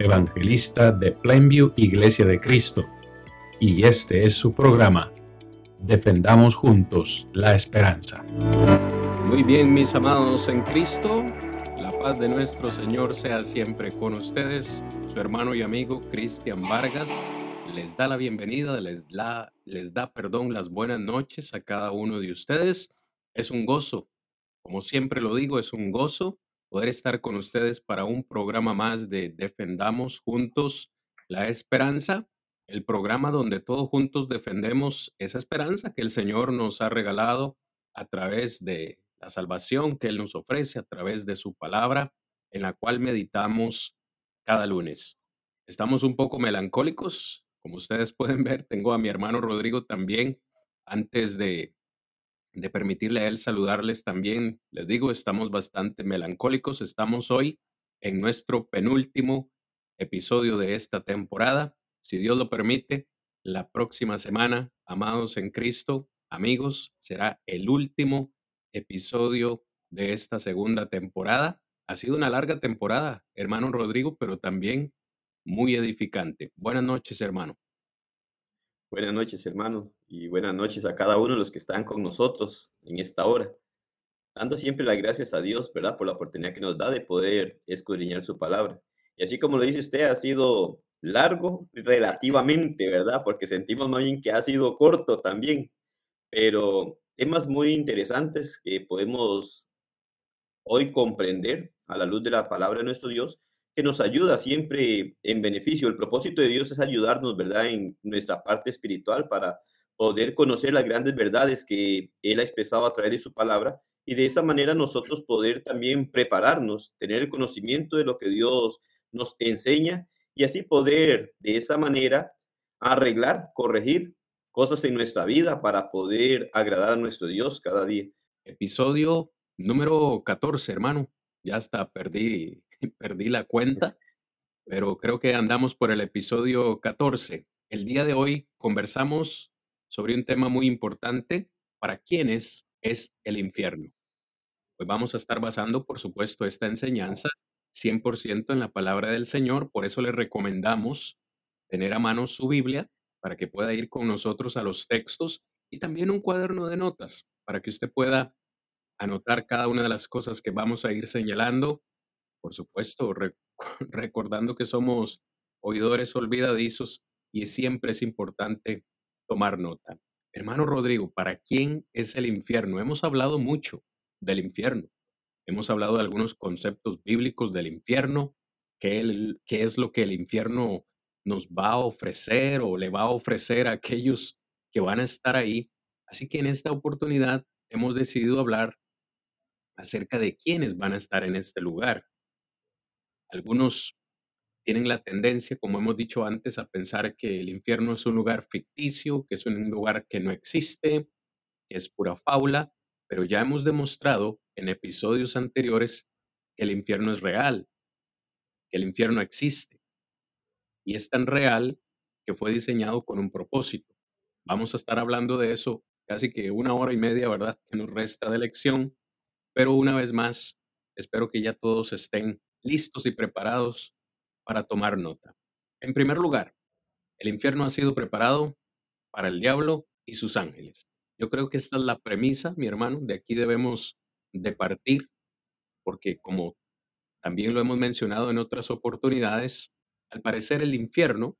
evangelista 0.00 0.90
de 0.90 1.12
Plainview 1.12 1.72
Iglesia 1.76 2.24
de 2.24 2.40
Cristo, 2.40 2.84
y 3.60 3.84
este 3.84 4.24
es 4.26 4.34
su 4.34 4.54
programa, 4.54 5.12
Defendamos 5.78 6.54
Juntos 6.54 7.28
la 7.34 7.54
Esperanza. 7.54 8.22
Muy 9.26 9.42
bien, 9.42 9.72
mis 9.72 9.94
amados 9.94 10.48
en 10.48 10.62
Cristo, 10.62 11.24
la 11.78 11.92
paz 11.98 12.18
de 12.18 12.28
nuestro 12.28 12.70
Señor 12.70 13.14
sea 13.14 13.42
siempre 13.42 13.92
con 13.92 14.14
ustedes. 14.14 14.82
Su 15.12 15.20
hermano 15.20 15.54
y 15.54 15.62
amigo 15.62 16.00
Cristian 16.10 16.62
Vargas 16.62 17.10
les 17.74 17.96
da 17.96 18.08
la 18.08 18.16
bienvenida, 18.16 18.80
les 18.80 19.06
da, 19.08 19.52
les 19.66 19.92
da, 19.92 20.10
perdón, 20.12 20.54
las 20.54 20.70
buenas 20.70 21.00
noches 21.00 21.52
a 21.52 21.60
cada 21.60 21.92
uno 21.92 22.20
de 22.20 22.32
ustedes. 22.32 22.90
Es 23.34 23.50
un 23.50 23.66
gozo, 23.66 24.08
como 24.62 24.80
siempre 24.80 25.20
lo 25.20 25.34
digo, 25.34 25.58
es 25.58 25.72
un 25.72 25.92
gozo 25.92 26.38
poder 26.70 26.88
estar 26.88 27.20
con 27.20 27.34
ustedes 27.34 27.80
para 27.80 28.04
un 28.04 28.22
programa 28.22 28.72
más 28.74 29.10
de 29.10 29.28
Defendamos 29.30 30.20
Juntos 30.20 30.92
la 31.28 31.48
Esperanza, 31.48 32.28
el 32.68 32.84
programa 32.84 33.30
donde 33.30 33.60
todos 33.60 33.88
juntos 33.88 34.28
defendemos 34.28 35.14
esa 35.18 35.38
esperanza 35.38 35.92
que 35.92 36.02
el 36.02 36.10
Señor 36.10 36.52
nos 36.52 36.80
ha 36.80 36.88
regalado 36.88 37.58
a 37.94 38.04
través 38.04 38.64
de 38.64 39.00
la 39.20 39.28
salvación 39.30 39.98
que 39.98 40.08
Él 40.08 40.18
nos 40.18 40.34
ofrece, 40.34 40.78
a 40.78 40.82
través 40.84 41.26
de 41.26 41.36
su 41.36 41.54
palabra, 41.54 42.14
en 42.50 42.62
la 42.62 42.72
cual 42.72 43.00
meditamos 43.00 43.96
cada 44.44 44.66
lunes. 44.66 45.18
Estamos 45.66 46.02
un 46.02 46.16
poco 46.16 46.38
melancólicos, 46.38 47.44
como 47.62 47.76
ustedes 47.76 48.12
pueden 48.12 48.42
ver, 48.44 48.62
tengo 48.62 48.92
a 48.92 48.98
mi 48.98 49.08
hermano 49.08 49.40
Rodrigo 49.40 49.84
también 49.84 50.40
antes 50.86 51.36
de 51.36 51.74
de 52.52 52.70
permitirle 52.70 53.20
a 53.20 53.28
él 53.28 53.38
saludarles 53.38 54.04
también. 54.04 54.60
Les 54.70 54.86
digo, 54.86 55.10
estamos 55.10 55.50
bastante 55.50 56.04
melancólicos. 56.04 56.80
Estamos 56.80 57.30
hoy 57.30 57.60
en 58.00 58.20
nuestro 58.20 58.68
penúltimo 58.68 59.50
episodio 59.98 60.56
de 60.56 60.74
esta 60.74 61.02
temporada. 61.04 61.76
Si 62.02 62.16
Dios 62.18 62.38
lo 62.38 62.48
permite, 62.48 63.08
la 63.42 63.70
próxima 63.70 64.18
semana, 64.18 64.72
amados 64.86 65.36
en 65.36 65.50
Cristo, 65.50 66.08
amigos, 66.30 66.94
será 66.98 67.40
el 67.46 67.68
último 67.68 68.32
episodio 68.72 69.64
de 69.90 70.12
esta 70.12 70.38
segunda 70.38 70.88
temporada. 70.88 71.60
Ha 71.88 71.96
sido 71.96 72.16
una 72.16 72.30
larga 72.30 72.60
temporada, 72.60 73.24
hermano 73.34 73.72
Rodrigo, 73.72 74.16
pero 74.16 74.38
también 74.38 74.92
muy 75.44 75.74
edificante. 75.74 76.52
Buenas 76.56 76.84
noches, 76.84 77.20
hermano. 77.20 77.58
Buenas 78.90 79.14
noches, 79.14 79.46
hermano, 79.46 79.92
y 80.08 80.26
buenas 80.26 80.52
noches 80.52 80.84
a 80.84 80.96
cada 80.96 81.16
uno 81.16 81.34
de 81.34 81.38
los 81.38 81.52
que 81.52 81.58
están 81.58 81.84
con 81.84 82.02
nosotros 82.02 82.74
en 82.82 82.98
esta 82.98 83.24
hora. 83.24 83.54
Dando 84.34 84.56
siempre 84.56 84.84
las 84.84 84.98
gracias 84.98 85.32
a 85.32 85.40
Dios, 85.40 85.72
¿verdad? 85.72 85.96
Por 85.96 86.08
la 86.08 86.14
oportunidad 86.14 86.52
que 86.52 86.60
nos 86.60 86.76
da 86.76 86.90
de 86.90 87.00
poder 87.00 87.60
escudriñar 87.68 88.22
su 88.22 88.36
palabra. 88.36 88.80
Y 89.16 89.22
así 89.22 89.38
como 89.38 89.58
lo 89.58 89.64
dice 89.64 89.78
usted, 89.78 90.02
ha 90.10 90.16
sido 90.16 90.82
largo 91.00 91.68
relativamente, 91.72 92.90
¿verdad? 92.90 93.22
Porque 93.24 93.46
sentimos 93.46 93.88
más 93.88 94.00
bien 94.00 94.20
que 94.20 94.32
ha 94.32 94.42
sido 94.42 94.76
corto 94.76 95.20
también. 95.20 95.70
Pero 96.28 96.98
temas 97.14 97.46
muy 97.46 97.74
interesantes 97.74 98.60
que 98.60 98.80
podemos 98.80 99.68
hoy 100.64 100.90
comprender 100.90 101.72
a 101.86 101.96
la 101.96 102.06
luz 102.06 102.24
de 102.24 102.30
la 102.30 102.48
palabra 102.48 102.78
de 102.78 102.86
nuestro 102.86 103.08
Dios 103.08 103.38
que 103.80 103.84
nos 103.84 104.02
ayuda 104.02 104.36
siempre 104.36 105.16
en 105.22 105.40
beneficio. 105.40 105.88
El 105.88 105.96
propósito 105.96 106.42
de 106.42 106.48
Dios 106.48 106.70
es 106.70 106.80
ayudarnos, 106.80 107.34
¿verdad?, 107.34 107.66
en 107.66 107.96
nuestra 108.02 108.42
parte 108.44 108.68
espiritual 108.68 109.26
para 109.26 109.58
poder 109.96 110.34
conocer 110.34 110.74
las 110.74 110.84
grandes 110.84 111.14
verdades 111.14 111.64
que 111.64 112.12
Él 112.20 112.40
ha 112.40 112.42
expresado 112.42 112.84
a 112.84 112.92
través 112.92 113.12
de 113.12 113.18
su 113.18 113.32
palabra 113.32 113.80
y 114.04 114.16
de 114.16 114.26
esa 114.26 114.42
manera 114.42 114.74
nosotros 114.74 115.22
poder 115.22 115.62
también 115.62 116.10
prepararnos, 116.10 116.92
tener 116.98 117.22
el 117.22 117.30
conocimiento 117.30 117.96
de 117.96 118.04
lo 118.04 118.18
que 118.18 118.28
Dios 118.28 118.82
nos 119.12 119.34
enseña 119.38 120.06
y 120.34 120.44
así 120.44 120.62
poder 120.62 121.34
de 121.38 121.56
esa 121.56 121.78
manera 121.78 122.34
arreglar, 122.80 123.48
corregir 123.54 124.14
cosas 124.50 124.84
en 124.84 124.92
nuestra 124.92 125.24
vida 125.24 125.62
para 125.62 125.90
poder 125.90 126.50
agradar 126.52 126.92
a 126.92 126.96
nuestro 126.96 127.28
Dios 127.28 127.62
cada 127.62 127.86
día. 127.86 128.10
Episodio 128.44 129.32
número 129.56 130.22
14, 130.22 130.70
hermano. 130.70 131.10
Ya 131.42 131.56
hasta 131.56 131.90
perdí 131.90 132.62
perdí 132.88 133.28
la 133.28 133.44
cuenta, 133.44 133.96
pero 134.64 134.98
creo 134.98 135.20
que 135.20 135.34
andamos 135.34 135.74
por 135.74 135.90
el 135.90 136.00
episodio 136.00 136.80
14. 136.80 137.46
El 137.68 137.84
día 137.84 138.04
de 138.04 138.14
hoy 138.14 138.48
conversamos 138.56 139.52
sobre 139.88 140.14
un 140.14 140.24
tema 140.24 140.48
muy 140.48 140.66
importante 140.66 141.50
para 141.78 141.98
quienes 141.98 142.66
es 142.82 143.14
el 143.24 143.38
infierno. 143.38 143.92
Hoy 144.78 144.86
vamos 144.86 145.14
a 145.14 145.18
estar 145.18 145.40
basando, 145.40 145.84
por 145.84 145.98
supuesto, 145.98 146.46
esta 146.46 146.66
enseñanza 146.66 147.28
100% 147.72 148.52
en 148.52 148.60
la 148.60 148.72
palabra 148.72 149.10
del 149.10 149.26
Señor, 149.26 149.70
por 149.70 149.84
eso 149.84 150.00
le 150.00 150.12
recomendamos 150.12 151.18
tener 151.68 151.92
a 151.92 151.98
mano 151.98 152.26
su 152.26 152.48
Biblia 152.48 152.88
para 153.20 153.36
que 153.36 153.46
pueda 153.46 153.74
ir 153.74 153.88
con 153.88 154.08
nosotros 154.08 154.56
a 154.56 154.62
los 154.62 154.88
textos 154.88 155.42
y 155.70 155.78
también 155.78 156.10
un 156.10 156.20
cuaderno 156.20 156.66
de 156.66 156.76
notas 156.76 157.28
para 157.44 157.60
que 157.60 157.70
usted 157.70 157.90
pueda 157.92 158.34
anotar 158.98 159.46
cada 159.46 159.68
una 159.68 159.82
de 159.82 159.88
las 159.88 160.08
cosas 160.08 160.42
que 160.42 160.50
vamos 160.50 160.84
a 160.84 160.92
ir 160.92 161.06
señalando 161.06 161.82
por 162.40 162.54
supuesto, 162.54 163.12
recordando 163.80 164.54
que 164.54 164.64
somos 164.64 165.20
oidores 165.62 166.14
olvidadizos 166.16 167.02
y 167.32 167.46
siempre 167.46 167.92
es 167.92 168.02
importante 168.02 168.84
tomar 169.28 169.58
nota. 169.58 169.98
Hermano 170.32 170.64
Rodrigo, 170.64 171.12
¿para 171.12 171.38
quién 171.38 171.86
es 171.92 172.16
el 172.16 172.26
infierno? 172.26 172.80
Hemos 172.80 173.04
hablado 173.04 173.38
mucho 173.38 173.82
del 174.20 174.40
infierno. 174.40 174.88
Hemos 175.46 175.70
hablado 175.70 175.96
de 175.96 176.02
algunos 176.02 176.34
conceptos 176.34 177.02
bíblicos 177.02 177.52
del 177.52 177.66
infierno, 177.66 178.36
qué, 178.80 179.34
qué 179.44 179.62
es 179.62 179.78
lo 179.78 179.92
que 179.92 180.02
el 180.02 180.12
infierno 180.12 180.86
nos 181.24 181.48
va 181.48 181.72
a 181.72 181.78
ofrecer 181.78 182.60
o 182.62 182.76
le 182.76 182.88
va 182.88 183.02
a 183.02 183.10
ofrecer 183.10 183.66
a 183.66 183.72
aquellos 183.72 184.38
que 184.72 184.80
van 184.80 185.00
a 185.00 185.04
estar 185.04 185.36
ahí. 185.36 185.70
Así 186.06 186.28
que 186.28 186.38
en 186.38 186.46
esta 186.46 186.70
oportunidad 186.70 187.44
hemos 187.70 187.94
decidido 187.94 188.40
hablar 188.40 188.76
acerca 189.76 190.18
de 190.18 190.36
quiénes 190.36 190.76
van 190.76 190.92
a 190.92 190.96
estar 190.96 191.24
en 191.24 191.36
este 191.36 191.60
lugar. 191.60 192.04
Algunos 193.32 193.96
tienen 194.64 194.88
la 194.88 195.02
tendencia, 195.02 195.56
como 195.56 195.78
hemos 195.78 195.96
dicho 195.96 196.24
antes, 196.24 196.58
a 196.58 196.66
pensar 196.66 197.16
que 197.16 197.40
el 197.40 197.48
infierno 197.48 197.94
es 197.94 198.06
un 198.06 198.14
lugar 198.14 198.46
ficticio, 198.50 199.26
que 199.28 199.36
es 199.36 199.46
un 199.46 199.70
lugar 199.70 200.06
que 200.08 200.20
no 200.20 200.30
existe, 200.30 201.08
que 201.68 201.76
es 201.76 201.88
pura 201.88 202.16
fábula, 202.16 202.72
pero 203.08 203.24
ya 203.24 203.40
hemos 203.40 203.64
demostrado 203.64 204.40
en 204.56 204.68
episodios 204.68 205.36
anteriores 205.36 206.08
que 206.56 206.64
el 206.64 206.70
infierno 206.70 207.12
es 207.12 207.20
real, 207.20 207.68
que 208.70 208.76
el 208.76 208.84
infierno 208.84 209.20
existe 209.20 209.80
y 210.84 210.94
es 210.94 211.08
tan 211.08 211.26
real 211.26 211.80
que 212.26 212.34
fue 212.34 212.52
diseñado 212.52 213.04
con 213.04 213.18
un 213.18 213.30
propósito. 213.30 213.94
Vamos 214.46 214.74
a 214.74 214.76
estar 214.76 214.98
hablando 214.98 215.38
de 215.38 215.52
eso 215.52 215.84
casi 216.06 216.30
que 216.30 216.50
una 216.50 216.74
hora 216.74 216.92
y 216.92 216.96
media, 216.96 217.28
¿verdad? 217.28 217.58
Que 217.70 217.78
nos 217.78 217.88
resta 217.88 218.30
de 218.30 218.38
lección, 218.38 218.96
pero 219.54 219.74
una 219.74 219.94
vez 219.94 220.12
más, 220.12 220.60
espero 220.96 221.30
que 221.30 221.42
ya 221.42 221.54
todos 221.54 221.92
estén 221.92 222.40
listos 222.62 223.06
y 223.06 223.12
preparados 223.12 223.94
para 224.44 224.64
tomar 224.64 224.98
nota. 224.98 225.34
En 225.80 225.94
primer 225.94 226.18
lugar, 226.18 226.54
el 227.18 227.28
infierno 227.28 227.64
ha 227.64 227.70
sido 227.70 227.94
preparado 227.94 228.56
para 229.10 229.28
el 229.28 229.40
diablo 229.40 229.86
y 230.06 230.14
sus 230.14 230.36
ángeles. 230.36 230.88
Yo 231.18 231.28
creo 231.30 231.50
que 231.50 231.56
esta 231.56 231.76
es 231.76 231.82
la 231.82 231.98
premisa, 231.98 232.54
mi 232.56 232.66
hermano, 232.66 232.98
de 233.02 233.14
aquí 233.14 233.34
debemos 233.34 233.98
de 234.32 234.52
partir, 234.52 235.10
porque 235.84 236.18
como 236.18 236.56
también 237.22 237.52
lo 237.52 237.60
hemos 237.60 237.76
mencionado 237.76 238.30
en 238.30 238.38
otras 238.38 238.70
oportunidades, 238.70 239.72
al 240.10 240.22
parecer 240.22 240.62
el 240.62 240.74
infierno, 240.74 241.36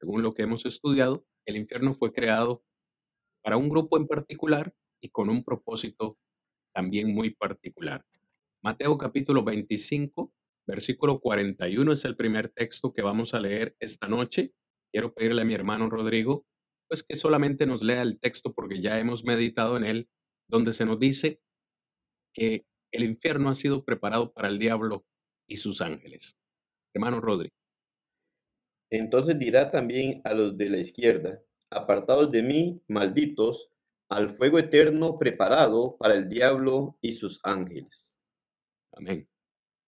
según 0.00 0.22
lo 0.22 0.32
que 0.32 0.42
hemos 0.42 0.66
estudiado, 0.66 1.24
el 1.46 1.56
infierno 1.56 1.94
fue 1.94 2.12
creado 2.12 2.64
para 3.42 3.56
un 3.56 3.68
grupo 3.68 3.96
en 3.96 4.06
particular 4.06 4.74
y 5.00 5.10
con 5.10 5.30
un 5.30 5.44
propósito 5.44 6.18
también 6.74 7.12
muy 7.14 7.30
particular. 7.30 8.04
Mateo 8.60 8.98
capítulo 8.98 9.44
25, 9.44 10.32
versículo 10.66 11.20
41 11.20 11.92
es 11.92 12.04
el 12.04 12.16
primer 12.16 12.48
texto 12.48 12.92
que 12.92 13.02
vamos 13.02 13.32
a 13.32 13.40
leer 13.40 13.76
esta 13.78 14.08
noche. 14.08 14.52
Quiero 14.92 15.14
pedirle 15.14 15.42
a 15.42 15.44
mi 15.44 15.54
hermano 15.54 15.88
Rodrigo, 15.88 16.44
pues 16.88 17.04
que 17.04 17.14
solamente 17.14 17.66
nos 17.66 17.82
lea 17.84 18.02
el 18.02 18.18
texto 18.18 18.52
porque 18.52 18.80
ya 18.80 18.98
hemos 18.98 19.22
meditado 19.22 19.76
en 19.76 19.84
él, 19.84 20.08
donde 20.50 20.72
se 20.72 20.86
nos 20.86 20.98
dice 20.98 21.40
que 22.34 22.66
el 22.92 23.04
infierno 23.04 23.48
ha 23.48 23.54
sido 23.54 23.84
preparado 23.84 24.32
para 24.32 24.48
el 24.48 24.58
diablo 24.58 25.06
y 25.48 25.58
sus 25.58 25.80
ángeles. 25.80 26.36
Hermano 26.94 27.20
Rodrigo. 27.20 27.54
Entonces 28.90 29.38
dirá 29.38 29.70
también 29.70 30.20
a 30.24 30.34
los 30.34 30.58
de 30.58 30.70
la 30.70 30.78
izquierda, 30.78 31.40
apartados 31.70 32.32
de 32.32 32.42
mí, 32.42 32.82
malditos, 32.88 33.70
al 34.10 34.30
fuego 34.30 34.58
eterno 34.58 35.16
preparado 35.16 35.96
para 35.96 36.14
el 36.14 36.28
diablo 36.28 36.98
y 37.00 37.12
sus 37.12 37.40
ángeles. 37.44 38.17
Amén. 38.98 39.28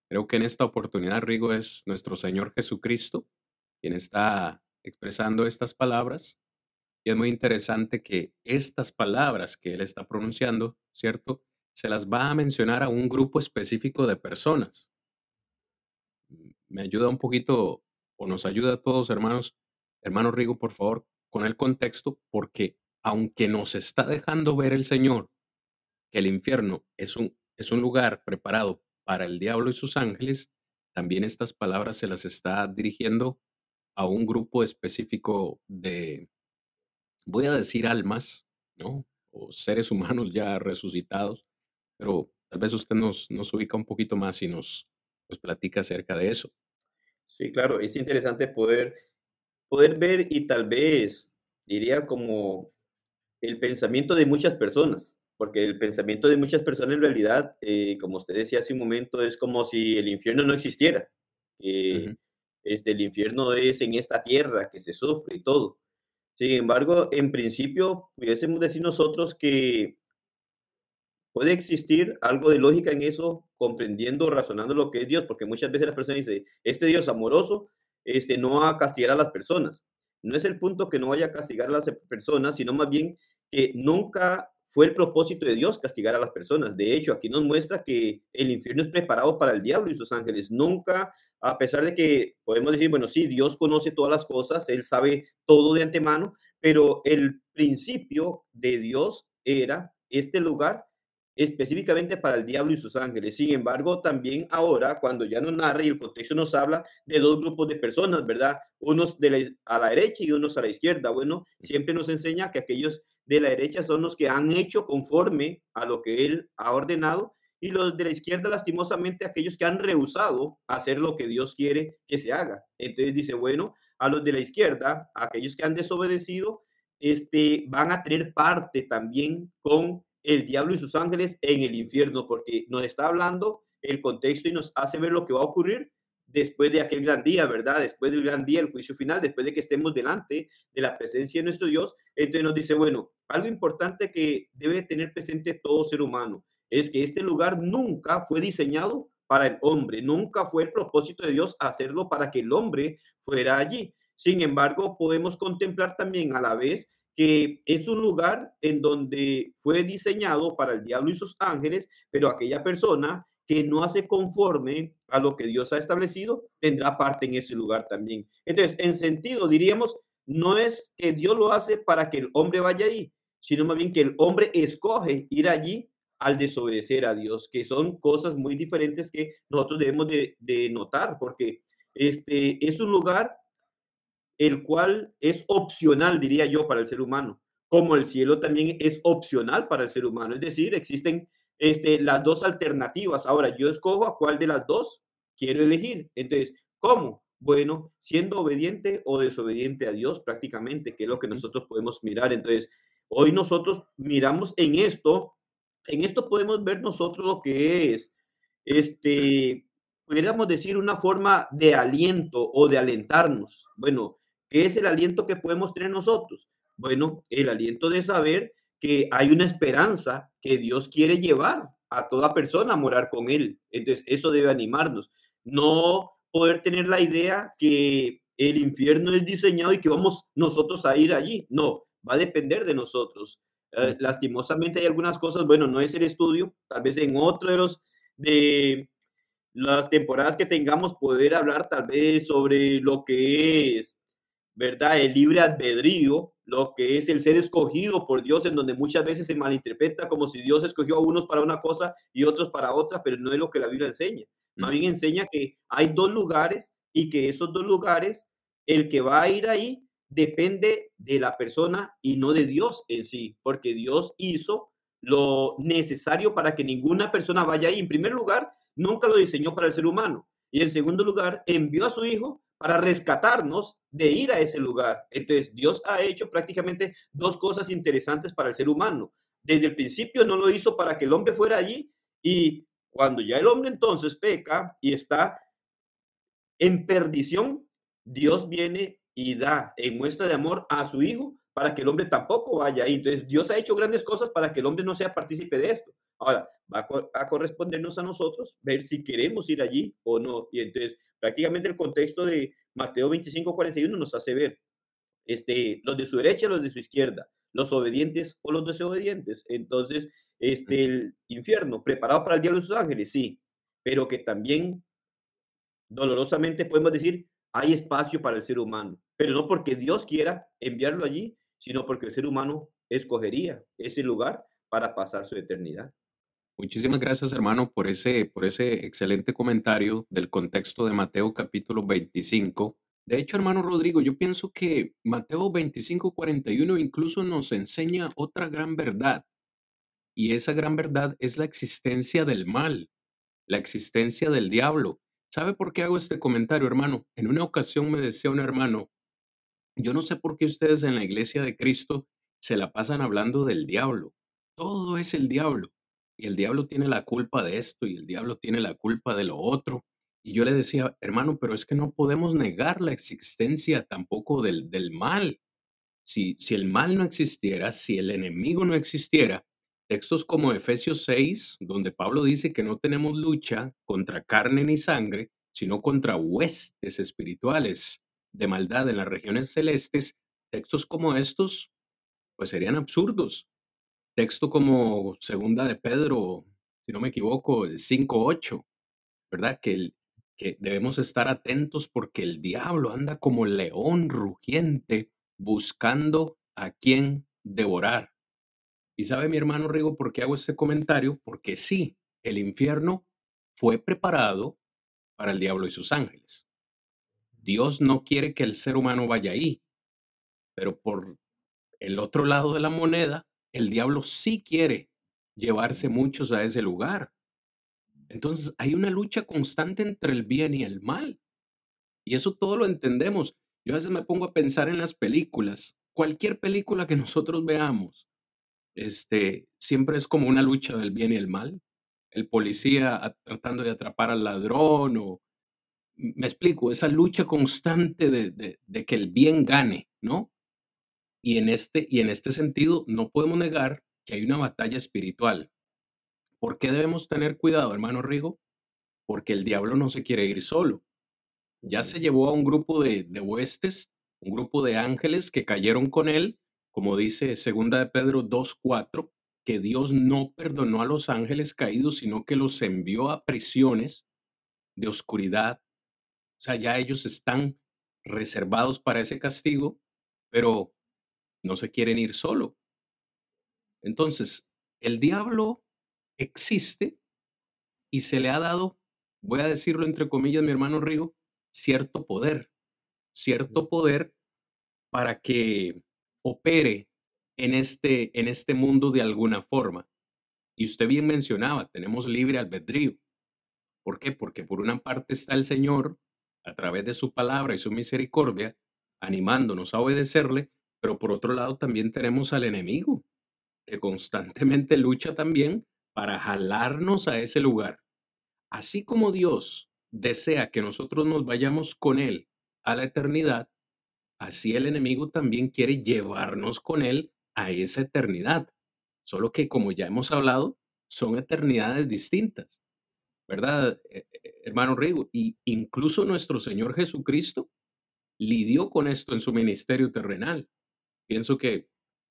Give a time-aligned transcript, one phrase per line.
[0.09, 3.27] Creo que en esta oportunidad, Rigo, es nuestro Señor Jesucristo
[3.81, 6.39] quien está expresando estas palabras.
[7.05, 11.43] Y es muy interesante que estas palabras que Él está pronunciando, ¿cierto?
[11.73, 14.93] Se las va a mencionar a un grupo específico de personas.
[16.29, 17.83] Mm, me ayuda un poquito,
[18.17, 19.57] o nos ayuda a todos, hermanos,
[20.03, 25.31] hermano Rigo, por favor, con el contexto, porque aunque nos está dejando ver el Señor
[26.13, 30.53] que el infierno es un, es un lugar preparado para el diablo y sus ángeles,
[30.95, 33.41] también estas palabras se las está dirigiendo
[33.95, 36.29] a un grupo específico de,
[37.27, 39.07] voy a decir almas, ¿no?
[39.31, 41.45] O seres humanos ya resucitados,
[41.97, 44.89] pero tal vez usted nos, nos ubica un poquito más y nos,
[45.29, 46.51] nos platica acerca de eso.
[47.27, 48.95] Sí, claro, es interesante poder,
[49.69, 51.33] poder ver y tal vez,
[51.65, 52.73] diría como
[53.41, 58.19] el pensamiento de muchas personas, porque el pensamiento de muchas personas en realidad, eh, como
[58.19, 61.09] usted decía hace un momento, es como si el infierno no existiera.
[61.59, 62.15] Eh,
[62.63, 65.79] este, el infierno es en esta tierra que se sufre y todo.
[66.35, 69.97] Sin embargo, en principio, pudiésemos decir nosotros que
[71.33, 75.73] puede existir algo de lógica en eso, comprendiendo, razonando lo que es Dios, porque muchas
[75.73, 77.71] veces las personas dicen, este Dios amoroso
[78.05, 79.87] este, no va a castigar a las personas.
[80.23, 83.17] No es el punto que no vaya a castigar a las personas, sino más bien
[83.51, 86.77] que nunca fue el propósito de Dios castigar a las personas.
[86.77, 90.13] De hecho, aquí nos muestra que el infierno es preparado para el diablo y sus
[90.13, 90.51] ángeles.
[90.53, 94.85] Nunca, a pesar de que podemos decir, bueno, sí, Dios conoce todas las cosas, Él
[94.85, 100.85] sabe todo de antemano, pero el principio de Dios era este lugar
[101.35, 103.37] específicamente para el diablo y sus ángeles.
[103.37, 107.41] Sin embargo, también ahora, cuando ya nos narra y el contexto nos habla de dos
[107.41, 108.59] grupos de personas, ¿verdad?
[108.79, 111.11] Unos de a la derecha y unos a la izquierda.
[111.11, 115.63] Bueno, siempre nos enseña que aquellos de la derecha son los que han hecho conforme
[115.73, 119.79] a lo que él ha ordenado y los de la izquierda, lastimosamente, aquellos que han
[119.79, 122.65] rehusado hacer lo que Dios quiere que se haga.
[122.77, 126.65] Entonces dice, bueno, a los de la izquierda, aquellos que han desobedecido,
[126.99, 132.27] este, van a tener parte también con el diablo y sus ángeles en el infierno,
[132.27, 135.93] porque nos está hablando el contexto y nos hace ver lo que va a ocurrir
[136.33, 137.81] después de aquel gran día, ¿verdad?
[137.81, 141.41] Después del gran día, el juicio final, después de que estemos delante de la presencia
[141.41, 141.95] de nuestro Dios.
[142.15, 147.03] Entonces nos dice, bueno, algo importante que debe tener presente todo ser humano es que
[147.03, 152.09] este lugar nunca fue diseñado para el hombre, nunca fue el propósito de Dios hacerlo
[152.09, 153.95] para que el hombre fuera allí.
[154.15, 159.83] Sin embargo, podemos contemplar también a la vez que es un lugar en donde fue
[159.83, 165.19] diseñado para el diablo y sus ángeles, pero aquella persona que no hace conforme a
[165.19, 168.29] lo que Dios ha establecido, tendrá parte en ese lugar también.
[168.45, 172.87] Entonces, en sentido, diríamos, no es que Dios lo hace para que el hombre vaya
[172.87, 177.65] ahí, sino más bien que el hombre escoge ir allí al desobedecer a Dios, que
[177.65, 183.37] son cosas muy diferentes que nosotros debemos de, de notar, porque este es un lugar
[184.39, 189.01] el cual es opcional, diría yo, para el ser humano, como el cielo también es
[189.03, 190.37] opcional para el ser humano.
[190.37, 191.29] Es decir, existen
[191.61, 193.27] este, las dos alternativas.
[193.27, 195.01] Ahora, yo escojo a cuál de las dos
[195.37, 196.11] quiero elegir.
[196.17, 197.23] Entonces, ¿cómo?
[197.39, 202.33] Bueno, siendo obediente o desobediente a Dios prácticamente, que es lo que nosotros podemos mirar.
[202.33, 202.69] Entonces,
[203.09, 205.35] hoy nosotros miramos en esto,
[205.87, 208.11] en esto podemos ver nosotros lo que es,
[208.65, 209.67] este,
[210.05, 213.67] pudiéramos decir una forma de aliento o de alentarnos.
[213.77, 216.49] Bueno, ¿Qué es el aliento que podemos tener nosotros?
[216.77, 222.35] Bueno, el aliento de saber que hay una esperanza que Dios quiere llevar a toda
[222.35, 223.61] persona a morar con Él.
[223.71, 225.11] Entonces, eso debe animarnos.
[225.45, 230.97] No poder tener la idea que el infierno es diseñado y que vamos nosotros a
[230.97, 231.47] ir allí.
[231.51, 233.41] No, va a depender de nosotros.
[233.73, 237.57] Eh, lastimosamente hay algunas cosas, bueno, no es el estudio, tal vez en otro de
[237.57, 237.81] los
[238.17, 238.91] de
[239.55, 243.97] las temporadas que tengamos poder hablar tal vez sobre lo que es
[244.61, 245.01] ¿verdad?
[245.01, 249.27] El libre albedrío, lo que es el ser escogido por Dios, en donde muchas veces
[249.27, 253.03] se malinterpreta como si Dios escogió a unos para una cosa y otros para otra,
[253.03, 254.25] pero no es lo que la Biblia enseña.
[254.57, 258.27] Más bien enseña que hay dos lugares y que esos dos lugares,
[258.67, 263.05] el que va a ir ahí depende de la persona y no de Dios en
[263.05, 267.79] sí, porque Dios hizo lo necesario para que ninguna persona vaya ahí.
[267.79, 270.29] En primer lugar, nunca lo diseñó para el ser humano.
[270.51, 275.07] Y en segundo lugar, envió a su hijo para rescatarnos de ir a ese lugar.
[275.11, 279.15] Entonces, Dios ha hecho prácticamente dos cosas interesantes para el ser humano.
[279.43, 281.91] Desde el principio no lo hizo para que el hombre fuera allí
[282.23, 285.41] y cuando ya el hombre entonces peca y está
[286.59, 287.67] en perdición,
[288.05, 292.05] Dios viene y da en muestra de amor a su hijo para que el hombre
[292.05, 292.97] tampoco vaya ahí.
[292.97, 295.93] Entonces, Dios ha hecho grandes cosas para que el hombre no sea partícipe de esto.
[296.21, 300.49] Ahora, va a, correspondernos a nosotros ver si queremos ir allí o no.
[300.53, 304.61] Y entonces, prácticamente el contexto de Mateo 25, 41 nos hace ver
[305.25, 309.45] este, los de su derecha, los de su izquierda, los obedientes o los desobedientes.
[309.49, 310.09] Entonces,
[310.39, 313.41] este, el infierno preparado para el diablo y sus ángeles, sí,
[313.83, 314.85] pero que también
[315.89, 321.05] dolorosamente podemos decir hay espacio para el ser humano, pero no porque Dios quiera enviarlo
[321.05, 325.93] allí, sino porque el ser humano escogería ese lugar para pasar su eternidad.
[326.63, 332.77] Muchísimas gracias, hermano, por ese, por ese excelente comentario del contexto de Mateo capítulo 25.
[333.07, 338.77] De hecho, hermano Rodrigo, yo pienso que Mateo 25, 41 incluso nos enseña otra gran
[338.77, 339.25] verdad.
[340.15, 342.91] Y esa gran verdad es la existencia del mal,
[343.49, 345.01] la existencia del diablo.
[345.33, 347.07] ¿Sabe por qué hago este comentario, hermano?
[347.17, 348.91] En una ocasión me decía un hermano,
[349.77, 352.07] yo no sé por qué ustedes en la iglesia de Cristo
[352.39, 354.13] se la pasan hablando del diablo.
[354.59, 355.73] Todo es el diablo.
[356.21, 359.25] Y el diablo tiene la culpa de esto y el diablo tiene la culpa de
[359.25, 359.87] lo otro.
[360.23, 364.71] Y yo le decía, hermano, pero es que no podemos negar la existencia tampoco del,
[364.71, 365.41] del mal.
[366.05, 369.47] Si, si el mal no existiera, si el enemigo no existiera,
[369.89, 375.31] textos como Efesios 6, donde Pablo dice que no tenemos lucha contra carne ni sangre,
[375.55, 380.19] sino contra huestes espirituales de maldad en las regiones celestes,
[380.53, 381.73] textos como estos,
[382.37, 383.49] pues serían absurdos.
[384.21, 386.45] Texto como Segunda de Pedro,
[386.83, 388.67] si no me equivoco, el 5.8,
[389.31, 389.59] ¿verdad?
[389.63, 389.97] Que, el,
[390.37, 398.13] que debemos estar atentos porque el diablo anda como león rugiente buscando a quien devorar.
[398.95, 401.19] Y sabe mi hermano Rigo por qué hago este comentario?
[401.25, 403.07] Porque sí, el infierno
[403.55, 404.59] fue preparado
[405.17, 406.47] para el diablo y sus ángeles.
[407.39, 409.63] Dios no quiere que el ser humano vaya ahí,
[410.55, 411.17] pero por
[411.79, 414.91] el otro lado de la moneda, el diablo sí quiere
[415.37, 417.13] llevarse muchos a ese lugar.
[418.09, 421.21] Entonces hay una lucha constante entre el bien y el mal.
[422.05, 423.37] Y eso todo lo entendemos.
[423.65, 425.77] Yo a veces me pongo a pensar en las películas.
[425.93, 428.09] Cualquier película que nosotros veamos,
[428.75, 431.61] este, siempre es como una lucha del bien y el mal.
[432.11, 435.21] El policía tratando de atrapar al ladrón o
[435.97, 440.33] me explico, esa lucha constante de, de, que el bien gane, ¿no?
[441.23, 445.51] Y en, este, y en este sentido, no podemos negar que hay una batalla espiritual.
[446.39, 448.41] ¿Por qué debemos tener cuidado, hermano Rigo?
[449.07, 450.83] Porque el diablo no se quiere ir solo.
[451.63, 455.91] Ya se llevó a un grupo de, de huestes, un grupo de ángeles que cayeron
[455.91, 456.39] con él,
[456.71, 459.11] como dice segunda de Pedro 2.4,
[459.45, 464.07] que Dios no perdonó a los ángeles caídos, sino que los envió a prisiones
[464.77, 465.61] de oscuridad
[466.41, 467.61] o sea, ya ellos están
[468.03, 469.79] reservados para ese castigo,
[470.31, 470.73] pero
[471.43, 472.57] no se quieren ir solo.
[473.83, 474.49] Entonces,
[474.81, 475.63] el diablo
[476.19, 476.99] existe
[477.91, 478.79] y se le ha dado,
[479.21, 481.15] voy a decirlo entre comillas, mi hermano Rigo,
[481.51, 482.51] cierto poder,
[483.13, 484.15] cierto poder
[484.91, 485.83] para que
[486.23, 486.89] opere
[487.37, 489.89] en este, en este mundo de alguna forma.
[490.57, 492.97] Y usted bien mencionaba, tenemos libre albedrío.
[493.83, 494.13] ¿Por qué?
[494.13, 495.99] Porque por una parte está el Señor
[496.45, 498.57] a través de su palabra y su misericordia,
[499.01, 500.51] animándonos a obedecerle,
[500.81, 503.05] pero por otro lado también tenemos al enemigo,
[503.67, 507.81] que constantemente lucha también para jalarnos a ese lugar.
[508.51, 512.29] Así como Dios desea que nosotros nos vayamos con Él
[512.65, 513.49] a la eternidad,
[514.19, 518.49] así el enemigo también quiere llevarnos con Él a esa eternidad.
[519.05, 520.59] Solo que, como ya hemos hablado,
[520.89, 522.63] son eternidades distintas.
[523.31, 525.09] ¿verdad, eh, eh, hermano Rigo?
[525.13, 527.49] Y incluso nuestro Señor Jesucristo
[528.19, 530.49] lidió con esto en su ministerio terrenal.
[531.11, 531.67] Pienso que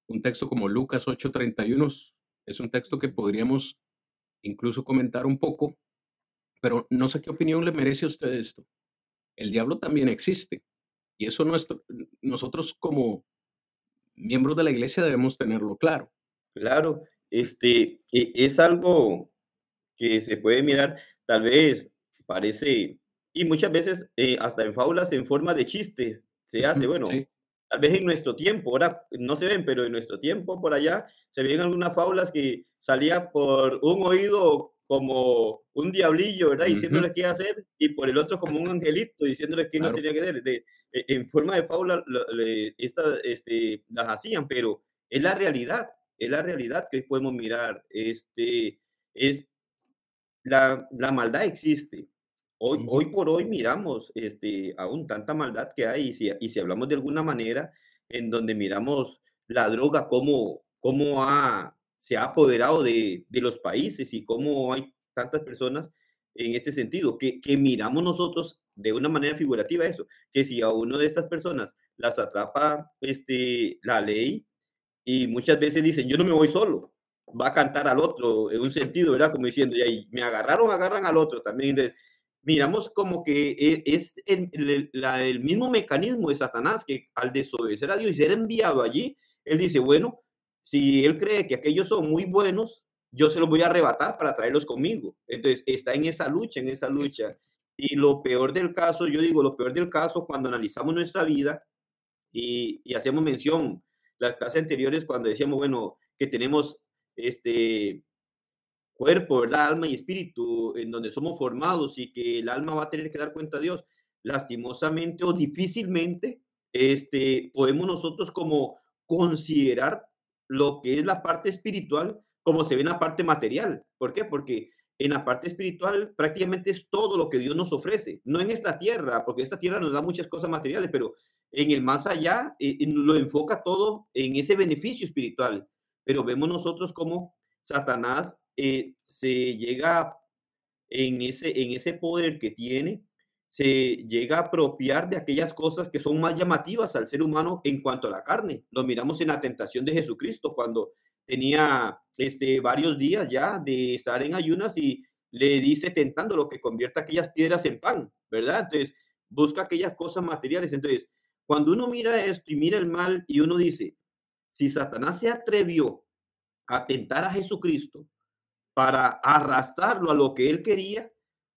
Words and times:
un 0.09 0.21
texto 0.21 0.49
como 0.49 0.67
Lucas 0.67 1.07
8:31 1.07 1.87
es 2.45 2.59
un 2.59 2.69
texto 2.69 2.99
que 2.99 3.07
podríamos 3.07 3.79
incluso 4.43 4.83
comentar 4.83 5.25
un 5.25 5.39
poco, 5.39 5.77
pero 6.61 6.85
no 6.89 7.07
sé 7.07 7.21
qué 7.21 7.29
opinión 7.29 7.63
le 7.63 7.71
merece 7.71 8.03
a 8.03 8.09
usted 8.09 8.33
esto. 8.33 8.65
El 9.37 9.51
diablo 9.51 9.79
también 9.79 10.09
existe 10.09 10.63
y 11.17 11.27
eso 11.27 11.45
nuestro, 11.45 11.81
nosotros 12.21 12.73
como 12.77 13.23
miembros 14.15 14.57
de 14.57 14.65
la 14.65 14.71
iglesia 14.71 15.01
debemos 15.01 15.37
tenerlo 15.37 15.77
claro. 15.77 16.11
Claro, 16.53 17.01
este, 17.31 18.01
e, 18.11 18.33
es 18.35 18.59
algo 18.59 19.31
que 19.95 20.19
se 20.19 20.35
puede 20.35 20.61
mirar, 20.61 20.99
tal 21.25 21.43
vez 21.43 21.89
parece, 22.25 22.99
y 23.31 23.45
muchas 23.45 23.71
veces 23.71 24.11
eh, 24.17 24.35
hasta 24.41 24.65
en 24.65 24.73
fábulas 24.73 25.13
en 25.13 25.25
forma 25.25 25.53
de 25.53 25.65
chiste 25.65 26.21
se 26.43 26.65
hace, 26.65 26.85
bueno, 26.85 27.07
tal 27.69 27.79
vez 27.79 27.93
en 27.93 28.05
nuestro 28.05 28.35
tiempo, 28.35 28.71
ahora 28.71 29.05
no 29.11 29.35
se 29.35 29.45
ven, 29.45 29.63
pero 29.63 29.85
en 29.85 29.91
nuestro 29.91 30.19
tiempo 30.19 30.59
por 30.59 30.73
allá 30.73 31.05
se 31.29 31.43
ven 31.43 31.59
algunas 31.59 31.93
fábulas 31.93 32.31
que 32.31 32.65
salía 32.77 33.31
por 33.31 33.79
un 33.83 34.05
oído 34.05 34.73
como 34.87 35.61
un 35.73 35.91
diablillo, 35.91 36.49
¿verdad? 36.49 36.65
Diciéndole 36.65 37.13
qué 37.13 37.25
hacer 37.25 37.63
y 37.77 37.89
por 37.89 38.09
el 38.09 38.17
otro 38.17 38.39
como 38.39 38.59
un 38.59 38.69
angelito 38.69 39.23
diciéndole 39.23 39.69
qué 39.69 39.79
no 39.79 39.93
tenía 39.93 40.11
que 40.11 40.21
hacer. 40.21 40.41
De, 40.41 40.65
e, 40.91 41.05
en 41.09 41.27
forma 41.27 41.55
de 41.55 41.63
fábula 41.63 42.03
este, 42.77 43.83
las 43.89 44.07
hacían, 44.07 44.47
pero 44.47 44.83
es 45.07 45.21
la 45.21 45.35
realidad, 45.35 45.89
es 46.17 46.29
la 46.31 46.41
realidad 46.41 46.87
que 46.91 47.03
podemos 47.03 47.33
mirar. 47.33 47.85
Este, 47.89 48.79
es 49.13 49.47
la, 50.43 50.87
maldad 51.13 51.43
existe. 51.43 52.07
Hoy, 52.61 52.85
hoy 52.89 53.05
por 53.05 53.29
hoy 53.29 53.45
miramos 53.45 54.11
este, 54.15 54.75
aún 54.77 55.07
tanta 55.07 55.33
maldad 55.33 55.69
que 55.75 55.87
hay 55.87 56.09
y 56.09 56.13
si, 56.13 56.29
y 56.41 56.49
si 56.49 56.59
hablamos 56.59 56.89
de 56.89 56.95
alguna 56.95 57.23
manera 57.23 57.71
en 58.09 58.29
donde 58.29 58.53
miramos 58.53 59.21
la 59.47 59.69
droga, 59.69 60.09
cómo, 60.09 60.63
cómo 60.79 61.23
ha, 61.23 61.77
se 61.97 62.17
ha 62.17 62.23
apoderado 62.25 62.83
de, 62.83 63.25
de 63.29 63.41
los 63.41 63.59
países 63.59 64.13
y 64.13 64.25
cómo 64.25 64.73
hay 64.73 64.93
tantas 65.13 65.41
personas 65.41 65.89
en 66.35 66.55
este 66.55 66.71
sentido, 66.73 67.17
que, 67.17 67.39
que 67.41 67.55
miramos 67.57 68.03
nosotros 68.03 68.61
de 68.75 68.93
una 68.93 69.09
manera 69.09 69.35
figurativa 69.37 69.85
eso, 69.85 70.07
que 70.33 70.45
si 70.45 70.61
a 70.61 70.69
uno 70.69 70.97
de 70.97 71.05
estas 71.05 71.27
personas 71.27 71.75
las 71.97 72.19
atrapa 72.19 72.91
este, 73.01 73.79
la 73.83 74.01
ley 74.01 74.45
y 75.05 75.27
muchas 75.27 75.59
veces 75.59 75.83
dicen, 75.83 76.07
yo 76.07 76.17
no 76.17 76.25
me 76.25 76.33
voy 76.33 76.49
solo, 76.49 76.93
va 77.39 77.47
a 77.47 77.53
cantar 77.53 77.87
al 77.87 77.99
otro 77.99 78.51
en 78.51 78.61
un 78.61 78.71
sentido, 78.71 79.13
¿verdad? 79.13 79.31
Como 79.31 79.45
diciendo, 79.45 79.75
y 79.77 80.07
me 80.11 80.21
agarraron, 80.23 80.71
agarran 80.71 81.05
al 81.05 81.17
otro 81.17 81.41
también. 81.41 81.93
Miramos 82.49 82.89
como 82.89 83.23
que 83.23 83.51
e, 83.51 83.83
es 83.85 84.15
el, 84.25 84.49
el, 84.91 85.39
mismo 85.39 85.69
mecanismo 85.69 86.29
de 86.29 86.35
Satanás 86.35 86.83
que 86.83 87.07
al 87.13 87.31
desobedecer 87.31 87.91
a 87.91 87.97
Dios 87.97 88.09
y 88.09 88.15
ser 88.15 88.31
enviado 88.31 88.81
allí, 88.81 89.15
él 89.45 89.59
dice, 89.59 89.77
bueno, 89.77 90.21
si 90.63 91.05
él 91.05 91.19
cree 91.19 91.45
que 91.45 91.53
aquellos 91.53 91.89
son 91.89 92.09
muy 92.09 92.25
buenos, 92.25 92.83
yo 93.11 93.29
se 93.29 93.39
los 93.39 93.47
voy 93.47 93.61
a 93.61 93.67
arrebatar 93.67 94.17
para 94.17 94.33
traerlos 94.33 94.65
conmigo. 94.65 95.15
Entonces, 95.27 95.61
está 95.67 95.93
en 95.93 96.05
esa 96.05 96.27
lucha, 96.27 96.59
en 96.59 96.69
esa 96.69 96.89
lucha. 96.89 97.37
Y 97.77 97.95
lo 97.95 98.23
peor 98.23 98.51
del 98.51 98.73
caso, 98.73 99.07
yo 99.07 99.21
digo, 99.21 99.43
lo 99.43 99.55
peor 99.55 99.71
del 99.71 99.87
caso 99.87 100.25
cuando 100.25 100.49
analizamos 100.49 100.95
nuestra 100.95 101.23
vida 101.25 101.63
y, 102.31 102.81
y 102.83 102.95
hacemos 102.95 103.23
mención, 103.23 103.83
las 104.17 104.37
clases 104.37 104.63
anteriores, 104.63 105.05
cuando 105.05 105.29
decíamos, 105.29 105.59
bueno, 105.59 105.99
que 106.17 106.25
tenemos 106.25 106.79
este 107.15 108.03
cuerpo, 108.99 109.39
¿verdad? 109.39 109.67
Alma 109.67 109.87
y 109.87 109.95
espíritu, 109.95 110.75
en 110.75 110.91
donde 110.91 111.09
somos 111.09 111.37
formados 111.37 111.97
y 111.97 112.11
que 112.11 112.39
el 112.39 112.49
alma 112.49 112.75
va 112.75 112.83
a 112.83 112.89
tener 112.89 113.09
que 113.09 113.17
dar 113.17 113.31
cuenta 113.31 113.55
a 113.55 113.61
Dios. 113.61 113.85
Lastimosamente 114.23 115.23
o 115.23 115.31
difícilmente, 115.31 116.41
este, 116.73 117.49
podemos 117.53 117.87
nosotros 117.87 118.29
como 118.29 118.77
considerar 119.05 120.05
lo 120.49 120.81
que 120.81 120.99
es 120.99 121.05
la 121.05 121.23
parte 121.23 121.47
espiritual 121.47 122.19
como 122.43 122.65
se 122.65 122.75
ve 122.75 122.81
en 122.81 122.89
la 122.89 122.99
parte 122.99 123.23
material. 123.23 123.85
¿Por 123.97 124.11
qué? 124.11 124.25
Porque 124.25 124.71
en 124.97 125.11
la 125.11 125.23
parte 125.23 125.47
espiritual 125.47 126.13
prácticamente 126.17 126.69
es 126.69 126.89
todo 126.89 127.15
lo 127.15 127.29
que 127.29 127.39
Dios 127.39 127.55
nos 127.55 127.71
ofrece, 127.71 128.21
no 128.25 128.41
en 128.41 128.51
esta 128.51 128.77
tierra, 128.77 129.23
porque 129.23 129.43
esta 129.43 129.59
tierra 129.59 129.79
nos 129.79 129.93
da 129.93 130.01
muchas 130.01 130.27
cosas 130.27 130.49
materiales, 130.49 130.89
pero 130.91 131.13
en 131.53 131.71
el 131.71 131.81
más 131.81 132.05
allá 132.05 132.53
eh, 132.59 132.77
lo 132.85 133.15
enfoca 133.15 133.63
todo 133.63 134.09
en 134.13 134.35
ese 134.35 134.57
beneficio 134.57 135.07
espiritual. 135.07 135.69
Pero 136.03 136.25
vemos 136.25 136.49
nosotros 136.49 136.91
cómo 136.91 137.38
Satanás 137.69 138.35
eh, 138.57 138.95
se 139.03 139.55
llega 139.55 140.17
en 140.89 141.21
ese, 141.21 141.61
en 141.61 141.71
ese 141.71 141.93
poder 141.93 142.39
que 142.39 142.49
tiene, 142.49 143.03
se 143.47 143.95
llega 144.07 144.37
a 144.37 144.41
apropiar 144.41 145.07
de 145.07 145.17
aquellas 145.17 145.53
cosas 145.53 145.89
que 145.89 145.99
son 145.99 146.19
más 146.19 146.33
llamativas 146.33 146.95
al 146.95 147.07
ser 147.07 147.21
humano 147.21 147.61
en 147.63 147.81
cuanto 147.81 148.07
a 148.07 148.11
la 148.11 148.23
carne. 148.23 148.63
Lo 148.71 148.83
miramos 148.83 149.21
en 149.21 149.27
la 149.27 149.39
tentación 149.39 149.85
de 149.85 149.93
Jesucristo 149.93 150.51
cuando 150.51 150.93
tenía 151.25 151.95
este, 152.17 152.59
varios 152.59 152.97
días 152.97 153.29
ya 153.29 153.59
de 153.59 153.95
estar 153.95 154.21
en 154.23 154.33
ayunas 154.33 154.75
y 154.77 155.03
le 155.31 155.59
dice 155.61 155.91
tentando 155.91 156.35
lo 156.35 156.49
que 156.49 156.59
convierta 156.59 157.01
aquellas 157.01 157.29
piedras 157.29 157.65
en 157.65 157.79
pan, 157.79 158.11
¿verdad? 158.31 158.61
Entonces, 158.61 158.95
busca 159.29 159.61
aquellas 159.61 159.95
cosas 159.95 160.23
materiales. 160.23 160.73
Entonces, 160.73 161.07
cuando 161.45 161.73
uno 161.73 161.87
mira 161.87 162.25
esto 162.25 162.51
y 162.51 162.55
mira 162.55 162.79
el 162.79 162.87
mal 162.87 163.25
y 163.27 163.41
uno 163.41 163.57
dice, 163.57 163.95
si 164.49 164.71
Satanás 164.71 165.19
se 165.19 165.29
atrevió 165.29 166.03
a 166.69 166.85
tentar 166.85 167.25
a 167.25 167.31
Jesucristo 167.31 168.07
para 168.73 169.07
arrastrarlo 169.23 170.11
a 170.11 170.13
lo 170.13 170.33
que 170.33 170.49
él 170.49 170.61
quería, 170.61 171.11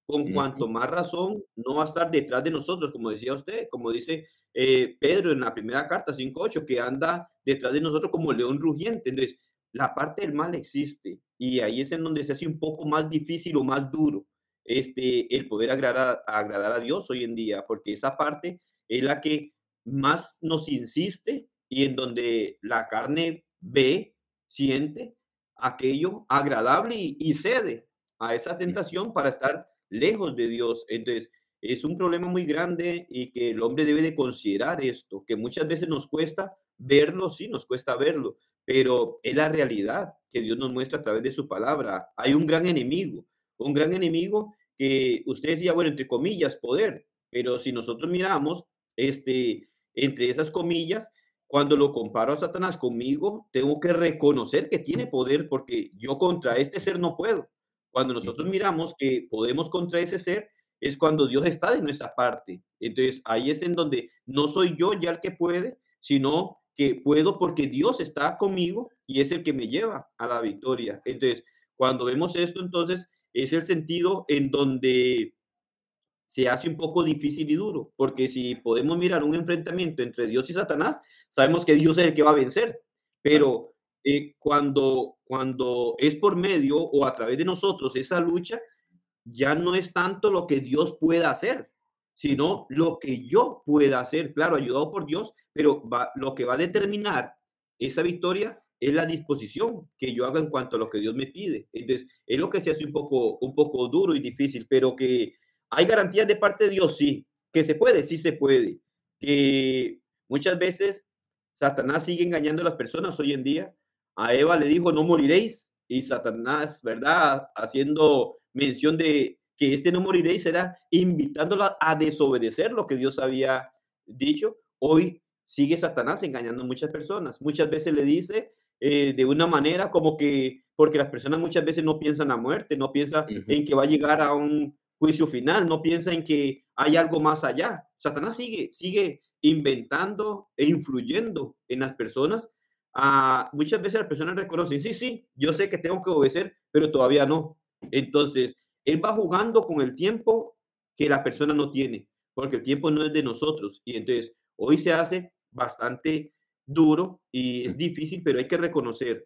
con 0.05 0.33
cuanto 0.33 0.67
más 0.67 0.91
razón 0.91 1.43
no 1.55 1.77
va 1.77 1.85
a 1.85 1.87
estar 1.87 2.11
detrás 2.11 2.43
de 2.43 2.51
nosotros, 2.51 2.93
como 2.93 3.11
decía 3.11 3.35
usted, 3.35 3.69
como 3.71 3.93
dice 3.93 4.27
eh, 4.53 4.97
Pedro 5.01 5.33
en 5.33 5.41
la 5.41 5.55
primera 5.55 5.87
carta 5.87 6.13
5.8, 6.13 6.67
que 6.67 6.81
anda 6.81 7.31
detrás 7.45 7.73
de 7.73 7.81
nosotros 7.81 8.11
como 8.11 8.33
león 8.33 8.59
rugiente. 8.59 9.11
Entonces, 9.11 9.39
la 9.73 9.95
parte 9.95 10.23
del 10.23 10.35
mal 10.35 10.55
existe 10.55 11.21
y 11.39 11.61
ahí 11.61 11.81
es 11.81 11.93
en 11.93 12.03
donde 12.03 12.25
se 12.25 12.33
hace 12.33 12.47
un 12.47 12.59
poco 12.59 12.87
más 12.87 13.09
difícil 13.09 13.57
o 13.57 13.65
más 13.65 13.91
duro 13.91 14.27
este, 14.65 15.35
el 15.35 15.49
poder 15.49 15.71
agradar, 15.71 16.23
agradar 16.27 16.73
a 16.73 16.81
Dios 16.81 17.11
hoy 17.11 17.25
en 17.25 17.35
día, 17.35 17.65
porque 17.67 17.93
esa 17.93 18.17
parte 18.17 18.61
es 18.89 19.03
la 19.03 19.21
que 19.21 19.55
más 19.85 20.39
nos 20.41 20.69
insiste 20.69 21.49
y 21.69 21.85
en 21.85 21.97
donde 21.97 22.59
la 22.63 22.87
carne 22.87 23.45
ve, 23.61 24.13
siente 24.53 25.15
aquello 25.57 26.27
agradable 26.29 26.95
y, 26.99 27.35
cede 27.35 27.89
a 28.19 28.35
esa 28.35 28.59
tentación 28.59 29.15
para 29.15 29.31
estar 29.31 29.67
lejos 29.89 30.37
de 30.37 30.47
Dios. 30.47 30.85
Entonces, 30.89 31.31
es 31.63 31.85
un 31.85 31.97
problema 31.97 32.29
muy 32.29 32.45
grande 32.45 33.07
y 33.09 33.31
que 33.31 33.51
el 33.51 33.63
hombre 33.63 33.87
debe 33.87 34.03
de 34.03 34.15
considerar 34.15 34.85
esto, 34.85 35.25
que 35.27 35.37
muchas 35.37 35.67
veces 35.67 35.89
nos 35.89 36.07
cuesta 36.07 36.55
verlo, 36.77 37.31
sí, 37.31 37.49
nos 37.49 37.65
cuesta 37.65 37.97
verlo, 37.97 38.37
pero 38.65 39.21
es 39.23 39.35
la 39.35 39.49
realidad 39.49 40.13
que 40.29 40.43
Dios 40.43 40.59
nos 40.59 40.71
muestra 40.71 40.99
a 40.99 41.03
través 41.03 41.23
de 41.23 41.33
su 41.33 41.49
palabra. 41.49 42.11
Hay 42.17 42.35
un 42.35 42.47
gran 42.47 42.67
enemigo, 42.67 43.25
un 43.57 43.73
gran 43.73 43.95
enemigo 43.95 44.55
que 44.77 45.23
usted 45.27 45.51
decía, 45.51 45.73
bueno, 45.73 45.89
entre 45.89 46.07
comillas, 46.07 46.57
poder, 46.57 47.07
pero 47.31 47.59
si 47.59 47.73
nosotros 47.73 48.11
miramos, 48.11 48.65
este, 48.97 49.71
entre 49.95 50.29
esas 50.29 50.51
comillas, 50.51 51.09
cuando 51.53 51.77
lo 51.77 51.93
comparo 51.93 52.33
a 52.33 52.39
Satanás 52.39 52.79
conmigo, 52.79 53.47
tengo 53.53 53.79
que 53.79 53.93
reconocer 53.93 54.71
que 54.71 54.79
tiene 54.79 55.07
poder 55.07 55.51
porque 55.51 55.91
yo 55.99 56.17
contra 56.17 56.55
este 56.57 56.81
ser 56.81 56.99
no 56.99 57.15
puedo. 57.15 57.51
Cuando 57.91 58.15
nosotros 58.15 58.49
miramos 58.49 58.95
que 58.97 59.27
podemos 59.31 59.69
contra 59.69 60.01
ese 60.01 60.19
ser, 60.19 60.47
es 60.81 60.97
cuando 60.97 61.29
Dios 61.29 61.45
está 61.45 61.75
de 61.75 61.83
nuestra 61.83 62.15
parte. 62.15 62.63
Entonces 62.81 63.21
ahí 63.27 63.51
es 63.51 63.61
en 63.61 63.75
donde 63.75 64.09
no 64.25 64.49
soy 64.49 64.77
yo 64.79 64.95
ya 64.95 65.11
el 65.11 65.21
que 65.21 65.33
puede, 65.33 65.79
sino 66.01 66.57
que 66.75 66.95
puedo 66.95 67.39
porque 67.39 67.67
Dios 67.67 68.01
está 68.01 68.39
conmigo 68.39 68.89
y 69.07 69.21
es 69.21 69.31
el 69.31 69.43
que 69.43 69.53
me 69.53 69.69
lleva 69.69 70.09
a 70.17 70.27
la 70.27 70.41
victoria. 70.41 71.03
Entonces, 71.05 71.45
cuando 71.77 72.07
vemos 72.07 72.35
esto, 72.35 72.61
entonces 72.61 73.11
es 73.35 73.53
el 73.53 73.65
sentido 73.65 74.25
en 74.29 74.51
donde 74.51 75.35
se 76.33 76.49
hace 76.49 76.67
un 76.67 76.79
poco 76.79 77.05
difícil 77.05 77.51
y 77.51 77.57
duro, 77.57 77.93
porque 77.95 78.31
si 78.31 78.55
podemos 78.55 78.97
mirar 78.97 79.23
un 79.23 79.35
enfrentamiento 79.35 80.03
entre 80.03 80.27
Dios 80.27 80.49
y 80.49 80.55
Satanás, 80.55 80.99
sabemos 81.33 81.65
que 81.65 81.75
Dios 81.75 81.99
es 81.99 82.07
el 82.07 82.15
que 82.15 82.23
va 82.23 82.31
a 82.31 82.35
vencer, 82.35 82.81
pero 83.23 83.65
eh, 84.05 84.35
cuando, 84.39 85.17
cuando 85.25 85.97
es 85.99 86.17
por 86.17 86.37
medio 86.37 86.79
o 86.79 87.07
a 87.07 87.15
través 87.15 87.39
de 87.39 87.45
nosotros 87.45 87.97
esa 87.97 88.21
lucha, 88.21 88.61
ya 89.25 89.55
no 89.55 89.75
es 89.75 89.93
tanto 89.93 90.31
lo 90.31 90.47
que 90.47 90.61
Dios 90.61 90.97
pueda 91.01 91.31
hacer, 91.31 91.73
sino 92.15 92.67
lo 92.69 92.99
que 92.99 93.27
yo 93.27 93.63
pueda 93.65 94.01
hacer, 94.01 94.35
claro, 94.35 94.57
ayudado 94.57 94.91
por 94.91 95.07
Dios, 95.07 95.33
pero 95.53 95.83
lo 96.17 96.35
que 96.35 96.45
va 96.45 96.55
a 96.55 96.59
determinar 96.59 97.35
esa 97.79 98.03
victoria 98.03 98.63
es 98.79 98.93
la 98.93 99.07
disposición 99.07 99.89
que 99.97 100.13
yo 100.13 100.27
haga 100.27 100.41
en 100.41 100.51
cuanto 100.51 100.77
a 100.77 100.79
lo 100.79 100.91
que 100.91 100.99
Dios 100.99 101.15
me 101.15 101.29
pide. 101.29 101.67
Entonces, 101.73 102.23
es 102.27 102.39
lo 102.39 102.51
que 102.51 102.61
se 102.61 102.73
hace 102.73 102.85
un 102.85 102.93
poco, 102.93 103.39
un 103.39 103.55
poco 103.55 103.89
duro 103.89 104.15
y 104.15 104.21
difícil, 104.21 104.67
pero 104.69 104.95
que 104.95 105.33
hay 105.71 105.87
garantías 105.87 106.27
de 106.27 106.37
parte 106.37 106.65
de 106.65 106.71
Dios, 106.71 106.97
sí, 106.97 107.25
que 107.53 107.65
se 107.65 107.77
puede, 107.77 108.03
sí 108.03 108.19
se 108.19 108.33
puede. 108.33 108.81
Que 109.19 110.01
muchas 110.29 110.59
veces 110.59 111.07
Satanás 111.53 112.05
sigue 112.05 112.25
engañando 112.25 112.63
a 112.63 112.65
las 112.65 112.75
personas 112.75 113.19
hoy 113.21 113.33
en 113.33 113.45
día. 113.45 113.75
A 114.17 114.35
Eva 114.35 114.57
le 114.57 114.67
dijo, 114.67 114.93
no 114.93 115.05
moriréis, 115.05 115.73
y 115.89 116.03
Satanás, 116.03 116.81
¿verdad? 116.83 117.49
Haciendo 117.55 118.37
mención 118.55 118.97
de 118.97 119.39
que 119.57 119.75
este 119.75 119.93
no 119.93 120.01
moriréis, 120.01 120.43
será 120.43 120.79
invitándola 120.91 121.77
a 121.81 121.95
desobedecer 121.97 122.73
lo 122.73 122.87
que 122.87 122.97
Dios 122.97 123.19
había 123.19 123.69
dicho. 124.07 124.57
Hoy 124.81 125.23
sigue 125.47 125.77
Satanás 125.77 126.23
engañando 126.23 126.63
a 126.63 126.67
muchas 126.67 126.91
personas. 126.91 127.41
Muchas 127.41 127.69
veces 127.71 127.93
le 127.93 128.05
dice 128.05 128.55
eh, 128.81 129.13
de 129.15 129.25
una 129.25 129.47
manera 129.47 129.91
como 129.91 130.17
que, 130.17 130.65
porque 130.75 130.99
las 130.99 131.09
personas 131.09 131.39
muchas 131.39 131.65
veces 131.65 131.85
no 131.85 131.99
piensan 131.99 132.31
a 132.31 132.37
muerte, 132.37 132.77
no 132.77 132.91
piensan 132.91 133.27
en 133.29 133.65
que 133.65 133.75
va 133.75 133.83
a 133.83 133.87
llegar 133.87 134.21
a 134.21 134.35
un 134.35 134.77
juicio 134.99 135.27
final, 135.27 135.69
no 135.69 135.83
piensan 135.83 136.15
en 136.15 136.25
que 136.25 136.65
hay 136.75 136.97
algo 136.97 137.21
más 137.21 137.45
allá. 137.45 137.85
Satanás 137.97 138.37
sigue, 138.37 138.71
sigue 138.73 139.23
inventando 139.43 140.49
e 140.57 140.67
influyendo 140.67 141.57
en 141.69 141.81
las 141.81 141.95
personas. 141.95 142.49
Ah, 142.95 143.51
muchas 143.53 143.81
veces 143.83 144.01
las 144.01 144.09
personas 144.09 144.37
reconocen, 144.37 144.81
sí, 144.81 144.95
sí, 144.95 145.25
yo 145.35 145.53
sé 145.53 145.69
que 145.69 145.79
tengo 145.79 146.03
que 146.03 146.11
obedecer, 146.11 146.57
pero 146.71 146.91
todavía 146.91 147.27
no. 147.27 147.55
Entonces, 147.91 148.57
él 148.85 149.05
va 149.05 149.15
jugando 149.15 149.67
con 149.67 149.81
el 149.81 149.95
tiempo 149.95 150.57
que 150.97 151.09
la 151.09 151.23
persona 151.23 151.55
no 151.55 151.71
tiene, 151.71 152.07
porque 152.35 152.57
el 152.57 152.63
tiempo 152.63 152.91
no 152.91 153.05
es 153.05 153.13
de 153.13 153.23
nosotros. 153.23 153.83
Y 153.85 153.97
entonces, 153.97 154.33
hoy 154.57 154.79
se 154.79 154.93
hace 154.93 155.33
bastante 155.51 156.33
duro 156.65 157.21
y 157.31 157.67
es 157.67 157.77
difícil, 157.77 158.23
pero 158.23 158.39
hay 158.39 158.47
que 158.47 158.57
reconocer, 158.57 159.25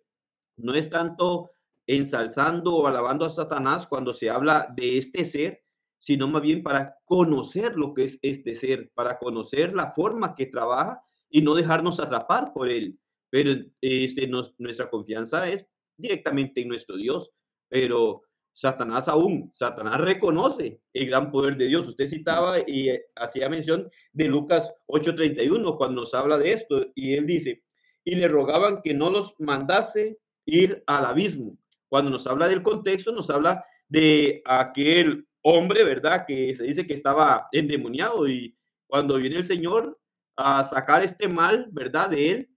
no 0.56 0.74
es 0.74 0.88
tanto 0.88 1.50
ensalzando 1.86 2.74
o 2.74 2.86
alabando 2.86 3.26
a 3.26 3.30
Satanás 3.30 3.86
cuando 3.86 4.12
se 4.12 4.30
habla 4.30 4.72
de 4.74 4.98
este 4.98 5.24
ser, 5.24 5.62
sino 6.06 6.28
más 6.28 6.40
bien 6.40 6.62
para 6.62 6.98
conocer 7.04 7.74
lo 7.74 7.92
que 7.92 8.04
es 8.04 8.20
este 8.22 8.54
ser, 8.54 8.86
para 8.94 9.18
conocer 9.18 9.74
la 9.74 9.90
forma 9.90 10.36
que 10.36 10.46
trabaja 10.46 11.02
y 11.28 11.42
no 11.42 11.52
dejarnos 11.56 11.98
atrapar 11.98 12.52
por 12.54 12.68
él. 12.68 12.96
Pero 13.28 13.52
este, 13.80 14.28
nuestra 14.28 14.88
confianza 14.88 15.50
es 15.50 15.66
directamente 15.96 16.60
en 16.60 16.68
nuestro 16.68 16.96
Dios. 16.96 17.32
Pero 17.68 18.20
Satanás 18.52 19.08
aún, 19.08 19.50
Satanás 19.52 20.00
reconoce 20.00 20.78
el 20.92 21.06
gran 21.08 21.32
poder 21.32 21.56
de 21.56 21.66
Dios. 21.66 21.88
Usted 21.88 22.08
citaba 22.08 22.60
y 22.64 22.96
hacía 23.16 23.48
mención 23.48 23.90
de 24.12 24.28
Lucas 24.28 24.70
8:31 24.86 25.76
cuando 25.76 26.02
nos 26.02 26.14
habla 26.14 26.38
de 26.38 26.52
esto 26.52 26.86
y 26.94 27.14
él 27.14 27.26
dice, 27.26 27.60
y 28.04 28.14
le 28.14 28.28
rogaban 28.28 28.80
que 28.80 28.94
no 28.94 29.10
los 29.10 29.34
mandase 29.40 30.18
ir 30.44 30.84
al 30.86 31.06
abismo. 31.06 31.58
Cuando 31.88 32.12
nos 32.12 32.28
habla 32.28 32.46
del 32.46 32.62
contexto, 32.62 33.10
nos 33.10 33.28
habla 33.28 33.64
de 33.88 34.40
aquel 34.44 35.26
hombre, 35.48 35.84
¿verdad? 35.84 36.24
Que 36.26 36.52
se 36.56 36.64
dice 36.64 36.88
que 36.88 36.94
estaba 36.94 37.46
endemoniado 37.52 38.26
y 38.28 38.58
cuando 38.88 39.16
viene 39.16 39.36
el 39.36 39.44
Señor 39.44 39.96
a 40.36 40.64
sacar 40.64 41.04
este 41.04 41.28
mal, 41.28 41.68
¿verdad? 41.70 42.10
De 42.10 42.30
él, 42.30 42.50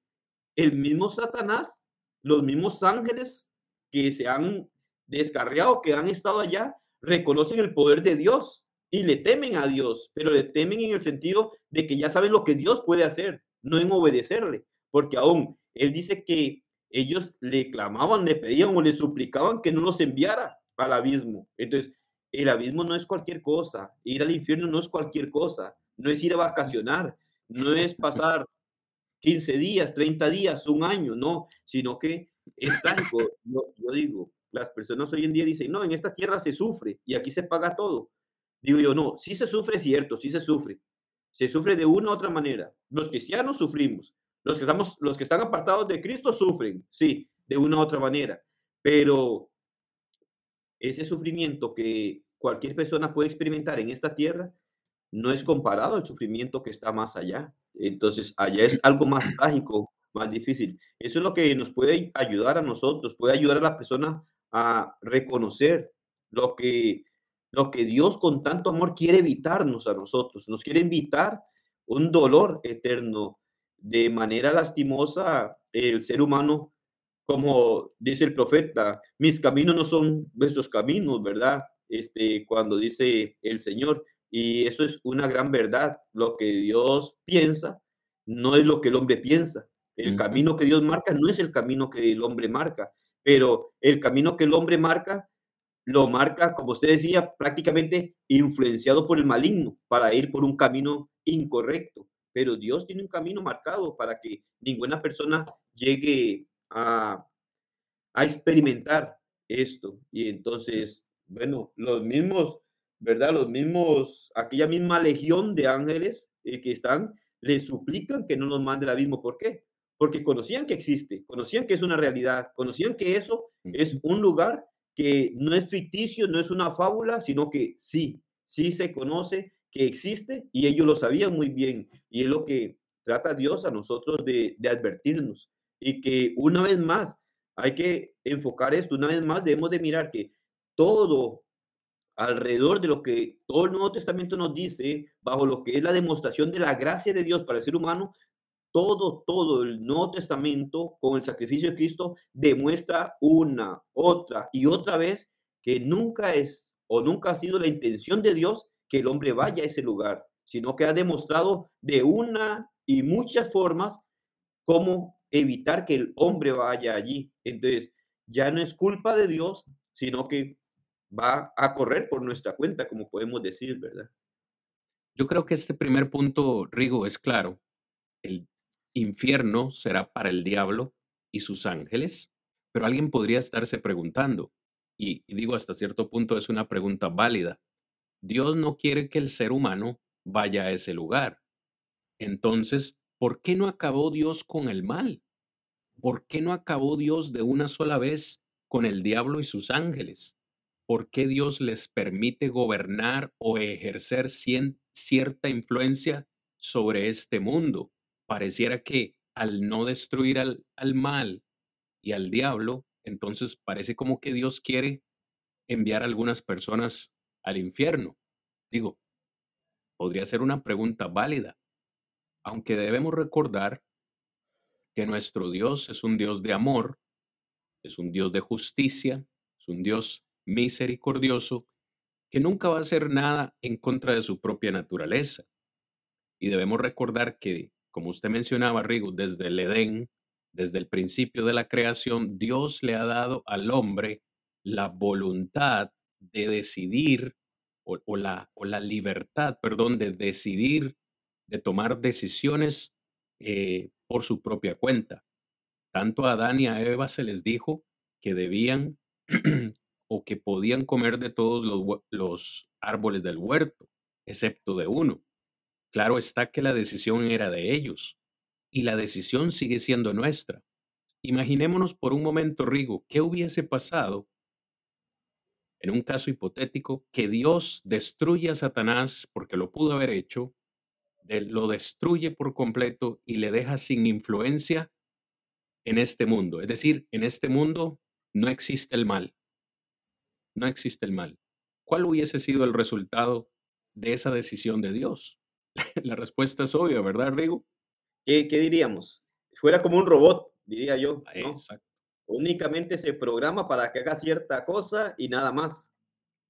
el 0.56 0.72
mismo 0.72 1.12
Satanás, 1.12 1.80
los 2.24 2.42
mismos 2.42 2.82
ángeles 2.82 3.62
que 3.92 4.12
se 4.12 4.28
han 4.28 4.68
descarriado, 5.06 5.82
que 5.82 5.94
han 5.94 6.08
estado 6.08 6.40
allá, 6.40 6.74
reconocen 7.00 7.60
el 7.60 7.76
poder 7.76 8.02
de 8.02 8.16
Dios 8.16 8.66
y 8.90 9.04
le 9.04 9.18
temen 9.18 9.56
a 9.56 9.68
Dios, 9.68 10.10
pero 10.16 10.32
le 10.32 10.42
temen 10.42 10.82
en 10.82 10.94
el 10.96 11.02
sentido 11.02 11.52
de 11.70 11.86
que 11.86 11.96
ya 11.96 12.10
saben 12.10 12.32
lo 12.32 12.44
que 12.44 12.56
Dios 12.56 12.82
puede 12.88 13.04
hacer, 13.04 13.44
no 13.62 13.78
en 13.78 13.92
obedecerle, 13.92 14.66
porque 14.90 15.18
aún 15.18 15.60
él 15.76 15.94
dice 15.94 16.24
que 16.24 16.64
ellos 16.90 17.36
le 17.40 17.70
clamaban, 17.70 18.26
le 18.26 18.34
pedían 18.34 18.76
o 18.76 18.82
le 18.82 18.94
suplicaban 18.94 19.62
que 19.62 19.72
no 19.72 19.82
los 19.82 20.02
enviara 20.02 20.58
al 20.76 20.94
abismo. 20.94 21.48
Entonces, 21.56 21.99
el 22.32 22.50
abismo 22.50 22.84
no 22.84 22.96
es 22.96 23.06
cualquier 23.06 23.42
cosa, 23.42 23.96
ir 24.04 24.22
al 24.22 24.32
infierno 24.32 24.68
no 24.68 24.80
es 24.80 24.90
cualquier 24.90 25.30
cosa, 25.30 25.74
no 25.98 26.12
es 26.12 26.24
ir 26.24 26.34
a 26.34 26.38
vacacionar, 26.38 27.18
no 27.48 27.74
es 27.74 27.96
pasar 27.96 28.46
15 29.20 29.58
días, 29.58 29.94
30 29.94 30.30
días, 30.30 30.68
un 30.68 30.84
año, 30.84 31.16
no, 31.16 31.48
sino 31.66 31.98
que 32.00 32.30
es 32.58 32.82
trágico. 32.82 33.20
Yo, 33.44 33.92
digo, 33.92 34.30
las 34.52 34.70
personas 34.70 35.12
hoy 35.14 35.26
en 35.26 35.34
día 35.34 35.46
dicen, 35.46 35.72
no, 35.72 35.84
en 35.84 35.92
esta 35.92 36.14
tierra 36.14 36.40
se 36.40 36.54
sufre 36.54 37.00
y 37.06 37.16
aquí 37.16 37.32
se 37.32 37.44
paga 37.44 37.76
todo. 37.76 38.08
Digo 38.62 38.80
yo, 38.80 38.94
no, 38.94 39.16
sí 39.18 39.36
se 39.36 39.48
sufre, 39.48 39.78
es 39.78 39.84
cierto, 39.84 40.18
sí 40.18 40.30
se 40.30 40.42
sufre. 40.42 40.80
Se 41.32 41.48
sufre 41.48 41.78
de 41.78 41.86
una 41.86 42.10
u 42.10 42.14
otra 42.14 42.30
manera. 42.30 42.74
Los 42.90 43.08
cristianos 43.08 43.58
sufrimos. 43.58 44.14
Los 44.44 44.58
que, 44.58 44.66
estamos, 44.66 44.98
los 45.00 45.18
que 45.18 45.24
están 45.24 45.42
apartados 45.42 45.88
de 45.88 46.02
Cristo 46.02 46.34
sufren, 46.34 46.86
sí, 46.90 47.30
de 47.48 47.58
una 47.58 47.78
u 47.78 47.80
otra 47.80 48.00
manera. 48.00 48.42
Pero 48.82 49.49
ese 50.80 51.06
sufrimiento 51.06 51.74
que 51.74 52.22
cualquier 52.38 52.76
persona 52.76 53.12
puede 53.14 53.30
experimentar 53.30 53.80
en 53.80 53.90
esta 53.90 54.16
tierra 54.16 54.54
no 55.12 55.32
es 55.32 55.44
comparado 55.44 55.96
al 55.96 56.06
sufrimiento 56.06 56.62
que 56.62 56.70
está 56.70 56.92
más 56.92 57.16
allá. 57.16 57.54
Entonces, 57.76 58.34
allá 58.38 58.66
es 58.66 58.80
algo 58.84 59.06
más 59.06 59.26
trágico, 59.38 59.90
más 60.14 60.32
difícil. 60.32 60.78
Eso 61.00 61.20
es 61.20 61.24
lo 61.24 61.34
que 61.34 61.54
nos 61.56 61.72
puede 61.72 62.12
ayudar 62.14 62.58
a 62.58 62.62
nosotros, 62.62 63.16
puede 63.18 63.34
ayudar 63.34 63.58
a 63.58 63.62
la 63.62 63.78
persona 63.78 64.24
a 64.52 64.96
reconocer 65.02 65.92
lo 66.32 66.56
que, 66.56 67.04
lo 67.52 67.72
que 67.72 67.86
Dios 67.86 68.18
con 68.18 68.44
tanto 68.44 68.70
amor 68.70 68.96
quiere 68.96 69.20
evitarnos 69.20 69.88
a 69.88 69.94
nosotros. 69.94 70.48
Nos 70.48 70.64
quiere 70.64 70.82
evitar 70.82 71.44
un 71.86 72.12
dolor 72.12 72.60
eterno. 72.64 73.38
De 73.82 74.10
manera 74.10 74.52
lastimosa, 74.52 75.56
el 75.72 76.04
ser 76.04 76.22
humano, 76.22 76.70
como 77.30 77.92
dice 78.00 78.24
el 78.24 78.34
profeta, 78.34 79.00
mis 79.20 79.40
caminos 79.40 79.76
no 79.76 79.86
son 79.86 80.26
vuestros 80.34 80.68
caminos, 80.68 81.22
¿verdad? 81.22 81.62
Este, 81.88 82.44
cuando 82.44 82.76
dice 82.76 83.36
el 83.44 83.60
Señor, 83.60 84.04
y 84.32 84.66
eso 84.66 84.84
es 84.84 85.00
una 85.04 85.28
gran 85.28 85.52
verdad. 85.52 85.98
Lo 86.12 86.36
que 86.36 86.46
Dios 86.46 87.18
piensa 87.26 87.80
no 88.26 88.56
es 88.56 88.66
lo 88.66 88.82
que 88.82 88.90
el 88.90 88.96
hombre 88.96 89.18
piensa. 89.18 89.64
El 89.96 90.16
camino 90.16 90.56
que 90.56 90.66
Dios 90.66 90.82
marca 90.82 91.14
no 91.14 91.30
es 91.30 91.38
el 91.38 91.52
camino 91.52 91.92
que 91.92 92.14
el 92.14 92.24
hombre 92.24 92.50
marca, 92.50 92.92
pero 93.22 93.74
el 93.80 94.00
camino 94.00 94.36
que 94.36 94.46
el 94.46 94.54
hombre 94.56 94.80
marca 94.80 95.30
lo 95.86 96.08
marca, 96.08 96.56
como 96.56 96.72
usted 96.72 96.88
decía, 96.88 97.32
prácticamente 97.38 98.16
influenciado 98.28 99.06
por 99.06 99.20
el 99.20 99.26
maligno 99.26 99.78
para 99.88 100.16
ir 100.16 100.32
por 100.32 100.44
un 100.44 100.58
camino 100.58 101.12
incorrecto. 101.26 102.08
Pero 102.34 102.56
Dios 102.56 102.88
tiene 102.88 103.04
un 103.04 103.08
camino 103.08 103.44
marcado 103.44 103.96
para 103.96 104.20
que 104.20 104.42
ninguna 104.62 105.00
persona 105.00 105.46
llegue 105.76 106.48
a, 106.70 107.26
a 108.14 108.24
experimentar 108.24 109.16
esto. 109.48 109.98
Y 110.12 110.30
entonces, 110.30 111.04
bueno, 111.28 111.72
los 111.76 112.04
mismos 112.04 112.60
¿verdad? 113.00 113.34
Los 113.34 113.50
mismos, 113.50 114.32
aquella 114.36 114.68
misma 114.68 115.00
legión 115.00 115.56
de 115.56 115.68
ángeles 115.68 116.28
eh, 116.44 116.62
que 116.62 116.72
están, 116.72 117.12
le 117.42 117.60
suplican 117.60 118.28
que 118.28 118.38
no 118.38 118.46
nos 118.46 118.62
mande 118.62 118.86
el 118.86 118.92
abismo. 118.92 119.22
¿Por 119.22 119.38
qué? 119.38 119.64
Porque 119.98 120.24
conocían 120.24 120.66
que 120.66 120.74
existe, 120.74 121.24
conocían 121.26 121.66
que 121.66 121.74
es 121.74 121.82
una 121.82 121.98
realidad, 121.98 122.52
conocían 122.56 122.96
que 122.96 123.16
eso 123.16 123.52
es 123.64 123.98
un 124.02 124.22
lugar 124.22 124.66
que 124.96 125.34
no 125.36 125.54
es 125.56 125.70
ficticio, 125.70 126.28
no 126.28 126.40
es 126.40 126.52
una 126.52 126.72
fábula, 126.72 127.22
sino 127.22 127.50
que 127.50 127.76
sí, 127.78 128.22
sí 128.46 128.72
se 128.74 128.94
conoce 128.94 129.54
que 129.72 129.86
existe 129.86 130.46
y 130.52 130.68
ellos 130.68 130.86
lo 130.86 130.96
sabían 130.96 131.34
muy 131.34 131.50
bien. 131.50 131.90
Y 132.10 132.22
es 132.22 132.28
lo 132.28 132.44
que 132.44 132.78
trata 133.04 133.34
Dios 133.34 133.66
a 133.66 133.72
nosotros 133.72 134.26
de, 134.26 134.56
de 134.58 134.70
advertirnos. 134.70 135.50
Y 135.80 136.02
que 136.02 136.34
una 136.38 136.64
vez 136.64 136.80
más 136.80 137.16
hay 137.56 137.76
que 137.76 138.16
enfocar 138.24 138.74
esto, 138.74 138.96
una 138.96 139.08
vez 139.08 139.22
más 139.22 139.44
debemos 139.44 139.70
de 139.70 139.80
mirar 139.80 140.12
que 140.12 140.34
todo 140.76 141.44
alrededor 142.16 142.82
de 142.82 142.90
lo 142.90 143.02
que 143.02 143.38
todo 143.48 143.66
el 143.66 143.72
Nuevo 143.72 143.92
Testamento 143.92 144.36
nos 144.36 144.54
dice, 144.54 145.08
bajo 145.22 145.46
lo 145.46 145.64
que 145.64 145.78
es 145.78 145.84
la 145.84 145.94
demostración 145.94 146.52
de 146.52 146.60
la 146.60 146.76
gracia 146.76 147.14
de 147.14 147.24
Dios 147.24 147.44
para 147.44 147.60
el 147.60 147.64
ser 147.64 147.76
humano, 147.76 148.14
todo, 148.72 149.24
todo 149.26 149.64
el 149.64 149.86
Nuevo 149.86 150.12
Testamento 150.12 150.92
con 151.00 151.16
el 151.16 151.24
sacrificio 151.24 151.70
de 151.70 151.76
Cristo 151.76 152.16
demuestra 152.34 153.14
una, 153.22 153.82
otra 153.94 154.50
y 154.54 154.66
otra 154.66 154.98
vez 154.98 155.30
que 155.62 155.80
nunca 155.80 156.34
es 156.34 156.74
o 156.88 157.02
nunca 157.02 157.32
ha 157.32 157.36
sido 157.36 157.60
la 157.60 157.68
intención 157.68 158.22
de 158.22 158.34
Dios 158.34 158.68
que 158.90 159.00
el 159.00 159.08
hombre 159.08 159.32
vaya 159.32 159.64
a 159.64 159.68
ese 159.68 159.82
lugar, 159.82 160.26
sino 160.46 160.76
que 160.76 160.86
ha 160.86 160.94
demostrado 160.94 161.70
de 161.82 162.04
una 162.04 162.70
y 162.86 163.04
muchas 163.04 163.52
formas 163.52 164.08
cómo 164.66 165.14
evitar 165.32 165.86
que 165.86 165.96
el 165.96 166.14
hombre 166.16 166.52
vaya 166.52 166.96
allí. 166.96 167.32
Entonces, 167.44 167.94
ya 168.26 168.52
no 168.52 168.62
es 168.62 168.74
culpa 168.74 169.16
de 169.16 169.28
Dios, 169.28 169.66
sino 169.94 170.28
que 170.28 170.58
va 171.18 171.54
a 171.58 171.74
correr 171.74 172.10
por 172.10 172.22
nuestra 172.22 172.56
cuenta, 172.56 172.88
como 172.88 173.10
podemos 173.10 173.42
decir, 173.42 173.80
¿verdad? 173.80 174.10
Yo 175.16 175.28
creo 175.28 175.46
que 175.46 175.54
este 175.54 175.74
primer 175.74 176.10
punto, 176.10 176.66
Rigo, 176.72 177.06
es 177.06 177.18
claro. 177.18 177.60
El 178.22 178.48
infierno 178.94 179.72
será 179.72 180.12
para 180.12 180.30
el 180.30 180.44
diablo 180.44 180.94
y 181.32 181.42
sus 181.42 181.66
ángeles, 181.66 182.32
pero 182.72 182.86
alguien 182.86 183.10
podría 183.10 183.40
estarse 183.40 183.80
preguntando, 183.80 184.54
y, 184.98 185.24
digo 185.34 185.56
hasta 185.56 185.74
cierto 185.74 186.10
punto 186.10 186.38
es 186.38 186.50
una 186.50 186.68
pregunta 186.68 187.10
válida, 187.10 187.60
Dios 188.22 188.56
no 188.56 188.76
quiere 188.76 189.10
que 189.10 189.20
el 189.20 189.30
ser 189.30 189.52
humano 189.52 190.00
vaya 190.26 190.64
a 190.64 190.72
ese 190.72 190.94
lugar. 190.94 191.42
Entonces, 192.20 192.98
¿por 193.20 193.44
qué 193.44 193.56
no 193.56 193.68
acabó 193.68 194.10
Dios 194.10 194.44
con 194.44 194.70
el 194.70 194.82
mal? 194.82 195.22
¿Por 196.02 196.26
qué 196.28 196.42
no 196.42 196.54
acabó 196.54 196.98
Dios 196.98 197.32
de 197.34 197.44
una 197.44 197.68
sola 197.68 198.00
vez 198.00 198.42
con 198.68 198.88
el 198.88 199.04
diablo 199.04 199.40
y 199.40 199.44
sus 199.44 199.70
ángeles? 199.70 200.40
por 200.90 201.12
qué 201.12 201.28
Dios 201.28 201.62
les 201.62 201.88
permite 201.88 202.48
gobernar 202.48 203.32
o 203.38 203.60
ejercer 203.60 204.28
cierta 204.28 205.48
influencia 205.48 206.28
sobre 206.58 207.10
este 207.10 207.40
mundo. 207.40 207.92
Pareciera 208.26 208.82
que 208.82 209.16
al 209.36 209.70
no 209.70 209.86
destruir 209.86 210.40
al, 210.40 210.66
al 210.76 210.96
mal 210.96 211.44
y 212.02 212.14
al 212.14 212.32
diablo, 212.32 212.88
entonces 213.04 213.56
parece 213.56 213.96
como 213.96 214.20
que 214.20 214.34
Dios 214.34 214.62
quiere 214.62 215.04
enviar 215.68 216.02
a 216.02 216.06
algunas 216.06 216.42
personas 216.42 217.14
al 217.44 217.58
infierno. 217.58 218.18
Digo, 218.72 218.96
podría 219.96 220.26
ser 220.26 220.42
una 220.42 220.64
pregunta 220.64 221.08
válida, 221.08 221.60
aunque 222.50 222.76
debemos 222.76 223.14
recordar 223.14 223.84
que 224.96 225.06
nuestro 225.06 225.52
Dios 225.52 225.90
es 225.90 226.04
un 226.04 226.18
Dios 226.18 226.42
de 226.42 226.54
amor, 226.54 227.00
es 227.84 228.00
un 228.00 228.12
Dios 228.12 228.32
de 228.32 228.40
justicia, 228.40 229.24
es 229.60 229.68
un 229.68 229.84
Dios 229.84 230.28
misericordioso 230.46 231.66
que 232.32 232.40
nunca 232.40 232.68
va 232.70 232.78
a 232.78 232.82
hacer 232.82 233.10
nada 233.10 233.56
en 233.62 233.78
contra 233.78 234.16
de 234.16 234.24
su 234.24 234.40
propia 234.40 234.72
naturaleza. 234.72 235.44
Y 236.40 236.50
debemos 236.50 236.80
recordar 236.80 237.38
que, 237.38 237.72
como 237.92 238.10
usted 238.10 238.30
mencionaba, 238.30 238.82
Rigo, 238.82 239.12
desde 239.12 239.48
el 239.48 239.60
Edén, 239.60 240.10
desde 240.52 240.80
el 240.80 240.88
principio 240.88 241.46
de 241.46 241.54
la 241.54 241.68
creación, 241.68 242.40
Dios 242.40 242.82
le 242.82 242.96
ha 242.96 243.06
dado 243.06 243.44
al 243.46 243.70
hombre 243.70 244.22
la 244.64 244.88
voluntad 244.88 245.92
de 246.20 246.48
decidir 246.48 247.36
o, 247.84 248.18
la, 248.18 248.48
o 248.56 248.66
la, 248.66 248.80
libertad, 248.80 249.58
perdón, 249.62 249.98
de 249.98 250.12
decidir, 250.12 250.96
de 251.50 251.60
tomar 251.60 252.00
decisiones 252.00 252.94
eh, 253.40 253.90
por 254.08 254.24
su 254.24 254.42
propia 254.42 254.76
cuenta. 254.76 255.26
Tanto 255.92 256.26
a 256.26 256.34
Adán 256.34 256.60
y 256.60 256.68
a 256.68 256.82
Eva 256.82 257.08
se 257.08 257.24
les 257.24 257.44
dijo 257.44 257.84
que 258.22 258.34
debían 258.34 258.98
o 260.08 260.24
que 260.24 260.38
podían 260.38 260.86
comer 260.86 261.18
de 261.20 261.30
todos 261.30 261.66
los, 262.12 262.70
árboles 262.82 263.24
del 263.24 263.38
huerto, 263.38 263.90
excepto 264.26 264.78
de 264.78 264.88
uno. 264.88 265.22
Claro 265.92 266.18
está 266.18 266.52
que 266.52 266.62
la 266.62 266.74
decisión 266.74 267.26
era 267.26 267.50
de 267.50 267.74
ellos 267.74 268.18
y 268.72 268.84
la 268.84 268.96
decisión 268.96 269.52
sigue 269.52 269.80
siendo 269.80 270.14
nuestra. 270.14 270.64
Imaginémonos 271.22 271.94
por 271.94 272.14
un 272.14 272.24
momento, 272.24 272.66
Rigo, 272.66 273.06
qué 273.10 273.22
hubiese 273.22 273.64
pasado 273.64 274.30
en 275.82 275.92
un 275.92 276.02
caso 276.02 276.30
hipotético, 276.30 277.06
que 277.12 277.28
Dios 277.28 277.82
destruye 277.86 278.50
a 278.50 278.56
Satanás 278.56 279.30
porque 279.34 279.58
lo 279.58 279.72
pudo 279.72 279.94
haber 279.94 280.10
hecho, 280.10 280.54
lo 281.30 281.68
destruye 281.68 282.32
por 282.32 282.54
completo 282.54 283.22
y 283.26 283.38
le 283.38 283.52
deja 283.52 283.78
sin 283.78 284.08
influencia 284.08 284.92
en 285.86 285.98
este 285.98 286.26
mundo. 286.26 286.62
Es 286.62 286.68
decir, 286.68 287.08
en 287.12 287.24
este 287.24 287.50
mundo 287.50 288.00
no 288.34 288.50
existe 288.50 288.96
el 288.96 289.06
mal. 289.06 289.34
No 290.56 290.68
existe 290.68 291.06
el 291.06 291.12
mal. 291.12 291.38
¿Cuál 291.86 292.06
hubiese 292.06 292.40
sido 292.40 292.64
el 292.64 292.74
resultado 292.74 293.50
de 293.96 294.14
esa 294.14 294.32
decisión 294.32 294.82
de 294.82 294.92
Dios? 294.92 295.40
La 296.04 296.16
respuesta 296.16 296.64
es 296.64 296.76
obvia, 296.76 297.02
¿verdad, 297.02 297.34
Rigo? 297.34 297.66
¿Qué, 298.26 298.48
diríamos? 298.50 299.24
Fuera 299.56 299.82
como 299.82 299.98
un 299.98 300.06
robot, 300.06 300.52
diría 300.66 300.98
yo. 300.98 301.24
Únicamente 302.28 302.98
se 302.98 303.14
programa 303.14 303.68
para 303.68 303.92
que 303.92 304.00
haga 304.00 304.16
cierta 304.16 304.66
cosa 304.66 305.16
y 305.18 305.30
nada 305.30 305.52
más. 305.52 305.92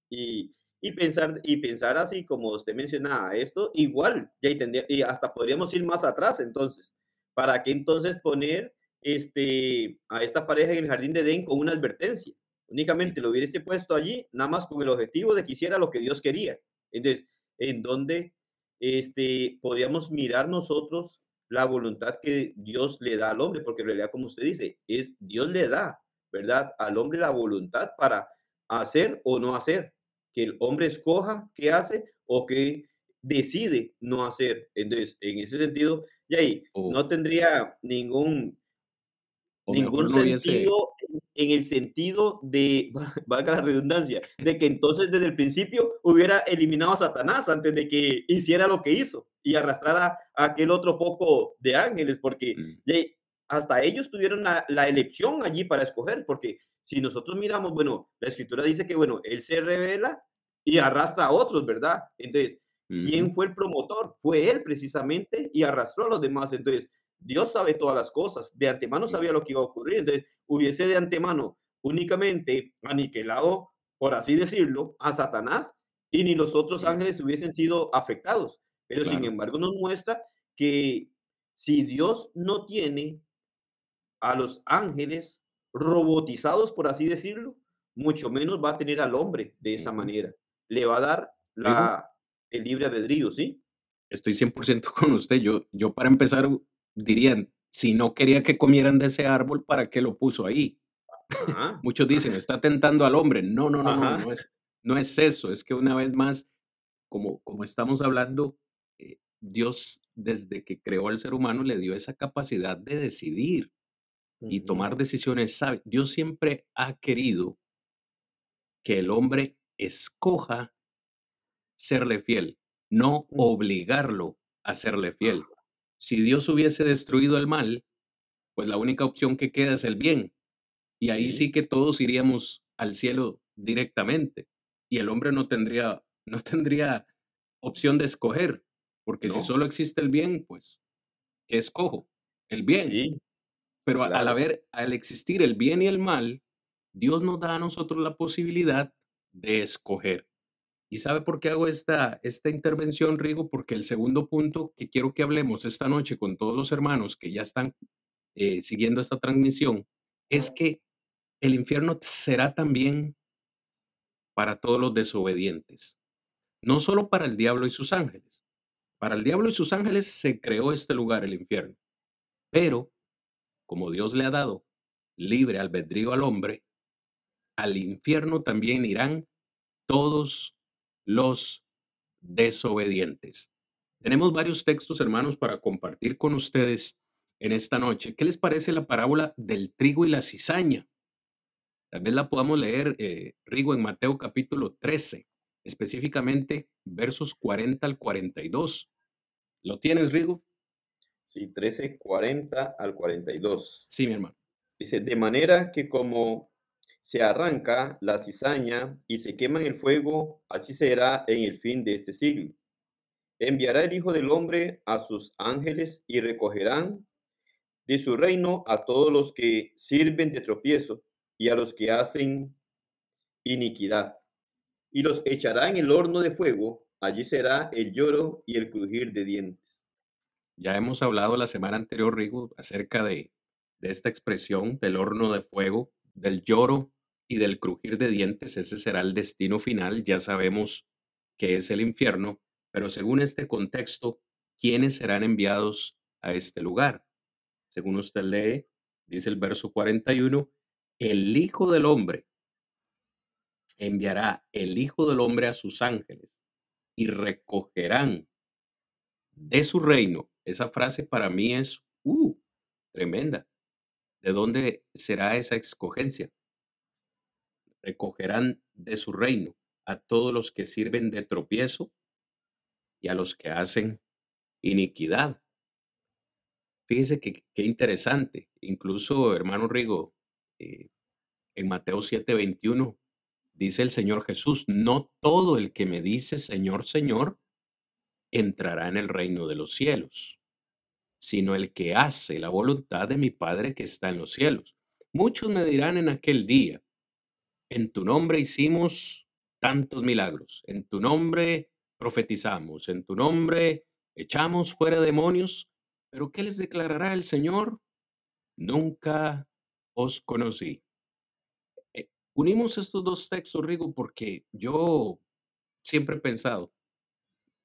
Y, 0.09 0.53
pensar, 0.93 1.41
y 1.43 1.57
pensar 1.57 1.97
así 1.97 2.25
como 2.25 2.49
usted 2.51 2.73
mencionaba 2.73 3.35
esto, 3.35 3.71
igual, 3.73 4.31
ya 4.41 4.49
y 4.87 5.01
hasta 5.01 5.33
podríamos 5.33 5.73
ir 5.73 5.83
más 5.83 6.03
atrás 6.03 6.39
entonces. 6.39 6.93
¿Para 7.33 7.63
qué 7.63 7.71
entonces 7.71 8.17
poner 8.21 8.73
este, 9.01 9.97
a 10.09 10.23
esta 10.23 10.45
pareja 10.45 10.73
en 10.73 10.85
el 10.85 10.89
jardín 10.89 11.13
de 11.13 11.21
Edén 11.21 11.45
con 11.45 11.59
una 11.59 11.73
advertencia? 11.73 12.33
Únicamente 12.67 13.21
lo 13.21 13.31
hubiese 13.31 13.61
puesto 13.61 13.95
allí, 13.95 14.25
nada 14.31 14.49
más 14.49 14.67
con 14.67 14.81
el 14.81 14.89
objetivo 14.89 15.33
de 15.33 15.45
que 15.45 15.53
hiciera 15.53 15.77
lo 15.77 15.89
que 15.89 15.99
Dios 15.99 16.21
quería. 16.21 16.59
Entonces, 16.91 17.25
en 17.57 17.81
donde 17.81 18.33
este, 18.79 19.57
podríamos 19.61 20.11
mirar 20.11 20.47
nosotros 20.47 21.19
la 21.49 21.65
voluntad 21.65 22.19
que 22.21 22.53
Dios 22.55 22.97
le 23.01 23.17
da 23.17 23.31
al 23.31 23.41
hombre, 23.41 23.61
porque 23.61 23.81
en 23.81 23.87
realidad, 23.87 24.11
como 24.11 24.27
usted 24.27 24.43
dice, 24.43 24.79
es 24.87 25.13
Dios 25.19 25.49
le 25.49 25.67
da, 25.67 25.99
¿verdad? 26.31 26.71
Al 26.77 26.97
hombre 26.97 27.19
la 27.19 27.31
voluntad 27.31 27.91
para 27.97 28.29
hacer 28.67 29.19
o 29.23 29.39
no 29.39 29.55
hacer, 29.55 29.93
que 30.39 30.43
el 30.43 30.55
hombre 30.59 30.85
escoja 30.87 31.51
qué 31.53 31.71
hace 31.71 32.05
o 32.25 32.45
qué 32.45 32.85
decide 33.21 33.93
no 33.99 34.25
hacer. 34.25 34.69
Entonces, 34.73 35.17
en 35.19 35.39
ese 35.39 35.57
sentido, 35.57 36.05
y 36.29 36.35
ahí 36.35 36.63
no 36.73 37.07
tendría 37.09 37.77
ningún, 37.81 38.57
ningún 39.67 40.09
sentido 40.09 40.93
en 41.35 41.51
el 41.51 41.65
sentido 41.65 42.39
de, 42.43 42.91
valga 43.27 43.55
la 43.55 43.61
redundancia, 43.61 44.21
de 44.37 44.57
que 44.57 44.65
entonces 44.65 45.11
desde 45.11 45.25
el 45.25 45.35
principio 45.35 45.93
hubiera 46.03 46.39
eliminado 46.39 46.93
a 46.93 46.97
Satanás 46.97 47.49
antes 47.49 47.73
de 47.75 47.87
que 47.87 48.25
hiciera 48.27 48.67
lo 48.67 48.81
que 48.81 48.93
hizo 48.93 49.27
y 49.43 49.55
arrastrara 49.55 50.17
a 50.35 50.43
aquel 50.45 50.71
otro 50.71 50.97
poco 50.97 51.55
de 51.59 51.75
ángeles, 51.75 52.19
porque 52.21 52.55
mm. 52.57 52.91
hasta 53.47 53.83
ellos 53.83 54.09
tuvieron 54.09 54.43
la, 54.43 54.87
elección 54.87 55.43
allí 55.43 55.63
para 55.63 55.83
escoger, 55.83 56.25
porque 56.25 56.59
si 56.83 57.01
nosotros 57.01 57.37
miramos, 57.37 57.71
bueno, 57.71 58.09
la 58.19 58.29
escritura 58.29 58.63
dice 58.63 58.87
que, 58.87 58.95
bueno, 58.95 59.21
él 59.23 59.41
se 59.41 59.61
revela 59.61 60.23
y 60.63 60.77
arrastra 60.77 61.25
a 61.25 61.31
otros, 61.31 61.65
¿verdad? 61.65 62.03
Entonces, 62.17 62.61
¿quién 62.87 63.33
fue 63.33 63.47
el 63.47 63.55
promotor? 63.55 64.15
Fue 64.21 64.49
él 64.49 64.63
precisamente 64.63 65.49
y 65.53 65.63
arrastró 65.63 66.05
a 66.05 66.09
los 66.09 66.21
demás. 66.21 66.53
Entonces, 66.53 66.89
Dios 67.19 67.51
sabe 67.51 67.73
todas 67.73 67.95
las 67.95 68.11
cosas, 68.11 68.57
de 68.57 68.69
antemano 68.69 69.07
sabía 69.07 69.33
lo 69.33 69.43
que 69.43 69.51
iba 69.51 69.61
a 69.61 69.65
ocurrir, 69.65 69.99
entonces 69.99 70.25
hubiese 70.47 70.87
de 70.87 70.95
antemano 70.95 71.57
únicamente 71.81 72.73
aniquilado, 72.83 73.71
por 73.97 74.13
así 74.13 74.35
decirlo, 74.35 74.95
a 74.99 75.13
Satanás 75.13 75.89
y 76.11 76.23
ni 76.23 76.35
los 76.35 76.55
otros 76.55 76.85
ángeles 76.85 77.19
hubiesen 77.19 77.51
sido 77.53 77.93
afectados. 77.93 78.59
Pero 78.87 79.05
sin 79.05 79.23
embargo 79.23 79.59
nos 79.59 79.75
muestra 79.75 80.23
que 80.55 81.11
si 81.53 81.83
Dios 81.83 82.31
no 82.33 82.65
tiene 82.65 83.21
a 84.21 84.35
los 84.35 84.61
ángeles 84.65 85.43
robotizados, 85.73 86.71
por 86.71 86.87
así 86.87 87.07
decirlo, 87.07 87.55
mucho 87.95 88.29
menos 88.29 88.63
va 88.63 88.71
a 88.71 88.77
tener 88.77 89.01
al 89.01 89.13
hombre 89.13 89.51
de 89.59 89.75
esa 89.75 89.91
manera. 89.91 90.33
Le 90.69 90.85
va 90.85 90.97
a 90.97 91.01
dar 91.01 91.31
la, 91.55 92.09
el 92.49 92.63
libre 92.63 92.85
albedrío, 92.85 93.31
¿sí? 93.31 93.61
Estoy 94.09 94.33
100% 94.33 94.83
con 94.93 95.11
usted. 95.11 95.37
Yo, 95.37 95.67
yo 95.71 95.93
para 95.93 96.09
empezar 96.09 96.49
dirían, 96.95 97.47
si 97.71 97.93
no 97.93 98.13
quería 98.13 98.43
que 98.43 98.57
comieran 98.57 98.99
de 98.99 99.07
ese 99.07 99.27
árbol, 99.27 99.63
¿para 99.63 99.89
qué 99.89 100.01
lo 100.01 100.17
puso 100.17 100.45
ahí? 100.45 100.79
Muchos 101.83 102.07
dicen, 102.07 102.33
está 102.35 102.59
tentando 102.59 103.05
al 103.05 103.15
hombre. 103.15 103.41
No, 103.41 103.69
no, 103.69 103.83
no, 103.83 103.95
no, 103.95 104.17
no 104.17 104.31
es, 104.31 104.51
no 104.83 104.97
es 104.97 105.17
eso. 105.17 105.51
Es 105.51 105.63
que 105.63 105.73
una 105.73 105.95
vez 105.95 106.13
más, 106.13 106.49
como, 107.09 107.39
como 107.39 107.63
estamos 107.63 108.01
hablando, 108.01 108.57
eh, 108.97 109.19
Dios 109.39 110.01
desde 110.15 110.63
que 110.63 110.81
creó 110.81 111.07
al 111.07 111.19
ser 111.19 111.33
humano 111.33 111.63
le 111.63 111.77
dio 111.77 111.93
esa 111.93 112.13
capacidad 112.13 112.77
de 112.77 112.97
decidir 112.97 113.71
y 114.41 114.61
tomar 114.61 114.95
decisiones 114.95 115.57
sabias. 115.57 115.83
Dios 115.83 116.11
siempre 116.11 116.65
ha 116.73 116.93
querido 116.97 117.57
que 118.83 118.99
el 118.99 119.09
hombre 119.09 119.58
escoja 119.79 120.75
serle 121.75 122.21
fiel, 122.21 122.59
no 122.91 123.25
obligarlo 123.31 124.37
a 124.63 124.75
serle 124.75 125.13
fiel 125.13 125.43
si 125.99 126.21
Dios 126.21 126.49
hubiese 126.49 126.83
destruido 126.83 127.37
el 127.37 127.45
mal, 127.45 127.85
pues 128.55 128.67
la 128.67 128.77
única 128.77 129.05
opción 129.05 129.37
que 129.37 129.51
queda 129.51 129.73
es 129.73 129.83
el 129.83 129.95
bien. 129.95 130.33
Y 130.99 131.11
ahí 131.11 131.31
sí, 131.31 131.51
que 131.51 131.61
todos 131.61 132.01
iríamos 132.01 132.63
al 132.77 132.95
cielo 132.95 133.41
directamente. 133.55 134.47
Y 134.89 134.97
el 134.97 135.09
hombre 135.09 135.31
no 135.31 135.47
tendría, 135.47 136.03
no 136.25 136.39
tendría 136.41 137.05
opción 137.61 137.97
de 137.97 138.05
escoger, 138.05 138.63
porque 139.05 139.29
si 139.29 139.41
solo 139.41 139.65
existe 139.65 140.01
el 140.01 140.09
bien, 140.09 140.45
pues, 140.47 140.79
¿qué 141.47 141.57
escojo? 141.57 142.07
El 142.49 142.63
bien. 142.63 143.19
Pero 143.85 144.03
al 144.03 144.27
haber, 144.27 144.65
al 144.71 144.93
existir 144.93 145.41
el 145.41 145.55
bien 145.55 145.81
y 145.81 145.87
el 145.87 145.99
mal, 145.99 146.41
Dios 146.93 147.21
nos 147.21 147.39
da 147.39 147.55
a 147.55 147.59
nosotros 147.59 148.01
la 148.01 148.15
posibilidad 148.15 148.93
de 149.31 149.61
escoger. 149.61 150.27
¿Y 150.91 150.97
sabe 150.99 151.21
por 151.21 151.39
qué 151.39 151.49
hago 151.49 151.67
esta, 151.67 152.19
esta 152.23 152.49
intervención, 152.49 153.19
Rigo? 153.19 153.49
Porque 153.49 153.75
el 153.75 153.83
segundo 153.83 154.27
punto 154.27 154.73
que 154.75 154.89
quiero 154.89 155.13
que 155.13 155.23
hablemos 155.23 155.65
esta 155.65 155.87
noche 155.87 156.17
con 156.17 156.35
todos 156.35 156.55
los 156.55 156.71
hermanos 156.71 157.15
que 157.15 157.31
ya 157.31 157.43
están 157.43 157.75
eh, 158.35 158.61
siguiendo 158.61 158.99
esta 158.99 159.19
transmisión 159.19 159.87
es 160.29 160.49
que 160.49 160.81
el 161.41 161.53
infierno 161.53 161.99
será 162.01 162.53
también 162.53 163.15
para 164.33 164.59
todos 164.59 164.79
los 164.79 164.93
desobedientes, 164.93 165.99
no 166.61 166.79
solo 166.79 167.09
para 167.09 167.25
el 167.25 167.37
diablo 167.37 167.67
y 167.67 167.71
sus 167.71 167.93
ángeles. 167.93 168.43
Para 168.97 169.15
el 169.15 169.23
diablo 169.23 169.49
y 169.49 169.53
sus 169.53 169.73
ángeles 169.73 170.11
se 170.11 170.41
creó 170.41 170.73
este 170.73 170.93
lugar, 170.93 171.23
el 171.23 171.33
infierno. 171.33 171.75
Pero, 172.51 172.91
como 173.65 173.91
Dios 173.91 174.13
le 174.13 174.25
ha 174.25 174.31
dado 174.31 174.65
libre 175.15 175.59
albedrío 175.59 176.13
al 176.13 176.23
hombre, 176.23 176.63
al 177.59 177.77
infierno 177.77 178.41
también 178.41 178.85
irán 178.85 179.27
todos 179.85 180.55
los 181.05 181.65
desobedientes. 182.21 183.51
Tenemos 184.01 184.31
varios 184.31 184.63
textos, 184.63 185.01
hermanos, 185.01 185.35
para 185.35 185.59
compartir 185.59 186.17
con 186.17 186.33
ustedes 186.33 186.97
en 187.39 187.51
esta 187.51 187.77
noche. 187.77 188.15
¿Qué 188.15 188.23
les 188.23 188.37
parece 188.37 188.71
la 188.71 188.87
parábola 188.87 189.33
del 189.35 189.73
trigo 189.75 190.05
y 190.05 190.09
la 190.09 190.21
cizaña? 190.21 190.87
Tal 191.91 192.01
vez 192.01 192.13
la 192.13 192.29
podamos 192.29 192.57
leer, 192.57 192.95
eh, 192.99 193.33
Rigo, 193.45 193.73
en 193.73 193.81
Mateo 193.81 194.17
capítulo 194.17 194.75
13, 194.75 195.27
específicamente 195.65 196.69
versos 196.85 197.35
40 197.35 197.85
al 197.85 197.97
42. 197.97 198.89
¿Lo 199.63 199.79
tienes, 199.79 200.13
Rigo? 200.13 200.43
Sí, 201.27 201.47
13, 201.47 201.97
40 201.97 202.75
al 202.77 202.95
42. 202.95 203.85
Sí, 203.87 204.07
mi 204.07 204.13
hermano. 204.13 204.35
Dice, 204.77 205.01
de 205.01 205.15
manera 205.15 205.71
que 205.71 205.89
como 205.89 206.51
se 207.09 207.23
arranca 207.23 207.97
la 208.01 208.19
cizaña 208.19 209.01
y 209.07 209.17
se 209.17 209.35
quema 209.35 209.59
en 209.59 209.65
el 209.65 209.79
fuego, 209.79 210.43
así 210.47 210.75
será 210.75 211.23
en 211.25 211.43
el 211.43 211.57
fin 211.57 211.83
de 211.83 211.95
este 211.95 212.13
siglo. 212.13 212.53
Enviará 213.39 213.83
el 213.83 213.93
Hijo 213.93 214.13
del 214.13 214.29
Hombre 214.29 214.83
a 214.85 214.99
sus 214.99 215.33
ángeles 215.39 216.03
y 216.05 216.21
recogerán 216.21 217.07
de 217.87 217.97
su 217.97 218.15
reino 218.15 218.63
a 218.67 218.85
todos 218.85 219.11
los 219.11 219.33
que 219.33 219.73
sirven 219.75 220.31
de 220.31 220.41
tropiezo 220.41 221.03
y 221.35 221.49
a 221.49 221.55
los 221.55 221.73
que 221.73 221.89
hacen 221.89 222.55
iniquidad. 223.43 224.19
Y 224.91 225.01
los 225.01 225.23
echará 225.25 225.67
en 225.67 225.77
el 225.77 225.89
horno 225.89 226.19
de 226.19 226.29
fuego, 226.29 226.79
allí 226.99 227.23
será 227.23 227.71
el 227.73 227.91
lloro 227.91 228.43
y 228.45 228.55
el 228.55 228.69
crujir 228.69 229.13
de 229.13 229.25
dientes. 229.25 229.81
Ya 230.57 230.77
hemos 230.77 231.01
hablado 231.01 231.37
la 231.37 231.47
semana 231.47 231.77
anterior, 231.77 232.15
Rigo, 232.15 232.51
acerca 232.55 233.03
de, 233.03 233.31
de 233.79 233.89
esta 233.89 234.09
expresión 234.09 234.77
del 234.77 234.95
horno 234.95 235.33
de 235.33 235.41
fuego, 235.41 235.91
del 236.13 236.43
lloro 236.43 236.91
y 237.29 237.37
del 237.37 237.59
crujir 237.59 237.97
de 237.99 238.09
dientes, 238.09 238.57
ese 238.57 238.77
será 238.77 239.01
el 239.01 239.13
destino 239.13 239.59
final. 239.59 240.03
Ya 240.03 240.19
sabemos 240.19 240.87
que 241.37 241.55
es 241.55 241.69
el 241.69 241.79
infierno, 241.79 242.41
pero 242.71 242.89
según 242.89 243.21
este 243.21 243.47
contexto, 243.47 244.19
¿quiénes 244.59 244.97
serán 244.97 245.23
enviados 245.23 245.95
a 246.21 246.33
este 246.33 246.61
lugar? 246.61 247.05
Según 247.69 247.97
usted 247.97 248.23
lee, 248.23 248.65
dice 249.05 249.29
el 249.29 249.35
verso 249.35 249.71
41, 249.71 250.51
el 250.97 251.37
Hijo 251.37 251.71
del 251.71 251.85
Hombre 251.85 252.25
enviará 253.77 254.43
el 254.51 254.79
Hijo 254.79 255.07
del 255.07 255.19
Hombre 255.19 255.47
a 255.47 255.53
sus 255.53 255.83
ángeles 255.83 256.41
y 256.95 257.07
recogerán 257.07 258.27
de 259.35 259.63
su 259.63 259.79
reino. 259.79 260.31
Esa 260.45 260.69
frase 260.69 261.05
para 261.05 261.29
mí 261.29 261.53
es 261.53 261.85
uh, 262.01 262.35
tremenda. 262.91 263.47
¿De 264.21 264.33
dónde 264.33 264.83
será 264.95 265.37
esa 265.37 265.55
escogencia? 265.55 266.31
Recogerán 267.81 268.61
de 268.73 268.97
su 268.97 269.11
reino 269.11 269.55
a 269.85 269.99
todos 269.99 270.33
los 270.33 270.51
que 270.51 270.65
sirven 270.65 271.11
de 271.11 271.23
tropiezo 271.23 271.91
y 273.01 273.07
a 273.09 273.13
los 273.13 273.35
que 273.35 273.49
hacen 273.49 273.99
iniquidad. 274.61 275.41
Fíjese 276.85 277.19
que 277.19 277.43
interesante. 277.55 278.49
Incluso, 278.61 279.35
hermano 279.35 279.67
Rigo, 279.67 280.13
eh, 280.59 280.89
en 281.55 281.67
Mateo 281.67 282.01
7:21 282.01 282.97
dice 283.53 283.81
el 283.81 283.91
Señor 283.91 284.23
Jesús, 284.23 284.65
no 284.67 285.11
todo 285.19 285.57
el 285.57 285.73
que 285.73 285.85
me 285.85 286.01
dice 286.01 286.39
Señor, 286.39 286.85
Señor, 286.85 287.37
entrará 288.31 288.87
en 288.87 288.97
el 288.97 289.09
reino 289.09 289.47
de 289.47 289.55
los 289.55 289.73
cielos, 289.73 290.39
sino 291.19 291.55
el 291.55 291.73
que 291.73 291.95
hace 291.95 292.39
la 292.39 292.49
voluntad 292.49 293.07
de 293.07 293.17
mi 293.17 293.29
Padre 293.29 293.75
que 293.75 293.83
está 293.83 294.09
en 294.09 294.19
los 294.19 294.31
cielos. 294.33 294.75
Muchos 295.11 295.49
me 295.49 295.65
dirán 295.65 295.97
en 295.97 296.09
aquel 296.09 296.47
día, 296.47 296.81
en 297.69 297.91
tu 297.91 298.03
nombre 298.03 298.39
hicimos 298.39 299.27
tantos 299.59 300.03
milagros, 300.03 300.63
en 300.65 300.85
tu 300.85 300.99
nombre 300.99 301.69
profetizamos, 301.97 302.89
en 302.89 303.03
tu 303.03 303.15
nombre 303.15 303.85
echamos 304.15 304.73
fuera 304.73 304.99
demonios, 304.99 305.69
pero 306.09 306.31
¿qué 306.31 306.43
les 306.43 306.57
declarará 306.57 307.13
el 307.13 307.23
Señor? 307.23 307.79
Nunca 308.55 309.47
os 309.93 310.21
conocí. 310.21 310.83
Eh, 311.93 312.09
unimos 312.33 312.77
estos 312.77 313.03
dos 313.03 313.29
textos, 313.29 313.65
Rigo, 313.65 313.93
porque 313.93 314.45
yo 314.51 315.19
siempre 315.81 316.15
he 316.15 316.19
pensado, 316.19 316.73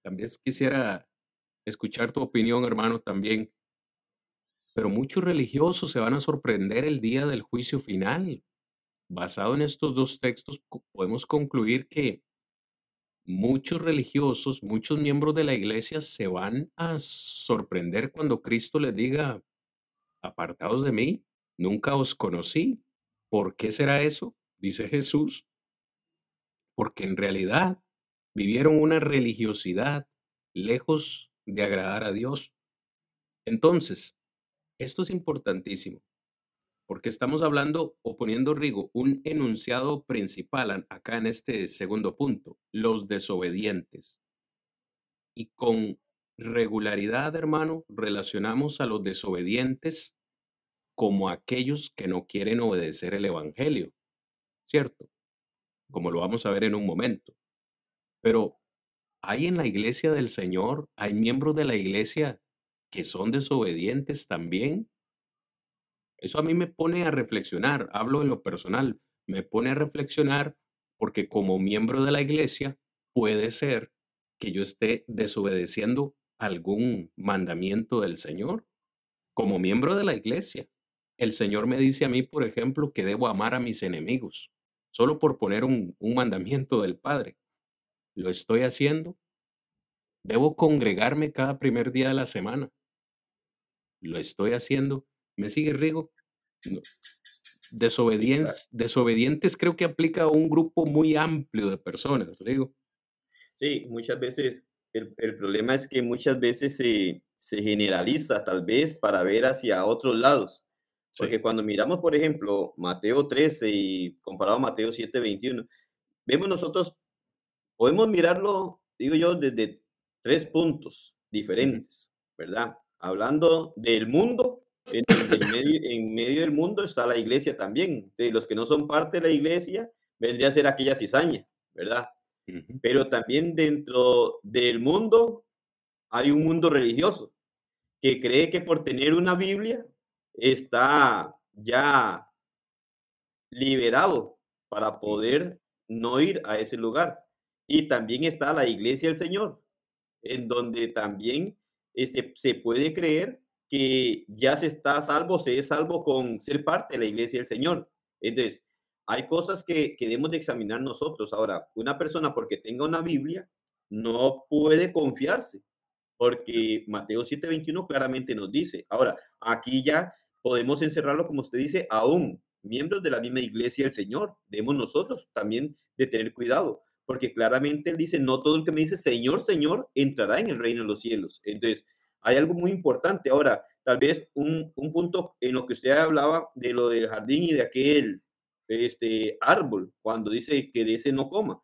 también 0.03 0.29
quisiera 0.45 1.09
escuchar 1.65 2.13
tu 2.13 2.21
opinión, 2.21 2.65
hermano, 2.65 3.01
también, 3.01 3.51
pero 4.75 4.91
muchos 4.91 5.25
religiosos 5.25 5.93
se 5.93 6.01
van 6.01 6.15
a 6.15 6.21
sorprender 6.21 6.85
el 6.85 7.01
día 7.01 7.27
del 7.27 7.43
juicio 7.43 7.79
final 7.79 8.45
basado 9.09 9.55
en 9.55 9.63
estos 9.63 9.95
dos 9.95 10.19
textos, 10.19 10.61
podemos 10.93 11.27
concluir 11.27 11.89
que 11.89 12.23
muchos 13.25 13.81
religiosos, 13.81 14.63
muchos 14.63 14.99
miembros 14.99 15.35
de 15.35 15.45
la 15.45 15.55
iglesia 15.55 16.01
se 16.01 16.27
van 16.27 16.71
a 16.77 16.99
sorprender 16.99 18.13
cuando 18.13 18.43
Cristo 18.43 18.79
les 18.79 18.95
diga, 18.95 19.43
apartados 20.23 20.85
de 20.85 20.93
mí, 20.93 21.25
nunca 21.59 21.97
os 21.97 22.15
conocí. 22.15 22.83
¿Por 23.31 23.57
qué 23.57 23.73
será 23.73 24.03
eso? 24.03 24.37
Dice 24.59 24.89
Jesús. 24.89 25.47
Porque 26.77 27.05
en 27.05 27.17
realidad 27.17 27.83
vivieron 28.35 28.81
una 28.81 29.01
religiosidad 29.01 30.09
lejos 30.55 31.31
de 31.47 31.63
agradar 31.63 32.05
a 32.05 32.13
Dios. 32.13 32.55
Entonces, 33.47 34.17
esto 34.79 35.03
es 35.03 35.11
importantísimo 35.11 36.03
porque 36.87 37.09
estamos 37.09 37.43
hablando 37.43 37.97
o 38.03 38.17
poniendo, 38.17 38.55
Rigo, 38.55 38.91
un 38.93 39.21
enunciado 39.25 40.05
principal 40.05 40.87
acá 40.89 41.17
en 41.17 41.27
este 41.27 41.69
segundo 41.69 42.17
punto, 42.17 42.59
los 42.73 43.09
desobedientes. 43.09 44.21
Y 45.35 45.47
con 45.55 45.99
regularidad, 46.39 47.35
hermano, 47.37 47.85
relacionamos 47.89 48.81
a 48.81 48.87
los 48.87 49.03
desobedientes 49.03 50.17
como 50.97 51.29
aquellos 51.29 51.93
que 51.97 52.07
no 52.07 52.27
quieren 52.27 52.61
obedecer 52.61 53.15
el 53.15 53.25
Evangelio, 53.25 53.93
¿cierto? 54.69 55.09
Como 55.91 56.11
lo 56.11 56.21
vamos 56.21 56.47
a 56.47 56.51
ver 56.51 56.65
en 56.65 56.75
un 56.75 56.87
momento. 56.87 57.35
Pero 58.23 58.59
hay 59.23 59.47
en 59.47 59.57
la 59.57 59.67
iglesia 59.67 60.13
del 60.13 60.29
Señor, 60.29 60.89
hay 60.97 61.15
miembros 61.15 61.57
de 61.57 61.65
la 61.65 61.77
iglesia 61.77 62.41
que 62.93 63.05
son 63.05 63.33
desobedientes 63.33 64.27
también 64.29 64.89
eso 66.25 66.39
a 66.39 66.43
mí 66.43 66.55
me 66.55 66.67
pone 66.67 67.05
a 67.05 67.11
reflexionar, 67.11 67.91
hablo 67.93 68.23
en 68.23 68.29
lo 68.29 68.43
personal, 68.43 68.99
me 69.27 69.43
pone 69.43 69.71
a 69.71 69.75
reflexionar 69.75 70.57
porque 70.99 71.29
como 71.29 71.59
miembro 71.59 72.03
de 72.03 72.13
la 72.13 72.23
iglesia 72.23 72.79
puede 73.13 73.51
ser 73.51 73.93
que 74.41 74.51
yo 74.51 74.63
esté 74.63 75.05
desobedeciendo 75.07 76.17
algún 76.39 77.13
mandamiento 77.15 78.01
del 78.01 78.17
Señor. 78.17 78.67
Como 79.35 79.59
miembro 79.59 79.97
de 79.97 80.05
la 80.05 80.15
iglesia, 80.15 80.67
el 81.19 81.35
Señor 81.35 81.67
me 81.67 81.77
dice 81.77 82.07
a 82.07 82.09
mí, 82.09 82.23
por 82.23 82.43
ejemplo, 82.43 82.93
que 82.95 83.05
debo 83.05 83.29
amar 83.29 83.55
a 83.55 83.61
mis 83.61 83.83
enemigos, 83.83 84.51
solo 84.93 85.19
por 85.19 85.37
poner 85.37 85.65
un, 85.65 85.95
mandamiento 86.01 86.81
del 86.81 86.97
Padre. 86.97 87.37
¿Lo 88.17 88.31
estoy 88.31 88.63
haciendo? 88.63 89.19
Debo 90.25 90.57
congregarme 90.57 91.33
cada 91.33 91.59
primer 91.59 91.93
día 91.93 92.09
de 92.09 92.15
la 92.15 92.25
semana. 92.25 92.71
¿Lo 94.01 94.19
estoy 94.19 94.53
haciendo? 94.53 95.07
¿Me 95.37 95.51
sigue 95.51 95.75
Rigo? 95.75 96.14
Desobedientes, 97.71 98.69
desobedientes 98.71 99.57
creo 99.57 99.77
que 99.77 99.85
aplica 99.85 100.23
a 100.23 100.29
un 100.29 100.49
grupo 100.49 100.87
muy 100.87 101.17
amplio 101.17 101.71
de 101.71 101.79
personas, 101.79 102.39
Rigo. 102.39 102.75
Sí, 103.57 103.87
muchas 103.89 104.21
veces, 104.21 104.67
el, 104.93 105.15
el 105.17 105.37
problema 105.37 105.75
es 105.75 105.89
que 105.89 106.03
muchas 106.03 106.39
veces 106.39 106.77
se, 106.77 107.23
se, 107.37 107.63
generaliza 107.63 108.45
tal 108.45 108.65
vez 108.65 108.95
para 108.95 109.23
ver 109.23 109.47
hacia 109.47 109.85
otros 109.85 110.17
lados. 110.17 110.65
Porque 111.17 111.41
cuando 111.41 111.63
miramos, 111.63 112.01
por 112.01 112.15
ejemplo, 112.17 112.75
Mateo 112.77 113.29
13 113.29 113.71
y 113.71 114.17
comparado 114.21 114.57
a 114.59 114.61
Mateo 114.61 114.93
7, 114.93 115.21
21, 115.21 115.65
vemos 116.27 116.49
nosotros, 116.49 116.95
podemos 117.77 118.09
mirarlo, 118.09 118.83
digo 118.99 119.15
yo, 119.15 119.35
desde 119.35 119.81
tres 120.23 120.45
puntos 120.47 121.17
diferentes, 121.31 122.13
¿verdad? 122.37 122.77
Hablando 122.99 123.75
del 123.77 124.09
mundo 124.09 124.64
en, 124.87 126.15
medio, 126.15 126.41
del 126.41 126.53
mundo 126.53 126.85
está 126.85 127.07
la 127.07 127.17
iglesia 127.17 127.57
también. 127.57 128.13
De 128.17 128.31
los 128.31 128.47
que 128.47 128.55
no 128.55 128.67
son 128.67 128.87
parte 128.87 129.21
de 129.21 129.29
la 129.29 129.33
iglesia, 129.33 129.91
vendría 130.19 130.49
a 130.49 130.53
ser 130.53 130.67
aquella 130.67 130.95
cizaña, 130.95 131.47
¿verdad? 131.75 132.09
Pero 132.83 133.09
también 133.09 133.55
dentro 133.55 134.41
del 134.43 134.81
mundo 134.81 135.45
hay 136.11 136.31
un 136.31 136.45
mundo 136.45 136.71
religioso 136.71 137.33
que 138.01 138.21
cree 138.21 138.51
que 138.51 138.61
por 138.61 138.85
tener 138.85 139.15
una 139.15 139.35
Biblia 139.35 139.87
está 140.35 141.35
ya 141.53 142.29
liberado 143.51 144.39
para 144.69 145.01
poder 145.01 145.61
no 145.89 146.21
ir 146.21 146.43
a 146.45 146.59
ese 146.59 146.77
lugar. 146.77 147.25
Y 147.67 147.89
también 147.89 148.25
está 148.25 148.53
la 148.53 148.67
iglesia 148.69 149.09
del 149.09 149.19
Señor, 149.19 149.63
en 150.23 150.49
donde 150.49 150.89
también 150.89 151.57
este, 151.95 152.33
se 152.37 152.55
puede 152.57 152.93
creer 152.93 153.41
que 153.75 154.25
ya 154.29 154.57
se 154.57 154.67
está 154.67 155.03
salvo, 155.03 155.37
se 155.37 155.59
es 155.59 155.67
salvo 155.67 156.05
con 156.05 156.41
ser 156.41 156.63
parte 156.63 156.95
de 156.95 157.01
la 157.01 157.07
iglesia 157.07 157.41
del 157.41 157.47
Señor. 157.49 157.91
Entonces, 158.21 158.65
hay 159.05 159.27
cosas 159.27 159.65
que, 159.65 159.97
que 159.97 160.07
debemos 160.07 160.31
de 160.31 160.37
examinar 160.37 160.81
nosotros. 160.81 161.33
Ahora, 161.33 161.67
una 161.75 161.99
persona 161.99 162.33
porque 162.33 162.57
tenga 162.57 162.85
una 162.85 163.03
Biblia 163.03 163.51
no 163.91 164.45
puede 164.49 164.93
confiarse, 164.93 165.61
porque 166.17 166.85
Mateo 166.87 167.25
7:21 167.25 167.89
claramente 167.89 168.37
nos 168.37 168.53
dice. 168.53 168.87
Ahora, 168.89 169.17
aquí 169.41 169.83
ya 169.83 170.15
podemos 170.41 170.81
encerrarlo, 170.81 171.27
como 171.27 171.41
usted 171.41 171.59
dice, 171.59 171.89
aún 171.91 172.41
miembros 172.63 173.03
de 173.03 173.11
la 173.11 173.21
misma 173.21 173.41
iglesia 173.41 173.87
del 173.87 173.93
Señor. 173.93 174.37
Debemos 174.47 174.77
nosotros 174.77 175.29
también 175.33 175.77
de 175.97 176.07
tener 176.07 176.33
cuidado, 176.33 176.85
porque 177.07 177.35
claramente 177.35 177.91
él 177.91 177.97
dice, 177.97 178.21
no 178.21 178.41
todo 178.41 178.55
el 178.55 178.65
que 178.65 178.71
me 178.71 178.83
dice 178.83 178.97
Señor, 178.97 179.43
Señor, 179.43 179.91
entrará 179.97 180.39
en 180.39 180.51
el 180.51 180.61
reino 180.61 180.83
de 180.83 180.89
los 180.89 181.01
cielos. 181.01 181.41
Entonces, 181.43 181.85
hay 182.25 182.37
algo 182.37 182.55
muy 182.55 182.71
importante. 182.71 183.31
Ahora, 183.31 183.65
tal 183.85 183.99
vez 183.99 184.29
un, 184.35 184.73
punto 184.93 185.37
en 185.41 185.55
lo 185.55 185.67
que 185.67 185.75
usted 185.75 185.91
hablaba 185.91 186.51
de 186.55 186.73
lo 186.73 186.89
del 186.89 187.09
jardín 187.09 187.45
y 187.45 187.53
de 187.53 187.63
aquel 187.63 188.23
este, 188.67 189.37
árbol, 189.41 189.93
cuando 190.03 190.31
dice 190.31 190.71
que 190.73 190.85
de 190.85 190.95
ese 190.95 191.13
no 191.13 191.29
coma. 191.29 191.63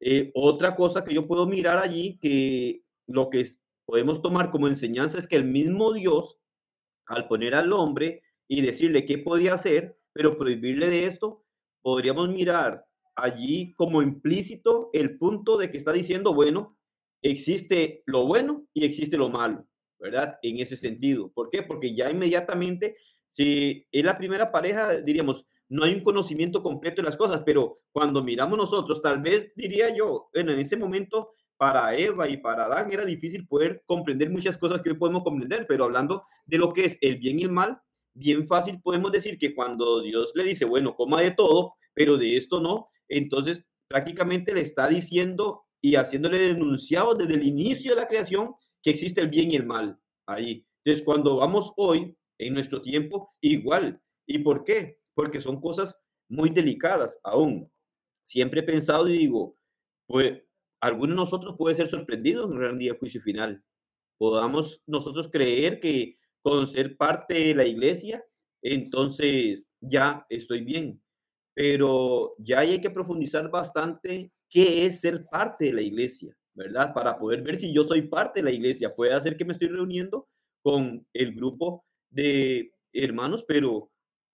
Eh, 0.00 0.30
otra 0.34 0.76
cosa 0.76 1.04
que 1.04 1.14
yo 1.14 1.26
puedo 1.26 1.46
mirar 1.46 1.78
allí, 1.78 2.18
que 2.20 2.84
lo 3.08 3.30
que 3.30 3.44
podemos 3.84 4.22
tomar 4.22 4.50
como 4.50 4.68
enseñanza 4.68 5.18
es 5.18 5.26
que 5.26 5.36
el 5.36 5.44
mismo 5.44 5.92
Dios, 5.92 6.38
al 7.06 7.26
poner 7.26 7.54
al 7.54 7.72
hombre 7.72 8.22
y 8.48 8.62
decirle 8.62 9.06
qué 9.06 9.18
podía 9.18 9.54
hacer, 9.54 9.98
pero 10.12 10.38
prohibirle 10.38 10.88
de 10.88 11.06
esto, 11.06 11.44
podríamos 11.82 12.28
mirar 12.28 12.86
allí 13.16 13.74
como 13.74 14.02
implícito 14.02 14.90
el 14.92 15.18
punto 15.18 15.56
de 15.56 15.70
que 15.70 15.78
está 15.78 15.92
diciendo, 15.92 16.34
bueno, 16.34 16.76
existe 17.22 18.02
lo 18.06 18.26
bueno 18.26 18.66
y 18.72 18.84
existe 18.84 19.16
lo 19.16 19.30
malo. 19.30 19.66
¿Verdad? 19.98 20.38
En 20.42 20.58
ese 20.58 20.76
sentido. 20.76 21.30
¿Por 21.32 21.50
qué? 21.50 21.62
Porque 21.62 21.94
ya 21.94 22.10
inmediatamente, 22.10 22.96
si 23.28 23.86
es 23.90 24.04
la 24.04 24.18
primera 24.18 24.52
pareja, 24.52 24.94
diríamos, 25.00 25.46
no 25.68 25.84
hay 25.84 25.94
un 25.94 26.02
conocimiento 26.02 26.62
completo 26.62 27.02
de 27.02 27.06
las 27.06 27.16
cosas, 27.16 27.42
pero 27.44 27.80
cuando 27.92 28.22
miramos 28.22 28.56
nosotros, 28.56 29.02
tal 29.02 29.20
vez 29.20 29.52
diría 29.56 29.94
yo, 29.94 30.28
bueno, 30.32 30.52
en 30.52 30.60
ese 30.60 30.76
momento 30.76 31.32
para 31.56 31.96
Eva 31.96 32.28
y 32.28 32.36
para 32.36 32.66
Adán 32.66 32.92
era 32.92 33.04
difícil 33.04 33.46
poder 33.46 33.82
comprender 33.86 34.30
muchas 34.30 34.58
cosas 34.58 34.80
que 34.82 34.90
hoy 34.90 34.96
podemos 34.96 35.24
comprender, 35.24 35.66
pero 35.66 35.84
hablando 35.84 36.24
de 36.44 36.58
lo 36.58 36.72
que 36.72 36.84
es 36.84 36.98
el 37.00 37.16
bien 37.16 37.40
y 37.40 37.44
el 37.44 37.50
mal, 37.50 37.80
bien 38.14 38.46
fácil 38.46 38.80
podemos 38.80 39.10
decir 39.10 39.38
que 39.38 39.54
cuando 39.54 40.02
Dios 40.02 40.32
le 40.34 40.44
dice, 40.44 40.64
bueno, 40.64 40.94
coma 40.94 41.20
de 41.22 41.32
todo, 41.32 41.74
pero 41.94 42.16
de 42.16 42.36
esto 42.36 42.60
no, 42.60 42.88
entonces 43.08 43.64
prácticamente 43.88 44.54
le 44.54 44.60
está 44.60 44.88
diciendo 44.88 45.64
y 45.80 45.96
haciéndole 45.96 46.38
denunciado 46.38 47.14
desde 47.14 47.34
el 47.34 47.44
inicio 47.44 47.94
de 47.94 48.00
la 48.00 48.08
creación 48.08 48.54
que 48.86 48.90
existe 48.90 49.20
el 49.20 49.30
bien 49.30 49.50
y 49.50 49.56
el 49.56 49.66
mal 49.66 50.00
ahí. 50.28 50.64
Entonces, 50.84 51.04
cuando 51.04 51.38
vamos 51.38 51.72
hoy, 51.76 52.16
en 52.38 52.54
nuestro 52.54 52.80
tiempo, 52.82 53.34
igual. 53.40 54.00
¿Y 54.28 54.38
por 54.38 54.62
qué? 54.62 55.00
Porque 55.12 55.40
son 55.40 55.60
cosas 55.60 55.98
muy 56.28 56.50
delicadas 56.50 57.18
aún. 57.24 57.68
siempre 58.22 58.60
he 58.60 58.62
pensado 58.62 59.08
y 59.08 59.18
digo, 59.18 59.56
pues 60.06 60.40
algunos 60.80 61.16
de 61.16 61.16
nosotros 61.16 61.56
puede 61.58 61.74
ser 61.74 61.88
sorprendidos 61.88 62.46
en 62.46 62.52
el 62.52 62.62
gran 62.62 62.78
día 62.78 62.96
juicio 62.96 63.20
final. 63.20 63.64
Podamos 64.18 64.80
nosotros 64.86 65.30
creer 65.32 65.80
que 65.80 66.20
con 66.40 66.68
ser 66.68 66.96
parte 66.96 67.34
de 67.34 67.54
la 67.56 67.64
iglesia, 67.64 68.24
entonces 68.62 69.66
ya 69.80 70.24
estoy 70.28 70.60
bien. 70.60 71.02
Pero 71.54 72.36
ya 72.38 72.60
hay 72.60 72.80
que 72.80 72.90
profundizar 72.90 73.50
bastante 73.50 74.30
qué 74.48 74.86
es 74.86 75.00
ser 75.00 75.26
parte 75.26 75.64
de 75.64 75.72
la 75.72 75.82
iglesia, 75.82 76.38
¿verdad? 76.56 76.92
Para 76.94 77.18
poder 77.18 77.42
ver 77.42 77.56
si 77.56 77.72
yo 77.72 77.84
soy 77.84 78.02
parte 78.02 78.40
de 78.40 78.44
la 78.44 78.50
iglesia. 78.50 78.94
Puede 78.94 79.12
hacer 79.12 79.36
que 79.36 79.44
me 79.44 79.52
estoy 79.52 79.68
reuniendo 79.68 80.28
con 80.62 81.06
el 81.12 81.34
grupo 81.34 81.84
de 82.10 82.72
hermanos, 82.92 83.44
pero 83.46 83.92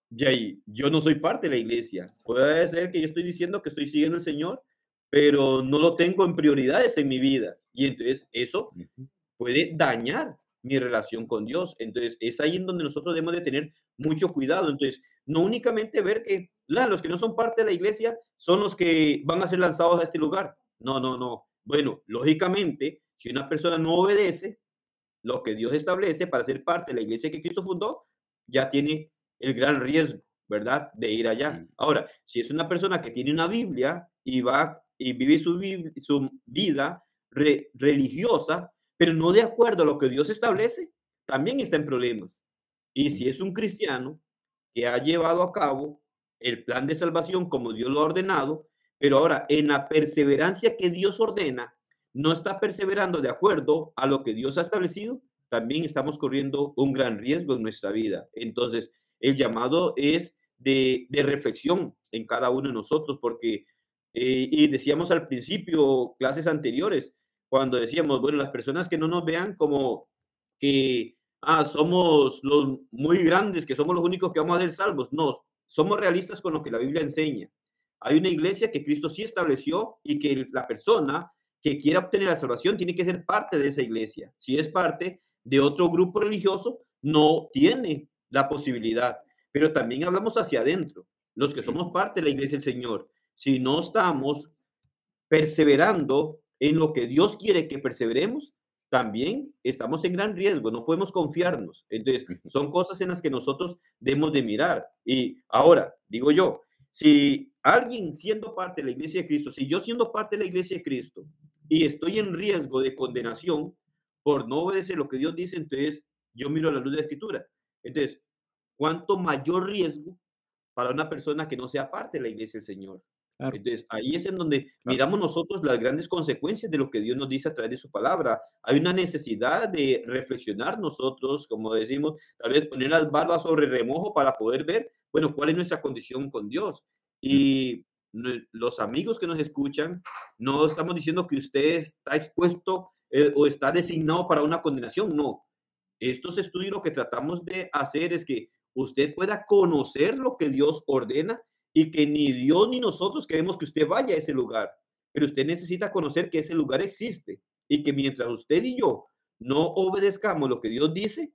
ya 0.09 0.29
yo 0.65 0.89
no 0.89 1.01
soy 1.01 1.15
parte 1.15 1.47
de 1.47 1.55
la 1.55 1.61
iglesia. 1.61 2.15
Puede 2.23 2.67
ser 2.67 2.91
que 2.91 3.01
yo 3.01 3.07
estoy 3.07 3.23
diciendo 3.23 3.61
que 3.61 3.69
estoy 3.69 3.87
siguiendo 3.87 4.15
al 4.15 4.23
Señor, 4.23 4.63
pero 5.09 5.61
no 5.61 5.77
lo 5.79 5.95
tengo 5.95 6.25
en 6.25 6.35
prioridades 6.35 6.97
en 6.97 7.09
mi 7.09 7.19
vida. 7.19 7.57
Y 7.73 7.87
entonces 7.87 8.27
eso 8.31 8.71
puede 9.37 9.73
dañar 9.75 10.37
mi 10.61 10.79
relación 10.79 11.27
con 11.27 11.45
Dios. 11.45 11.75
Entonces 11.77 12.17
es 12.21 12.39
ahí 12.39 12.55
en 12.55 12.65
donde 12.65 12.85
nosotros 12.85 13.13
debemos 13.13 13.35
de 13.35 13.41
tener 13.41 13.73
mucho 13.97 14.29
cuidado. 14.29 14.69
Entonces, 14.69 15.01
no 15.25 15.41
únicamente 15.41 16.01
ver 16.01 16.23
que 16.23 16.49
los 16.67 17.01
que 17.01 17.09
no 17.09 17.17
son 17.17 17.35
parte 17.35 17.61
de 17.61 17.65
la 17.65 17.73
iglesia 17.73 18.17
son 18.37 18.61
los 18.61 18.75
que 18.75 19.21
van 19.25 19.43
a 19.43 19.47
ser 19.47 19.59
lanzados 19.59 19.99
a 19.99 20.03
este 20.03 20.17
lugar. 20.17 20.55
No, 20.79 20.99
no, 20.99 21.17
no. 21.17 21.45
Bueno, 21.63 22.01
lógicamente, 22.07 23.03
si 23.17 23.29
una 23.29 23.47
persona 23.47 23.77
no 23.77 23.95
obedece 23.95 24.59
lo 25.23 25.41
que 25.41 25.55
Dios 25.55 25.73
establece 25.73 26.27
para 26.27 26.43
ser 26.43 26.63
parte 26.63 26.91
de 26.91 26.97
la 26.97 27.03
iglesia 27.03 27.31
que 27.31 27.41
Cristo 27.41 27.63
fundó, 27.63 28.05
ya 28.47 28.69
tiene 28.69 29.11
el 29.39 29.53
gran 29.53 29.81
riesgo, 29.81 30.21
¿verdad? 30.47 30.91
De 30.93 31.11
ir 31.11 31.27
allá. 31.27 31.65
Ahora, 31.77 32.09
si 32.25 32.41
es 32.41 32.51
una 32.51 32.67
persona 32.67 33.01
que 33.01 33.11
tiene 33.11 33.31
una 33.31 33.47
Biblia 33.47 34.07
y 34.23 34.41
va 34.41 34.81
y 34.97 35.13
vive 35.13 35.39
su, 35.39 35.59
su 35.97 36.29
vida 36.45 37.03
religiosa, 37.31 38.71
pero 38.97 39.13
no 39.13 39.31
de 39.31 39.41
acuerdo 39.41 39.83
a 39.83 39.85
lo 39.85 39.97
que 39.97 40.09
Dios 40.09 40.29
establece, 40.29 40.91
también 41.25 41.59
está 41.59 41.77
en 41.77 41.85
problemas. 41.85 42.43
Y 42.93 43.11
si 43.11 43.27
es 43.27 43.41
un 43.41 43.53
cristiano 43.53 44.19
que 44.73 44.87
ha 44.87 45.01
llevado 45.01 45.41
a 45.41 45.51
cabo 45.51 46.01
el 46.39 46.63
plan 46.63 46.85
de 46.87 46.95
salvación 46.95 47.49
como 47.49 47.73
Dios 47.73 47.89
lo 47.89 48.01
ha 48.01 48.05
ordenado, 48.05 48.67
pero 49.03 49.17
ahora 49.17 49.45
en 49.49 49.67
la 49.67 49.89
perseverancia 49.89 50.77
que 50.77 50.89
Dios 50.89 51.19
ordena, 51.19 51.75
no 52.13 52.31
está 52.31 52.61
perseverando 52.61 53.19
de 53.19 53.27
acuerdo 53.27 53.91
a 53.97 54.07
lo 54.07 54.23
que 54.23 54.33
Dios 54.33 54.57
ha 54.57 54.61
establecido, 54.61 55.21
también 55.49 55.83
estamos 55.83 56.17
corriendo 56.17 56.73
un 56.77 56.93
gran 56.93 57.17
riesgo 57.17 57.55
en 57.55 57.63
nuestra 57.63 57.91
vida. 57.91 58.29
Entonces, 58.31 58.93
el 59.19 59.35
llamado 59.35 59.93
es 59.97 60.33
de, 60.57 61.05
reflexión 61.11 61.93
en 62.13 62.25
cada 62.25 62.49
uno 62.49 62.69
de 62.69 62.75
nosotros, 62.75 63.19
porque, 63.21 63.65
eh, 64.13 64.47
y 64.49 64.67
decíamos 64.67 65.11
al 65.11 65.27
principio, 65.27 66.15
clases 66.17 66.47
anteriores, 66.47 67.13
cuando 67.49 67.77
decíamos, 67.77 68.21
bueno, 68.21 68.37
las 68.37 68.51
personas 68.51 68.87
que 68.87 68.97
no 68.97 69.09
nos 69.09 69.25
vean 69.25 69.57
como 69.57 70.07
que 70.57 71.17
ah, 71.41 71.65
somos 71.65 72.39
los 72.41 72.79
muy 72.91 73.17
grandes, 73.17 73.65
que 73.65 73.75
somos 73.75 73.95
los 73.95 74.05
únicos 74.05 74.31
que 74.31 74.39
vamos 74.39 74.55
a 74.55 74.61
ser 74.61 74.71
salvos. 74.71 75.09
No, 75.11 75.43
somos 75.67 75.99
realistas 75.99 76.41
con 76.41 76.53
lo 76.53 76.61
que 76.61 76.71
la 76.71 76.77
Biblia 76.77 77.01
enseña. 77.01 77.49
Hay 78.03 78.17
una 78.17 78.29
iglesia 78.29 78.69
que 78.71 78.83
Cristo 78.83 79.09
sí 79.09 79.23
estableció 79.23 79.97
y 80.03 80.19
que 80.19 80.47
la 80.51 80.67
persona 80.67 81.31
que 81.61 81.77
quiera 81.77 81.99
obtener 81.99 82.27
la 82.27 82.35
salvación 82.35 82.75
tiene 82.75 82.93
que 82.93 83.05
ser 83.05 83.25
parte 83.25 83.57
de 83.57 83.67
esa 83.67 83.81
iglesia. 83.81 84.33
Si 84.37 84.57
es 84.57 84.67
parte 84.67 85.21
de 85.43 85.59
otro 85.59 85.89
grupo 85.89 86.19
religioso, 86.19 86.81
no 87.01 87.49
tiene 87.53 88.09
la 88.29 88.49
posibilidad. 88.49 89.17
Pero 89.51 89.71
también 89.71 90.03
hablamos 90.03 90.37
hacia 90.37 90.59
adentro, 90.59 91.07
los 91.35 91.53
que 91.53 91.63
somos 91.63 91.91
parte 91.91 92.19
de 92.19 92.25
la 92.25 92.33
iglesia 92.33 92.57
del 92.57 92.65
Señor. 92.65 93.09
Si 93.35 93.59
no 93.59 93.79
estamos 93.79 94.49
perseverando 95.29 96.41
en 96.59 96.77
lo 96.77 96.91
que 96.91 97.07
Dios 97.07 97.37
quiere 97.37 97.67
que 97.67 97.79
perseveremos, 97.79 98.53
también 98.89 99.51
estamos 99.63 100.03
en 100.03 100.13
gran 100.13 100.35
riesgo, 100.35 100.69
no 100.69 100.85
podemos 100.85 101.11
confiarnos. 101.11 101.85
Entonces, 101.89 102.27
son 102.47 102.69
cosas 102.69 103.01
en 103.01 103.09
las 103.09 103.21
que 103.21 103.29
nosotros 103.31 103.77
debemos 103.99 104.31
de 104.33 104.43
mirar. 104.43 104.85
Y 105.03 105.37
ahora, 105.49 105.95
digo 106.07 106.29
yo, 106.29 106.61
si 106.93 107.51
alguien 107.63 108.13
siendo 108.13 108.53
parte 108.53 108.81
de 108.81 108.85
la 108.85 108.91
iglesia 108.91 109.21
de 109.21 109.27
Cristo, 109.27 109.51
si 109.51 109.67
yo 109.67 109.81
siendo 109.81 110.11
parte 110.11 110.37
de 110.37 110.43
la 110.43 110.47
iglesia 110.47 110.77
de 110.77 110.83
Cristo 110.83 111.25
y 111.67 111.85
estoy 111.85 112.19
en 112.19 112.33
riesgo 112.35 112.81
de 112.81 112.95
condenación 112.95 113.75
por 114.21 114.47
no 114.47 114.59
obedecer 114.59 114.97
lo 114.97 115.09
que 115.09 115.17
Dios 115.17 115.35
dice, 115.35 115.57
entonces 115.57 116.05
yo 116.35 116.51
miro 116.51 116.69
a 116.69 116.71
la 116.71 116.79
luz 116.79 116.91
de 116.91 116.97
la 116.97 117.01
escritura. 117.01 117.47
Entonces, 117.81 118.21
¿cuánto 118.75 119.17
mayor 119.17 119.67
riesgo 119.71 120.19
para 120.75 120.91
una 120.91 121.09
persona 121.09 121.47
que 121.47 121.57
no 121.57 121.67
sea 121.67 121.89
parte 121.89 122.19
de 122.19 122.23
la 122.25 122.29
iglesia 122.29 122.59
del 122.59 122.65
Señor? 122.65 123.01
Entonces, 123.51 123.85
ahí 123.89 124.15
es 124.15 124.25
en 124.25 124.37
donde 124.37 124.71
miramos 124.83 125.19
nosotros 125.19 125.61
las 125.63 125.79
grandes 125.79 126.07
consecuencias 126.07 126.71
de 126.71 126.77
lo 126.77 126.89
que 126.89 127.01
Dios 127.01 127.17
nos 127.17 127.29
dice 127.29 127.49
a 127.49 127.53
través 127.53 127.71
de 127.71 127.77
su 127.77 127.91
palabra. 127.91 128.41
Hay 128.61 128.79
una 128.79 128.93
necesidad 128.93 129.67
de 129.69 130.03
reflexionar 130.05 130.79
nosotros, 130.79 131.47
como 131.47 131.73
decimos, 131.73 132.19
tal 132.37 132.53
vez 132.53 132.67
poner 132.67 132.89
las 132.89 133.09
barbas 133.09 133.43
sobre 133.43 133.67
remojo 133.67 134.13
para 134.13 134.37
poder 134.37 134.63
ver, 134.63 134.91
bueno, 135.11 135.33
cuál 135.35 135.49
es 135.49 135.55
nuestra 135.55 135.81
condición 135.81 136.29
con 136.29 136.47
Dios. 136.47 136.83
Y 137.21 137.85
los 138.11 138.79
amigos 138.79 139.17
que 139.17 139.27
nos 139.27 139.39
escuchan, 139.39 140.03
no 140.37 140.65
estamos 140.67 140.95
diciendo 140.95 141.27
que 141.27 141.37
usted 141.37 141.77
está 141.77 142.15
expuesto 142.15 142.91
eh, 143.09 143.33
o 143.35 143.47
está 143.47 143.71
designado 143.71 144.27
para 144.27 144.43
una 144.43 144.61
condenación, 144.61 145.15
no. 145.15 145.45
Estos 145.99 146.37
estudios 146.37 146.71
lo 146.71 146.81
que 146.81 146.91
tratamos 146.91 147.43
de 147.45 147.69
hacer 147.71 148.13
es 148.13 148.25
que 148.25 148.49
usted 148.75 149.13
pueda 149.15 149.45
conocer 149.45 150.17
lo 150.17 150.37
que 150.37 150.49
Dios 150.49 150.83
ordena 150.87 151.41
y 151.73 151.91
que 151.91 152.05
ni 152.05 152.31
Dios 152.31 152.69
ni 152.69 152.79
nosotros 152.79 153.25
queremos 153.25 153.57
que 153.57 153.65
usted 153.65 153.87
vaya 153.87 154.13
a 154.13 154.17
ese 154.17 154.33
lugar, 154.33 154.71
pero 155.11 155.25
usted 155.25 155.45
necesita 155.45 155.91
conocer 155.91 156.29
que 156.29 156.39
ese 156.39 156.53
lugar 156.53 156.81
existe 156.81 157.41
y 157.67 157.83
que 157.83 157.93
mientras 157.93 158.31
usted 158.31 158.63
y 158.63 158.77
yo 158.77 159.07
no 159.39 159.65
obedezcamos 159.65 160.49
lo 160.49 160.61
que 160.61 160.69
Dios 160.69 160.93
dice, 160.93 161.33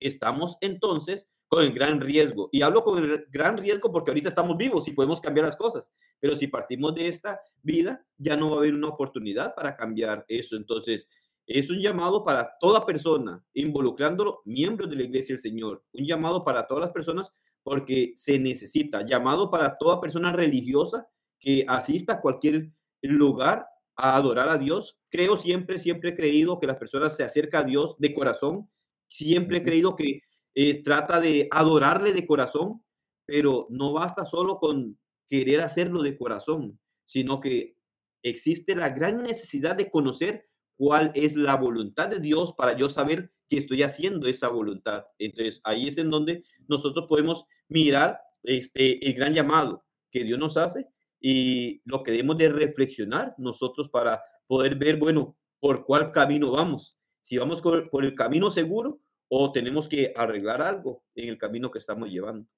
estamos 0.00 0.56
entonces 0.60 1.28
con 1.48 1.62
el 1.62 1.72
gran 1.72 2.00
riesgo. 2.00 2.48
Y 2.52 2.62
hablo 2.62 2.82
con 2.82 3.02
el 3.02 3.26
gran 3.30 3.56
riesgo 3.56 3.92
porque 3.92 4.10
ahorita 4.10 4.28
estamos 4.28 4.56
vivos 4.56 4.86
y 4.88 4.92
podemos 4.92 5.20
cambiar 5.20 5.46
las 5.46 5.56
cosas, 5.56 5.92
pero 6.20 6.36
si 6.36 6.48
partimos 6.48 6.94
de 6.94 7.08
esta 7.08 7.40
vida, 7.62 8.04
ya 8.18 8.36
no 8.36 8.50
va 8.50 8.56
a 8.56 8.58
haber 8.58 8.74
una 8.74 8.88
oportunidad 8.88 9.54
para 9.54 9.76
cambiar 9.76 10.24
eso. 10.28 10.56
Entonces, 10.56 11.08
es 11.46 11.70
un 11.70 11.80
llamado 11.80 12.24
para 12.24 12.56
toda 12.60 12.84
persona, 12.84 13.44
involucrándolo 13.54 14.42
miembros 14.44 14.90
de 14.90 14.96
la 14.96 15.04
iglesia 15.04 15.34
del 15.34 15.42
Señor, 15.42 15.82
un 15.92 16.04
llamado 16.04 16.44
para 16.44 16.66
todas 16.66 16.82
las 16.82 16.92
personas 16.92 17.32
porque 17.66 18.12
se 18.14 18.38
necesita 18.38 19.04
llamado 19.04 19.50
para 19.50 19.76
toda 19.76 20.00
persona 20.00 20.30
religiosa 20.30 21.08
que 21.40 21.64
asista 21.66 22.12
a 22.12 22.20
cualquier 22.20 22.70
lugar 23.02 23.66
a 23.96 24.14
adorar 24.14 24.48
a 24.48 24.56
Dios. 24.56 25.00
Creo 25.08 25.36
siempre, 25.36 25.80
siempre 25.80 26.10
he 26.10 26.14
creído 26.14 26.60
que 26.60 26.68
las 26.68 26.76
personas 26.76 27.16
se 27.16 27.24
acercan 27.24 27.64
a 27.64 27.66
Dios 27.66 27.96
de 27.98 28.14
corazón. 28.14 28.70
Siempre 29.08 29.58
he 29.58 29.62
creído 29.64 29.96
que 29.96 30.20
eh, 30.54 30.80
trata 30.84 31.18
de 31.18 31.48
adorarle 31.50 32.12
de 32.12 32.24
corazón, 32.24 32.84
pero 33.24 33.66
no 33.68 33.92
basta 33.92 34.24
solo 34.24 34.60
con 34.60 34.96
querer 35.28 35.60
hacerlo 35.60 36.04
de 36.04 36.16
corazón, 36.16 36.78
sino 37.04 37.40
que 37.40 37.76
existe 38.22 38.76
la 38.76 38.90
gran 38.90 39.24
necesidad 39.24 39.74
de 39.74 39.90
conocer 39.90 40.48
cuál 40.76 41.10
es 41.16 41.34
la 41.34 41.56
voluntad 41.56 42.10
de 42.10 42.20
Dios 42.20 42.52
para 42.52 42.76
yo 42.76 42.88
saber 42.88 43.32
que 43.48 43.58
estoy 43.58 43.82
haciendo 43.82 44.28
esa 44.28 44.48
voluntad. 44.48 45.06
Entonces, 45.18 45.60
ahí 45.64 45.88
es 45.88 45.98
en 45.98 46.10
donde 46.10 46.44
nosotros 46.68 47.06
podemos 47.08 47.44
mirar 47.68 48.20
este, 48.42 49.06
el 49.06 49.14
gran 49.14 49.34
llamado 49.34 49.84
que 50.10 50.24
Dios 50.24 50.38
nos 50.38 50.56
hace 50.56 50.86
y 51.20 51.80
lo 51.84 52.02
que 52.02 52.12
debemos 52.12 52.38
de 52.38 52.48
reflexionar 52.48 53.34
nosotros 53.38 53.88
para 53.88 54.22
poder 54.46 54.76
ver, 54.76 54.96
bueno, 54.96 55.36
por 55.60 55.84
cuál 55.84 56.12
camino 56.12 56.50
vamos. 56.50 56.98
Si 57.20 57.36
vamos 57.38 57.60
por 57.62 58.04
el 58.04 58.14
camino 58.14 58.50
seguro 58.50 59.00
o 59.28 59.50
tenemos 59.52 59.88
que 59.88 60.12
arreglar 60.14 60.62
algo 60.62 61.04
en 61.14 61.28
el 61.28 61.38
camino 61.38 61.70
que 61.70 61.78
estamos 61.78 62.08
llevando. 62.08 62.48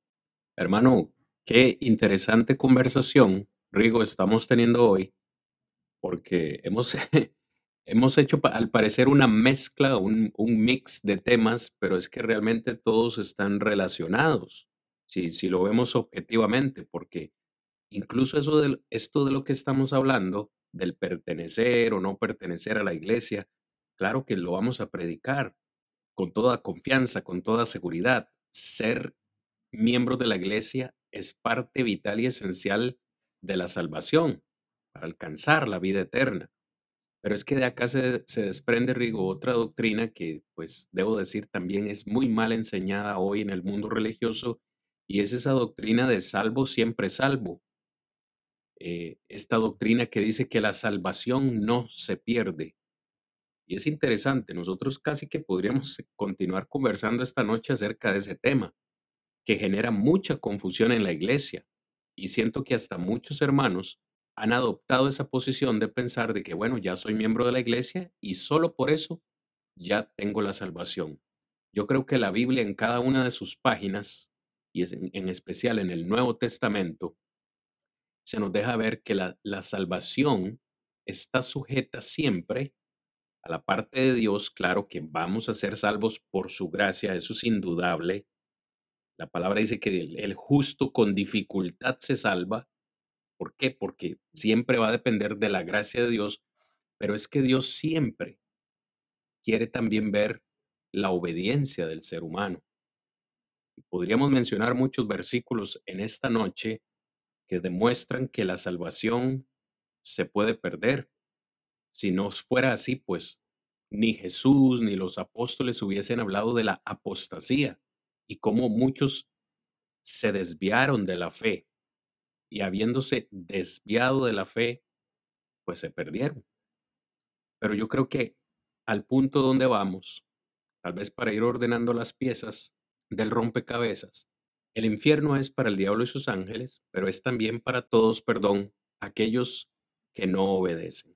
Hermano, 0.57 1.13
qué 1.45 1.79
interesante 1.81 2.57
conversación, 2.57 3.49
Rigo, 3.71 4.03
estamos 4.03 4.47
teniendo 4.47 4.89
hoy, 4.89 5.15
porque 6.01 6.61
hemos 6.65 6.97
Hemos 7.91 8.19
hecho 8.19 8.39
al 8.45 8.69
parecer 8.69 9.09
una 9.09 9.27
mezcla, 9.27 9.97
un, 9.97 10.31
mix 10.37 11.01
de 11.03 11.17
temas, 11.17 11.75
pero 11.79 11.97
es 11.97 12.11
que 12.11 12.21
realmente 12.21 12.77
todos 12.77 13.17
están 13.17 13.61
relacionados, 13.61 14.69
si, 15.09 15.31
si 15.31 15.49
lo 15.49 15.63
vemos 15.63 15.97
objetivamente, 15.97 16.85
porque 16.85 17.33
incluso 17.91 18.39
eso 18.39 18.61
de, 18.61 18.79
esto 18.91 19.25
de 19.25 19.33
lo 19.33 19.43
que 19.43 19.55
estamos 19.55 19.95
hablando, 19.95 20.53
del 20.71 20.97
pertenecer 20.97 21.95
o 21.95 22.01
no 22.01 22.19
pertenecer 22.19 22.77
a 22.77 22.85
la 22.85 22.93
iglesia, 22.93 23.49
claro 23.97 24.27
que 24.27 24.37
lo 24.37 24.53
vamos 24.53 24.83
a 24.83 24.91
predicar 24.91 25.57
con 26.15 26.35
toda 26.35 26.61
confianza, 26.61 27.25
con 27.25 27.41
toda 27.41 27.65
seguridad. 27.65 28.29
Ser 28.53 29.17
miembro 29.73 30.19
de 30.19 30.27
la 30.27 30.37
iglesia 30.37 30.95
es 31.11 31.33
parte 31.33 31.85
vital 31.85 32.21
y 32.21 32.27
esencial 32.27 32.99
de 33.43 33.57
la 33.57 33.67
salvación 33.67 34.45
para 34.93 35.07
alcanzar 35.07 35.69
la 35.69 35.79
vida 35.79 36.01
eterna. 36.01 36.51
Pero 37.29 37.37
es 37.37 37.45
que 37.45 37.57
de 37.57 37.67
acá 37.67 37.87
se, 37.89 38.25
desprende, 38.37 38.95
Rigo, 38.95 39.27
otra 39.27 39.53
doctrina 39.53 40.09
que, 40.09 40.43
pues, 40.55 40.89
debo 40.93 41.19
decir 41.19 41.47
también 41.47 41.87
es 41.87 42.07
muy 42.07 42.27
mal 42.27 42.53
enseñada 42.53 43.19
hoy 43.19 43.43
en 43.43 43.51
el 43.51 43.63
mundo 43.63 43.91
religioso, 43.91 44.63
y 45.07 45.21
es 45.21 45.35
esa 45.35 45.51
doctrina 45.51 46.09
de 46.09 46.23
salvo 46.23 46.65
siempre 46.65 47.11
salvo. 47.11 47.61
eh, 48.81 49.19
esta 49.29 49.57
doctrina 49.57 50.07
que 50.07 50.21
dice 50.21 50.49
que 50.49 50.63
la 50.63 50.73
salvación 50.73 51.61
no 51.67 51.87
se 51.87 52.17
pierde. 52.17 52.77
Y 53.67 53.77
es 53.77 53.87
interesante, 53.87 54.55
nosotros 54.55 54.99
casi 54.99 55.29
que 55.29 55.41
podríamos 55.41 56.03
continuar 56.17 56.67
conversando 56.67 57.23
esta 57.23 57.45
noche 57.45 57.75
acerca 57.75 58.11
de 58.11 58.21
ese 58.21 58.37
tema, 58.37 58.75
que 59.45 59.59
genera 59.59 59.91
mucha 59.91 60.39
confusión 60.39 60.93
en 60.93 61.03
la 61.03 61.13
iglesia. 61.13 61.67
Y 62.17 62.29
siento 62.29 62.65
que 62.65 62.75
hasta 62.75 62.97
muchos 62.97 63.43
hermanos 63.43 64.01
han 64.41 64.53
adoptado 64.53 65.09
esa 65.09 65.29
posición 65.29 65.81
de 65.81 65.89
pensar 65.89 66.33
de 66.33 66.43
que, 66.43 66.55
bueno, 66.55 66.79
ya 66.79 66.97
soy 66.97 67.15
miembro 67.15 67.45
de 67.45 67.53
la 67.53 67.61
iglesia 67.61 68.13
y 68.21 68.37
solo 68.37 68.75
por 68.75 68.91
eso 68.91 69.23
ya 69.77 70.13
tengo 70.17 70.43
la 70.43 70.53
salvación. 70.53 71.21
Yo 71.75 71.87
creo 71.87 72.07
que 72.07 72.19
la 72.19 72.31
Biblia 72.31 72.63
en 72.63 72.75
cada 72.75 73.01
una 73.01 73.25
de 73.25 73.31
sus 73.31 73.57
páginas, 73.57 74.33
y 74.73 74.85
en, 75.17 75.29
especial 75.29 75.79
en 75.79 75.91
el 75.91 76.09
Nuevo 76.09 76.37
Testamento, 76.37 77.17
se 78.25 78.39
nos 78.39 78.53
deja 78.53 78.77
ver 78.77 79.03
que 79.03 79.15
la, 79.15 79.39
la 79.43 79.63
salvación 79.63 80.61
está 81.07 81.43
sujeta 81.43 82.01
siempre 82.01 82.75
a 83.43 83.51
la 83.51 83.65
parte 83.65 84.01
de 84.01 84.15
Dios, 84.15 84.51
claro 84.51 84.89
que 84.89 85.01
vamos 85.01 85.49
a 85.49 85.55
ser 85.55 85.77
salvos 85.77 86.21
por 86.31 86.51
su 86.51 86.71
gracia, 86.71 87.15
eso 87.15 87.33
es 87.33 87.45
indudable. 87.45 88.27
La 89.19 89.29
palabra 89.29 89.61
dice 89.61 89.81
que 89.81 90.01
el, 90.01 90.35
justo 90.35 90.93
con 90.93 91.15
dificultad 91.15 91.97
se 92.01 92.17
salva. 92.17 92.69
¿Por 93.39 93.55
qué? 93.55 93.71
Porque 93.71 94.19
siempre 94.35 94.79
va 94.79 94.89
a 94.89 94.93
depender 94.93 95.37
de 95.39 95.49
la 95.49 95.63
gracia 95.63 96.03
de 96.03 96.11
Dios, 96.11 96.43
pero 96.99 97.15
es 97.15 97.29
que 97.29 97.41
Dios 97.41 97.71
siempre 97.71 98.41
quiere 99.45 99.69
también 99.69 100.11
ver 100.11 100.43
la 100.93 101.11
obediencia 101.11 101.87
del 101.87 102.03
ser 102.03 102.23
humano. 102.25 102.63
podríamos 103.89 104.31
mencionar 104.31 104.75
muchos 104.75 105.07
versículos 105.07 105.81
en 105.87 106.01
esta 106.01 106.29
noche 106.29 106.83
que 107.47 107.61
demuestran 107.61 108.29
que 108.29 108.45
la 108.45 108.57
salvación 108.57 109.49
se 110.03 110.27
puede 110.27 110.55
perder. 110.55 111.09
Si 111.93 112.11
no 112.11 112.31
fuera 112.33 112.73
así, 112.73 112.97
pues 112.97 113.41
ni 113.91 114.15
Jesús 114.15 114.81
ni 114.81 114.97
los 114.97 115.17
apóstoles 115.17 115.81
hubiesen 115.81 116.19
hablado 116.19 116.55
de 116.55 116.65
la 116.65 116.81
apostasía 116.85 117.81
y 118.29 118.39
cómo 118.39 118.69
muchos 118.69 119.31
se 120.03 120.33
desviaron 120.33 121.07
de 121.07 121.17
la 121.17 121.31
fe 121.31 121.68
y 122.51 122.63
habiéndose 122.63 123.29
desviado 123.31 124.25
de 124.25 124.33
la 124.33 124.47
fe, 124.47 124.83
pues 125.65 125.81
se 125.81 125.91
perdieron. 125.91 126.45
Pero 127.61 127.75
yo 127.75 127.89
creo 127.89 128.09
que 128.09 128.35
al 128.87 129.05
punto 129.05 129.43
donde 129.43 129.67
vamos, 129.67 130.25
tal 130.83 130.95
vez 130.95 131.11
para 131.11 131.33
ir 131.33 131.43
ordenando 131.43 131.93
las 131.93 132.13
piezas 132.13 132.75
del 133.11 133.31
rompecabezas, 133.31 134.31
el 134.75 134.85
infierno 134.85 135.37
es 135.37 135.51
para 135.51 135.69
el 135.69 135.77
diablo 135.77 136.05
y 136.05 136.07
sus 136.07 136.29
ángeles, 136.29 136.83
pero 136.91 137.09
es 137.09 137.23
también 137.23 137.61
para 137.61 137.83
todos, 137.83 138.23
perdón, 138.23 138.73
aquellos 139.01 139.71
que 140.15 140.27
no 140.27 140.45
obedecen, 140.45 141.13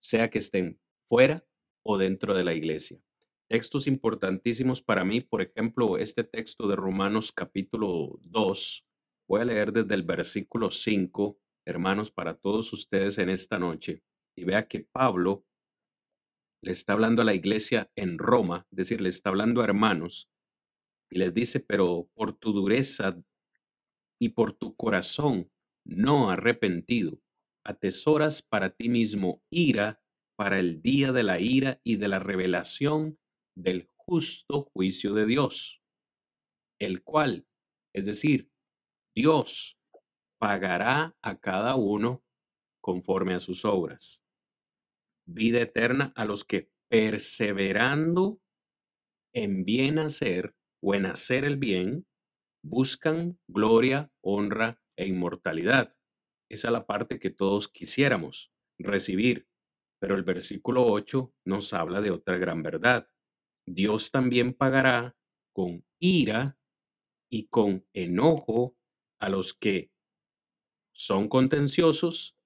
sea 0.00 0.30
que 0.30 0.38
estén 0.38 0.80
fuera 1.04 1.44
o 1.84 1.98
dentro 1.98 2.34
de 2.34 2.44
la 2.44 2.54
iglesia. 2.54 3.02
Textos 3.48 3.86
importantísimos 3.86 4.80
para 4.80 5.04
mí, 5.04 5.20
por 5.20 5.42
ejemplo, 5.42 5.98
este 5.98 6.24
texto 6.24 6.68
de 6.68 6.76
Romanos 6.76 7.32
capítulo 7.32 8.18
2. 8.22 8.86
Voy 9.28 9.40
a 9.40 9.44
leer 9.44 9.72
desde 9.72 9.94
el 9.94 10.02
versículo 10.02 10.70
5, 10.70 11.38
hermanos, 11.66 12.10
para 12.10 12.34
todos 12.34 12.72
ustedes 12.72 13.18
en 13.18 13.30
esta 13.30 13.58
noche. 13.58 14.02
Y 14.36 14.44
vea 14.44 14.66
que 14.66 14.80
Pablo 14.80 15.44
le 16.62 16.72
está 16.72 16.92
hablando 16.92 17.22
a 17.22 17.24
la 17.24 17.34
iglesia 17.34 17.90
en 17.96 18.18
Roma, 18.18 18.66
es 18.70 18.76
decir, 18.76 19.00
le 19.00 19.08
está 19.08 19.30
hablando 19.30 19.60
a 19.60 19.64
hermanos, 19.64 20.30
y 21.10 21.18
les 21.18 21.34
dice, 21.34 21.60
pero 21.60 22.08
por 22.14 22.32
tu 22.32 22.52
dureza 22.52 23.20
y 24.20 24.30
por 24.30 24.52
tu 24.52 24.76
corazón 24.76 25.50
no 25.84 26.30
arrepentido, 26.30 27.20
atesoras 27.64 28.42
para 28.42 28.70
ti 28.70 28.88
mismo 28.88 29.42
ira 29.50 30.00
para 30.36 30.58
el 30.58 30.80
día 30.80 31.12
de 31.12 31.22
la 31.22 31.40
ira 31.40 31.80
y 31.84 31.96
de 31.96 32.08
la 32.08 32.18
revelación 32.18 33.18
del 33.56 33.86
justo 33.86 34.70
juicio 34.72 35.14
de 35.14 35.26
Dios, 35.26 35.82
el 36.80 37.02
cual, 37.02 37.46
es 37.94 38.06
decir, 38.06 38.51
Dios 39.14 39.78
pagará 40.38 41.16
a 41.22 41.38
cada 41.38 41.76
uno 41.76 42.24
conforme 42.80 43.34
a 43.34 43.40
sus 43.40 43.64
obras. 43.64 44.24
Vida 45.26 45.60
eterna 45.60 46.12
a 46.16 46.24
los 46.24 46.44
que 46.44 46.70
perseverando 46.88 48.40
en 49.34 49.64
bien 49.64 49.98
hacer 49.98 50.54
o 50.82 50.94
en 50.94 51.06
hacer 51.06 51.44
el 51.44 51.56
bien, 51.56 52.06
buscan 52.62 53.38
gloria, 53.48 54.10
honra 54.20 54.82
e 54.96 55.06
inmortalidad. 55.06 55.94
Esa 56.50 56.68
es 56.68 56.72
la 56.72 56.86
parte 56.86 57.18
que 57.18 57.30
todos 57.30 57.68
quisiéramos 57.68 58.52
recibir. 58.78 59.48
Pero 60.00 60.16
el 60.16 60.24
versículo 60.24 60.84
8 60.86 61.32
nos 61.46 61.72
habla 61.72 62.00
de 62.00 62.10
otra 62.10 62.36
gran 62.36 62.62
verdad. 62.62 63.08
Dios 63.66 64.10
también 64.10 64.52
pagará 64.52 65.16
con 65.54 65.84
ira 66.00 66.58
y 67.30 67.46
con 67.46 67.86
enojo 67.94 68.76
a 69.22 69.28
los 69.28 69.54
que 69.54 69.92
son 70.92 71.28
contenciosos 71.28 72.36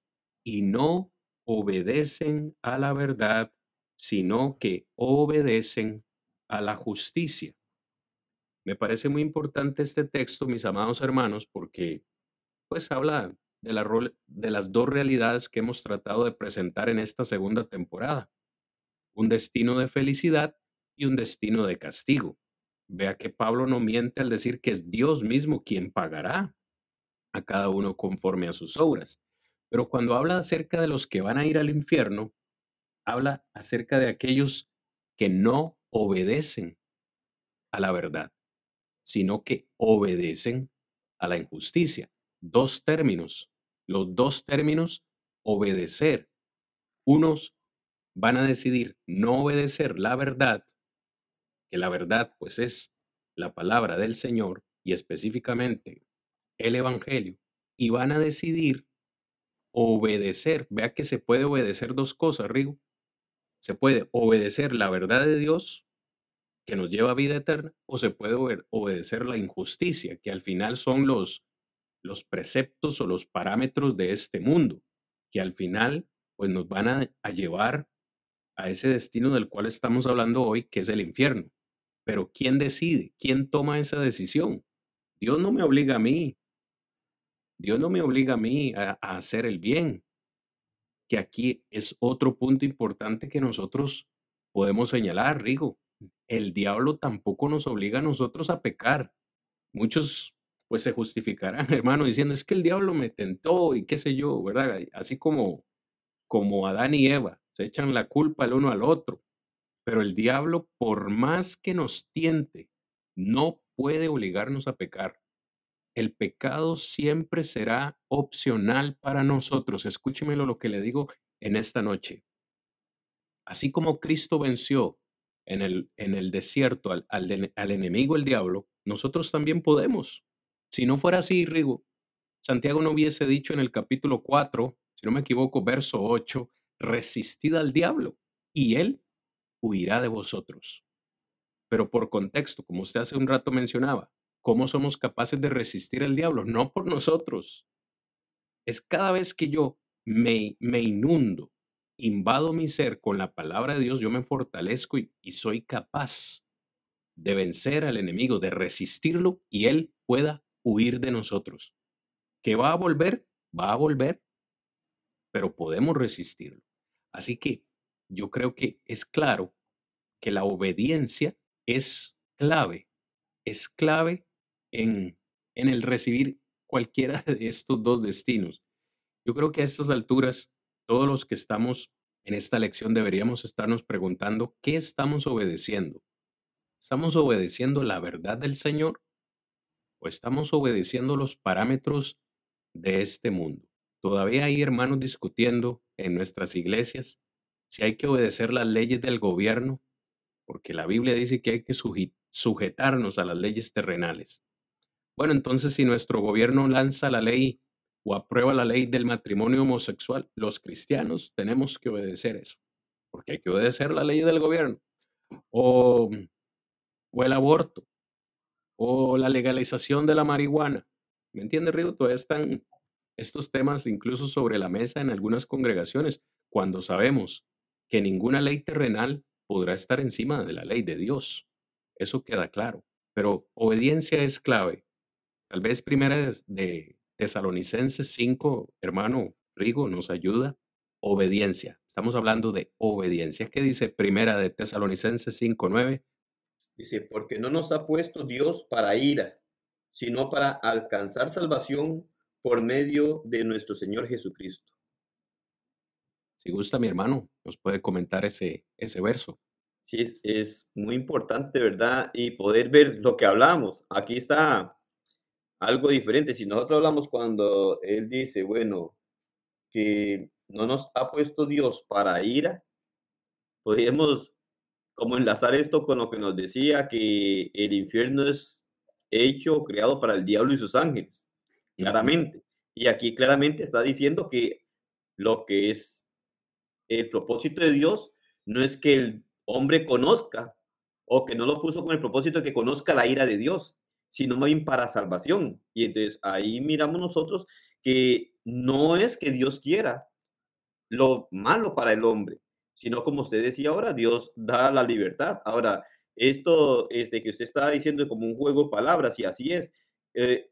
y 0.45 0.61
no 0.61 1.11
obedecen 1.45 2.55
a 2.61 2.77
la 2.77 2.93
verdad, 2.93 3.51
sino 3.97 4.57
que 4.59 4.87
obedecen 4.95 6.05
a 6.47 6.61
la 6.61 6.75
justicia. 6.75 7.53
Me 8.63 8.75
parece 8.75 9.09
muy 9.09 9.23
importante 9.23 9.81
este 9.81 10.03
texto, 10.03 10.45
mis 10.45 10.65
amados 10.65 11.01
hermanos, 11.01 11.47
porque 11.47 12.03
pues 12.69 12.91
habla 12.91 13.35
de, 13.63 13.73
la 13.73 14.11
de 14.27 14.51
las 14.51 14.71
dos 14.71 14.87
realidades 14.87 15.49
que 15.49 15.59
hemos 15.59 15.81
tratado 15.81 16.25
de 16.25 16.31
presentar 16.31 16.89
en 16.89 16.99
esta 16.99 17.25
segunda 17.25 17.67
temporada. 17.67 18.29
Un 19.15 19.29
destino 19.29 19.79
de 19.79 19.87
felicidad 19.87 20.55
y 20.95 21.05
un 21.05 21.15
destino 21.15 21.65
de 21.65 21.79
castigo. 21.79 22.37
Vea 22.87 23.17
que 23.17 23.31
Pablo 23.31 23.65
no 23.65 23.79
miente 23.79 24.21
al 24.21 24.29
decir 24.29 24.61
que 24.61 24.71
es 24.71 24.91
Dios 24.91 25.23
mismo 25.23 25.63
quien 25.63 25.91
pagará 25.91 26.56
a 27.33 27.41
cada 27.41 27.69
uno 27.69 27.95
conforme 27.95 28.47
a 28.47 28.53
sus 28.53 28.77
obras. 28.77 29.21
Pero 29.69 29.89
cuando 29.89 30.15
habla 30.15 30.37
acerca 30.37 30.81
de 30.81 30.87
los 30.87 31.07
que 31.07 31.21
van 31.21 31.37
a 31.37 31.45
ir 31.45 31.57
al 31.57 31.69
infierno, 31.69 32.33
habla 33.05 33.45
acerca 33.53 33.99
de 33.99 34.07
aquellos 34.07 34.69
que 35.17 35.29
no 35.29 35.77
obedecen 35.89 36.77
a 37.71 37.79
la 37.79 37.91
verdad, 37.91 38.31
sino 39.03 39.43
que 39.43 39.67
obedecen 39.77 40.69
a 41.19 41.27
la 41.27 41.37
injusticia 41.37 42.11
dos 42.41 42.83
términos. 42.83 43.51
Los 43.87 44.15
dos 44.15 44.45
términos, 44.45 45.05
obedecer. 45.43 46.29
Unos 47.05 47.55
van 48.15 48.37
a 48.37 48.47
decidir 48.47 48.97
no 49.05 49.43
obedecer 49.43 49.99
la 49.99 50.15
verdad, 50.15 50.65
que 51.71 51.77
la 51.77 51.89
verdad 51.89 52.35
pues 52.39 52.59
es 52.59 52.93
la 53.35 53.53
palabra 53.53 53.97
del 53.97 54.15
Señor 54.15 54.63
y 54.83 54.93
específicamente 54.93 56.06
el 56.57 56.75
Evangelio, 56.75 57.37
y 57.77 57.89
van 57.89 58.11
a 58.11 58.19
decidir 58.19 58.87
obedecer. 59.71 60.67
Vea 60.69 60.93
que 60.93 61.03
se 61.03 61.19
puede 61.19 61.43
obedecer 61.43 61.93
dos 61.93 62.13
cosas, 62.13 62.47
Rigo. 62.47 62.79
Se 63.59 63.75
puede 63.75 64.07
obedecer 64.11 64.73
la 64.73 64.89
verdad 64.89 65.25
de 65.25 65.37
Dios 65.37 65.85
que 66.65 66.75
nos 66.75 66.89
lleva 66.89 67.11
a 67.11 67.15
vida 67.15 67.35
eterna 67.35 67.73
o 67.85 67.97
se 67.97 68.09
puede 68.09 68.35
obedecer 68.69 69.25
la 69.25 69.37
injusticia, 69.37 70.17
que 70.17 70.31
al 70.31 70.41
final 70.41 70.77
son 70.77 71.07
los 71.07 71.47
los 72.07 72.23
preceptos 72.23 72.99
o 73.01 73.07
los 73.07 73.25
parámetros 73.25 73.95
de 73.97 74.11
este 74.11 74.39
mundo, 74.39 74.81
que 75.31 75.41
al 75.41 75.53
final 75.53 76.07
pues 76.35 76.49
nos 76.49 76.67
van 76.67 76.87
a, 76.87 77.31
llevar 77.31 77.87
a 78.55 78.69
ese 78.69 78.89
destino 78.89 79.29
del 79.31 79.49
cual 79.49 79.65
estamos 79.65 80.07
hablando 80.07 80.43
hoy, 80.43 80.63
que 80.63 80.79
es 80.79 80.89
el 80.89 81.01
infierno. 81.01 81.49
Pero 82.05 82.31
¿quién 82.31 82.57
decide? 82.57 83.13
¿Quién 83.19 83.49
toma 83.49 83.79
esa 83.79 83.99
decisión? 83.99 84.63
Dios 85.19 85.39
no 85.39 85.51
me 85.51 85.63
obliga 85.63 85.95
a 85.95 85.99
mí. 85.99 86.37
Dios 87.59 87.79
no 87.79 87.89
me 87.89 88.01
obliga 88.01 88.35
a 88.35 88.37
mí 88.37 88.73
a, 88.75 88.91
hacer 89.01 89.45
el 89.45 89.59
bien. 89.59 90.03
Que 91.09 91.17
aquí 91.17 91.63
es 91.69 91.95
otro 91.99 92.37
punto 92.37 92.65
importante 92.65 93.29
que 93.29 93.41
nosotros 93.41 94.07
podemos 94.53 94.89
señalar, 94.89 95.41
Rigo. 95.41 95.77
El 96.27 96.53
diablo 96.53 96.97
tampoco 96.97 97.49
nos 97.49 97.65
obliga 97.67 97.99
a 97.99 98.03
nosotros 98.03 98.49
a 98.49 98.61
pecar. 98.61 99.13
Muchos 99.73 100.35
pues 100.67 100.83
se 100.83 100.91
justificarán, 100.91 101.67
hermano, 101.73 102.03
diciendo, 102.03 102.33
es 102.33 102.43
que 102.43 102.53
el 102.53 102.63
diablo 102.63 102.93
me 102.93 103.09
tentó 103.09 103.73
y 103.73 103.85
qué 103.85 103.97
sé 103.97 104.15
yo, 104.15 104.43
¿verdad? 104.43 104.79
Así 104.91 105.17
como, 105.17 105.63
como 106.27 106.67
Adán 106.67 106.93
y 106.93 107.07
Eva, 107.07 107.39
se 107.53 107.65
echan 107.65 107.93
la 107.93 108.07
culpa 108.07 108.45
el 108.45 108.53
uno 108.53 108.69
al 108.69 108.83
otro. 108.83 109.23
Pero 109.85 110.01
el 110.01 110.15
diablo, 110.15 110.67
por 110.77 111.09
más 111.09 111.55
que 111.55 111.73
nos 111.73 112.09
tiente, 112.11 112.69
no 113.15 113.61
puede 113.77 114.09
obligarnos 114.09 114.67
a 114.67 114.75
pecar. 114.75 115.21
El 115.97 116.13
pecado 116.13 116.75
siempre 116.75 117.43
será 117.43 117.97
opcional 118.07 118.99
para 119.01 119.23
nosotros. 119.23 119.87
Escúchemelo 119.87 120.45
lo 120.45 120.59
que 120.59 120.69
le 120.69 120.79
digo 120.79 121.07
en 121.41 121.55
esta 121.55 121.81
noche. 121.81 122.23
Así 123.47 123.71
como 123.71 123.99
Cristo 123.99 124.37
venció 124.37 124.99
en 125.47 125.63
el, 125.63 125.89
en 125.97 126.13
el 126.13 126.29
desierto 126.29 126.91
al, 126.91 127.07
al 127.09 127.71
enemigo, 127.71 128.15
el 128.15 128.25
diablo, 128.25 128.67
nosotros 128.85 129.31
también 129.31 129.63
podemos. 129.63 130.23
Si 130.71 130.85
no 130.85 130.99
fuera 130.99 131.17
así, 131.17 131.45
Rigo, 131.45 131.83
Santiago 132.43 132.79
no 132.83 132.91
hubiese 132.91 133.25
dicho 133.25 133.53
en 133.53 133.59
el 133.59 133.71
capítulo 133.71 134.21
4, 134.21 134.77
si 134.93 135.07
no 135.07 135.11
me 135.11 135.21
equivoco, 135.21 135.63
verso 135.63 136.03
8, 136.03 136.51
resistid 136.79 137.55
al 137.55 137.73
diablo 137.73 138.19
y 138.53 138.75
él 138.75 139.01
huirá 139.63 139.99
de 139.99 140.09
vosotros. 140.09 140.85
Pero 141.71 141.89
por 141.89 142.11
contexto, 142.11 142.63
como 142.63 142.83
usted 142.83 142.99
hace 142.99 143.17
un 143.17 143.25
rato 143.25 143.49
mencionaba, 143.49 144.11
¿cómo 144.47 144.69
somos 144.69 144.95
capaces 144.95 145.41
de 145.41 145.49
resistir 145.49 146.05
al 146.05 146.15
diablo? 146.15 146.45
No 146.45 146.71
por 146.71 146.87
nosotros. 146.87 147.67
Es 148.65 148.79
cada 148.79 149.11
vez 149.11 149.33
que 149.33 149.49
yo 149.49 149.77
me, 150.05 150.55
me 150.61 150.79
inundo, 150.79 151.51
invado 151.97 152.53
mi 152.53 152.69
ser 152.69 153.01
con 153.01 153.17
la 153.17 153.33
palabra 153.33 153.73
de 153.73 153.81
Dios, 153.81 153.99
yo 153.99 154.09
me 154.09 154.23
fortalezco 154.23 154.99
y, 154.99 155.09
soy 155.33 155.63
capaz 155.63 156.45
de 157.17 157.35
vencer 157.35 157.83
al 157.83 157.97
enemigo, 157.97 158.39
de 158.39 158.49
resistirlo 158.49 159.41
y 159.49 159.65
él 159.65 159.93
pueda 160.05 160.45
huir 160.63 161.01
de 161.01 161.11
nosotros. 161.11 161.75
¿Que 162.41 162.55
va 162.55 162.71
a 162.71 162.77
volver? 162.77 163.27
Va 163.53 163.73
a 163.73 163.75
volver, 163.75 164.23
pero 165.33 165.57
podemos 165.57 165.97
resistirlo. 165.97 166.63
Así 167.11 167.35
que 167.35 167.65
yo 168.07 168.31
creo 168.31 168.55
que 168.55 168.79
es 168.85 169.03
claro 169.03 169.53
que 170.21 170.31
la 170.31 170.45
obediencia 170.45 171.35
es 171.65 172.15
clave, 172.37 172.87
es 173.43 173.67
clave 173.67 174.23
en, 174.71 175.17
el 175.55 175.81
recibir 175.81 176.39
cualquiera 176.67 177.21
de 177.25 177.47
estos 177.47 177.81
dos 177.83 178.01
destinos. 178.01 178.61
Yo 179.25 179.33
creo 179.33 179.51
que 179.51 179.61
a 179.61 179.65
estas 179.65 179.89
alturas, 179.89 180.51
todos 180.87 181.07
los 181.07 181.25
que 181.25 181.35
estamos 181.35 181.91
en 182.23 182.33
esta 182.33 182.59
lección 182.59 182.93
deberíamos 182.93 183.45
estarnos 183.45 183.83
preguntando, 183.83 184.55
¿qué 184.61 184.75
estamos 184.75 185.27
obedeciendo? 185.27 186.03
¿Estamos 186.79 187.15
obedeciendo 187.15 187.83
la 187.83 187.99
verdad 187.99 188.37
del 188.37 188.55
Señor 188.55 189.01
o 189.99 190.07
estamos 190.07 190.53
obedeciendo 190.53 191.17
los 191.17 191.35
parámetros 191.35 192.19
de 192.73 193.01
este 193.01 193.31
mundo? 193.31 193.67
Todavía 194.01 194.45
hay 194.45 194.61
hermanos 194.61 194.99
discutiendo 194.99 195.81
en 195.97 196.15
nuestras 196.15 196.55
iglesias 196.55 197.19
si 197.67 197.83
hay 197.83 197.97
que 197.97 198.07
obedecer 198.07 198.53
las 198.53 198.65
leyes 198.65 199.01
del 199.01 199.19
gobierno, 199.19 199.81
porque 200.45 200.73
la 200.73 200.85
Biblia 200.85 201.13
dice 201.13 201.41
que 201.41 201.51
hay 201.51 201.63
que 201.63 201.75
sujetarnos 202.31 203.17
a 203.17 203.25
las 203.25 203.37
leyes 203.37 203.73
terrenales. 203.73 204.41
Bueno, 205.17 205.33
entonces 205.33 205.73
si 205.73 205.83
nuestro 205.83 206.21
gobierno 206.21 206.67
lanza 206.67 207.09
la 207.09 207.21
ley 207.21 207.59
o 208.05 208.13
aprueba 208.13 208.53
la 208.53 208.65
ley 208.65 208.85
del 208.85 209.05
matrimonio 209.05 209.63
homosexual, 209.63 210.29
los 210.35 210.59
cristianos 210.59 211.33
tenemos 211.35 211.79
que 211.79 211.89
obedecer 211.89 212.35
eso, 212.35 212.55
porque 213.11 213.33
hay 213.33 213.39
que 213.39 213.49
obedecer 213.49 213.91
la 213.91 214.03
ley 214.03 214.21
del 214.21 214.39
gobierno. 214.39 214.77
O, 215.51 216.09
o 217.11 217.23
el 217.23 217.33
aborto, 217.33 217.87
o 218.77 219.17
la 219.17 219.29
legalización 219.29 220.05
de 220.05 220.15
la 220.15 220.23
marihuana. 220.23 220.87
¿Me 221.33 221.41
entiende, 221.41 221.71
Río? 221.71 221.95
Todavía 221.95 222.15
están 222.15 222.63
estos 223.17 223.51
temas 223.51 223.87
incluso 223.87 224.27
sobre 224.27 224.59
la 224.59 224.69
mesa 224.69 225.01
en 225.01 225.09
algunas 225.09 225.47
congregaciones, 225.47 226.21
cuando 226.51 226.81
sabemos 226.81 227.45
que 227.89 228.01
ninguna 228.01 228.39
ley 228.41 228.59
terrenal 228.59 229.23
podrá 229.47 229.73
estar 229.73 229.99
encima 229.99 230.43
de 230.43 230.53
la 230.53 230.63
ley 230.63 230.83
de 230.83 230.95
Dios. 230.95 231.47
Eso 231.97 232.23
queda 232.23 232.49
claro. 232.49 232.83
Pero 233.15 233.47
obediencia 233.55 234.23
es 234.23 234.39
clave. 234.39 234.86
Tal 235.47 235.61
vez 235.61 235.81
primera 235.81 236.31
de 236.47 236.97
Tesalonicenses 237.15 238.11
5, 238.11 238.73
hermano 238.81 239.33
Rigo, 239.55 239.87
nos 239.87 240.09
ayuda. 240.09 240.57
Obediencia. 240.99 241.79
Estamos 241.87 242.15
hablando 242.15 242.51
de 242.51 242.73
obediencia. 242.77 243.47
¿Qué 243.47 243.61
dice 243.61 243.87
primera 243.87 244.37
de 244.37 244.49
Tesalonicenses 244.49 245.37
5, 245.37 245.69
9? 245.69 246.03
Dice, 246.75 247.01
porque 247.01 247.39
no 247.39 247.49
nos 247.49 247.71
ha 247.71 247.87
puesto 247.87 248.23
Dios 248.25 248.67
para 248.69 248.95
ira, 248.97 249.39
sino 249.89 250.29
para 250.29 250.51
alcanzar 250.51 251.31
salvación 251.31 252.05
por 252.41 252.61
medio 252.61 253.21
de 253.23 253.45
nuestro 253.45 253.73
Señor 253.73 254.07
Jesucristo. 254.07 254.73
Si 256.35 256.51
gusta, 256.51 256.77
mi 256.77 256.87
hermano, 256.87 257.29
nos 257.45 257.57
puede 257.57 257.81
comentar 257.81 258.25
ese, 258.25 258.65
ese 258.77 259.01
verso. 259.01 259.39
Sí, 259.81 260.01
es, 260.01 260.19
es 260.23 260.71
muy 260.75 260.95
importante, 260.95 261.59
¿verdad? 261.59 262.11
Y 262.13 262.31
poder 262.31 262.69
ver 262.69 262.99
lo 263.01 263.15
que 263.15 263.25
hablamos. 263.25 263.85
Aquí 263.89 264.17
está 264.17 264.76
algo 265.59 265.89
diferente. 265.89 266.35
Si 266.35 266.45
nosotros 266.45 266.77
hablamos 266.77 267.09
cuando 267.09 267.79
Él 267.81 268.09
dice, 268.09 268.43
bueno, 268.43 268.95
que 269.71 270.29
no 270.47 270.65
nos 270.65 270.89
ha 270.95 271.11
puesto 271.11 271.45
Dios 271.45 271.85
para 271.87 272.23
ira, 272.23 272.63
podemos 273.63 274.33
como 274.93 275.17
enlazar 275.17 275.53
esto 275.55 275.85
con 275.85 275.99
lo 275.99 276.09
que 276.09 276.17
nos 276.17 276.35
decía 276.35 276.87
que 276.87 277.51
el 277.53 277.73
infierno 277.73 278.27
es 278.27 278.63
hecho, 279.11 279.63
creado 279.63 279.99
para 279.99 280.15
el 280.15 280.25
diablo 280.25 280.53
y 280.53 280.57
sus 280.57 280.75
ángeles 280.75 281.29
claramente. 281.77 282.43
Y 282.73 282.87
aquí 282.87 283.15
claramente 283.15 283.63
está 283.63 283.81
diciendo 283.81 284.29
que 284.29 284.63
lo 285.15 285.45
que 285.45 285.69
es 285.69 286.07
el 286.89 287.09
propósito 287.09 287.61
de 287.61 287.71
Dios 287.71 288.11
no 288.45 288.63
es 288.63 288.77
que 288.77 288.95
el 288.95 289.23
hombre 289.45 289.85
conozca 289.85 290.55
o 291.05 291.25
que 291.25 291.35
no 291.35 291.45
lo 291.45 291.61
puso 291.61 291.83
con 291.83 291.93
el 291.93 292.01
propósito 292.01 292.39
de 292.39 292.45
que 292.45 292.53
conozca 292.53 292.93
la 292.93 293.07
ira 293.07 293.25
de 293.25 293.37
Dios, 293.37 293.76
sino 294.09 294.37
más 294.37 294.47
bien 294.47 294.65
para 294.65 294.87
salvación. 294.87 295.61
Y 295.73 295.85
entonces 295.85 296.19
ahí 296.21 296.61
miramos 296.61 296.99
nosotros 296.99 297.45
que 297.81 298.33
no 298.43 298.95
es 298.95 299.17
que 299.17 299.31
Dios 299.31 299.59
quiera 299.59 300.07
lo 300.89 301.27
malo 301.31 301.75
para 301.75 301.91
el 301.91 302.03
hombre, 302.03 302.39
sino 302.73 303.03
como 303.03 303.21
usted 303.23 303.43
decía 303.43 303.69
ahora, 303.69 303.93
Dios 303.93 304.31
da 304.35 304.71
la 304.71 304.83
libertad. 304.83 305.39
Ahora, 305.45 305.85
esto 306.15 306.89
este, 306.89 307.21
que 307.21 307.29
usted 307.29 307.43
está 307.43 307.69
diciendo 307.69 308.07
como 308.07 308.25
un 308.25 308.35
juego 308.35 308.63
de 308.63 308.69
palabras, 308.69 309.19
y 309.19 309.25
así 309.25 309.51
es, 309.53 309.73
eh, 310.13 310.49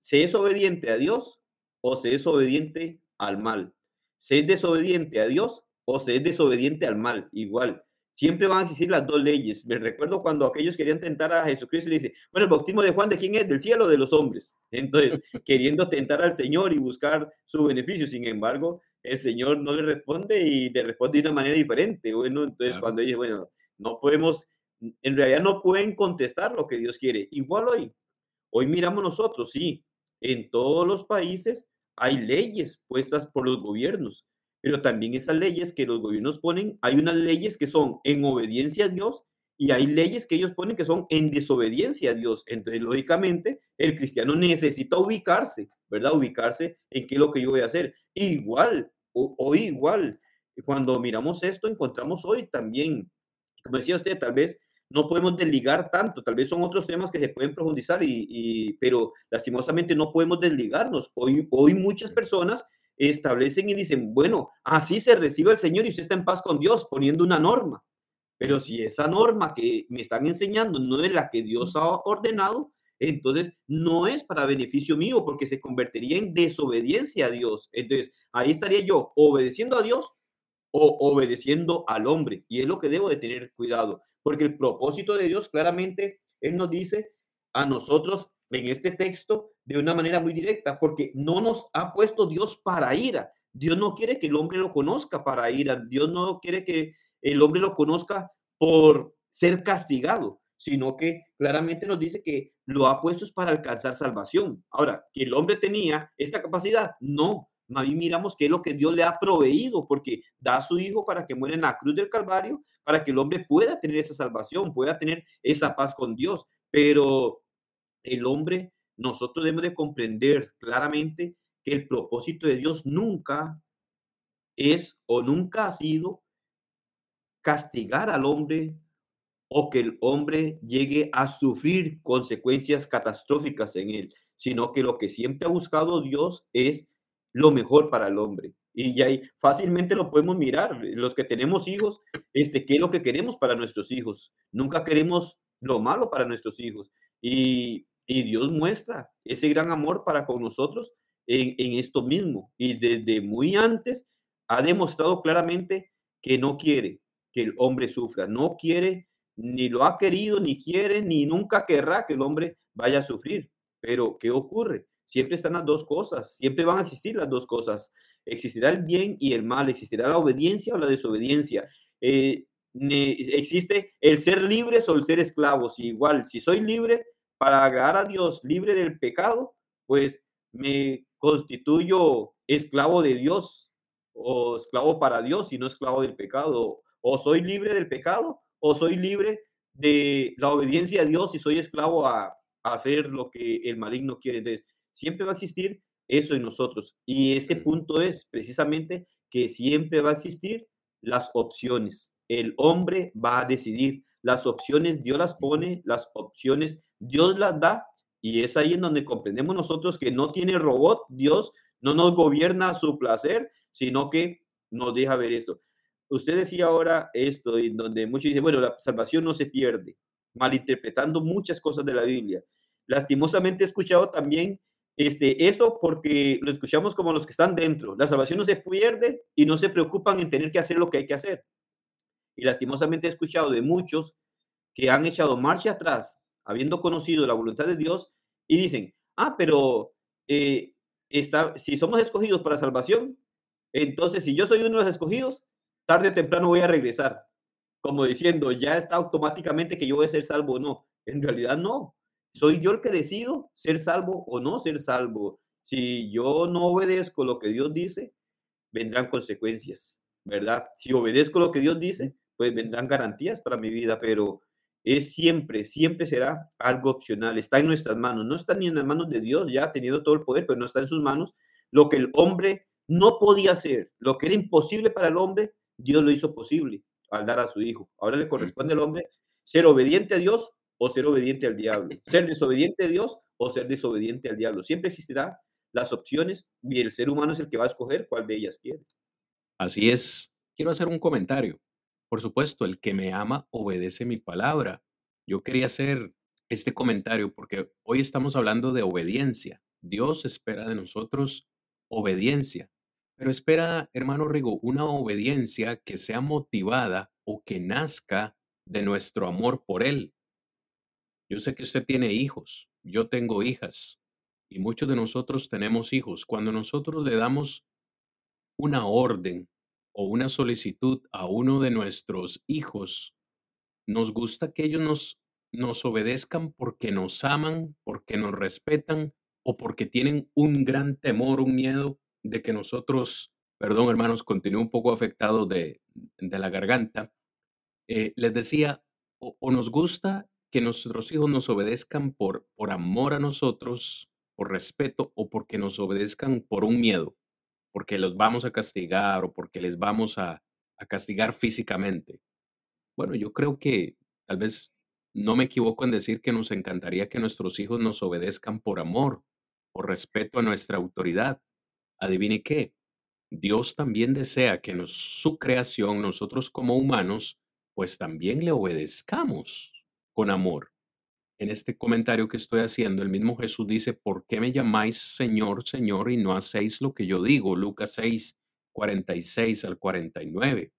¿Se 0.00 0.22
es 0.22 0.34
obediente 0.34 0.90
a 0.90 0.96
Dios 0.96 1.40
o 1.80 1.96
se 1.96 2.14
es 2.14 2.26
obediente 2.26 3.00
al 3.18 3.38
mal? 3.38 3.74
¿Se 4.16 4.40
es 4.40 4.46
desobediente 4.46 5.20
a 5.20 5.26
Dios 5.26 5.64
o 5.84 6.00
se 6.00 6.16
es 6.16 6.24
desobediente 6.24 6.86
al 6.86 6.96
mal? 6.96 7.28
Igual. 7.32 7.84
Siempre 8.18 8.48
van 8.48 8.58
a 8.58 8.62
existir 8.62 8.90
las 8.90 9.06
dos 9.06 9.22
leyes. 9.22 9.64
Me 9.64 9.78
recuerdo 9.78 10.20
cuando 10.20 10.44
aquellos 10.44 10.76
querían 10.76 10.98
tentar 10.98 11.32
a 11.32 11.44
Jesucristo 11.44 11.88
y 11.88 11.92
le 11.92 11.98
dice, 12.00 12.14
bueno, 12.32 12.46
el 12.46 12.50
bautismo 12.50 12.82
de 12.82 12.90
Juan, 12.90 13.08
¿de 13.08 13.16
quién 13.16 13.36
es? 13.36 13.48
¿Del 13.48 13.60
cielo 13.60 13.84
o 13.84 13.88
de 13.88 13.96
los 13.96 14.12
hombres? 14.12 14.52
Entonces, 14.72 15.20
queriendo 15.44 15.88
tentar 15.88 16.20
al 16.20 16.32
Señor 16.32 16.72
y 16.72 16.78
buscar 16.78 17.32
su 17.46 17.62
beneficio. 17.62 18.08
Sin 18.08 18.26
embargo, 18.26 18.82
el 19.04 19.18
Señor 19.18 19.58
no 19.58 19.72
le 19.72 19.82
responde 19.82 20.42
y 20.42 20.68
le 20.70 20.82
responde 20.82 21.22
de 21.22 21.28
una 21.28 21.36
manera 21.36 21.54
diferente. 21.54 22.12
Bueno, 22.12 22.42
entonces 22.42 22.76
cuando 22.80 23.02
dice, 23.02 23.14
bueno, 23.14 23.52
no 23.76 24.00
podemos, 24.00 24.48
en 24.80 25.16
realidad 25.16 25.40
no 25.40 25.62
pueden 25.62 25.94
contestar 25.94 26.50
lo 26.56 26.66
que 26.66 26.78
Dios 26.78 26.98
quiere. 26.98 27.28
Igual 27.30 27.66
hoy, 27.68 27.92
hoy 28.50 28.66
miramos 28.66 29.00
nosotros, 29.00 29.52
sí, 29.52 29.84
en 30.20 30.50
todos 30.50 30.84
los 30.84 31.04
países 31.04 31.68
hay 31.94 32.18
leyes 32.18 32.82
puestas 32.88 33.28
por 33.28 33.46
los 33.46 33.60
gobiernos, 33.62 34.26
pero 34.60 34.82
también 34.82 35.14
esas 35.14 35.36
leyes 35.36 35.72
que 35.72 35.86
los 35.86 36.00
gobiernos 36.00 36.38
ponen, 36.38 36.78
hay 36.82 36.96
unas 36.96 37.16
leyes 37.16 37.56
que 37.58 37.66
son 37.66 37.98
en 38.04 38.24
obediencia 38.24 38.86
a 38.86 38.88
Dios 38.88 39.24
y 39.56 39.72
hay 39.72 39.86
leyes 39.86 40.26
que 40.26 40.36
ellos 40.36 40.52
ponen 40.52 40.76
que 40.76 40.84
son 40.84 41.06
en 41.10 41.30
desobediencia 41.30 42.12
a 42.12 42.14
Dios. 42.14 42.44
Entonces, 42.46 42.80
lógicamente, 42.80 43.60
el 43.76 43.96
cristiano 43.96 44.36
necesita 44.36 44.98
ubicarse, 44.98 45.68
¿verdad? 45.88 46.16
Ubicarse 46.16 46.76
en 46.90 47.06
qué 47.06 47.16
es 47.16 47.18
lo 47.18 47.32
que 47.32 47.40
yo 47.42 47.50
voy 47.50 47.60
a 47.60 47.66
hacer. 47.66 47.94
Igual, 48.14 48.92
o, 49.12 49.34
o 49.36 49.54
igual, 49.54 50.20
cuando 50.64 50.98
miramos 51.00 51.42
esto, 51.42 51.68
encontramos 51.68 52.24
hoy 52.24 52.46
también, 52.46 53.10
como 53.64 53.78
decía 53.78 53.96
usted, 53.96 54.18
tal 54.18 54.32
vez 54.32 54.58
no 54.90 55.06
podemos 55.06 55.36
desligar 55.36 55.90
tanto, 55.90 56.22
tal 56.22 56.34
vez 56.34 56.48
son 56.48 56.62
otros 56.62 56.86
temas 56.86 57.10
que 57.10 57.18
se 57.18 57.28
pueden 57.28 57.54
profundizar, 57.54 58.02
y, 58.02 58.76
pero 58.80 59.12
lastimosamente 59.30 59.94
no 59.94 60.12
podemos 60.12 60.40
desligarnos. 60.40 61.10
Hoy, 61.14 61.46
hoy 61.50 61.74
muchas 61.74 62.10
personas 62.10 62.64
establecen 62.98 63.68
y 63.68 63.74
dicen, 63.74 64.12
bueno, 64.12 64.50
así 64.64 65.00
se 65.00 65.14
recibe 65.14 65.52
el 65.52 65.58
Señor 65.58 65.86
y 65.86 65.90
usted 65.90 66.02
está 66.02 66.14
en 66.14 66.24
paz 66.24 66.42
con 66.42 66.58
Dios, 66.58 66.86
poniendo 66.90 67.24
una 67.24 67.38
norma. 67.38 67.82
Pero 68.38 68.60
si 68.60 68.82
esa 68.82 69.08
norma 69.08 69.54
que 69.54 69.86
me 69.88 70.02
están 70.02 70.26
enseñando 70.26 70.78
no 70.78 71.02
es 71.02 71.12
la 71.12 71.28
que 71.30 71.42
Dios 71.42 71.74
ha 71.76 71.88
ordenado, 72.04 72.72
entonces 73.00 73.50
no 73.66 74.06
es 74.06 74.24
para 74.24 74.46
beneficio 74.46 74.96
mío 74.96 75.24
porque 75.24 75.46
se 75.46 75.60
convertiría 75.60 76.18
en 76.18 76.34
desobediencia 76.34 77.26
a 77.26 77.30
Dios. 77.30 77.68
Entonces 77.72 78.12
ahí 78.32 78.50
estaría 78.50 78.80
yo 78.80 79.12
obedeciendo 79.16 79.76
a 79.78 79.82
Dios 79.82 80.12
o 80.72 80.98
obedeciendo 81.00 81.84
al 81.88 82.06
hombre. 82.06 82.44
Y 82.48 82.60
es 82.60 82.66
lo 82.66 82.78
que 82.78 82.88
debo 82.88 83.08
de 83.08 83.16
tener 83.16 83.52
cuidado 83.54 84.02
porque 84.28 84.44
el 84.44 84.58
propósito 84.58 85.16
de 85.16 85.26
Dios 85.26 85.48
claramente, 85.48 86.20
Él 86.42 86.56
nos 86.56 86.68
dice 86.68 87.12
a 87.54 87.64
nosotros 87.64 88.30
en 88.50 88.68
este 88.68 88.90
texto 88.90 89.52
de 89.68 89.78
una 89.78 89.94
manera 89.94 90.18
muy 90.18 90.32
directa, 90.32 90.78
porque 90.80 91.12
no 91.14 91.42
nos 91.42 91.66
ha 91.74 91.92
puesto 91.92 92.24
Dios 92.24 92.56
para 92.56 92.94
ira. 92.94 93.30
Dios 93.52 93.76
no 93.76 93.94
quiere 93.94 94.18
que 94.18 94.28
el 94.28 94.34
hombre 94.34 94.56
lo 94.56 94.72
conozca 94.72 95.22
para 95.22 95.50
ira. 95.50 95.76
Dios 95.76 96.10
no 96.10 96.40
quiere 96.40 96.64
que 96.64 96.94
el 97.20 97.42
hombre 97.42 97.60
lo 97.60 97.74
conozca 97.74 98.32
por 98.56 99.14
ser 99.28 99.62
castigado, 99.62 100.40
sino 100.56 100.96
que 100.96 101.24
claramente 101.36 101.86
nos 101.86 101.98
dice 101.98 102.22
que 102.22 102.54
lo 102.64 102.86
ha 102.86 103.02
puesto 103.02 103.26
para 103.34 103.50
alcanzar 103.50 103.94
salvación. 103.94 104.64
Ahora, 104.70 105.04
que 105.12 105.24
el 105.24 105.34
hombre 105.34 105.56
tenía 105.56 106.10
esta 106.16 106.40
capacidad, 106.40 106.92
no. 107.00 107.50
Más 107.66 107.86
miramos 107.86 108.36
qué 108.38 108.46
es 108.46 108.50
lo 108.50 108.62
que 108.62 108.72
Dios 108.72 108.94
le 108.94 109.02
ha 109.02 109.18
proveído, 109.18 109.86
porque 109.86 110.22
da 110.40 110.56
a 110.56 110.62
su 110.62 110.78
Hijo 110.78 111.04
para 111.04 111.26
que 111.26 111.34
muera 111.34 111.54
en 111.54 111.60
la 111.60 111.76
cruz 111.76 111.94
del 111.94 112.08
Calvario, 112.08 112.64
para 112.84 113.04
que 113.04 113.10
el 113.10 113.18
hombre 113.18 113.44
pueda 113.46 113.78
tener 113.78 113.98
esa 113.98 114.14
salvación, 114.14 114.72
pueda 114.72 114.98
tener 114.98 115.26
esa 115.42 115.76
paz 115.76 115.94
con 115.94 116.16
Dios. 116.16 116.46
Pero 116.70 117.42
el 118.02 118.24
hombre 118.24 118.72
nosotros 118.98 119.44
debemos 119.44 119.62
de 119.62 119.74
comprender 119.74 120.52
claramente 120.58 121.36
que 121.64 121.72
el 121.72 121.88
propósito 121.88 122.46
de 122.46 122.56
Dios 122.56 122.84
nunca 122.84 123.62
es 124.56 124.98
o 125.06 125.22
nunca 125.22 125.66
ha 125.66 125.72
sido 125.72 126.22
castigar 127.40 128.10
al 128.10 128.24
hombre 128.24 128.74
o 129.48 129.70
que 129.70 129.80
el 129.80 129.98
hombre 130.00 130.58
llegue 130.60 131.08
a 131.12 131.28
sufrir 131.28 132.02
consecuencias 132.02 132.86
catastróficas 132.86 133.76
en 133.76 133.90
él, 133.90 134.14
sino 134.36 134.72
que 134.72 134.82
lo 134.82 134.98
que 134.98 135.08
siempre 135.08 135.46
ha 135.46 135.50
buscado 135.50 136.02
Dios 136.02 136.46
es 136.52 136.86
lo 137.32 137.50
mejor 137.50 137.88
para 137.88 138.08
el 138.08 138.18
hombre. 138.18 138.52
Y 138.74 138.94
ya 138.94 139.06
fácilmente 139.38 139.94
lo 139.94 140.10
podemos 140.10 140.36
mirar, 140.36 140.78
los 140.82 141.14
que 141.14 141.24
tenemos 141.24 141.66
hijos, 141.66 142.00
este, 142.32 142.66
¿qué 142.66 142.74
es 142.74 142.80
lo 142.80 142.90
que 142.90 143.02
queremos 143.02 143.36
para 143.36 143.54
nuestros 143.54 143.90
hijos? 143.90 144.32
Nunca 144.52 144.84
queremos 144.84 145.38
lo 145.60 145.80
malo 145.80 146.10
para 146.10 146.24
nuestros 146.24 146.60
hijos. 146.60 146.92
Y, 147.20 147.86
Dios 148.08 148.50
muestra 148.50 149.10
ese 149.24 149.48
gran 149.48 149.70
amor 149.70 150.02
para 150.04 150.24
con 150.24 150.42
nosotros 150.42 150.92
en, 151.26 151.54
en 151.58 151.78
esto 151.78 152.02
mismo. 152.02 152.52
Y 152.56 152.74
desde 152.74 153.20
muy 153.20 153.54
antes 153.54 154.06
ha 154.48 154.62
demostrado 154.62 155.22
claramente 155.22 155.92
que 156.22 156.38
no 156.38 156.56
quiere 156.56 157.00
que 157.32 157.42
el 157.42 157.54
hombre 157.58 157.88
sufra, 157.88 158.26
no 158.26 158.56
quiere, 158.58 159.08
ni 159.36 159.68
lo 159.68 159.84
ha 159.84 159.98
querido, 159.98 160.40
ni 160.40 160.62
quiere, 160.62 161.02
ni 161.02 161.26
nunca 161.26 161.64
querrá 161.66 162.04
que 162.06 162.14
el 162.14 162.22
hombre 162.22 162.58
vaya 162.74 163.00
a 163.00 163.02
sufrir. 163.02 163.50
Pero, 163.80 164.18
¿qué 164.18 164.30
ocurre? 164.30 164.86
Siempre 165.04 165.36
están 165.36 165.52
las 165.54 165.64
dos 165.64 165.84
cosas, 165.84 166.36
siempre 166.36 166.64
van 166.64 166.78
a 166.78 166.82
existir 166.82 167.16
las 167.16 167.30
dos 167.30 167.46
cosas. 167.46 167.92
Existirá 168.24 168.70
el 168.70 168.84
bien 168.84 169.16
y 169.20 169.32
el 169.32 169.44
mal, 169.44 169.68
existirá 169.68 170.08
la 170.08 170.18
obediencia 170.18 170.74
o 170.74 170.78
la 170.78 170.86
desobediencia. 170.86 171.68
Eh, 172.00 172.44
existe 172.74 173.94
el 174.00 174.18
ser 174.18 174.42
libres 174.42 174.88
o 174.88 174.94
el 174.94 175.04
ser 175.04 175.18
esclavos. 175.18 175.78
Igual, 175.78 176.24
si 176.24 176.40
soy 176.40 176.60
libre 176.60 177.06
para 177.38 177.64
agradar 177.64 177.96
a 177.96 178.04
Dios, 178.04 178.40
libre 178.42 178.74
del 178.74 178.98
pecado, 178.98 179.54
pues 179.86 180.22
me 180.52 181.06
constituyo 181.18 182.30
esclavo 182.46 183.02
de 183.02 183.14
Dios 183.14 183.72
o 184.12 184.56
esclavo 184.56 184.98
para 184.98 185.22
Dios 185.22 185.52
y 185.52 185.58
no 185.58 185.66
esclavo 185.66 186.02
del 186.02 186.16
pecado. 186.16 186.82
O 187.00 187.18
soy 187.18 187.40
libre 187.40 187.74
del 187.74 187.88
pecado 187.88 188.40
o 188.58 188.74
soy 188.74 188.96
libre 188.96 189.40
de 189.72 190.34
la 190.36 190.52
obediencia 190.52 191.02
a 191.02 191.04
Dios 191.04 191.34
y 191.34 191.38
soy 191.38 191.58
esclavo 191.58 192.06
a, 192.06 192.34
hacer 192.64 193.06
lo 193.06 193.30
que 193.30 193.62
el 193.64 193.78
maligno 193.78 194.18
quiere. 194.18 194.38
Entonces, 194.38 194.66
siempre 194.92 195.24
va 195.24 195.32
a 195.32 195.34
existir 195.34 195.80
eso 196.06 196.34
en 196.34 196.42
nosotros. 196.42 196.96
Y 197.06 197.34
ese 197.34 197.56
punto 197.56 198.02
es 198.02 198.26
precisamente 198.26 199.06
que 199.30 199.48
siempre 199.48 200.02
va 200.02 200.10
a 200.10 200.14
existir 200.14 200.66
las 201.00 201.30
opciones. 201.32 202.12
El 202.26 202.52
hombre 202.58 203.12
va 203.14 203.40
a 203.40 203.44
decidir. 203.46 204.04
Las 204.20 204.46
opciones 204.46 205.02
Dios 205.02 205.16
las 205.16 205.34
pone, 205.36 205.80
las 205.84 206.10
opciones 206.12 206.82
Dios 206.98 207.38
las 207.38 207.58
da. 207.58 207.86
Y 208.20 208.42
es 208.42 208.56
ahí 208.56 208.74
en 208.74 208.80
donde 208.80 209.04
comprendemos 209.04 209.54
nosotros 209.54 209.98
que 209.98 210.10
no 210.10 210.32
tiene 210.32 210.58
robot, 210.58 211.02
Dios 211.08 211.52
no 211.80 211.94
nos 211.94 212.14
gobierna 212.14 212.70
a 212.70 212.74
su 212.74 212.98
placer, 212.98 213.50
sino 213.70 214.10
que 214.10 214.42
nos 214.70 214.92
deja 214.94 215.16
ver 215.16 215.32
esto. 215.32 215.60
Usted 216.08 216.36
decía 216.36 216.66
ahora 216.66 217.10
esto, 217.14 217.58
en 217.58 217.76
donde 217.76 218.06
muchos 218.06 218.24
dicen, 218.24 218.42
bueno, 218.42 218.60
la 218.60 218.76
salvación 218.80 219.24
no 219.24 219.34
se 219.34 219.46
pierde, 219.46 219.96
malinterpretando 220.34 221.20
muchas 221.20 221.60
cosas 221.60 221.84
de 221.84 221.94
la 221.94 222.02
Biblia. 222.02 222.42
Lastimosamente 222.86 223.62
he 223.62 223.66
escuchado 223.66 224.10
también 224.10 224.60
este, 224.96 225.46
eso 225.46 225.78
porque 225.80 226.40
lo 226.42 226.50
escuchamos 226.50 226.94
como 226.94 227.12
los 227.12 227.24
que 227.24 227.30
están 227.30 227.54
dentro. 227.54 227.94
La 227.96 228.08
salvación 228.08 228.38
no 228.40 228.44
se 228.44 228.56
pierde 228.56 229.22
y 229.36 229.46
no 229.46 229.56
se 229.56 229.68
preocupan 229.68 230.18
en 230.18 230.30
tener 230.30 230.50
que 230.50 230.58
hacer 230.58 230.78
lo 230.78 230.90
que 230.90 230.98
hay 230.98 231.06
que 231.06 231.14
hacer. 231.14 231.44
Y 232.34 232.44
lastimosamente 232.44 233.06
he 233.06 233.10
escuchado 233.10 233.50
de 233.50 233.62
muchos 233.62 234.16
que 234.74 234.90
han 234.90 235.06
echado 235.06 235.36
marcha 235.36 235.72
atrás, 235.72 236.18
habiendo 236.48 236.80
conocido 236.80 237.26
la 237.26 237.34
voluntad 237.34 237.66
de 237.66 237.76
Dios, 237.76 238.10
y 238.48 238.56
dicen, 238.56 238.94
ah, 239.16 239.36
pero 239.36 239.92
eh, 240.26 240.72
está, 241.10 241.56
si 241.58 241.76
somos 241.76 242.00
escogidos 242.00 242.40
para 242.40 242.56
salvación, 242.56 243.18
entonces 243.72 244.24
si 244.24 244.34
yo 244.34 244.46
soy 244.46 244.60
uno 244.60 244.78
de 244.78 244.84
los 244.84 244.86
escogidos, 244.86 245.44
tarde 245.86 246.08
o 246.08 246.14
temprano 246.14 246.48
voy 246.48 246.60
a 246.60 246.66
regresar. 246.66 247.26
Como 247.80 248.06
diciendo, 248.06 248.50
ya 248.50 248.78
está 248.78 248.96
automáticamente 248.96 249.78
que 249.78 249.86
yo 249.86 249.96
voy 249.96 250.06
a 250.06 250.08
ser 250.08 250.24
salvo 250.24 250.54
o 250.54 250.58
no. 250.58 250.88
En 251.06 251.22
realidad 251.22 251.58
no. 251.58 251.94
Soy 252.34 252.60
yo 252.60 252.72
el 252.72 252.80
que 252.80 252.90
decido 252.90 253.50
ser 253.54 253.78
salvo 253.78 254.24
o 254.26 254.40
no 254.40 254.58
ser 254.58 254.80
salvo. 254.80 255.40
Si 255.62 256.10
yo 256.10 256.46
no 256.48 256.66
obedezco 256.66 257.24
lo 257.24 257.38
que 257.38 257.48
Dios 257.48 257.72
dice, 257.74 258.14
vendrán 258.72 259.08
consecuencias, 259.08 259.98
¿verdad? 260.24 260.64
Si 260.76 260.92
obedezco 260.92 261.40
lo 261.40 261.52
que 261.52 261.60
Dios 261.60 261.78
dice, 261.78 262.16
pues 262.36 262.54
vendrán 262.54 262.88
garantías 262.88 263.40
para 263.40 263.56
mi 263.56 263.70
vida, 263.70 264.00
pero 264.00 264.40
es 264.84 265.12
siempre, 265.12 265.64
siempre 265.64 266.06
será 266.06 266.48
algo 266.58 266.90
opcional. 266.90 267.38
Está 267.38 267.58
en 267.58 267.66
nuestras 267.66 267.96
manos. 267.96 268.24
No 268.24 268.34
está 268.34 268.54
ni 268.54 268.66
en 268.68 268.74
las 268.76 268.84
manos 268.84 269.08
de 269.08 269.20
Dios, 269.20 269.50
ya 269.52 269.72
teniendo 269.72 270.02
todo 270.02 270.14
el 270.14 270.22
poder, 270.22 270.46
pero 270.46 270.58
no 270.58 270.66
está 270.66 270.80
en 270.80 270.88
sus 270.88 271.02
manos. 271.02 271.34
Lo 271.70 271.88
que 271.88 271.96
el 271.96 272.10
hombre 272.14 272.66
no 272.86 273.18
podía 273.18 273.52
hacer, 273.52 273.92
lo 273.98 274.16
que 274.16 274.26
era 274.26 274.34
imposible 274.34 274.90
para 274.90 275.08
el 275.08 275.16
hombre, 275.16 275.52
Dios 275.76 276.02
lo 276.02 276.10
hizo 276.10 276.34
posible 276.34 276.82
al 277.10 277.26
dar 277.26 277.38
a 277.38 277.48
su 277.48 277.60
hijo. 277.60 277.90
Ahora 277.98 278.16
le 278.16 278.28
corresponde 278.28 278.72
al 278.72 278.80
hombre 278.80 279.08
ser 279.44 279.66
obediente 279.66 280.14
a 280.14 280.18
Dios 280.18 280.50
o 280.78 280.90
ser 280.90 281.06
obediente 281.06 281.46
al 281.46 281.56
diablo. 281.56 281.96
Ser 282.06 282.26
desobediente 282.26 282.84
a 282.84 282.88
Dios 282.88 283.18
o 283.36 283.50
ser 283.50 283.66
desobediente 283.66 284.28
al 284.28 284.36
diablo. 284.36 284.62
Siempre 284.62 284.88
existirán 284.88 285.32
las 285.72 285.92
opciones 285.92 286.46
y 286.62 286.80
el 286.80 286.90
ser 286.90 287.10
humano 287.10 287.32
es 287.32 287.40
el 287.40 287.48
que 287.48 287.56
va 287.56 287.64
a 287.64 287.68
escoger 287.68 288.06
cuál 288.08 288.26
de 288.26 288.36
ellas 288.36 288.58
quiere. 288.60 288.80
Así 289.58 289.90
es. 289.90 290.30
Quiero 290.56 290.70
hacer 290.70 290.86
un 290.88 290.98
comentario. 290.98 291.60
Por 292.08 292.20
supuesto, 292.20 292.64
el 292.64 292.80
que 292.80 292.94
me 292.94 293.12
ama 293.12 293.46
obedece 293.50 294.04
mi 294.04 294.16
palabra. 294.16 294.82
Yo 295.26 295.42
quería 295.42 295.66
hacer 295.66 296.14
este 296.48 296.72
comentario 296.72 297.34
porque 297.34 297.70
hoy 297.82 298.00
estamos 298.00 298.34
hablando 298.34 298.72
de 298.72 298.82
obediencia. 298.82 299.62
Dios 299.82 300.24
espera 300.24 300.68
de 300.68 300.74
nosotros 300.74 301.48
obediencia. 301.90 302.70
Pero 303.16 303.30
espera, 303.30 303.90
hermano 303.92 304.28
Rigo, 304.28 304.58
una 304.60 304.84
obediencia 304.86 305.76
que 305.76 305.98
sea 305.98 306.20
motivada 306.20 307.12
o 307.24 307.42
que 307.44 307.60
nazca 307.60 308.36
de 308.64 308.82
nuestro 308.82 309.26
amor 309.26 309.64
por 309.66 309.82
Él. 309.82 310.14
Yo 311.28 311.40
sé 311.40 311.54
que 311.54 311.64
usted 311.64 311.84
tiene 311.84 312.12
hijos, 312.12 312.70
yo 312.82 313.08
tengo 313.08 313.42
hijas 313.42 314.00
y 314.50 314.60
muchos 314.60 314.88
de 314.88 314.96
nosotros 314.96 315.48
tenemos 315.48 315.92
hijos. 315.92 316.24
Cuando 316.24 316.52
nosotros 316.52 317.04
le 317.04 317.16
damos 317.16 317.66
una 318.56 318.86
orden 318.86 319.48
o 319.98 320.04
una 320.04 320.28
solicitud 320.28 321.02
a 321.10 321.26
uno 321.26 321.58
de 321.58 321.72
nuestros 321.72 322.44
hijos, 322.46 323.16
nos 323.84 324.12
gusta 324.12 324.52
que 324.52 324.62
ellos 324.62 324.80
nos, 324.80 325.20
nos 325.50 325.84
obedezcan 325.84 326.52
porque 326.52 326.92
nos 326.92 327.24
aman, 327.24 327.76
porque 327.82 328.16
nos 328.16 328.30
respetan 328.30 329.12
o 329.44 329.56
porque 329.56 329.86
tienen 329.86 330.30
un 330.34 330.64
gran 330.64 330.94
temor, 330.94 331.40
un 331.40 331.56
miedo 331.56 331.98
de 332.22 332.42
que 332.42 332.52
nosotros, 332.52 333.32
perdón 333.58 333.88
hermanos, 333.88 334.22
continúe 334.22 334.60
un 334.60 334.70
poco 334.70 334.92
afectado 334.92 335.46
de, 335.46 335.80
la 336.18 336.48
garganta, 336.48 337.12
eh, 337.88 338.12
les 338.14 338.32
decía, 338.32 338.84
o, 339.18 339.50
nos 339.50 339.68
gusta 339.68 340.30
que 340.52 340.60
nuestros 340.60 341.10
hijos 341.10 341.28
nos 341.28 341.48
obedezcan 341.48 342.12
por, 342.12 342.46
por 342.54 342.70
amor 342.70 343.14
a 343.14 343.18
nosotros, 343.18 344.12
por 344.36 344.52
respeto, 344.52 345.10
o 345.16 345.28
porque 345.28 345.58
nos 345.58 345.80
obedezcan 345.80 346.46
por 346.48 346.62
un 346.62 346.80
miedo, 346.80 347.16
porque 347.78 347.96
los 347.96 348.16
vamos 348.16 348.44
a 348.44 348.50
castigar 348.50 349.24
o 349.24 349.32
porque 349.32 349.60
les 349.60 349.78
vamos 349.78 350.18
a, 350.18 350.42
castigar 350.88 351.32
físicamente. 351.32 352.20
Bueno, 352.96 353.14
yo 353.14 353.32
creo 353.32 353.56
que 353.56 353.96
tal 354.26 354.38
vez 354.38 354.72
no 355.14 355.36
me 355.36 355.44
equivoco 355.44 355.84
en 355.84 355.92
decir 355.92 356.20
que 356.20 356.32
nos 356.32 356.50
encantaría 356.50 357.08
que 357.08 357.20
nuestros 357.20 357.60
hijos 357.60 357.78
nos 357.78 358.02
obedezcan 358.02 358.58
por 358.58 358.80
amor, 358.80 359.22
por 359.72 359.86
respeto 359.86 360.40
a 360.40 360.42
nuestra 360.42 360.76
autoridad, 360.76 361.40
adivine 362.00 362.42
qué, 362.42 362.74
Dios 363.30 363.76
también 363.76 364.12
desea 364.12 364.60
que 364.60 364.76
su 364.86 365.38
creación, 365.38 366.02
nosotros 366.02 366.50
como 366.50 366.76
humanos, 366.76 367.38
pues 367.74 367.96
también 367.96 368.44
le 368.44 368.50
obedezcamos 368.50 369.84
con 370.14 370.30
amor. 370.30 370.72
En 371.40 371.50
este 371.50 371.76
comentario 371.76 372.26
que 372.26 372.36
estoy 372.36 372.62
haciendo, 372.62 373.04
el 373.04 373.10
mismo 373.10 373.36
Jesús 373.36 373.64
dice, 373.66 373.92
¿por 373.92 374.26
qué 374.26 374.40
me 374.40 374.50
llamáis 374.50 374.98
Señor, 374.98 375.64
Señor 375.64 376.10
y 376.10 376.16
no 376.16 376.36
hacéis 376.36 376.80
lo 376.80 376.92
que 376.92 377.06
yo 377.06 377.22
digo? 377.22 377.54
Lucas 377.54 377.92
6, 377.94 378.36
46 378.72 379.64
al 379.64 379.78
49. 379.78 380.72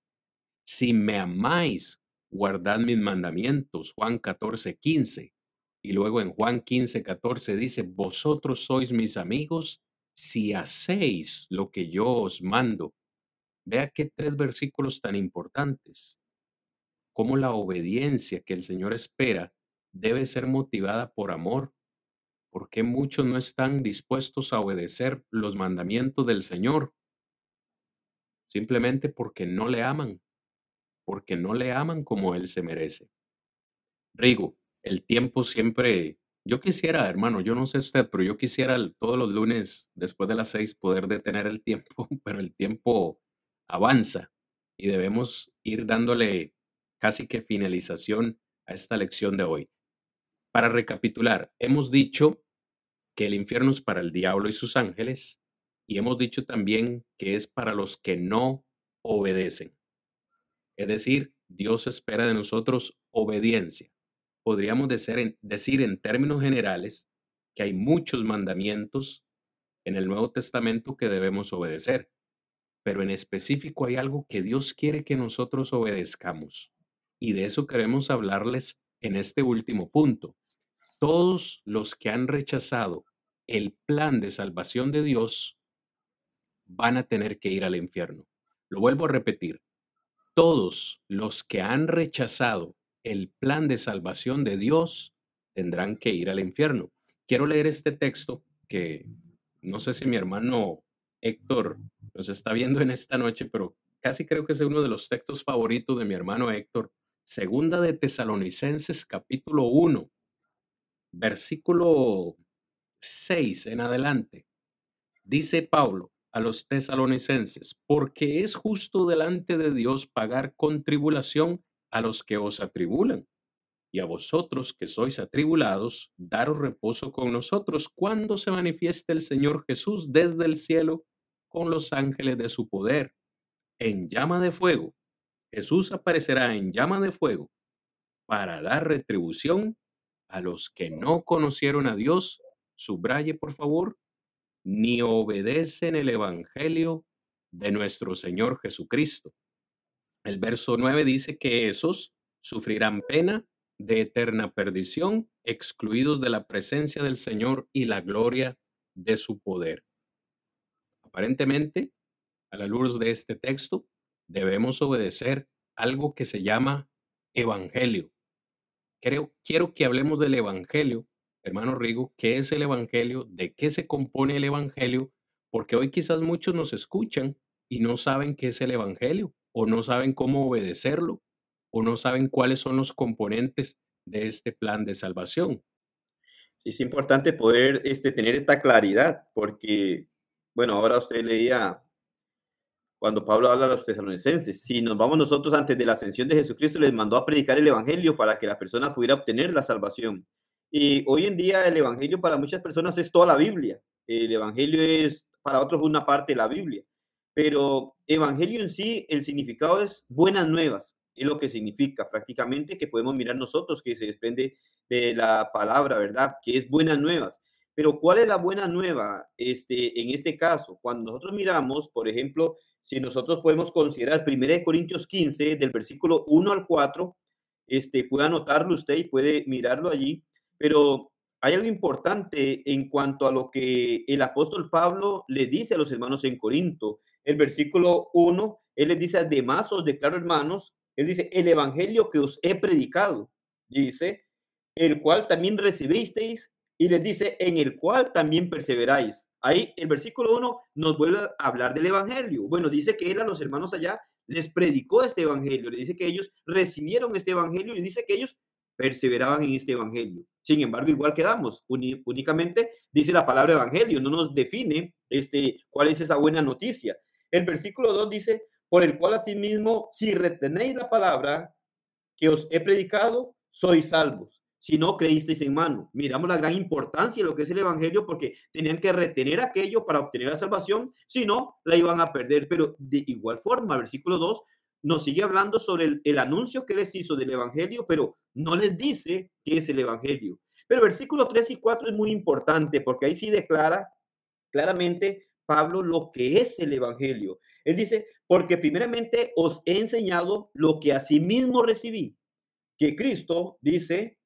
Si 0.65 0.93
me 0.93 1.17
amáis, 1.17 2.01
guardad 2.29 2.79
mis 2.79 2.97
mandamientos. 2.97 3.93
Juan 3.93 4.19
14, 4.19 4.75
15. 4.75 5.33
Y 5.81 5.93
luego 5.93 6.19
en 6.19 6.31
Juan 6.31 6.59
15, 6.59 7.03
14 7.03 7.55
dice, 7.55 7.83
vosotros 7.83 8.65
sois 8.65 8.91
mis 8.91 9.15
amigos 9.15 9.81
si 10.11 10.53
hacéis 10.53 11.47
lo 11.49 11.71
que 11.71 11.89
yo 11.89 12.05
os 12.05 12.41
mando. 12.41 12.93
Vea 13.63 13.87
qué 13.87 14.11
tres 14.13 14.35
versículos 14.35 14.99
tan 14.99 15.15
importantes. 15.15 16.19
Cómo 17.13 17.37
la 17.37 17.51
obediencia 17.51 18.41
que 18.41 18.53
el 18.53 18.63
Señor 18.63 18.93
espera 18.93 19.53
debe 19.99 20.25
ser 20.25 20.47
motivada 20.47 21.11
por 21.11 21.31
amor. 21.31 21.73
porque 22.51 22.81
muchos 22.81 23.25
no 23.25 23.37
están 23.37 23.83
dispuestos 23.83 24.53
a 24.53 24.59
obedecer 24.59 25.23
los 25.29 25.55
mandamientos 25.55 26.25
del 26.25 26.41
Señor? 26.41 26.93
Simplemente 28.47 29.09
porque 29.09 29.45
no 29.45 29.69
le 29.69 29.83
aman, 29.83 30.19
porque 31.05 31.37
no 31.37 31.53
le 31.53 31.71
aman 31.73 32.03
como 32.03 32.33
Él 32.33 32.47
se 32.47 32.63
merece. 32.63 33.09
Rigo, 34.15 34.55
el 34.83 35.03
tiempo 35.05 35.43
siempre 35.43 36.17
Yo 36.45 36.59
quisiera, 36.59 37.07
hermano, 37.07 37.41
yo 37.41 37.53
no 37.53 37.65
sé 37.67 37.77
usted, 37.79 38.09
pero 38.09 38.23
yo 38.23 38.37
quisiera 38.37 38.77
todos 38.99 39.17
los 39.17 39.29
lunes 39.29 39.89
después 39.93 40.27
de 40.29 40.35
las 40.35 40.49
seis 40.49 40.73
poder 40.73 41.07
detener 41.07 41.45
el 41.47 41.61
tiempo, 41.61 42.07
pero 42.23 42.39
el 42.39 42.53
tiempo 42.53 43.19
avanza 43.67 44.31
y 44.77 44.87
debemos 44.87 45.51
ir 45.63 45.85
dándole 45.85 46.53
casi 46.99 47.27
que 47.27 47.41
finalización 47.43 48.39
a 48.65 48.73
esta 48.73 48.97
lección 48.97 49.37
de 49.37 49.43
hoy. 49.43 49.69
Para 50.51 50.69
recapitular, 50.69 51.53
hemos 51.59 51.91
dicho 51.91 52.43
que 53.15 53.25
el 53.25 53.33
infierno 53.33 53.71
es 53.71 53.81
para 53.81 54.01
el 54.01 54.11
diablo 54.11 54.49
y 54.49 54.53
sus 54.53 54.77
ángeles 54.77 55.41
y 55.87 55.97
hemos 55.97 56.17
dicho 56.17 56.45
también 56.45 57.05
que 57.17 57.35
es 57.35 57.47
para 57.47 57.73
los 57.73 57.97
que 57.97 58.17
no 58.17 58.65
obedecen. 59.01 59.77
Es 60.77 60.87
decir, 60.87 61.33
Dios 61.47 61.87
espera 61.87 62.25
de 62.25 62.33
nosotros 62.33 62.99
obediencia 63.11 63.91
podríamos 64.49 64.87
decir 64.87 65.81
en, 65.81 65.97
términos 65.99 66.41
generales 66.41 67.07
que 67.55 67.61
hay 67.61 67.73
muchos 67.73 68.23
mandamientos 68.23 69.23
en 69.85 69.95
el 69.95 70.07
Nuevo 70.07 70.31
Testamento 70.31 70.97
que 70.97 71.07
debemos 71.07 71.53
obedecer, 71.53 72.11
pero 72.83 73.03
en 73.03 73.11
específico 73.11 73.85
hay 73.85 73.97
algo 73.97 74.25
que 74.27 74.41
Dios 74.41 74.73
quiere 74.73 75.03
que 75.03 75.15
nosotros 75.15 75.71
obedezcamos. 75.71 76.73
Y 77.19 77.33
de 77.33 77.45
eso 77.45 77.67
queremos 77.67 78.09
hablarles 78.09 78.79
en 79.01 79.15
este 79.15 79.43
último 79.43 79.89
punto. 79.89 80.35
Todos 80.99 81.61
los 81.65 81.95
que 81.95 82.09
han 82.09 82.27
rechazado 82.27 83.05
el 83.47 83.77
plan 83.85 84.19
de 84.19 84.29
salvación 84.29 84.91
de 84.91 85.03
Dios 85.03 85.57
van 86.65 86.97
a 86.97 87.03
tener 87.03 87.39
que 87.39 87.49
ir 87.49 87.65
al 87.65 87.75
infierno. 87.75 88.27
Lo 88.69 88.79
vuelvo 88.79 89.05
a 89.05 89.09
repetir. 89.09 89.61
Todos 90.35 91.01
los 91.07 91.43
que 91.43 91.61
han 91.61 91.87
rechazado 91.87 92.75
el 93.03 93.29
plan 93.39 93.67
de 93.67 93.77
salvación 93.77 94.43
de 94.43 94.57
Dios, 94.57 95.15
tendrán 95.53 95.97
que 95.97 96.11
ir 96.11 96.29
al 96.29 96.39
infierno. 96.39 96.91
Quiero 97.27 97.45
leer 97.45 97.67
este 97.67 97.91
texto 97.91 98.43
que 98.67 99.05
no 99.61 99.79
sé 99.79 99.93
si 99.93 100.07
mi 100.07 100.15
hermano 100.15 100.83
Héctor 101.21 101.79
nos 102.13 102.29
está 102.29 102.53
viendo 102.53 102.81
en 102.81 102.91
esta 102.91 103.17
noche, 103.17 103.45
pero 103.45 103.75
casi 103.99 104.25
creo 104.25 104.45
que 104.45 104.53
es 104.53 104.61
uno 104.61 104.81
de 104.81 104.87
los 104.87 105.09
textos 105.09 105.43
favoritos 105.43 105.97
de 105.97 106.05
mi 106.05 106.13
hermano 106.13 106.51
Héctor. 106.51 106.91
Segunda 107.31 107.79
de 107.79 107.93
Tesalonicenses 107.93 109.05
capítulo 109.05 109.65
1, 109.65 110.09
versículo 111.11 112.35
6 113.03 113.67
en 113.67 113.81
adelante. 113.81 114.47
Dice 115.23 115.61
Pablo 115.61 116.11
a 116.31 116.39
los 116.39 116.67
tesalonicenses, 116.67 117.79
porque 117.85 118.39
es 118.39 118.55
justo 118.55 119.05
delante 119.05 119.59
de 119.59 119.71
Dios 119.71 120.07
pagar 120.07 120.55
con 120.55 120.83
tribulación 120.83 121.63
a 121.91 122.01
los 122.01 122.23
que 122.23 122.37
os 122.37 122.61
atribulan, 122.61 123.27
y 123.93 123.99
a 123.99 124.05
vosotros 124.05 124.73
que 124.73 124.87
sois 124.87 125.19
atribulados, 125.19 126.11
daros 126.17 126.57
reposo 126.57 127.11
con 127.11 127.31
nosotros 127.31 127.89
cuando 127.93 128.39
se 128.39 128.49
manifieste 128.49 129.13
el 129.13 129.21
Señor 129.21 129.65
Jesús 129.67 130.11
desde 130.11 130.45
el 130.45 130.57
cielo 130.57 131.05
con 131.47 131.69
los 131.69 131.93
ángeles 131.93 132.39
de 132.39 132.49
su 132.49 132.67
poder, 132.67 133.13
en 133.77 134.09
llama 134.09 134.39
de 134.39 134.51
fuego. 134.51 134.95
Jesús 135.51 135.91
aparecerá 135.91 136.55
en 136.55 136.71
llama 136.71 136.99
de 136.99 137.11
fuego 137.11 137.49
para 138.25 138.61
dar 138.61 138.87
retribución 138.87 139.75
a 140.27 140.41
los 140.41 140.69
que 140.69 140.91
no 140.91 141.23
conocieron 141.23 141.87
a 141.87 141.95
Dios, 141.95 142.41
subraye 142.75 143.33
por 143.33 143.53
favor, 143.53 143.97
ni 144.63 145.01
obedecen 145.01 145.95
el 145.95 146.09
Evangelio 146.09 147.05
de 147.51 147.71
nuestro 147.71 148.13
Señor 148.13 148.59
Jesucristo. 148.59 149.33
El 150.23 150.37
verso 150.37 150.77
9 150.77 151.03
dice 151.05 151.37
que 151.37 151.69
esos 151.69 152.13
sufrirán 152.37 153.01
pena 153.07 153.43
de 153.79 154.01
eterna 154.01 154.51
perdición, 154.51 155.29
excluidos 155.43 156.21
de 156.21 156.29
la 156.29 156.45
presencia 156.45 157.01
del 157.01 157.17
Señor 157.17 157.67
y 157.73 157.85
la 157.85 158.01
gloria 158.01 158.57
de 158.93 159.17
su 159.17 159.39
poder. 159.39 159.83
Aparentemente, 161.03 161.91
a 162.51 162.57
la 162.57 162.67
luz 162.67 162.99
de 162.99 163.09
este 163.09 163.35
texto, 163.35 163.85
debemos 164.29 164.81
obedecer 164.81 165.49
algo 165.75 166.15
que 166.15 166.23
se 166.23 166.41
llama 166.41 166.89
evangelio. 167.33 168.11
Creo, 169.01 169.31
quiero 169.45 169.73
que 169.73 169.85
hablemos 169.85 170.19
del 170.19 170.35
evangelio, 170.35 171.07
hermano 171.43 171.75
Rigo, 171.75 172.13
¿qué 172.17 172.37
es 172.37 172.51
el 172.51 172.61
evangelio? 172.61 173.25
¿De 173.29 173.53
qué 173.53 173.71
se 173.71 173.87
compone 173.87 174.37
el 174.37 174.43
evangelio? 174.43 175.11
Porque 175.49 175.75
hoy 175.75 175.89
quizás 175.89 176.21
muchos 176.21 176.53
nos 176.53 176.73
escuchan 176.73 177.37
y 177.67 177.79
no 177.79 177.97
saben 177.97 178.35
qué 178.35 178.49
es 178.49 178.61
el 178.61 178.71
evangelio 178.71 179.33
o 179.51 179.65
no 179.65 179.83
saben 179.83 180.13
cómo 180.13 180.47
obedecerlo 180.47 181.21
o 181.71 181.81
no 181.81 181.97
saben 181.97 182.27
cuáles 182.27 182.59
son 182.59 182.77
los 182.77 182.93
componentes 182.93 183.79
de 184.05 184.27
este 184.27 184.51
plan 184.51 184.85
de 184.85 184.93
salvación. 184.93 185.63
Sí, 186.57 186.69
es 186.69 186.79
importante 186.81 187.31
poder 187.33 187.81
este, 187.85 188.11
tener 188.11 188.35
esta 188.35 188.61
claridad, 188.61 189.27
porque, 189.33 190.07
bueno, 190.53 190.73
ahora 190.73 190.97
usted 190.97 191.23
leía 191.23 191.81
cuando 192.99 193.25
Pablo 193.25 193.49
habla 193.49 193.65
a 193.65 193.69
los 193.69 193.83
tesalonicenses, 193.83 194.61
si 194.61 194.81
nos 194.81 194.97
vamos 194.97 195.17
nosotros 195.17 195.53
antes 195.53 195.77
de 195.77 195.85
la 195.85 195.93
ascensión 195.93 196.27
de 196.27 196.35
Jesucristo, 196.35 196.79
les 196.79 196.93
mandó 196.93 197.17
a 197.17 197.25
predicar 197.25 197.57
el 197.57 197.67
Evangelio 197.67 198.15
para 198.15 198.37
que 198.37 198.45
la 198.45 198.59
persona 198.59 198.93
pudiera 198.93 199.15
obtener 199.15 199.53
la 199.53 199.63
salvación. 199.63 200.27
Y 200.69 201.03
hoy 201.07 201.25
en 201.25 201.37
día 201.37 201.63
el 201.65 201.77
Evangelio 201.77 202.21
para 202.21 202.37
muchas 202.37 202.61
personas 202.61 202.97
es 202.97 203.11
toda 203.11 203.25
la 203.25 203.37
Biblia. 203.37 203.81
El 204.05 204.31
Evangelio 204.31 204.81
es 204.81 205.25
para 205.41 205.61
otros 205.61 205.81
una 205.81 206.05
parte 206.05 206.33
de 206.33 206.37
la 206.37 206.47
Biblia 206.47 206.83
pero 207.39 207.95
evangelio 208.05 208.59
en 208.59 208.69
sí, 208.69 209.05
el 209.07 209.23
significado 209.23 209.81
es 209.81 210.03
buenas 210.09 210.45
nuevas, 210.49 210.97
es 211.15 211.25
lo 211.25 211.39
que 211.39 211.47
significa 211.47 212.09
prácticamente 212.09 212.77
que 212.77 212.89
podemos 212.89 213.15
mirar 213.15 213.37
nosotros, 213.37 213.81
que 213.81 213.95
se 213.95 214.07
desprende 214.07 214.57
de 214.89 215.13
la 215.15 215.49
palabra, 215.53 215.97
¿verdad? 215.99 216.33
Que 216.41 216.57
es 216.57 216.69
buenas 216.69 216.99
nuevas. 216.99 217.41
Pero 217.73 217.97
¿cuál 218.01 218.17
es 218.17 218.27
la 218.27 218.35
buena 218.35 218.67
nueva 218.67 219.25
este, 219.37 220.01
en 220.01 220.09
este 220.09 220.35
caso? 220.35 220.79
Cuando 220.81 221.13
nosotros 221.13 221.33
miramos, 221.33 221.87
por 221.87 222.09
ejemplo, 222.09 222.57
si 222.89 222.99
nosotros 222.99 223.41
podemos 223.43 223.71
considerar 223.71 224.25
1 224.25 224.63
Corintios 224.65 225.05
15, 225.05 225.57
del 225.57 225.69
versículo 225.69 226.23
1 226.25 226.51
al 226.51 226.65
4, 226.65 227.15
este, 227.67 228.05
puede 228.05 228.25
anotarlo 228.25 228.73
usted 228.73 228.97
y 228.97 229.03
puede 229.03 229.43
mirarlo 229.45 229.91
allí, 229.91 230.23
pero 230.57 231.11
hay 231.39 231.53
algo 231.53 231.67
importante 231.67 232.63
en 232.65 232.89
cuanto 232.89 233.27
a 233.27 233.31
lo 233.31 233.51
que 233.51 234.05
el 234.07 234.23
apóstol 234.23 234.71
Pablo 234.71 235.23
le 235.27 235.45
dice 235.45 235.75
a 235.75 235.77
los 235.77 235.91
hermanos 235.91 236.23
en 236.23 236.39
Corinto 236.39 237.01
el 237.23 237.35
versículo 237.35 238.09
1, 238.13 238.59
él 238.75 238.87
les 238.87 238.97
dice, 238.97 239.19
además 239.19 239.71
os 239.71 239.85
declaro 239.85 240.17
hermanos, 240.17 240.73
él 240.95 241.05
dice, 241.05 241.29
el 241.31 241.47
evangelio 241.47 242.09
que 242.09 242.17
os 242.17 242.39
he 242.41 242.55
predicado, 242.55 243.29
dice, 243.67 244.25
el 244.73 244.99
cual 244.99 245.27
también 245.27 245.59
recibisteis, 245.59 246.51
y 246.75 246.89
les 246.89 247.03
dice, 247.03 247.37
en 247.39 247.59
el 247.59 247.75
cual 247.75 248.11
también 248.13 248.49
perseveráis. 248.49 249.28
Ahí 249.41 249.73
el 249.77 249.87
versículo 249.87 250.37
1 250.37 250.61
nos 250.75 250.97
vuelve 250.97 251.17
a 251.17 251.47
hablar 251.47 251.73
del 251.73 251.85
evangelio. 251.85 252.47
Bueno, 252.47 252.69
dice 252.69 252.97
que 252.97 253.11
él 253.11 253.19
a 253.19 253.25
los 253.25 253.41
hermanos 253.41 253.73
allá 253.73 253.99
les 254.27 254.49
predicó 254.49 255.03
este 255.03 255.23
evangelio, 255.23 255.71
le 255.71 255.77
dice 255.77 255.95
que 255.95 256.05
ellos 256.05 256.31
recibieron 256.45 257.15
este 257.15 257.31
evangelio 257.31 257.75
y 257.75 257.81
dice 257.81 258.05
que 258.07 258.13
ellos 258.13 258.37
perseveraban 258.75 259.43
en 259.43 259.53
este 259.53 259.71
evangelio. 259.71 260.23
Sin 260.41 260.61
embargo, 260.61 260.89
igual 260.89 261.13
quedamos, 261.13 261.63
únicamente 261.67 262.71
dice 262.91 263.11
la 263.11 263.25
palabra 263.25 263.53
evangelio, 263.53 263.99
no 263.99 264.09
nos 264.09 264.33
define 264.33 264.93
este, 265.09 265.57
cuál 265.69 265.89
es 265.89 265.99
esa 266.01 266.15
buena 266.15 266.41
noticia. 266.41 266.97
El 267.31 267.45
versículo 267.45 267.91
2 267.91 268.09
dice, 268.09 268.43
por 268.69 268.83
el 268.83 268.97
cual 268.97 269.15
asimismo, 269.15 269.89
si 269.91 270.13
retenéis 270.13 270.75
la 270.75 270.89
palabra 270.89 271.55
que 272.15 272.29
os 272.29 272.47
he 272.51 272.59
predicado, 272.59 273.35
sois 273.49 273.89
salvos. 273.89 274.38
Si 274.59 274.77
no 274.77 274.97
creísteis 274.97 275.41
en 275.41 275.53
mano. 275.53 275.89
Miramos 275.93 276.29
la 276.29 276.37
gran 276.37 276.53
importancia 276.53 277.23
de 277.23 277.29
lo 277.29 277.35
que 277.35 277.43
es 277.43 277.49
el 277.49 277.59
Evangelio 277.59 278.05
porque 278.05 278.35
tenían 278.51 278.77
que 278.77 278.91
retener 278.91 279.39
aquello 279.39 279.85
para 279.85 279.99
obtener 279.99 280.27
la 280.27 280.37
salvación, 280.37 280.93
si 281.07 281.25
no, 281.25 281.55
la 281.63 281.75
iban 281.75 282.01
a 282.01 282.11
perder. 282.11 282.47
Pero 282.47 282.75
de 282.77 283.03
igual 283.07 283.39
forma, 283.39 283.77
versículo 283.77 284.17
2 284.17 284.41
nos 284.81 285.03
sigue 285.03 285.23
hablando 285.23 285.59
sobre 285.59 285.85
el, 285.85 286.01
el 286.03 286.19
anuncio 286.19 286.65
que 286.65 286.73
les 286.73 286.93
hizo 286.95 287.15
del 287.15 287.31
Evangelio, 287.31 287.85
pero 287.87 288.17
no 288.33 288.55
les 288.55 288.77
dice 288.77 289.31
qué 289.43 289.57
es 289.57 289.67
el 289.69 289.79
Evangelio. 289.79 290.39
Pero 290.67 290.83
versículo 290.83 291.27
3 291.27 291.49
y 291.51 291.55
4 291.57 291.89
es 291.89 291.93
muy 291.93 292.11
importante 292.11 292.81
porque 292.81 293.07
ahí 293.07 293.15
sí 293.15 293.29
declara 293.29 293.91
claramente 294.51 295.29
Pablo 295.45 295.81
lo 295.81 296.11
que 296.13 296.39
es 296.39 296.59
el 296.59 296.73
Evangelio. 296.73 297.39
Él 297.65 297.75
dice, 297.75 298.05
porque 298.27 298.59
primeramente 298.59 299.33
os 299.35 299.63
he 299.65 299.79
enseñado 299.79 300.51
lo 300.53 300.79
que 300.79 300.93
asimismo 300.93 301.63
recibí, 301.63 302.15
que 302.77 302.95
Cristo, 302.95 303.57
dice, 303.59 304.18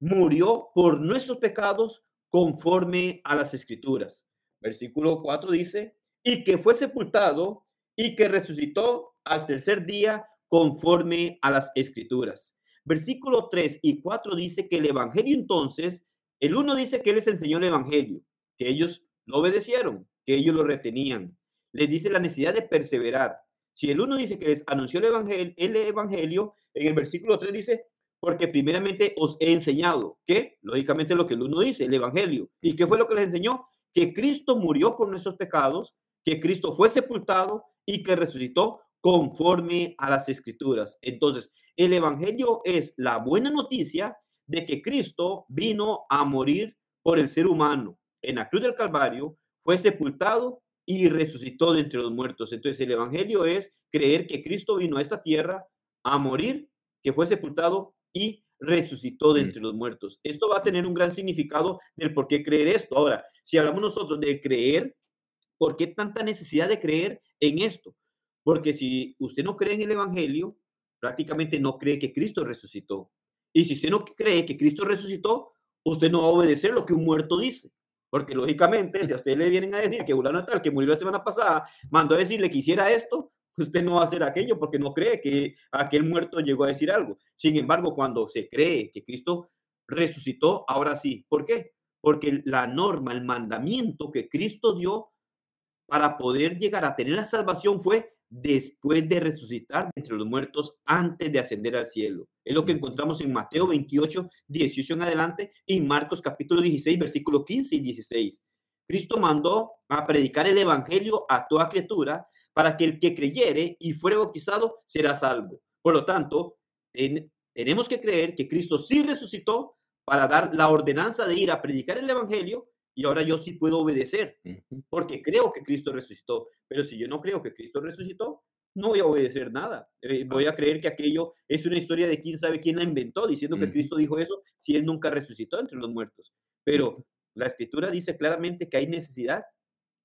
murió 0.00 0.70
por 0.74 1.00
nuestros 1.00 1.38
pecados 1.38 2.04
conforme 2.28 3.20
a 3.24 3.34
las 3.34 3.54
escrituras. 3.54 4.26
Versículo 4.60 5.22
4 5.22 5.50
dice, 5.52 5.96
y 6.22 6.44
que 6.44 6.58
fue 6.58 6.74
sepultado 6.74 7.66
y 7.96 8.16
que 8.16 8.28
resucitó 8.28 9.16
al 9.24 9.46
tercer 9.46 9.86
día 9.86 10.26
conforme 10.48 11.38
a 11.42 11.50
las 11.50 11.70
escrituras. 11.74 12.54
Versículo 12.84 13.48
3 13.48 13.80
y 13.82 14.00
4 14.00 14.34
dice 14.34 14.68
que 14.68 14.78
el 14.78 14.86
Evangelio 14.86 15.36
entonces, 15.36 16.04
el 16.40 16.56
uno 16.56 16.74
dice 16.74 17.02
que 17.02 17.12
les 17.12 17.26
enseñó 17.26 17.58
el 17.58 17.64
Evangelio, 17.64 18.22
que 18.56 18.68
ellos 18.68 19.04
no 19.26 19.38
obedecieron, 19.38 20.08
que 20.24 20.36
ellos 20.36 20.54
lo 20.54 20.64
retenían. 20.64 21.36
Les 21.72 21.88
dice 21.88 22.10
la 22.10 22.18
necesidad 22.18 22.54
de 22.54 22.62
perseverar. 22.62 23.38
Si 23.72 23.90
el 23.90 24.00
uno 24.00 24.16
dice 24.16 24.38
que 24.38 24.48
les 24.48 24.64
anunció 24.66 24.98
el 25.00 25.06
evangelio, 25.06 25.54
el 25.56 25.76
evangelio, 25.76 26.54
en 26.74 26.88
el 26.88 26.94
versículo 26.94 27.38
3 27.38 27.52
dice, 27.52 27.86
Porque 28.20 28.48
primeramente 28.48 29.14
os 29.16 29.36
he 29.40 29.52
enseñado 29.52 30.18
que, 30.26 30.58
lógicamente, 30.62 31.14
lo 31.14 31.26
que 31.26 31.34
el 31.34 31.42
uno 31.42 31.60
dice, 31.60 31.84
el 31.84 31.94
Evangelio. 31.94 32.50
¿Y 32.60 32.74
qué 32.74 32.86
fue 32.86 32.98
lo 32.98 33.06
que 33.06 33.14
les 33.14 33.26
enseñó? 33.26 33.66
Que 33.94 34.12
Cristo 34.12 34.56
murió 34.56 34.96
por 34.96 35.08
nuestros 35.08 35.36
pecados, 35.36 35.94
que 36.24 36.40
Cristo 36.40 36.76
fue 36.76 36.88
sepultado 36.90 37.64
y 37.86 38.02
que 38.02 38.16
resucitó 38.16 38.80
conforme 39.00 39.94
a 39.98 40.10
las 40.10 40.28
escrituras. 40.28 40.98
Entonces, 41.00 41.52
el 41.76 41.92
Evangelio 41.92 42.60
es 42.64 42.92
la 42.96 43.18
buena 43.18 43.50
noticia 43.50 44.16
de 44.46 44.66
que 44.66 44.82
Cristo 44.82 45.46
vino 45.48 46.06
a 46.10 46.24
morir 46.24 46.76
por 47.02 47.18
el 47.18 47.28
ser 47.28 47.46
humano 47.46 47.98
en 48.22 48.36
la 48.36 48.48
cruz 48.48 48.62
del 48.62 48.74
Calvario, 48.74 49.38
fue 49.64 49.78
sepultado 49.78 50.62
y 50.86 51.08
resucitó 51.08 51.72
de 51.72 51.80
entre 51.80 52.00
los 52.00 52.10
muertos. 52.10 52.52
Entonces, 52.52 52.80
el 52.80 52.92
Evangelio 52.92 53.44
es 53.44 53.74
creer 53.90 54.26
que 54.26 54.42
Cristo 54.42 54.76
vino 54.76 54.96
a 54.96 55.02
esta 55.02 55.22
tierra 55.22 55.66
a 56.04 56.18
morir, 56.18 56.68
que 57.02 57.12
fue 57.12 57.26
sepultado 57.26 57.94
y 58.18 58.44
resucitó 58.58 59.32
de 59.32 59.42
mm. 59.42 59.44
entre 59.44 59.60
los 59.60 59.74
muertos. 59.74 60.18
Esto 60.22 60.48
va 60.48 60.58
a 60.58 60.62
tener 60.62 60.86
un 60.86 60.94
gran 60.94 61.12
significado 61.12 61.80
del 61.94 62.12
por 62.12 62.26
qué 62.26 62.42
creer 62.42 62.68
esto. 62.68 62.96
Ahora, 62.96 63.24
si 63.44 63.56
hablamos 63.58 63.80
nosotros 63.80 64.18
de 64.20 64.40
creer, 64.40 64.96
¿por 65.56 65.76
qué 65.76 65.86
tanta 65.86 66.22
necesidad 66.22 66.68
de 66.68 66.80
creer 66.80 67.22
en 67.40 67.60
esto? 67.60 67.94
Porque 68.42 68.74
si 68.74 69.14
usted 69.18 69.44
no 69.44 69.56
cree 69.56 69.74
en 69.74 69.82
el 69.82 69.92
Evangelio, 69.92 70.56
prácticamente 71.00 71.60
no 71.60 71.78
cree 71.78 71.98
que 71.98 72.12
Cristo 72.12 72.44
resucitó. 72.44 73.12
Y 73.52 73.64
si 73.64 73.74
usted 73.74 73.90
no 73.90 74.04
cree 74.04 74.44
que 74.44 74.56
Cristo 74.56 74.84
resucitó, 74.84 75.52
usted 75.84 76.10
no 76.10 76.22
va 76.22 76.28
a 76.28 76.30
obedecer 76.30 76.72
lo 76.72 76.84
que 76.84 76.94
un 76.94 77.04
muerto 77.04 77.38
dice. 77.38 77.70
Porque 78.10 78.34
lógicamente, 78.34 79.06
si 79.06 79.12
a 79.12 79.16
usted 79.16 79.36
le 79.36 79.50
vienen 79.50 79.74
a 79.74 79.78
decir 79.78 80.04
que 80.04 80.14
Fulano 80.14 80.44
tal, 80.44 80.62
que 80.62 80.70
murió 80.70 80.90
la 80.90 80.96
semana 80.96 81.22
pasada, 81.22 81.68
mandó 81.90 82.14
a 82.14 82.18
decirle 82.18 82.50
que 82.50 82.58
hiciera 82.58 82.90
esto, 82.90 83.32
usted 83.62 83.82
no 83.82 83.94
va 83.94 84.02
a 84.02 84.04
hacer 84.04 84.22
aquello 84.22 84.58
porque 84.58 84.78
no 84.78 84.92
cree 84.92 85.20
que 85.20 85.56
aquel 85.72 86.04
muerto 86.04 86.40
llegó 86.40 86.64
a 86.64 86.68
decir 86.68 86.90
algo. 86.90 87.18
Sin 87.34 87.56
embargo, 87.56 87.94
cuando 87.94 88.28
se 88.28 88.48
cree 88.48 88.90
que 88.90 89.04
Cristo 89.04 89.50
resucitó, 89.86 90.64
ahora 90.68 90.96
sí. 90.96 91.24
¿Por 91.28 91.44
qué? 91.44 91.72
Porque 92.00 92.42
la 92.44 92.66
norma, 92.66 93.12
el 93.12 93.24
mandamiento 93.24 94.10
que 94.10 94.28
Cristo 94.28 94.76
dio 94.76 95.10
para 95.86 96.18
poder 96.18 96.58
llegar 96.58 96.84
a 96.84 96.94
tener 96.94 97.14
la 97.14 97.24
salvación 97.24 97.80
fue 97.80 98.14
después 98.30 99.08
de 99.08 99.20
resucitar 99.20 99.90
entre 99.94 100.14
los 100.16 100.26
muertos 100.26 100.76
antes 100.84 101.32
de 101.32 101.38
ascender 101.38 101.76
al 101.76 101.86
cielo. 101.86 102.28
Es 102.44 102.54
lo 102.54 102.64
que 102.64 102.72
encontramos 102.72 103.20
en 103.22 103.32
Mateo 103.32 103.66
28, 103.66 104.28
18 104.46 104.94
en 104.94 105.02
adelante 105.02 105.52
y 105.66 105.80
Marcos 105.80 106.20
capítulo 106.20 106.60
16, 106.60 106.98
versículo 106.98 107.44
15 107.44 107.76
y 107.76 107.80
16. 107.80 108.42
Cristo 108.86 109.18
mandó 109.18 109.72
a 109.88 110.06
predicar 110.06 110.46
el 110.46 110.58
evangelio 110.58 111.24
a 111.28 111.46
toda 111.48 111.68
criatura 111.68 112.26
para 112.58 112.76
que 112.76 112.84
el 112.84 112.98
que 112.98 113.14
creyere 113.14 113.76
y 113.78 113.92
fuere 113.94 114.16
bautizado 114.16 114.82
será 114.84 115.14
salvo. 115.14 115.62
Por 115.80 115.94
lo 115.94 116.04
tanto, 116.04 116.58
tenemos 117.54 117.88
que 117.88 118.00
creer 118.00 118.34
que 118.34 118.48
Cristo 118.48 118.78
sí 118.78 119.04
resucitó 119.04 119.76
para 120.04 120.26
dar 120.26 120.52
la 120.56 120.68
ordenanza 120.68 121.28
de 121.28 121.36
ir 121.36 121.52
a 121.52 121.62
predicar 121.62 121.98
el 121.98 122.10
evangelio 122.10 122.68
y 122.96 123.04
ahora 123.04 123.22
yo 123.22 123.38
sí 123.38 123.52
puedo 123.52 123.78
obedecer, 123.78 124.40
porque 124.90 125.22
creo 125.22 125.52
que 125.52 125.62
Cristo 125.62 125.92
resucitó. 125.92 126.48
Pero 126.66 126.84
si 126.84 126.98
yo 126.98 127.06
no 127.06 127.20
creo 127.20 127.40
que 127.40 127.54
Cristo 127.54 127.80
resucitó, 127.80 128.42
no 128.74 128.88
voy 128.88 128.98
a 128.98 129.06
obedecer 129.06 129.52
nada. 129.52 129.88
Eh, 130.02 130.24
voy 130.24 130.46
a 130.46 130.56
creer 130.56 130.80
que 130.80 130.88
aquello 130.88 131.34
es 131.46 131.64
una 131.64 131.78
historia 131.78 132.08
de 132.08 132.18
quién 132.18 132.40
sabe 132.40 132.58
quién 132.58 132.74
la 132.74 132.82
inventó, 132.82 133.28
diciendo 133.28 133.56
que 133.56 133.70
Cristo 133.70 133.94
dijo 133.94 134.18
eso 134.18 134.42
si 134.56 134.74
él 134.74 134.84
nunca 134.84 135.10
resucitó 135.10 135.60
entre 135.60 135.78
los 135.78 135.90
muertos. 135.90 136.34
Pero 136.64 137.06
la 137.34 137.46
escritura 137.46 137.88
dice 137.88 138.16
claramente 138.16 138.68
que 138.68 138.78
hay 138.78 138.88
necesidad 138.88 139.44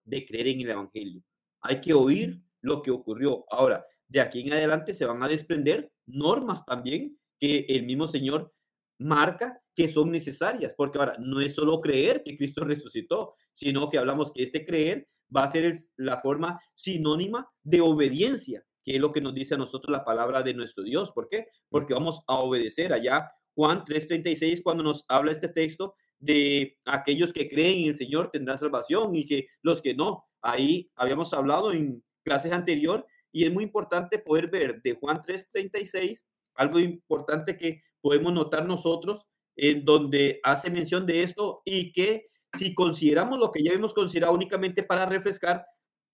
de 0.05 0.23
creer 0.23 0.49
en 0.49 0.61
el 0.61 0.69
Evangelio. 0.69 1.23
Hay 1.63 1.81
que 1.81 1.93
oír 1.93 2.41
lo 2.61 2.81
que 2.81 2.91
ocurrió. 2.91 3.43
Ahora, 3.49 3.85
de 4.07 4.21
aquí 4.21 4.41
en 4.41 4.53
adelante 4.53 4.93
se 4.93 5.05
van 5.05 5.23
a 5.23 5.27
desprender 5.27 5.91
normas 6.05 6.65
también 6.65 7.17
que 7.39 7.65
el 7.69 7.83
mismo 7.83 8.07
Señor 8.07 8.53
marca 8.99 9.59
que 9.75 9.87
son 9.87 10.11
necesarias, 10.11 10.73
porque 10.77 10.99
ahora 10.99 11.15
no 11.19 11.41
es 11.41 11.55
solo 11.55 11.81
creer 11.81 12.21
que 12.23 12.37
Cristo 12.37 12.63
resucitó, 12.63 13.35
sino 13.51 13.89
que 13.89 13.97
hablamos 13.97 14.31
que 14.31 14.43
este 14.43 14.65
creer 14.65 15.07
va 15.35 15.43
a 15.43 15.51
ser 15.51 15.73
la 15.97 16.19
forma 16.19 16.59
sinónima 16.75 17.49
de 17.63 17.81
obediencia, 17.81 18.63
que 18.83 18.95
es 18.95 18.99
lo 18.99 19.11
que 19.11 19.21
nos 19.21 19.33
dice 19.33 19.55
a 19.55 19.57
nosotros 19.57 19.91
la 19.91 20.05
palabra 20.05 20.43
de 20.43 20.53
nuestro 20.53 20.83
Dios. 20.83 21.11
¿Por 21.11 21.27
qué? 21.27 21.47
Porque 21.69 21.93
vamos 21.93 22.23
a 22.27 22.39
obedecer 22.39 22.93
allá. 22.93 23.31
Juan 23.55 23.83
3:36, 23.83 24.61
cuando 24.61 24.83
nos 24.83 25.05
habla 25.07 25.31
este 25.31 25.47
texto 25.47 25.95
de 26.19 26.77
aquellos 26.85 27.33
que 27.33 27.49
creen 27.49 27.83
en 27.83 27.87
el 27.89 27.95
Señor 27.95 28.29
tendrán 28.31 28.57
salvación 28.57 29.15
y 29.15 29.25
que 29.25 29.47
los 29.61 29.81
que 29.81 29.93
no, 29.93 30.25
ahí 30.43 30.91
habíamos 30.95 31.33
hablado 31.33 31.71
en 31.71 32.03
clases 32.23 32.51
anterior 32.51 33.05
y 33.31 33.45
es 33.45 33.51
muy 33.51 33.63
importante 33.63 34.19
poder 34.19 34.49
ver 34.49 34.81
de 34.81 34.93
Juan 34.93 35.21
3:36 35.21 36.25
algo 36.55 36.79
importante 36.79 37.57
que 37.57 37.81
podemos 38.01 38.33
notar 38.33 38.65
nosotros 38.67 39.25
en 39.55 39.85
donde 39.85 40.39
hace 40.43 40.69
mención 40.69 41.05
de 41.05 41.23
esto 41.23 41.61
y 41.65 41.91
que 41.91 42.27
si 42.57 42.75
consideramos 42.75 43.39
lo 43.39 43.51
que 43.51 43.63
ya 43.63 43.73
hemos 43.73 43.93
considerado 43.93 44.33
únicamente 44.33 44.83
para 44.83 45.05
refrescar, 45.05 45.65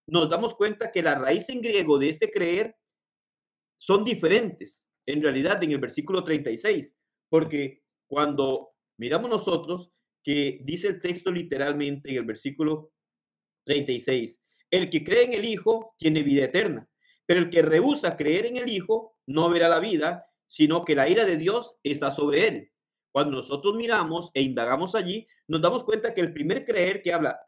nos 0.07 0.29
damos 0.29 0.55
cuenta 0.55 0.91
que 0.91 1.03
la 1.03 1.15
raíz 1.15 1.49
en 1.49 1.61
griego 1.61 1.99
de 1.99 2.09
este 2.09 2.31
creer 2.31 2.75
son 3.77 4.03
diferentes 4.03 4.85
en 5.05 5.21
realidad 5.21 5.61
en 5.63 5.71
el 5.71 5.79
versículo 5.79 6.23
36, 6.23 6.95
porque 7.29 7.81
cuando 8.07 8.69
miramos 8.97 9.29
nosotros 9.29 9.91
que 10.23 10.59
dice 10.63 10.87
el 10.87 11.01
texto 11.01 11.31
literalmente 11.31 12.11
en 12.11 12.17
el 12.17 12.25
versículo 12.25 12.91
36, 13.69 14.41
el 14.71 14.89
que 14.89 15.03
cree 15.03 15.25
en 15.25 15.33
el 15.33 15.45
Hijo 15.45 15.93
tiene 15.97 16.23
vida 16.23 16.45
eterna, 16.45 16.89
pero 17.27 17.39
el 17.39 17.51
que 17.51 17.61
rehúsa 17.61 18.17
creer 18.17 18.47
en 18.47 18.57
el 18.57 18.67
Hijo 18.67 19.15
no 19.27 19.49
verá 19.49 19.69
la 19.69 19.79
vida, 19.79 20.25
sino 20.47 20.83
que 20.83 20.95
la 20.95 21.07
ira 21.07 21.23
de 21.23 21.37
Dios 21.37 21.77
está 21.83 22.09
sobre 22.09 22.47
él. 22.47 22.71
Cuando 23.11 23.37
nosotros 23.37 23.75
miramos 23.75 24.31
e 24.33 24.41
indagamos 24.41 24.95
allí, 24.95 25.27
nos 25.47 25.61
damos 25.61 25.83
cuenta 25.83 26.15
que 26.15 26.21
el 26.21 26.33
primer 26.33 26.65
creer 26.65 27.03
que 27.03 27.13
habla, 27.13 27.39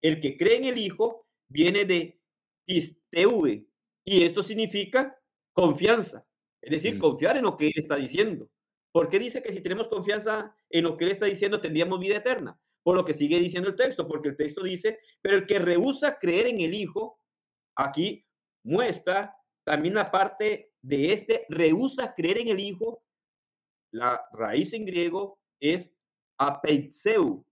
el 0.00 0.20
que 0.20 0.36
cree 0.36 0.56
en 0.56 0.64
el 0.66 0.78
Hijo, 0.78 1.26
viene 1.48 1.84
de 1.84 2.20
pisteuve, 2.64 3.66
y 4.04 4.22
esto 4.22 4.42
significa 4.42 5.18
confianza, 5.52 6.24
es 6.62 6.70
decir, 6.70 6.96
mm. 6.96 7.00
confiar 7.00 7.36
en 7.36 7.42
lo 7.42 7.56
que 7.56 7.66
Él 7.66 7.72
está 7.74 7.96
diciendo. 7.96 8.48
¿Por 8.92 9.08
qué 9.08 9.18
dice 9.18 9.42
que 9.42 9.52
si 9.52 9.60
tenemos 9.60 9.88
confianza 9.88 10.54
en 10.70 10.84
lo 10.84 10.96
que 10.96 11.04
Él 11.04 11.10
está 11.10 11.26
diciendo, 11.26 11.60
tendríamos 11.60 11.98
vida 11.98 12.16
eterna? 12.18 12.56
Por 12.84 12.94
lo 12.94 13.04
que 13.04 13.14
sigue 13.14 13.40
diciendo 13.40 13.70
el 13.70 13.76
texto, 13.76 14.06
porque 14.06 14.28
el 14.28 14.36
texto 14.36 14.62
dice, 14.62 15.00
pero 15.20 15.38
el 15.38 15.46
que 15.46 15.58
rehúsa 15.58 16.18
creer 16.20 16.46
en 16.46 16.60
el 16.60 16.72
Hijo, 16.72 17.18
aquí 17.74 18.24
muestra 18.62 19.36
también 19.64 19.94
la 19.94 20.12
parte 20.12 20.72
de 20.82 21.12
este, 21.12 21.46
rehúsa 21.48 22.14
creer 22.14 22.38
en 22.38 22.48
el 22.48 22.60
Hijo, 22.60 23.02
la 23.90 24.22
raíz 24.32 24.72
en 24.74 24.84
griego 24.84 25.40
es 25.60 25.92
apeitzeu, 26.38 27.44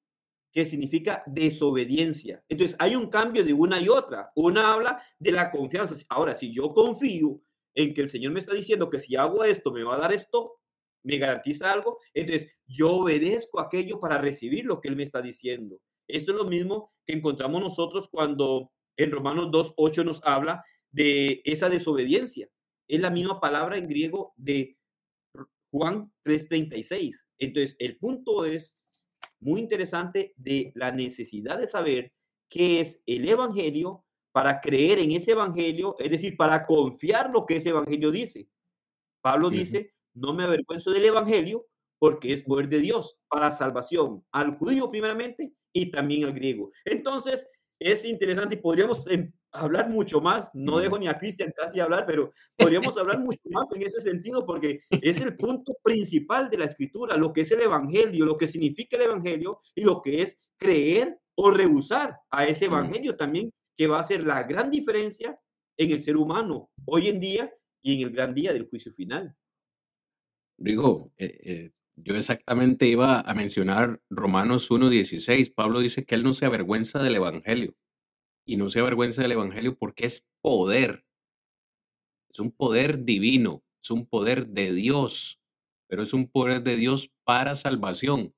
que 0.53 0.67
significa 0.67 1.23
desobediencia. 1.27 2.45
Entonces, 2.49 2.77
hay 2.79 2.95
un 2.95 3.09
cambio 3.09 3.43
de 3.43 3.55
una 3.55 3.81
y 3.81 3.89
otra. 3.89 4.31
Una 4.35 4.75
habla 4.75 5.03
de 5.19 5.33
la 5.33 5.51
confianza. 5.51 5.95
Ahora, 6.11 6.37
si 6.37 6.53
yo 6.53 6.75
confío 6.75 7.41
en 7.75 7.95
que 7.95 8.03
el 8.03 8.09
Señor 8.09 8.33
me 8.33 8.41
está 8.41 8.55
diciendo 8.55 8.91
que 8.91 9.01
si 9.01 9.17
hago 9.17 9.45
esto, 9.45 9.73
me 9.73 9.83
va 9.83 9.95
a 9.95 10.01
dar 10.01 10.13
esto, 10.13 10.61
me 11.05 11.19
garantiza 11.19 11.73
algo, 11.73 11.99
entonces 12.15 12.55
yo 12.67 12.93
obedezco 12.93 13.61
aquello 13.61 14.01
para 14.01 14.19
recibir 14.19 14.65
lo 14.65 14.81
que 14.81 14.89
Él 14.89 14.97
me 14.97 15.03
está 15.03 15.21
diciendo. 15.23 15.81
Esto 16.09 16.33
es 16.33 16.39
lo 16.39 16.45
mismo 16.45 16.93
que 17.07 17.15
encontramos 17.15 17.61
nosotros 17.63 18.09
cuando 18.09 18.71
en 18.97 19.11
Romanos 19.11 19.51
2.8 19.51 20.05
nos 20.05 20.21
habla 20.25 20.65
de 20.91 21.41
esa 21.45 21.69
desobediencia. 21.69 22.49
Es 22.89 23.01
la 23.01 23.11
misma 23.11 23.41
palabra 23.41 23.77
en 23.77 23.89
griego 23.89 24.35
de 24.37 24.77
Juan 25.71 26.13
3:36. 26.25 27.27
Entonces, 27.39 27.77
el 27.79 27.97
punto 27.99 28.45
es 28.45 28.77
muy 29.41 29.61
interesante 29.61 30.35
de 30.37 30.73
la 30.75 30.93
necesidad 30.93 31.59
de 31.59 31.67
saber 31.67 32.13
qué 32.49 32.81
es 32.81 33.01
el 33.07 33.29
Evangelio 33.29 34.05
para 34.33 34.61
creer 34.61 34.99
en 34.99 35.13
ese 35.13 35.33
Evangelio, 35.33 35.97
es 35.99 36.11
decir, 36.11 36.37
para 36.37 36.67
confiar 36.67 37.31
lo 37.31 37.47
que 37.47 37.57
ese 37.57 37.71
Evangelio 37.71 38.11
dice. 38.11 38.49
Pablo 39.23 39.51
dice, 39.51 39.95
no 40.15 40.33
me 40.35 40.45
avergüenzo 40.45 40.91
del 40.91 41.05
Evangelio 41.05 41.67
porque 41.99 42.33
es 42.33 42.43
poder 42.43 42.69
de 42.69 42.81
Dios 42.81 43.17
para 43.29 43.51
salvación 43.51 44.25
al 44.33 44.57
judío 44.57 44.91
primeramente 44.91 45.53
y 45.73 45.91
también 45.91 46.25
al 46.25 46.33
griego. 46.33 46.71
Entonces, 46.85 47.49
es 47.79 48.05
interesante 48.05 48.57
y 48.57 48.59
podríamos 48.59 49.07
em, 49.09 49.33
hablar 49.53 49.89
mucho 49.89 50.21
más. 50.21 50.51
No 50.55 50.79
dejo 50.79 50.99
ni 50.99 51.09
a 51.09 51.19
Cristian 51.19 51.53
casi 51.55 51.81
hablar, 51.81 52.05
pero 52.07 52.33
podríamos 52.57 52.97
hablar 52.97 53.19
mucho 53.21 53.41
más 53.51 53.71
en 53.73 53.83
ese 53.83 54.01
sentido 54.01 54.45
porque 54.47 54.81
es 54.91 55.21
el 55.21 55.37
punto 55.37 55.75
principal 55.83 56.51
de 56.51 56.59
la 56.59 56.65
escritura, 56.65 57.17
lo 57.17 57.33
que 57.33 57.43
es 57.43 57.53
el 57.53 57.61
evangelio, 57.61 58.25
lo 58.25 58.37
que 58.37 58.47
significa 58.47 58.97
el 58.97 59.05
evangelio 59.05 59.61
y 59.75 59.83
lo 59.83 60.03
que 60.03 60.23
es 60.23 60.39
creer 60.57 61.19
o 61.35 61.51
rehusar 61.51 62.19
a 62.31 62.47
ese 62.47 62.67
evangelio 62.67 63.17
también, 63.17 63.53
que 63.77 63.87
va 63.87 64.01
a 64.01 64.05
ser 64.05 64.25
la 64.25 64.43
gran 64.43 64.71
diferencia 64.71 65.39
en 65.77 65.91
el 65.91 66.01
ser 66.01 66.17
humano 66.17 66.71
hoy 66.85 67.09
en 67.09 67.21
día 67.21 67.53
y 67.83 67.95
en 67.95 68.09
el 68.09 68.15
gran 68.15 68.35
día 68.35 68.53
del 68.53 68.69
juicio 68.69 68.93
final. 68.93 69.35
Digo, 70.59 71.13
eh, 71.17 71.39
eh, 71.45 71.71
yo 71.97 72.17
exactamente 72.17 72.87
iba 72.87 73.21
a 73.21 73.35
mencionar 73.35 74.01
Romanos 74.11 74.71
1.16. 74.71 75.53
Pablo 75.55 75.81
dice 75.81 76.05
que 76.05 76.15
él 76.15 76.23
no 76.23 76.33
se 76.33 76.47
avergüenza 76.47 77.03
del 77.03 77.17
evangelio 77.17 77.75
y 78.45 78.57
no 78.57 78.69
se 78.69 78.81
avergüenza 78.81 79.23
del 79.23 79.33
Evangelio 79.33 79.77
porque 79.77 80.07
es 80.07 80.27
poder. 80.41 81.05
Es 82.31 82.39
un 82.41 82.51
poder 82.51 83.05
divino, 83.05 83.63
es 83.83 83.91
un 83.91 84.07
poder 84.07 84.49
de 84.49 84.73
Dios. 84.73 85.39
pero 85.89 86.03
es 86.03 86.15
un 86.15 86.27
poder 86.27 86.63
de 86.63 86.77
Dios 86.77 87.13
para 87.23 87.55
salvación, 87.55 88.35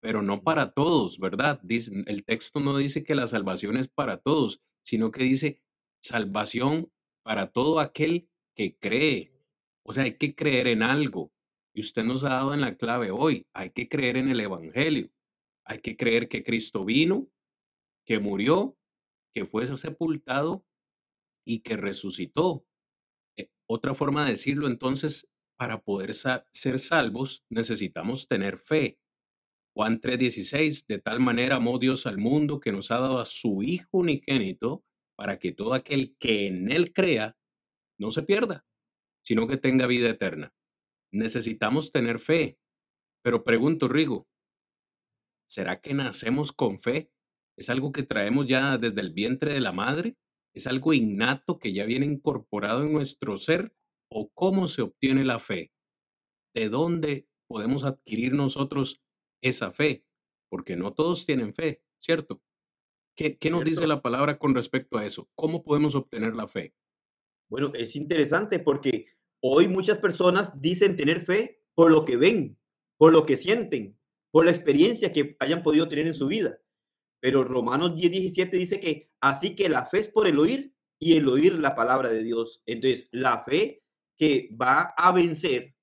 pero 0.00 0.20
no 0.20 0.42
para 0.42 0.72
todos, 0.72 1.20
¿verdad? 1.20 1.60
Dice, 1.62 1.92
el 2.06 2.24
texto 2.24 2.58
no 2.58 2.76
dice 2.76 3.04
que 3.04 3.14
la 3.14 3.28
salvación 3.28 3.76
es 3.76 3.86
para 3.86 4.16
todos, 4.18 4.60
sino 4.82 5.12
que 5.12 5.22
dice 5.22 5.62
salvación 6.02 6.90
para 7.22 7.52
todo 7.52 7.78
aquel 7.78 8.28
que 8.56 8.76
cree. 8.78 9.32
O 9.84 9.92
sea, 9.92 10.04
hay 10.04 10.18
que 10.18 10.34
creer 10.34 10.66
en 10.66 10.82
algo. 10.82 11.32
Y 11.78 11.80
usted 11.80 12.02
nos 12.02 12.24
ha 12.24 12.30
dado 12.30 12.54
en 12.54 12.60
la 12.60 12.76
clave 12.76 13.12
hoy, 13.12 13.46
hay 13.52 13.70
que 13.70 13.88
creer 13.88 14.16
en 14.16 14.28
el 14.28 14.40
Evangelio. 14.40 15.12
Hay 15.64 15.78
que 15.78 15.96
creer 15.96 16.28
que 16.28 16.42
Cristo 16.42 16.84
vino, 16.84 17.30
que 18.04 18.18
murió, 18.18 18.76
que 19.32 19.44
fue 19.44 19.64
sepultado 19.76 20.66
y 21.46 21.60
que 21.60 21.76
resucitó. 21.76 22.66
Eh, 23.36 23.48
otra 23.68 23.94
forma 23.94 24.24
de 24.24 24.32
decirlo, 24.32 24.66
entonces, 24.66 25.28
para 25.56 25.80
poder 25.80 26.14
ser 26.14 26.80
salvos 26.80 27.44
necesitamos 27.48 28.26
tener 28.26 28.58
fe. 28.58 28.98
Juan 29.72 30.00
3:16, 30.00 30.84
de 30.88 30.98
tal 30.98 31.20
manera 31.20 31.54
amó 31.54 31.78
Dios 31.78 32.06
al 32.06 32.18
mundo 32.18 32.58
que 32.58 32.72
nos 32.72 32.90
ha 32.90 32.98
dado 32.98 33.20
a 33.20 33.24
su 33.24 33.62
Hijo 33.62 33.98
unigénito 33.98 34.84
para 35.16 35.38
que 35.38 35.52
todo 35.52 35.74
aquel 35.74 36.16
que 36.18 36.48
en 36.48 36.72
Él 36.72 36.92
crea 36.92 37.36
no 38.00 38.10
se 38.10 38.24
pierda, 38.24 38.66
sino 39.22 39.46
que 39.46 39.58
tenga 39.58 39.86
vida 39.86 40.10
eterna. 40.10 40.52
Necesitamos 41.12 41.90
tener 41.90 42.18
fe. 42.18 42.58
Pero 43.22 43.44
pregunto, 43.44 43.88
Rigo, 43.88 44.28
¿será 45.48 45.80
que 45.80 45.94
nacemos 45.94 46.52
con 46.52 46.78
fe? 46.78 47.10
¿Es 47.56 47.68
algo 47.70 47.92
que 47.92 48.02
traemos 48.02 48.46
ya 48.46 48.78
desde 48.78 49.00
el 49.00 49.12
vientre 49.12 49.52
de 49.52 49.60
la 49.60 49.72
madre? 49.72 50.16
¿Es 50.54 50.66
algo 50.66 50.92
innato 50.92 51.58
que 51.58 51.72
ya 51.72 51.84
viene 51.84 52.06
incorporado 52.06 52.82
en 52.82 52.92
nuestro 52.92 53.36
ser? 53.36 53.74
¿O 54.10 54.30
cómo 54.30 54.68
se 54.68 54.82
obtiene 54.82 55.24
la 55.24 55.38
fe? 55.38 55.72
¿De 56.54 56.68
dónde 56.68 57.28
podemos 57.48 57.84
adquirir 57.84 58.32
nosotros 58.32 59.02
esa 59.42 59.72
fe? 59.72 60.04
Porque 60.50 60.76
no 60.76 60.94
todos 60.94 61.26
tienen 61.26 61.52
fe, 61.52 61.82
¿cierto? 62.00 62.42
¿Qué, 63.16 63.36
qué 63.36 63.50
nos 63.50 63.64
dice 63.64 63.86
la 63.86 64.00
palabra 64.00 64.38
con 64.38 64.54
respecto 64.54 64.96
a 64.96 65.04
eso? 65.04 65.28
¿Cómo 65.34 65.64
podemos 65.64 65.94
obtener 65.94 66.34
la 66.34 66.46
fe? 66.46 66.74
Bueno, 67.48 67.72
es 67.74 67.96
interesante 67.96 68.60
porque 68.60 69.17
hoy 69.40 69.68
muchas 69.68 69.98
personas 69.98 70.60
dicen 70.60 70.96
tener 70.96 71.24
fe 71.24 71.62
por 71.74 71.90
lo 71.92 72.04
que 72.04 72.16
ven, 72.16 72.58
por 72.96 73.12
lo 73.12 73.24
que 73.26 73.36
sienten, 73.36 73.98
por 74.30 74.44
la 74.44 74.50
experiencia 74.50 75.12
que 75.12 75.36
hayan 75.38 75.62
podido 75.62 75.88
tener 75.88 76.06
en 76.06 76.14
su 76.14 76.26
vida. 76.26 76.58
Pero 77.20 77.44
Romanos 77.44 77.96
10, 77.96 78.10
17 78.10 78.56
dice 78.56 78.80
que 78.80 79.10
así 79.20 79.56
que 79.56 79.68
la 79.68 79.86
fe 79.86 80.00
es 80.00 80.08
por 80.08 80.26
el 80.26 80.38
oír 80.38 80.74
y 80.98 81.16
el 81.16 81.28
oír 81.28 81.54
la 81.54 81.74
palabra 81.74 82.08
de 82.08 82.22
Dios. 82.22 82.62
Entonces, 82.66 83.08
la 83.12 83.42
fe 83.42 83.82
que 84.16 84.50
va 84.60 84.94
a 84.96 85.12
vencer, 85.12 85.74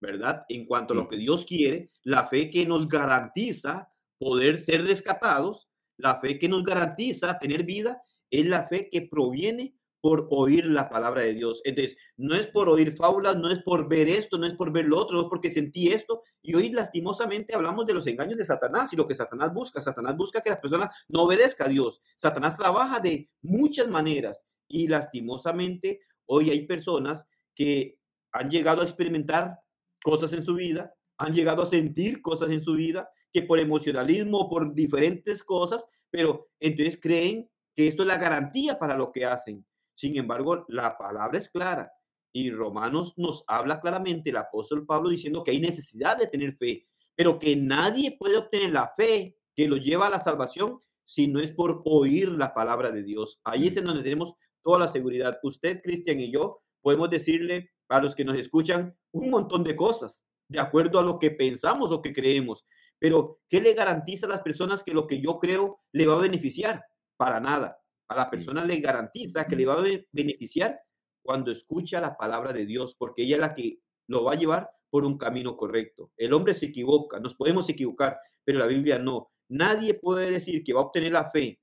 ¿verdad? 0.00 0.44
En 0.48 0.66
cuanto 0.66 0.94
a 0.94 0.96
lo 0.96 1.04
mm. 1.04 1.08
que 1.08 1.16
Dios 1.16 1.46
quiere, 1.46 1.90
la 2.02 2.26
fe 2.26 2.50
que 2.50 2.66
nos 2.66 2.88
garantiza 2.88 3.90
poder 4.18 4.58
ser 4.58 4.84
rescatados, 4.84 5.68
la 5.96 6.20
fe 6.20 6.38
que 6.38 6.48
nos 6.48 6.62
garantiza 6.62 7.38
tener 7.38 7.64
vida, 7.64 8.02
es 8.30 8.46
la 8.46 8.66
fe 8.66 8.88
que 8.90 9.02
proviene 9.02 9.74
por 10.00 10.28
oír 10.30 10.66
la 10.66 10.88
palabra 10.88 11.22
de 11.22 11.34
Dios. 11.34 11.60
Entonces, 11.64 11.96
no 12.16 12.34
es 12.34 12.46
por 12.46 12.68
oír 12.68 12.92
fábulas, 12.92 13.36
no 13.36 13.50
es 13.50 13.62
por 13.62 13.88
ver 13.88 14.08
esto, 14.08 14.38
no 14.38 14.46
es 14.46 14.54
por 14.54 14.72
ver 14.72 14.86
lo 14.86 14.98
otro, 14.98 15.16
no 15.16 15.22
es 15.22 15.28
porque 15.28 15.50
sentí 15.50 15.88
esto. 15.88 16.22
Y 16.42 16.54
hoy 16.54 16.70
lastimosamente 16.70 17.54
hablamos 17.54 17.86
de 17.86 17.94
los 17.94 18.06
engaños 18.06 18.38
de 18.38 18.44
Satanás 18.44 18.92
y 18.92 18.96
lo 18.96 19.06
que 19.06 19.14
Satanás 19.14 19.52
busca. 19.52 19.80
Satanás 19.80 20.16
busca 20.16 20.40
que 20.40 20.50
las 20.50 20.58
personas 20.58 20.88
no 21.08 21.22
obedezcan 21.22 21.68
a 21.68 21.70
Dios. 21.70 22.00
Satanás 22.16 22.56
trabaja 22.56 23.00
de 23.00 23.28
muchas 23.42 23.88
maneras 23.88 24.46
y 24.68 24.88
lastimosamente 24.88 26.00
hoy 26.26 26.50
hay 26.50 26.66
personas 26.66 27.26
que 27.54 27.98
han 28.32 28.50
llegado 28.50 28.82
a 28.82 28.84
experimentar 28.84 29.58
cosas 30.02 30.32
en 30.32 30.44
su 30.44 30.54
vida, 30.54 30.94
han 31.18 31.34
llegado 31.34 31.62
a 31.62 31.66
sentir 31.66 32.22
cosas 32.22 32.50
en 32.50 32.62
su 32.62 32.74
vida, 32.74 33.10
que 33.32 33.42
por 33.42 33.58
emocionalismo, 33.58 34.48
por 34.48 34.74
diferentes 34.74 35.42
cosas, 35.42 35.86
pero 36.10 36.48
entonces 36.58 36.98
creen 37.00 37.50
que 37.76 37.88
esto 37.88 38.02
es 38.02 38.08
la 38.08 38.16
garantía 38.16 38.78
para 38.78 38.96
lo 38.96 39.12
que 39.12 39.24
hacen. 39.24 39.64
Sin 40.00 40.16
embargo, 40.16 40.64
la 40.68 40.96
palabra 40.96 41.36
es 41.36 41.50
clara 41.50 41.92
y 42.32 42.50
Romanos 42.50 43.12
nos 43.18 43.44
habla 43.46 43.82
claramente 43.82 44.30
el 44.30 44.38
apóstol 44.38 44.86
Pablo 44.86 45.10
diciendo 45.10 45.44
que 45.44 45.50
hay 45.50 45.60
necesidad 45.60 46.16
de 46.16 46.26
tener 46.26 46.56
fe, 46.56 46.88
pero 47.14 47.38
que 47.38 47.54
nadie 47.54 48.16
puede 48.18 48.38
obtener 48.38 48.72
la 48.72 48.90
fe 48.96 49.36
que 49.54 49.68
lo 49.68 49.76
lleva 49.76 50.06
a 50.06 50.10
la 50.10 50.18
salvación 50.18 50.78
si 51.04 51.28
no 51.28 51.38
es 51.38 51.50
por 51.50 51.82
oír 51.84 52.30
la 52.30 52.54
palabra 52.54 52.90
de 52.90 53.02
Dios. 53.02 53.42
Ahí 53.44 53.66
es 53.66 53.76
en 53.76 53.84
donde 53.84 54.02
tenemos 54.02 54.32
toda 54.62 54.78
la 54.78 54.88
seguridad. 54.88 55.38
Usted, 55.42 55.82
Cristian 55.82 56.18
y 56.18 56.32
yo 56.32 56.62
podemos 56.80 57.10
decirle 57.10 57.70
a 57.90 58.00
los 58.00 58.14
que 58.14 58.24
nos 58.24 58.38
escuchan 58.38 58.96
un 59.12 59.28
montón 59.28 59.62
de 59.62 59.76
cosas 59.76 60.24
de 60.48 60.60
acuerdo 60.60 60.98
a 60.98 61.02
lo 61.02 61.18
que 61.18 61.30
pensamos 61.30 61.92
o 61.92 62.00
que 62.00 62.14
creemos. 62.14 62.64
Pero, 62.98 63.40
¿qué 63.50 63.60
le 63.60 63.74
garantiza 63.74 64.24
a 64.24 64.30
las 64.30 64.40
personas 64.40 64.82
que 64.82 64.94
lo 64.94 65.06
que 65.06 65.20
yo 65.20 65.38
creo 65.38 65.82
le 65.92 66.06
va 66.06 66.14
a 66.14 66.22
beneficiar? 66.22 66.86
Para 67.18 67.38
nada 67.38 67.79
a 68.10 68.16
la 68.16 68.28
persona 68.28 68.64
le 68.64 68.80
garantiza 68.80 69.46
que 69.46 69.54
le 69.54 69.66
va 69.66 69.74
a 69.74 69.86
beneficiar 70.10 70.80
cuando 71.22 71.52
escucha 71.52 72.00
la 72.00 72.16
palabra 72.16 72.52
de 72.52 72.66
Dios, 72.66 72.96
porque 72.96 73.22
ella 73.22 73.36
es 73.36 73.40
la 73.40 73.54
que 73.54 73.78
lo 74.08 74.24
va 74.24 74.32
a 74.32 74.36
llevar 74.36 74.68
por 74.90 75.04
un 75.04 75.16
camino 75.16 75.56
correcto. 75.56 76.10
El 76.16 76.32
hombre 76.32 76.54
se 76.54 76.66
equivoca, 76.66 77.20
nos 77.20 77.36
podemos 77.36 77.68
equivocar, 77.68 78.18
pero 78.44 78.58
la 78.58 78.66
Biblia 78.66 78.98
no. 78.98 79.30
Nadie 79.48 79.94
puede 79.94 80.28
decir 80.28 80.64
que 80.64 80.72
va 80.72 80.80
a 80.80 80.84
obtener 80.84 81.12
la 81.12 81.30
fe 81.30 81.60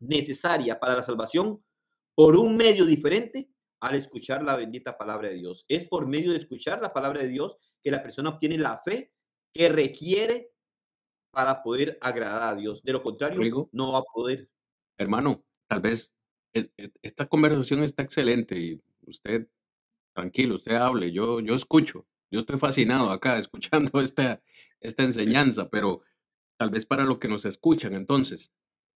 necesaria 0.00 0.78
para 0.78 0.94
la 0.94 1.02
salvación 1.02 1.64
por 2.14 2.36
un 2.36 2.54
medio 2.54 2.84
diferente 2.84 3.48
al 3.80 3.94
escuchar 3.94 4.42
la 4.42 4.56
bendita 4.56 4.98
palabra 4.98 5.30
de 5.30 5.36
Dios. 5.36 5.64
Es 5.68 5.84
por 5.84 6.06
medio 6.06 6.32
de 6.32 6.38
escuchar 6.38 6.82
la 6.82 6.92
palabra 6.92 7.22
de 7.22 7.28
Dios 7.28 7.56
que 7.82 7.90
la 7.90 8.02
persona 8.02 8.28
obtiene 8.28 8.58
la 8.58 8.76
fe 8.84 9.10
que 9.54 9.70
requiere 9.70 10.50
para 11.30 11.62
poder 11.62 11.96
agradar 12.02 12.42
a 12.42 12.56
Dios. 12.56 12.82
De 12.82 12.92
lo 12.92 13.02
contrario, 13.02 13.70
no 13.72 13.92
va 13.92 14.00
a 14.00 14.02
poder. 14.02 14.50
Hermano, 14.98 15.45
tal 15.68 15.80
vez 15.80 16.12
esta 17.02 17.26
conversación 17.26 17.82
está 17.82 18.02
excelente 18.02 18.58
y 18.58 18.80
usted, 19.06 19.48
tranquilo, 20.14 20.54
usted 20.54 20.76
hable, 20.76 21.12
yo, 21.12 21.40
yo 21.40 21.54
escucho, 21.54 22.06
yo 22.30 22.40
estoy 22.40 22.58
fascinado 22.58 23.10
acá 23.10 23.38
escuchando 23.38 24.00
esta, 24.00 24.42
esta 24.80 25.02
enseñanza, 25.02 25.68
pero 25.68 26.02
tal 26.58 26.70
vez 26.70 26.86
para 26.86 27.04
lo 27.04 27.18
que 27.18 27.28
nos 27.28 27.44
escuchan, 27.44 27.94
entonces, 27.94 28.52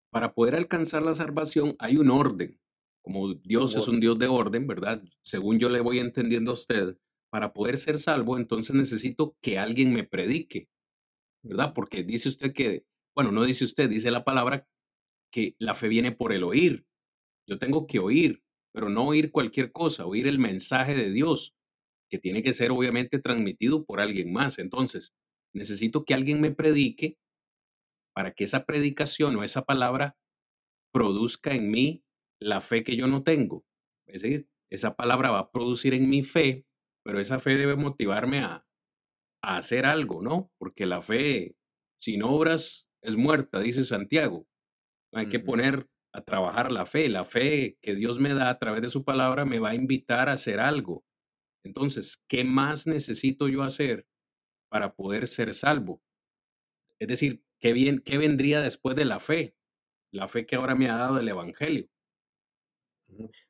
para 0.09 0.33
poder 0.33 0.55
alcanzar 0.55 1.03
la 1.03 1.15
salvación 1.15 1.75
hay 1.79 1.97
un 1.97 2.09
orden, 2.09 2.59
como 3.01 3.33
Dios 3.33 3.75
es 3.75 3.87
un 3.87 3.99
Dios 3.99 4.19
de 4.19 4.27
orden, 4.27 4.67
¿verdad? 4.67 5.01
Según 5.23 5.59
yo 5.59 5.69
le 5.69 5.79
voy 5.79 5.99
entendiendo 5.99 6.51
a 6.51 6.55
usted, 6.55 6.97
para 7.31 7.53
poder 7.53 7.77
ser 7.77 7.99
salvo, 7.99 8.37
entonces 8.37 8.75
necesito 8.75 9.37
que 9.41 9.57
alguien 9.57 9.93
me 9.93 10.03
predique, 10.03 10.69
¿verdad? 11.41 11.73
Porque 11.73 12.03
dice 12.03 12.27
usted 12.27 12.53
que, 12.53 12.85
bueno, 13.15 13.31
no 13.31 13.43
dice 13.43 13.63
usted, 13.63 13.89
dice 13.89 14.11
la 14.11 14.25
palabra 14.25 14.67
que 15.31 15.55
la 15.59 15.75
fe 15.75 15.87
viene 15.87 16.11
por 16.11 16.33
el 16.33 16.43
oír. 16.43 16.85
Yo 17.47 17.57
tengo 17.57 17.87
que 17.87 17.99
oír, 17.99 18.43
pero 18.73 18.89
no 18.89 19.05
oír 19.05 19.31
cualquier 19.31 19.71
cosa, 19.71 20.05
oír 20.05 20.27
el 20.27 20.39
mensaje 20.39 20.95
de 20.95 21.11
Dios, 21.11 21.55
que 22.09 22.19
tiene 22.19 22.43
que 22.43 22.53
ser 22.53 22.71
obviamente 22.71 23.19
transmitido 23.19 23.85
por 23.85 24.01
alguien 24.01 24.31
más. 24.33 24.59
Entonces, 24.59 25.15
necesito 25.53 26.05
que 26.05 26.13
alguien 26.13 26.41
me 26.41 26.51
predique 26.51 27.17
para 28.13 28.31
que 28.33 28.43
esa 28.43 28.65
predicación 28.65 29.35
o 29.37 29.43
esa 29.43 29.65
palabra 29.65 30.17
produzca 30.93 31.53
en 31.53 31.71
mí 31.71 32.03
la 32.39 32.61
fe 32.61 32.83
que 32.83 32.95
yo 32.95 33.07
no 33.07 33.23
tengo. 33.23 33.65
Es 34.05 34.21
decir, 34.21 34.49
esa 34.69 34.95
palabra 34.95 35.31
va 35.31 35.39
a 35.39 35.51
producir 35.51 35.93
en 35.93 36.09
mi 36.09 36.21
fe, 36.21 36.65
pero 37.03 37.19
esa 37.19 37.39
fe 37.39 37.57
debe 37.57 37.75
motivarme 37.75 38.39
a, 38.39 38.65
a 39.41 39.57
hacer 39.57 39.85
algo, 39.85 40.21
¿no? 40.21 40.51
Porque 40.57 40.85
la 40.85 41.01
fe 41.01 41.55
sin 42.01 42.23
obras 42.23 42.87
es 43.01 43.15
muerta, 43.15 43.59
dice 43.59 43.85
Santiago. 43.85 44.47
Hay 45.13 45.27
que 45.29 45.39
poner 45.39 45.87
a 46.13 46.21
trabajar 46.21 46.71
la 46.71 46.85
fe. 46.85 47.09
La 47.09 47.25
fe 47.25 47.77
que 47.81 47.95
Dios 47.95 48.19
me 48.19 48.33
da 48.33 48.49
a 48.49 48.59
través 48.59 48.81
de 48.81 48.89
su 48.89 49.03
palabra 49.03 49.45
me 49.45 49.59
va 49.59 49.71
a 49.71 49.75
invitar 49.75 50.29
a 50.29 50.33
hacer 50.33 50.59
algo. 50.59 51.03
Entonces, 51.63 52.23
¿qué 52.27 52.43
más 52.43 52.87
necesito 52.87 53.47
yo 53.47 53.63
hacer 53.63 54.07
para 54.69 54.93
poder 54.93 55.27
ser 55.27 55.53
salvo? 55.53 56.01
Es 56.99 57.07
decir, 57.07 57.43
¿qué, 57.59 57.73
bien, 57.73 57.99
qué 57.99 58.17
vendría 58.17 58.61
después 58.61 58.95
de 58.95 59.05
la 59.05 59.19
fe? 59.19 59.55
La 60.11 60.27
fe 60.27 60.45
que 60.45 60.55
ahora 60.55 60.75
me 60.75 60.89
ha 60.89 60.97
dado 60.97 61.19
el 61.19 61.27
Evangelio. 61.27 61.87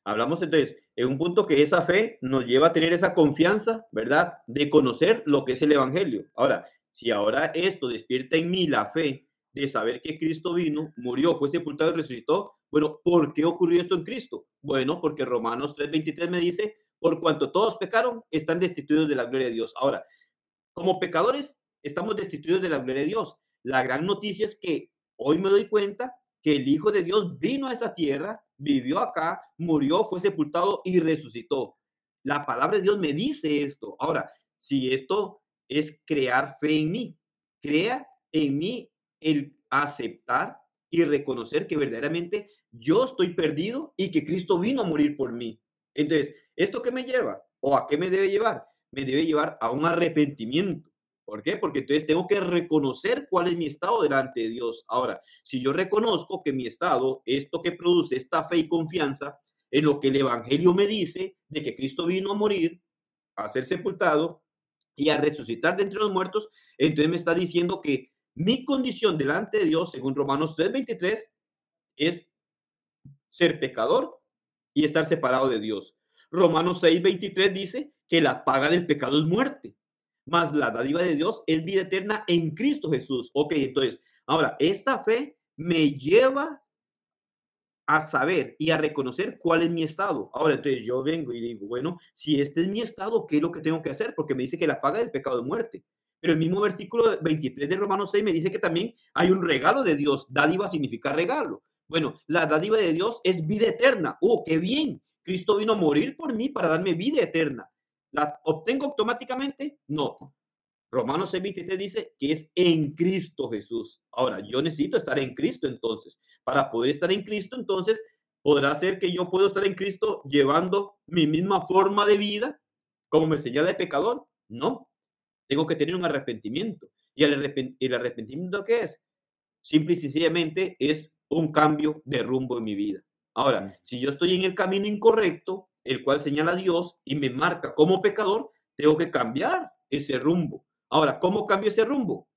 Hablamos 0.03 0.41
entonces 0.41 0.77
en 0.95 1.07
un 1.07 1.17
punto 1.17 1.45
que 1.45 1.61
esa 1.61 1.83
fe 1.83 2.17
nos 2.21 2.45
lleva 2.45 2.67
a 2.67 2.73
tener 2.73 2.93
esa 2.93 3.13
confianza, 3.13 3.87
¿verdad? 3.91 4.33
De 4.47 4.69
conocer 4.69 5.23
lo 5.25 5.45
que 5.45 5.53
es 5.53 5.61
el 5.61 5.71
Evangelio. 5.71 6.27
Ahora, 6.35 6.67
si 6.91 7.11
ahora 7.11 7.45
esto 7.53 7.87
despierta 7.87 8.37
en 8.37 8.49
mí 8.49 8.67
la 8.67 8.87
fe 8.89 9.27
de 9.53 9.67
saber 9.67 10.01
que 10.01 10.17
Cristo 10.17 10.53
vino, 10.53 10.93
murió, 10.97 11.37
fue 11.37 11.49
sepultado 11.49 11.91
y 11.91 11.97
resucitó. 11.97 12.53
Bueno, 12.71 12.99
¿por 13.03 13.33
qué 13.33 13.45
ocurrió 13.45 13.81
esto 13.81 13.95
en 13.95 14.03
Cristo? 14.03 14.47
Bueno, 14.61 15.01
porque 15.01 15.25
Romanos 15.25 15.75
3:23 15.75 16.29
me 16.29 16.39
dice, 16.39 16.75
por 16.99 17.19
cuanto 17.19 17.51
todos 17.51 17.77
pecaron, 17.77 18.23
están 18.31 18.59
destituidos 18.59 19.09
de 19.09 19.15
la 19.15 19.25
gloria 19.25 19.47
de 19.47 19.53
Dios. 19.53 19.73
Ahora, 19.75 20.05
como 20.73 20.99
pecadores, 20.99 21.59
estamos 21.83 22.15
destituidos 22.15 22.61
de 22.61 22.69
la 22.69 22.79
gloria 22.79 23.01
de 23.01 23.07
Dios. 23.07 23.35
La 23.63 23.83
gran 23.83 24.05
noticia 24.05 24.45
es 24.45 24.57
que 24.57 24.91
hoy 25.17 25.37
me 25.37 25.49
doy 25.49 25.67
cuenta 25.67 26.15
que 26.41 26.55
el 26.55 26.67
Hijo 26.67 26.91
de 26.91 27.03
Dios 27.03 27.37
vino 27.37 27.67
a 27.67 27.73
esa 27.73 27.93
tierra, 27.93 28.43
vivió 28.57 28.99
acá, 28.99 29.41
murió, 29.57 30.05
fue 30.05 30.19
sepultado 30.19 30.81
y 30.85 30.99
resucitó. 30.99 31.77
La 32.23 32.45
palabra 32.45 32.77
de 32.77 32.83
Dios 32.83 32.97
me 32.99 33.13
dice 33.13 33.63
esto. 33.63 33.95
Ahora, 33.99 34.31
si 34.57 34.93
esto 34.93 35.41
es 35.71 35.99
crear 36.05 36.57
fe 36.59 36.79
en 36.79 36.91
mí. 36.91 37.17
Crea 37.61 38.05
en 38.31 38.57
mí 38.57 38.90
el 39.21 39.55
aceptar 39.69 40.57
y 40.89 41.05
reconocer 41.05 41.67
que 41.67 41.77
verdaderamente 41.77 42.49
yo 42.71 43.05
estoy 43.05 43.33
perdido 43.33 43.93
y 43.95 44.11
que 44.11 44.25
Cristo 44.25 44.59
vino 44.59 44.81
a 44.81 44.85
morir 44.85 45.15
por 45.15 45.31
mí. 45.31 45.61
Entonces, 45.93 46.35
¿esto 46.55 46.81
qué 46.81 46.91
me 46.91 47.03
lleva? 47.03 47.41
¿O 47.61 47.77
a 47.77 47.87
qué 47.87 47.97
me 47.97 48.09
debe 48.09 48.29
llevar? 48.29 48.65
Me 48.91 49.05
debe 49.05 49.25
llevar 49.25 49.57
a 49.61 49.71
un 49.71 49.85
arrepentimiento. 49.85 50.91
¿Por 51.23 51.43
qué? 51.43 51.55
Porque 51.55 51.79
entonces 51.79 52.05
tengo 52.05 52.27
que 52.27 52.39
reconocer 52.39 53.27
cuál 53.29 53.47
es 53.47 53.55
mi 53.55 53.65
estado 53.65 54.01
delante 54.01 54.41
de 54.41 54.49
Dios. 54.49 54.83
Ahora, 54.87 55.21
si 55.43 55.61
yo 55.61 55.71
reconozco 55.71 56.41
que 56.43 56.51
mi 56.51 56.67
estado, 56.67 57.21
esto 57.25 57.61
que 57.61 57.71
produce 57.71 58.17
esta 58.17 58.47
fe 58.49 58.57
y 58.57 58.67
confianza 58.67 59.39
en 59.69 59.85
lo 59.85 59.99
que 59.99 60.09
el 60.09 60.17
Evangelio 60.17 60.73
me 60.73 60.87
dice, 60.87 61.37
de 61.47 61.63
que 61.63 61.75
Cristo 61.75 62.05
vino 62.05 62.31
a 62.31 62.35
morir, 62.35 62.81
a 63.37 63.47
ser 63.47 63.63
sepultado 63.63 64.43
y 64.95 65.09
a 65.09 65.17
resucitar 65.17 65.77
de 65.77 65.83
entre 65.83 65.99
los 65.99 66.11
muertos, 66.11 66.49
entonces 66.77 67.09
me 67.09 67.17
está 67.17 67.33
diciendo 67.33 67.79
que 67.81 68.10
mi 68.35 68.65
condición 68.65 69.17
delante 69.17 69.59
de 69.59 69.65
Dios, 69.65 69.91
según 69.91 70.15
Romanos 70.15 70.55
3:23, 70.55 71.31
es 71.97 72.29
ser 73.29 73.59
pecador 73.59 74.21
y 74.73 74.85
estar 74.85 75.05
separado 75.05 75.49
de 75.49 75.59
Dios. 75.59 75.95
Romanos 76.31 76.81
6:23 76.81 77.53
dice 77.53 77.93
que 78.07 78.21
la 78.21 78.43
paga 78.43 78.69
del 78.69 78.85
pecado 78.85 79.17
es 79.19 79.25
muerte 79.25 79.75
más 80.25 80.53
la 80.53 80.71
dádiva 80.71 81.01
de 81.01 81.15
Dios 81.15 81.43
es 81.47 81.63
vida 81.63 81.81
eterna 81.81 82.23
en 82.27 82.51
Cristo 82.51 82.89
Jesús. 82.89 83.31
Ok, 83.33 83.53
entonces, 83.55 83.99
ahora, 84.25 84.55
esta 84.59 85.03
fe 85.03 85.37
me 85.57 85.91
lleva 85.91 86.61
a 87.87 87.99
saber 87.99 88.55
y 88.57 88.69
a 88.71 88.77
reconocer 88.77 89.37
cuál 89.37 89.63
es 89.63 89.69
mi 89.69 89.83
estado. 89.83 90.29
Ahora, 90.33 90.55
entonces 90.55 90.85
yo 90.85 91.03
vengo 91.03 91.33
y 91.33 91.41
digo, 91.41 91.67
bueno, 91.67 91.99
si 92.13 92.39
este 92.39 92.61
es 92.61 92.67
mi 92.67 92.81
estado, 92.81 93.27
¿qué 93.27 93.37
es 93.37 93.41
lo 93.41 93.51
que 93.51 93.61
tengo 93.61 93.81
que 93.81 93.89
hacer? 93.89 94.13
Porque 94.15 94.35
me 94.35 94.43
dice 94.43 94.57
que 94.57 94.67
la 94.67 94.79
paga 94.79 94.99
del 94.99 95.11
pecado 95.11 95.41
es 95.41 95.45
muerte. 95.45 95.83
Pero 96.21 96.33
el 96.33 96.39
mismo 96.39 96.61
versículo 96.61 97.17
23 97.19 97.67
de 97.67 97.75
Romanos 97.75 98.11
6 98.11 98.23
me 98.23 98.31
dice 98.31 98.51
que 98.51 98.59
también 98.59 98.93
hay 99.15 99.31
un 99.31 99.41
regalo 99.41 99.83
de 99.83 99.95
Dios. 99.95 100.27
Dádiva 100.29 100.69
significa 100.69 101.11
regalo. 101.11 101.63
Bueno, 101.87 102.21
la 102.27 102.45
dádiva 102.45 102.77
de 102.77 102.93
Dios 102.93 103.19
es 103.23 103.45
vida 103.45 103.67
eterna. 103.67 104.17
Oh, 104.21 104.43
qué 104.45 104.59
bien. 104.59 105.01
Cristo 105.23 105.57
vino 105.57 105.73
a 105.73 105.77
morir 105.77 106.15
por 106.15 106.33
mí 106.33 106.47
para 106.49 106.69
darme 106.69 106.93
vida 106.93 107.23
eterna. 107.23 107.69
¿La 108.11 108.39
obtengo 108.45 108.85
automáticamente? 108.85 109.79
No. 109.87 110.33
Romanos 110.91 111.33
6:23 111.33 111.77
dice 111.77 112.15
que 112.19 112.31
es 112.33 112.49
en 112.53 112.93
Cristo 112.93 113.49
Jesús. 113.49 114.03
Ahora, 114.11 114.41
yo 114.41 114.61
necesito 114.61 114.97
estar 114.97 115.17
en 115.17 115.33
Cristo 115.33 115.67
entonces. 115.67 116.19
Para 116.43 116.69
poder 116.69 116.91
estar 116.91 117.11
en 117.11 117.23
Cristo, 117.23 117.55
entonces, 117.55 118.03
¿podrá 118.43 118.75
ser 118.75 118.99
que 118.99 119.11
yo 119.11 119.29
puedo 119.29 119.47
estar 119.47 119.65
en 119.65 119.75
Cristo 119.75 120.21
llevando 120.29 120.97
mi 121.07 121.27
misma 121.27 121.61
forma 121.61 122.05
de 122.05 122.17
vida 122.17 122.61
como 123.09 123.27
me 123.27 123.37
señala 123.37 123.71
el 123.71 123.77
pecador? 123.77 124.27
No. 124.49 124.90
Tengo 125.47 125.65
que 125.65 125.75
tener 125.75 125.95
un 125.95 126.05
arrepentimiento. 126.05 126.89
¿Y 127.15 127.23
el, 127.23 127.93
arrepentimiento 127.93 128.63
qué 128.63 128.81
es? 128.81 129.01
Simple 129.61 129.93
y 129.93 129.97
sencillamente 129.97 130.75
es 130.79 131.11
un 131.29 131.51
cambio 131.51 132.01
de 132.05 132.23
rumbo 132.23 132.57
en 132.57 132.63
mi 132.63 132.75
vida. 132.75 133.01
Ahora, 133.33 133.77
si 133.81 133.99
yo 133.99 134.09
estoy 134.09 134.35
en 134.35 134.43
el 134.43 134.55
camino 134.55 134.87
incorrecto, 134.87 135.69
el 135.83 136.03
cual 136.03 136.19
señala 136.19 136.51
a 136.51 136.55
Dios 136.55 136.97
y 137.05 137.15
me 137.15 137.29
marca 137.29 137.73
como 137.73 138.01
pecador, 138.01 138.51
tengo 138.75 138.97
que 138.97 139.09
cambiar 139.09 139.71
ese 139.89 140.19
rumbo. 140.19 140.65
Ahora, 140.89 141.19
¿cómo 141.19 141.45
cambio 141.45 141.69
ese 141.69 141.85
rumbo? 141.85 142.27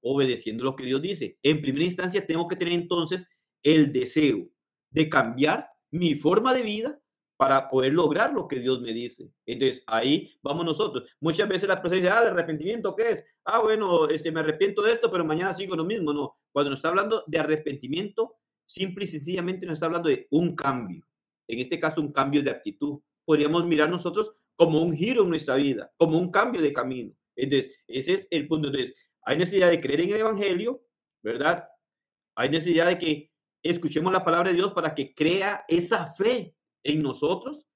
Obedeciendo 0.00 0.64
lo 0.64 0.76
que 0.76 0.84
Dios 0.84 1.02
dice. 1.02 1.38
En 1.42 1.60
primera 1.60 1.84
instancia, 1.84 2.26
tengo 2.26 2.46
que 2.46 2.56
tener 2.56 2.74
entonces 2.74 3.28
el 3.62 3.92
deseo 3.92 4.48
de 4.90 5.08
cambiar 5.08 5.68
mi 5.90 6.14
forma 6.14 6.54
de 6.54 6.62
vida 6.62 7.00
para 7.38 7.70
poder 7.70 7.94
lograr 7.94 8.34
lo 8.34 8.46
que 8.46 8.60
Dios 8.60 8.82
me 8.82 8.92
dice. 8.92 9.32
Entonces, 9.46 9.82
ahí 9.86 10.30
vamos 10.42 10.66
nosotros. 10.66 11.08
Muchas 11.20 11.48
veces 11.48 11.66
la 11.66 11.80
persona 11.80 12.02
dice, 12.02 12.12
ah, 12.12 12.20
el 12.20 12.32
arrepentimiento, 12.32 12.94
¿qué 12.94 13.12
es? 13.12 13.24
Ah, 13.44 13.60
bueno, 13.60 14.06
este, 14.08 14.30
me 14.30 14.40
arrepiento 14.40 14.82
de 14.82 14.92
esto, 14.92 15.10
pero 15.10 15.24
mañana 15.24 15.54
sigo 15.54 15.74
lo 15.74 15.84
mismo. 15.84 16.12
No, 16.12 16.36
cuando 16.52 16.68
nos 16.68 16.80
está 16.80 16.90
hablando 16.90 17.24
de 17.26 17.38
arrepentimiento, 17.38 18.36
simple 18.66 19.04
y 19.04 19.08
sencillamente 19.08 19.64
nos 19.64 19.74
está 19.74 19.86
hablando 19.86 20.10
de 20.10 20.26
un 20.30 20.54
cambio 20.54 21.08
en 21.48 21.58
este 21.58 21.80
caso 21.80 22.00
un 22.00 22.12
cambio 22.12 22.42
de 22.42 22.50
actitud. 22.50 23.00
Podríamos 23.24 23.66
mirar 23.66 23.90
nosotros 23.90 24.32
como 24.54 24.82
un 24.82 24.94
giro 24.94 25.24
en 25.24 25.30
nuestra 25.30 25.56
vida, 25.56 25.92
como 25.96 26.18
un 26.18 26.30
cambio 26.30 26.60
de 26.60 26.72
camino. 26.72 27.12
Entonces, 27.34 27.76
ese 27.86 28.14
es 28.14 28.28
el 28.30 28.46
punto. 28.46 28.68
Entonces, 28.68 28.94
hay 29.22 29.38
necesidad 29.38 29.70
de 29.70 29.80
creer 29.80 30.02
en 30.02 30.10
el 30.10 30.20
Evangelio, 30.20 30.84
¿verdad? 31.22 31.68
Hay 32.36 32.50
necesidad 32.50 32.86
de 32.86 32.98
que 32.98 33.32
escuchemos 33.62 34.12
la 34.12 34.24
palabra 34.24 34.50
de 34.50 34.56
Dios 34.56 34.72
para 34.72 34.94
que 34.94 35.14
crea 35.14 35.64
esa 35.68 36.12
fe 36.12 36.54
en 36.84 37.02
nosotros, 37.02 37.66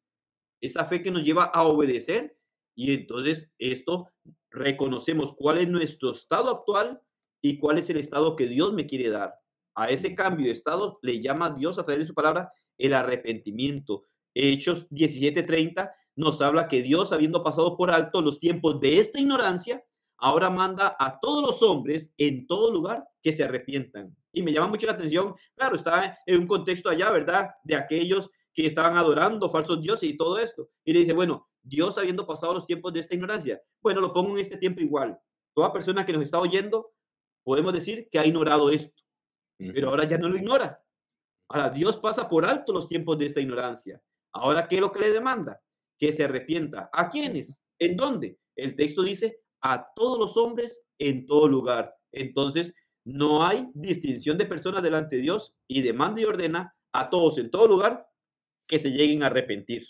esa 0.61 0.87
fe 0.87 1.03
que 1.03 1.11
nos 1.11 1.25
lleva 1.25 1.45
a 1.45 1.65
obedecer. 1.65 2.37
Y 2.75 2.93
entonces 2.95 3.51
esto 3.59 4.09
reconocemos 4.51 5.35
cuál 5.35 5.59
es 5.59 5.69
nuestro 5.69 6.13
estado 6.13 6.51
actual 6.51 7.03
y 7.43 7.59
cuál 7.59 7.79
es 7.79 7.91
el 7.91 7.99
estado 7.99 8.37
que 8.37 8.47
Dios 8.47 8.73
me 8.73 8.87
quiere 8.87 9.11
dar. 9.11 9.35
A 9.75 9.91
ese 9.91 10.15
cambio 10.15 10.47
de 10.47 10.53
estado 10.53 10.99
le 11.03 11.21
llama 11.21 11.51
Dios 11.51 11.79
a 11.79 11.83
través 11.83 12.03
de 12.03 12.09
su 12.09 12.15
palabra 12.15 12.53
el 12.79 12.95
arrepentimiento. 12.95 14.05
Hechos 14.35 14.87
17:30 14.91 15.95
nos 16.17 16.41
habla 16.43 16.69
que 16.69 16.83
Dios, 16.83 17.13
habiendo 17.13 17.43
pasado 17.43 17.77
por 17.77 17.91
alto 17.91 18.21
los 18.23 18.39
tiempos 18.39 18.81
de 18.81 18.99
esta 18.99 19.19
ignorancia, 19.19 19.85
ahora 20.19 20.51
manda 20.51 20.97
a 20.99 21.19
todos 21.21 21.43
los 21.43 21.63
hombres 21.63 22.13
en 22.19 22.47
todo 22.47 22.71
lugar 22.71 23.05
que 23.23 23.33
se 23.33 23.45
arrepientan. 23.45 24.15
Y 24.33 24.43
me 24.43 24.53
llama 24.53 24.69
mucho 24.69 24.87
la 24.87 24.93
atención, 24.93 25.35
claro, 25.55 25.77
está 25.77 26.19
en 26.27 26.41
un 26.41 26.47
contexto 26.47 26.89
allá, 26.89 27.11
¿verdad? 27.11 27.51
De 27.65 27.75
aquellos 27.75 28.31
que 28.55 28.67
estaban 28.67 28.97
adorando 28.97 29.49
falsos 29.49 29.81
dioses 29.81 30.11
y 30.11 30.17
todo 30.17 30.39
esto. 30.39 30.69
Y 30.85 30.93
le 30.93 31.01
dice, 31.01 31.13
bueno, 31.13 31.49
Dios 31.63 31.99
habiendo 31.99 32.27
pasado 32.27 32.55
los 32.55 32.67
tiempos 32.67 32.93
de 32.93 33.01
esta 33.01 33.15
ignorancia, 33.15 33.63
bueno, 33.81 34.01
lo 34.01 34.13
pongo 34.13 34.33
en 34.33 34.43
este 34.43 34.57
tiempo 34.57 34.81
igual. 34.81 35.19
Toda 35.55 35.73
persona 35.73 36.05
que 36.05 36.13
nos 36.13 36.23
está 36.23 36.41
oyendo, 36.41 36.93
podemos 37.43 37.73
decir 37.73 38.09
que 38.11 38.19
ha 38.19 38.27
ignorado 38.27 38.71
esto, 38.71 39.03
pero 39.59 39.91
ahora 39.91 40.05
ya 40.05 40.19
no 40.19 40.29
lo 40.29 40.37
ignora, 40.37 40.83
Ahora, 41.53 41.69
Dios 41.69 41.99
pasa 41.99 42.31
por 42.31 42.47
alto 42.47 42.73
los 42.73 42.89
tiempos 42.89 43.19
de 43.19 43.27
esta 43.27 43.41
ignorancia. 43.41 44.01
Ahora, 44.33 44.67
¿qué 44.67 44.77
es 44.77 44.81
lo 44.81 44.91
que 44.91 45.01
le 45.01 45.13
demanda? 45.13 45.61
Que 45.99 46.11
se 46.11 46.25
arrepienta. 46.25 46.89
¿A 46.91 47.11
quiénes? 47.11 47.63
¿En 47.79 47.95
dónde? 47.95 48.39
El 48.57 48.75
texto 48.75 49.03
dice, 49.03 49.43
a 49.61 49.93
todos 49.95 50.19
los 50.19 50.39
hombres 50.39 50.83
en 50.99 51.27
todo 51.27 51.49
lugar. 51.49 51.95
Entonces, 52.11 52.73
no 53.05 53.45
hay 53.45 53.69
distinción 53.75 54.39
de 54.39 54.47
personas 54.47 54.83
delante 54.83 55.17
de 55.17 55.23
Dios 55.23 55.55
y 55.69 55.83
demanda 55.83 56.23
y 56.23 56.25
ordena 56.25 56.75
a 56.93 57.11
todos 57.11 57.37
en 57.37 57.51
todo 57.51 57.69
lugar 57.69 58.09
que 58.73 58.79
se 58.79 58.91
lleguen 58.91 59.23
a 59.23 59.27
arrepentir. 59.27 59.87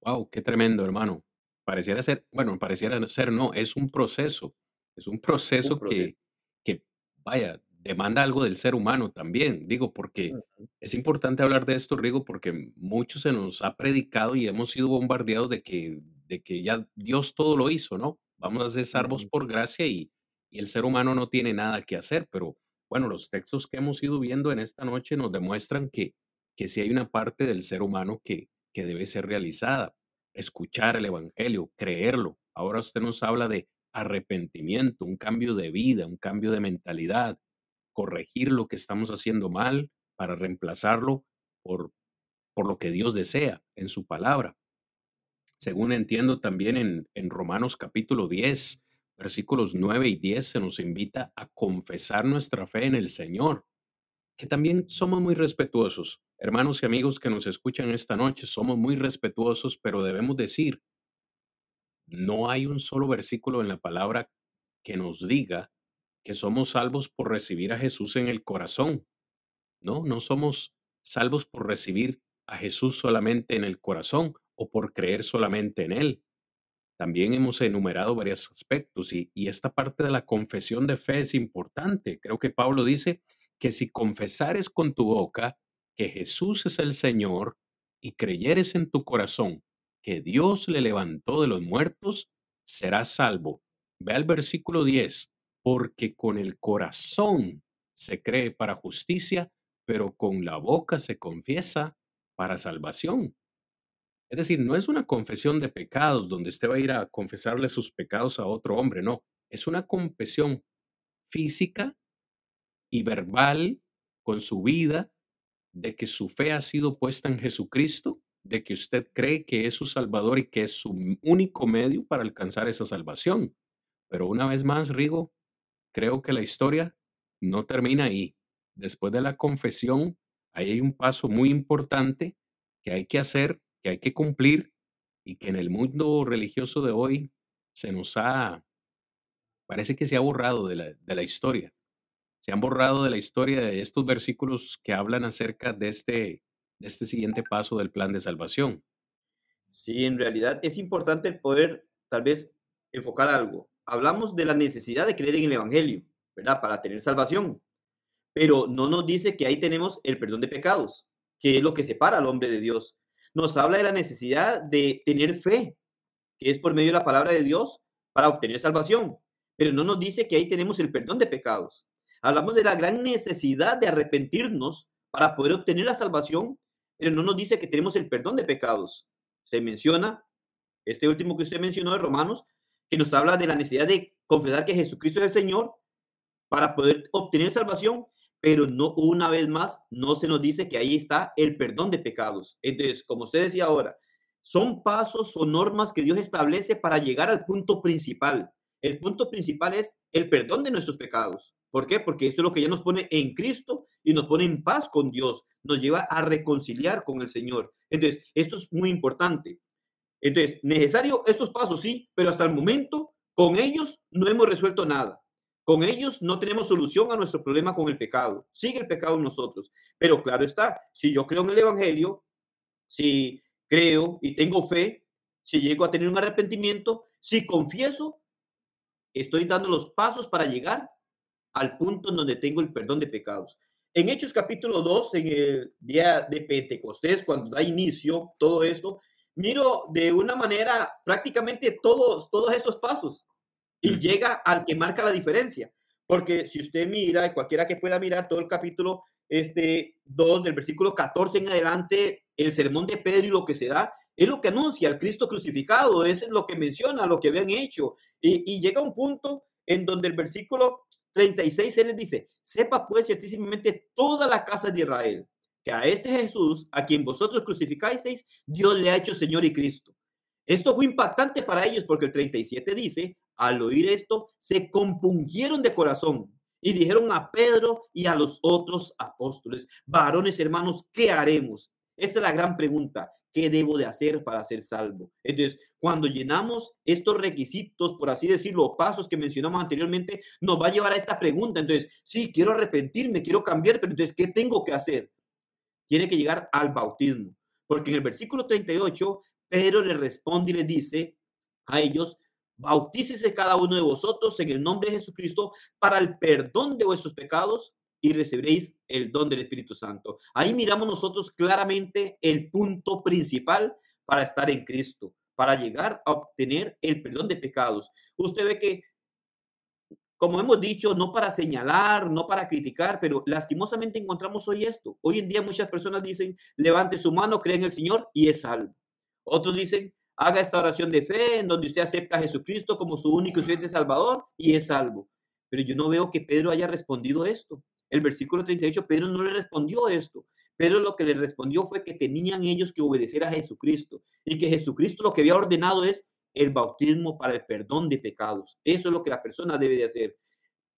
Wow, 0.00 0.30
qué 0.30 0.40
tremendo, 0.40 0.82
hermano. 0.82 1.22
Pareciera 1.66 2.02
ser, 2.02 2.24
bueno, 2.32 2.58
pareciera 2.58 3.06
ser 3.06 3.30
no, 3.30 3.52
es 3.52 3.76
un 3.76 3.90
proceso. 3.90 4.54
Es 4.96 5.06
un 5.06 5.18
proceso, 5.18 5.74
un 5.74 5.80
proceso. 5.80 6.16
que, 6.64 6.74
que, 6.78 6.82
vaya, 7.18 7.60
demanda 7.68 8.22
algo 8.22 8.44
del 8.44 8.56
ser 8.56 8.74
humano 8.74 9.10
también, 9.10 9.68
digo, 9.68 9.92
porque 9.92 10.32
es 10.80 10.94
importante 10.94 11.42
hablar 11.42 11.66
de 11.66 11.74
esto, 11.74 11.96
Rigo, 11.96 12.24
porque 12.24 12.72
mucho 12.76 13.18
se 13.18 13.30
nos 13.30 13.60
ha 13.60 13.76
predicado 13.76 14.34
y 14.36 14.48
hemos 14.48 14.70
sido 14.70 14.88
bombardeados 14.88 15.50
de 15.50 15.62
que, 15.62 16.00
de 16.28 16.40
que 16.40 16.62
ya 16.62 16.88
Dios 16.94 17.34
todo 17.34 17.58
lo 17.58 17.68
hizo, 17.68 17.98
¿no? 17.98 18.18
Vamos 18.38 18.64
a 18.64 18.68
ser 18.70 18.86
salvos 18.86 19.26
por 19.26 19.46
gracia 19.46 19.86
y, 19.86 20.10
y 20.50 20.60
el 20.60 20.70
ser 20.70 20.86
humano 20.86 21.14
no 21.14 21.28
tiene 21.28 21.52
nada 21.52 21.82
que 21.82 21.96
hacer, 21.96 22.26
pero 22.30 22.56
bueno, 22.88 23.06
los 23.06 23.28
textos 23.28 23.66
que 23.66 23.76
hemos 23.76 24.02
ido 24.02 24.18
viendo 24.18 24.50
en 24.50 24.60
esta 24.60 24.86
noche 24.86 25.14
nos 25.18 25.30
demuestran 25.30 25.90
que, 25.90 26.14
que 26.58 26.66
sí 26.66 26.80
hay 26.80 26.90
una 26.90 27.08
parte 27.08 27.46
del 27.46 27.62
ser 27.62 27.82
humano 27.82 28.20
que, 28.24 28.50
que 28.74 28.84
debe 28.84 29.06
ser 29.06 29.26
realizada, 29.26 29.94
escuchar 30.34 30.96
el 30.96 31.04
Evangelio, 31.04 31.70
creerlo. 31.76 32.36
Ahora 32.52 32.80
usted 32.80 33.00
nos 33.00 33.22
habla 33.22 33.46
de 33.46 33.68
arrepentimiento, 33.92 35.04
un 35.04 35.16
cambio 35.16 35.54
de 35.54 35.70
vida, 35.70 36.04
un 36.04 36.16
cambio 36.16 36.50
de 36.50 36.58
mentalidad, 36.58 37.38
corregir 37.92 38.50
lo 38.50 38.66
que 38.66 38.74
estamos 38.74 39.10
haciendo 39.10 39.48
mal 39.48 39.92
para 40.16 40.34
reemplazarlo 40.34 41.24
por, 41.62 41.92
por 42.54 42.66
lo 42.66 42.76
que 42.76 42.90
Dios 42.90 43.14
desea 43.14 43.62
en 43.76 43.88
su 43.88 44.04
palabra. 44.04 44.56
Según 45.58 45.92
entiendo 45.92 46.40
también 46.40 46.76
en, 46.76 47.08
en 47.14 47.30
Romanos 47.30 47.76
capítulo 47.76 48.26
10, 48.26 48.82
versículos 49.16 49.76
9 49.76 50.08
y 50.08 50.16
10 50.16 50.44
se 50.44 50.58
nos 50.58 50.80
invita 50.80 51.32
a 51.36 51.46
confesar 51.46 52.24
nuestra 52.24 52.66
fe 52.66 52.86
en 52.86 52.96
el 52.96 53.10
Señor, 53.10 53.64
que 54.38 54.46
también 54.46 54.88
somos 54.88 55.20
muy 55.20 55.34
respetuosos. 55.34 56.22
Hermanos 56.38 56.82
y 56.82 56.86
amigos 56.86 57.18
que 57.18 57.28
nos 57.28 57.48
escuchan 57.48 57.90
esta 57.90 58.16
noche, 58.16 58.46
somos 58.46 58.78
muy 58.78 58.94
respetuosos, 58.94 59.76
pero 59.76 60.04
debemos 60.04 60.36
decir, 60.36 60.80
no 62.06 62.48
hay 62.48 62.64
un 62.66 62.78
solo 62.78 63.08
versículo 63.08 63.60
en 63.60 63.68
la 63.68 63.78
palabra 63.78 64.30
que 64.84 64.96
nos 64.96 65.26
diga 65.26 65.72
que 66.24 66.34
somos 66.34 66.70
salvos 66.70 67.08
por 67.08 67.30
recibir 67.30 67.72
a 67.72 67.78
Jesús 67.78 68.14
en 68.14 68.28
el 68.28 68.44
corazón. 68.44 69.06
No, 69.80 70.04
no 70.04 70.20
somos 70.20 70.76
salvos 71.02 71.44
por 71.44 71.66
recibir 71.66 72.22
a 72.46 72.56
Jesús 72.58 72.98
solamente 72.98 73.56
en 73.56 73.64
el 73.64 73.80
corazón 73.80 74.34
o 74.54 74.70
por 74.70 74.92
creer 74.92 75.24
solamente 75.24 75.84
en 75.84 75.92
Él. 75.92 76.22
También 76.96 77.34
hemos 77.34 77.60
enumerado 77.60 78.14
varios 78.14 78.50
aspectos 78.50 79.12
y, 79.12 79.30
esta 79.34 79.72
parte 79.72 80.04
de 80.04 80.10
la 80.10 80.24
confesión 80.24 80.86
de 80.86 80.96
fe 80.96 81.20
es 81.20 81.34
importante. 81.34 82.18
Creo 82.20 82.38
que 82.38 82.50
Pablo 82.50 82.84
dice 82.84 83.22
que 83.60 83.72
si 83.72 83.90
confesares 83.90 84.70
con 84.70 84.94
tu 84.94 85.06
boca 85.06 85.58
que 85.96 86.08
Jesús 86.08 86.66
es 86.66 86.78
el 86.78 86.94
Señor 86.94 87.56
y 88.00 88.12
creyeres 88.12 88.74
en 88.74 88.90
tu 88.90 89.04
corazón 89.04 89.62
que 90.02 90.20
Dios 90.20 90.68
le 90.68 90.80
levantó 90.80 91.42
de 91.42 91.48
los 91.48 91.60
muertos, 91.60 92.30
serás 92.64 93.14
salvo. 93.14 93.62
Ve 94.00 94.14
al 94.14 94.24
versículo 94.24 94.84
10, 94.84 95.32
porque 95.62 96.14
con 96.14 96.38
el 96.38 96.58
corazón 96.58 97.62
se 97.94 98.22
cree 98.22 98.52
para 98.52 98.76
justicia, 98.76 99.50
pero 99.84 100.14
con 100.14 100.44
la 100.44 100.56
boca 100.56 100.98
se 100.98 101.18
confiesa 101.18 101.96
para 102.36 102.58
salvación. 102.58 103.34
Es 104.30 104.36
decir, 104.38 104.60
no 104.60 104.76
es 104.76 104.88
una 104.88 105.06
confesión 105.06 105.58
de 105.58 105.68
pecados 105.68 106.28
donde 106.28 106.50
usted 106.50 106.68
va 106.68 106.76
a 106.76 106.80
ir 106.80 106.92
a 106.92 107.06
confesarle 107.06 107.68
sus 107.68 107.90
pecados 107.90 108.38
a 108.38 108.46
otro 108.46 108.76
hombre, 108.76 109.02
no. 109.02 109.24
Es 109.50 109.66
una 109.66 109.86
confesión 109.86 110.62
física 111.30 111.94
y 112.90 113.02
verbal 113.02 113.80
con 114.22 114.40
su 114.40 114.62
vida 114.62 115.10
de 115.72 115.94
que 115.94 116.06
su 116.06 116.28
fe 116.28 116.52
ha 116.52 116.60
sido 116.60 116.98
puesta 116.98 117.28
en 117.28 117.38
Jesucristo, 117.38 118.20
de 118.44 118.64
que 118.64 118.74
usted 118.74 119.08
cree 119.12 119.44
que 119.44 119.66
es 119.66 119.74
su 119.74 119.86
Salvador 119.86 120.38
y 120.38 120.48
que 120.48 120.62
es 120.62 120.72
su 120.72 120.90
único 121.22 121.66
medio 121.66 122.06
para 122.06 122.22
alcanzar 122.22 122.68
esa 122.68 122.86
salvación. 122.86 123.56
Pero 124.08 124.26
una 124.26 124.46
vez 124.46 124.64
más, 124.64 124.88
Rigo, 124.88 125.32
creo 125.92 126.22
que 126.22 126.32
la 126.32 126.42
historia 126.42 126.96
no 127.40 127.66
termina 127.66 128.04
ahí. 128.04 128.36
Después 128.74 129.12
de 129.12 129.20
la 129.20 129.34
confesión, 129.34 130.18
ahí 130.52 130.72
hay 130.72 130.80
un 130.80 130.94
paso 130.94 131.28
muy 131.28 131.50
importante 131.50 132.36
que 132.82 132.92
hay 132.92 133.06
que 133.06 133.18
hacer, 133.18 133.60
que 133.82 133.90
hay 133.90 133.98
que 133.98 134.14
cumplir 134.14 134.72
y 135.24 135.36
que 135.36 135.48
en 135.48 135.56
el 135.56 135.68
mundo 135.68 136.24
religioso 136.24 136.80
de 136.80 136.92
hoy 136.92 137.32
se 137.74 137.92
nos 137.92 138.16
ha, 138.16 138.64
parece 139.66 139.94
que 139.94 140.06
se 140.06 140.16
ha 140.16 140.20
borrado 140.20 140.66
de 140.66 140.76
la, 140.76 140.92
de 140.92 141.14
la 141.14 141.22
historia 141.22 141.72
se 142.48 142.52
han 142.54 142.60
borrado 142.62 143.04
de 143.04 143.10
la 143.10 143.18
historia 143.18 143.60
de 143.60 143.82
estos 143.82 144.06
versículos 144.06 144.80
que 144.82 144.94
hablan 144.94 145.26
acerca 145.26 145.74
de 145.74 145.88
este, 145.88 146.42
este 146.80 147.06
siguiente 147.06 147.42
paso 147.42 147.76
del 147.76 147.90
plan 147.90 148.10
de 148.10 148.20
salvación. 148.20 148.82
Sí, 149.68 150.06
en 150.06 150.18
realidad 150.18 150.58
es 150.62 150.78
importante 150.78 151.30
poder 151.34 151.86
tal 152.08 152.22
vez 152.22 152.50
enfocar 152.90 153.28
algo. 153.28 153.68
Hablamos 153.84 154.34
de 154.34 154.46
la 154.46 154.54
necesidad 154.54 155.06
de 155.06 155.14
creer 155.14 155.36
en 155.36 155.44
el 155.44 155.52
Evangelio, 155.52 156.02
¿verdad? 156.34 156.58
Para 156.62 156.80
tener 156.80 157.02
salvación. 157.02 157.60
Pero 158.32 158.66
no 158.66 158.88
nos 158.88 159.04
dice 159.04 159.36
que 159.36 159.46
ahí 159.46 159.60
tenemos 159.60 160.00
el 160.02 160.18
perdón 160.18 160.40
de 160.40 160.48
pecados, 160.48 161.06
que 161.38 161.58
es 161.58 161.62
lo 161.62 161.74
que 161.74 161.84
separa 161.84 162.16
al 162.16 162.24
hombre 162.24 162.48
de 162.48 162.60
Dios. 162.60 162.96
Nos 163.34 163.58
habla 163.58 163.76
de 163.76 163.82
la 163.82 163.92
necesidad 163.92 164.62
de 164.62 165.02
tener 165.04 165.38
fe, 165.42 165.76
que 166.38 166.48
es 166.48 166.58
por 166.58 166.72
medio 166.72 166.92
de 166.92 166.98
la 166.98 167.04
palabra 167.04 167.30
de 167.30 167.42
Dios 167.42 167.82
para 168.14 168.30
obtener 168.30 168.58
salvación. 168.58 169.18
Pero 169.54 169.70
no 169.70 169.84
nos 169.84 170.00
dice 170.00 170.26
que 170.26 170.36
ahí 170.36 170.48
tenemos 170.48 170.80
el 170.80 170.90
perdón 170.90 171.18
de 171.18 171.26
pecados. 171.26 171.84
Hablamos 172.22 172.54
de 172.54 172.64
la 172.64 172.74
gran 172.74 173.02
necesidad 173.02 173.76
de 173.76 173.88
arrepentirnos 173.88 174.88
para 175.10 175.36
poder 175.36 175.52
obtener 175.52 175.84
la 175.84 175.94
salvación, 175.94 176.58
pero 176.96 177.10
no 177.12 177.22
nos 177.22 177.36
dice 177.36 177.58
que 177.58 177.66
tenemos 177.66 177.96
el 177.96 178.08
perdón 178.08 178.36
de 178.36 178.44
pecados. 178.44 179.08
Se 179.42 179.60
menciona, 179.60 180.24
este 180.84 181.08
último 181.08 181.36
que 181.36 181.44
usted 181.44 181.60
mencionó 181.60 181.92
de 181.92 181.98
Romanos, 181.98 182.44
que 182.90 182.98
nos 182.98 183.12
habla 183.14 183.36
de 183.36 183.46
la 183.46 183.54
necesidad 183.54 183.86
de 183.86 184.16
confesar 184.26 184.64
que 184.64 184.74
Jesucristo 184.74 185.20
es 185.20 185.26
el 185.26 185.32
Señor 185.32 185.74
para 186.48 186.74
poder 186.74 187.08
obtener 187.12 187.50
salvación, 187.50 188.06
pero 188.40 188.66
no 188.66 188.94
una 188.94 189.28
vez 189.28 189.48
más 189.48 189.80
no 189.90 190.14
se 190.14 190.28
nos 190.28 190.40
dice 190.40 190.68
que 190.68 190.78
ahí 190.78 190.96
está 190.96 191.32
el 191.36 191.56
perdón 191.56 191.90
de 191.90 191.98
pecados. 191.98 192.58
Entonces, 192.62 193.04
como 193.04 193.24
usted 193.24 193.42
decía 193.42 193.66
ahora, 193.66 193.96
son 194.40 194.82
pasos 194.82 195.36
o 195.36 195.44
normas 195.44 195.92
que 195.92 196.02
Dios 196.02 196.18
establece 196.18 196.76
para 196.76 196.98
llegar 196.98 197.28
al 197.28 197.44
punto 197.44 197.82
principal. 197.82 198.50
El 198.80 198.98
punto 198.98 199.28
principal 199.28 199.74
es 199.74 199.94
el 200.12 200.28
perdón 200.28 200.62
de 200.62 200.70
nuestros 200.70 200.96
pecados. 200.96 201.54
¿Por 201.70 201.86
qué? 201.86 202.00
Porque 202.00 202.26
esto 202.26 202.42
es 202.42 202.44
lo 202.44 202.52
que 202.52 202.62
ya 202.62 202.68
nos 202.68 202.82
pone 202.82 203.08
en 203.10 203.34
Cristo 203.34 203.86
y 204.02 204.12
nos 204.12 204.26
pone 204.26 204.44
en 204.44 204.62
paz 204.62 204.88
con 204.88 205.10
Dios, 205.10 205.44
nos 205.62 205.80
lleva 205.80 206.00
a 206.00 206.22
reconciliar 206.22 207.04
con 207.04 207.20
el 207.20 207.28
Señor. 207.28 207.74
Entonces, 207.90 208.24
esto 208.34 208.56
es 208.56 208.68
muy 208.70 208.90
importante. 208.90 209.60
Entonces, 210.20 210.60
necesario 210.62 211.22
estos 211.26 211.50
pasos, 211.50 211.80
sí, 211.80 212.08
pero 212.14 212.30
hasta 212.30 212.44
el 212.44 212.54
momento 212.54 213.14
con 213.34 213.58
ellos 213.58 214.00
no 214.10 214.28
hemos 214.28 214.48
resuelto 214.48 214.84
nada. 214.84 215.20
Con 215.62 215.82
ellos 215.82 216.22
no 216.22 216.38
tenemos 216.38 216.68
solución 216.68 217.12
a 217.12 217.16
nuestro 217.16 217.44
problema 217.44 217.74
con 217.74 217.88
el 217.88 217.98
pecado. 217.98 218.48
Sigue 218.52 218.78
el 218.80 218.86
pecado 218.86 219.16
en 219.16 219.22
nosotros. 219.22 219.70
Pero 219.98 220.22
claro 220.22 220.44
está, 220.44 220.80
si 220.94 221.12
yo 221.12 221.26
creo 221.26 221.42
en 221.42 221.50
el 221.50 221.58
Evangelio, 221.58 222.24
si 222.86 223.42
creo 223.68 224.18
y 224.22 224.34
tengo 224.34 224.66
fe, 224.66 225.04
si 225.42 225.60
llego 225.60 225.84
a 225.84 225.90
tener 225.90 226.08
un 226.08 226.16
arrepentimiento, 226.16 227.10
si 227.20 227.46
confieso, 227.46 228.22
estoy 229.12 229.44
dando 229.44 229.68
los 229.68 229.90
pasos 229.90 230.26
para 230.26 230.46
llegar 230.46 230.90
al 231.58 231.76
punto 231.76 232.10
en 232.10 232.16
donde 232.16 232.36
tengo 232.36 232.60
el 232.60 232.72
perdón 232.72 233.00
de 233.00 233.06
pecados. 233.06 233.58
En 233.94 234.08
Hechos 234.08 234.32
capítulo 234.32 234.80
2, 234.80 235.14
en 235.14 235.26
el 235.26 235.74
día 235.80 236.20
de 236.20 236.42
Pentecostés, 236.42 237.24
cuando 237.24 237.50
da 237.50 237.62
inicio 237.62 238.32
todo 238.38 238.62
esto, 238.62 239.00
miro 239.34 239.84
de 239.90 240.12
una 240.12 240.36
manera 240.36 240.92
prácticamente 241.04 241.78
todos, 241.82 242.30
todos 242.30 242.54
estos 242.54 242.76
pasos 242.76 243.26
y 243.80 243.98
llega 243.98 244.34
al 244.44 244.64
que 244.64 244.74
marca 244.74 245.04
la 245.04 245.12
diferencia. 245.12 245.72
Porque 246.06 246.46
si 246.46 246.60
usted 246.60 246.88
mira, 246.88 247.32
cualquiera 247.34 247.66
que 247.66 247.76
pueda 247.76 247.98
mirar 247.98 248.28
todo 248.28 248.40
el 248.40 248.48
capítulo 248.48 249.04
este 249.28 249.96
2 250.04 250.44
del 250.44 250.54
versículo 250.54 250.94
14 250.94 251.38
en 251.38 251.48
adelante, 251.48 252.24
el 252.36 252.52
sermón 252.52 252.86
de 252.86 252.96
Pedro 252.96 253.26
y 253.26 253.30
lo 253.30 253.44
que 253.44 253.54
se 253.54 253.68
da, 253.68 253.92
es 254.16 254.26
lo 254.26 254.40
que 254.40 254.48
anuncia 254.48 254.88
al 254.88 254.98
Cristo 254.98 255.28
crucificado, 255.28 256.04
es 256.04 256.26
lo 256.28 256.46
que 256.46 256.56
menciona, 256.56 257.06
lo 257.06 257.20
que 257.20 257.28
habían 257.28 257.50
hecho. 257.50 257.94
Y, 258.20 258.54
y 258.54 258.60
llega 258.60 258.80
un 258.80 258.94
punto 258.94 259.44
en 259.66 259.84
donde 259.84 260.08
el 260.08 260.14
versículo 260.14 260.87
36, 261.18 261.78
él 261.78 261.86
les 261.88 261.96
dice, 261.96 262.30
sepa 262.40 262.86
pues 262.86 263.06
ciertísimamente 263.06 263.88
toda 263.92 264.28
la 264.28 264.44
casa 264.44 264.70
de 264.70 264.82
Israel, 264.82 265.26
que 265.64 265.72
a 265.72 265.82
este 265.82 266.10
Jesús, 266.10 266.68
a 266.70 266.86
quien 266.86 267.04
vosotros 267.04 267.42
crucificáis, 267.42 268.24
Dios 268.46 268.78
le 268.78 268.90
ha 268.90 268.96
hecho 268.96 269.14
Señor 269.14 269.44
y 269.44 269.52
Cristo. 269.52 269.92
Esto 270.46 270.76
fue 270.76 270.84
impactante 270.84 271.42
para 271.42 271.66
ellos 271.66 271.84
porque 271.84 272.06
el 272.06 272.12
37 272.12 272.72
dice, 272.74 273.18
al 273.36 273.60
oír 273.60 273.88
esto, 273.88 274.30
se 274.38 274.70
compungieron 274.70 275.60
de 275.60 275.74
corazón 275.74 276.32
y 276.60 276.72
dijeron 276.72 277.10
a 277.10 277.32
Pedro 277.32 277.88
y 277.92 278.06
a 278.06 278.14
los 278.14 278.38
otros 278.42 278.94
apóstoles, 278.96 279.66
varones 279.84 280.38
hermanos, 280.38 280.84
¿qué 280.92 281.10
haremos? 281.10 281.72
Esa 281.96 282.20
es 282.20 282.22
la 282.22 282.32
gran 282.32 282.56
pregunta. 282.56 283.12
¿Qué 283.32 283.50
debo 283.50 283.76
de 283.76 283.86
hacer 283.86 284.22
para 284.24 284.42
ser 284.44 284.62
salvo? 284.62 285.10
Entonces, 285.22 285.60
cuando 285.80 286.08
llenamos 286.08 286.72
estos 286.84 287.16
requisitos, 287.18 287.94
por 287.94 288.10
así 288.10 288.26
decirlo, 288.26 288.76
pasos 288.76 289.08
que 289.08 289.16
mencionamos 289.16 289.62
anteriormente, 289.62 290.22
nos 290.40 290.60
va 290.60 290.68
a 290.68 290.72
llevar 290.72 290.92
a 290.92 290.96
esta 290.96 291.18
pregunta. 291.18 291.60
Entonces, 291.60 291.88
sí, 292.02 292.32
quiero 292.32 292.52
arrepentirme, 292.52 293.22
quiero 293.22 293.44
cambiar, 293.44 293.80
pero 293.80 293.92
entonces, 293.92 294.14
¿qué 294.14 294.28
tengo 294.28 294.64
que 294.64 294.72
hacer? 294.72 295.12
Tiene 295.86 296.08
que 296.08 296.16
llegar 296.16 296.48
al 296.52 296.72
bautismo. 296.72 297.34
Porque 297.66 297.90
en 297.90 297.96
el 297.96 298.02
versículo 298.02 298.46
38, 298.46 299.22
Pedro 299.48 299.84
le 299.84 299.94
responde 299.94 300.52
y 300.52 300.54
le 300.54 300.64
dice 300.64 301.16
a 301.66 301.80
ellos, 301.80 302.16
bautícese 302.56 303.32
cada 303.32 303.56
uno 303.56 303.76
de 303.76 303.82
vosotros 303.82 304.38
en 304.40 304.50
el 304.50 304.62
nombre 304.62 304.90
de 304.90 304.98
Jesucristo 304.98 305.52
para 305.78 305.98
el 305.98 306.18
perdón 306.18 306.76
de 306.76 306.84
vuestros 306.84 307.14
pecados 307.14 307.72
y 308.00 308.12
recibiréis 308.12 308.74
el 308.86 309.10
don 309.10 309.28
del 309.28 309.40
Espíritu 309.40 309.74
Santo. 309.74 310.18
Ahí 310.34 310.54
miramos 310.54 310.86
nosotros 310.86 311.30
claramente 311.30 312.18
el 312.20 312.50
punto 312.50 313.02
principal 313.02 313.76
para 314.04 314.22
estar 314.22 314.50
en 314.50 314.64
Cristo, 314.64 315.14
para 315.38 315.54
llegar 315.54 316.02
a 316.04 316.10
obtener 316.10 316.76
el 316.82 317.00
perdón 317.00 317.28
de 317.28 317.36
pecados. 317.36 317.92
Usted 318.16 318.44
ve 318.44 318.58
que, 318.58 318.82
como 320.16 320.40
hemos 320.40 320.60
dicho, 320.60 320.96
no 320.96 321.12
para 321.12 321.30
señalar, 321.30 322.10
no 322.10 322.26
para 322.26 322.48
criticar, 322.48 322.98
pero 323.00 323.22
lastimosamente 323.24 324.00
encontramos 324.00 324.48
hoy 324.48 324.64
esto. 324.64 324.98
Hoy 325.00 325.20
en 325.20 325.28
día 325.28 325.40
muchas 325.40 325.68
personas 325.68 326.02
dicen, 326.02 326.36
levante 326.56 326.98
su 326.98 327.12
mano, 327.12 327.40
cree 327.40 327.54
en 327.54 327.62
el 327.62 327.70
Señor 327.70 328.08
y 328.12 328.28
es 328.28 328.40
salvo. 328.40 328.74
Otros 329.22 329.54
dicen, 329.54 329.94
haga 330.16 330.40
esta 330.40 330.58
oración 330.58 330.90
de 330.90 331.02
fe 331.02 331.38
en 331.38 331.46
donde 331.46 331.68
usted 331.68 331.82
acepta 331.82 332.16
a 332.16 332.22
Jesucristo 332.22 332.76
como 332.76 332.96
su 332.96 333.14
único 333.14 333.38
y 333.38 333.42
suficiente 333.42 333.68
Salvador 333.68 334.24
y 334.36 334.56
es 334.56 334.66
salvo. 334.66 335.08
Pero 335.48 335.62
yo 335.62 335.76
no 335.76 335.88
veo 335.88 336.10
que 336.10 336.20
Pedro 336.20 336.50
haya 336.50 336.66
respondido 336.66 337.24
esto 337.26 337.62
el 337.90 338.00
versículo 338.00 338.44
38, 338.44 338.86
Pedro 338.86 339.08
no 339.08 339.22
le 339.22 339.32
respondió 339.32 339.88
esto. 339.88 340.26
Pedro 340.58 340.80
lo 340.80 340.94
que 340.94 341.04
le 341.04 341.14
respondió 341.14 341.66
fue 341.66 341.82
que 341.82 341.94
tenían 341.94 342.44
ellos 342.44 342.72
que 342.72 342.82
obedecer 342.82 343.24
a 343.24 343.32
Jesucristo 343.32 344.02
y 344.24 344.36
que 344.36 344.48
Jesucristo 344.48 345.02
lo 345.02 345.14
que 345.14 345.22
había 345.22 345.36
ordenado 345.36 345.84
es 345.84 346.04
el 346.34 346.50
bautismo 346.50 347.16
para 347.16 347.32
el 347.32 347.46
perdón 347.46 347.88
de 347.88 347.98
pecados. 347.98 348.58
Eso 348.62 348.88
es 348.88 348.92
lo 348.92 349.02
que 349.02 349.08
la 349.08 349.22
persona 349.22 349.56
debe 349.56 349.76
de 349.76 349.84
hacer. 349.84 350.16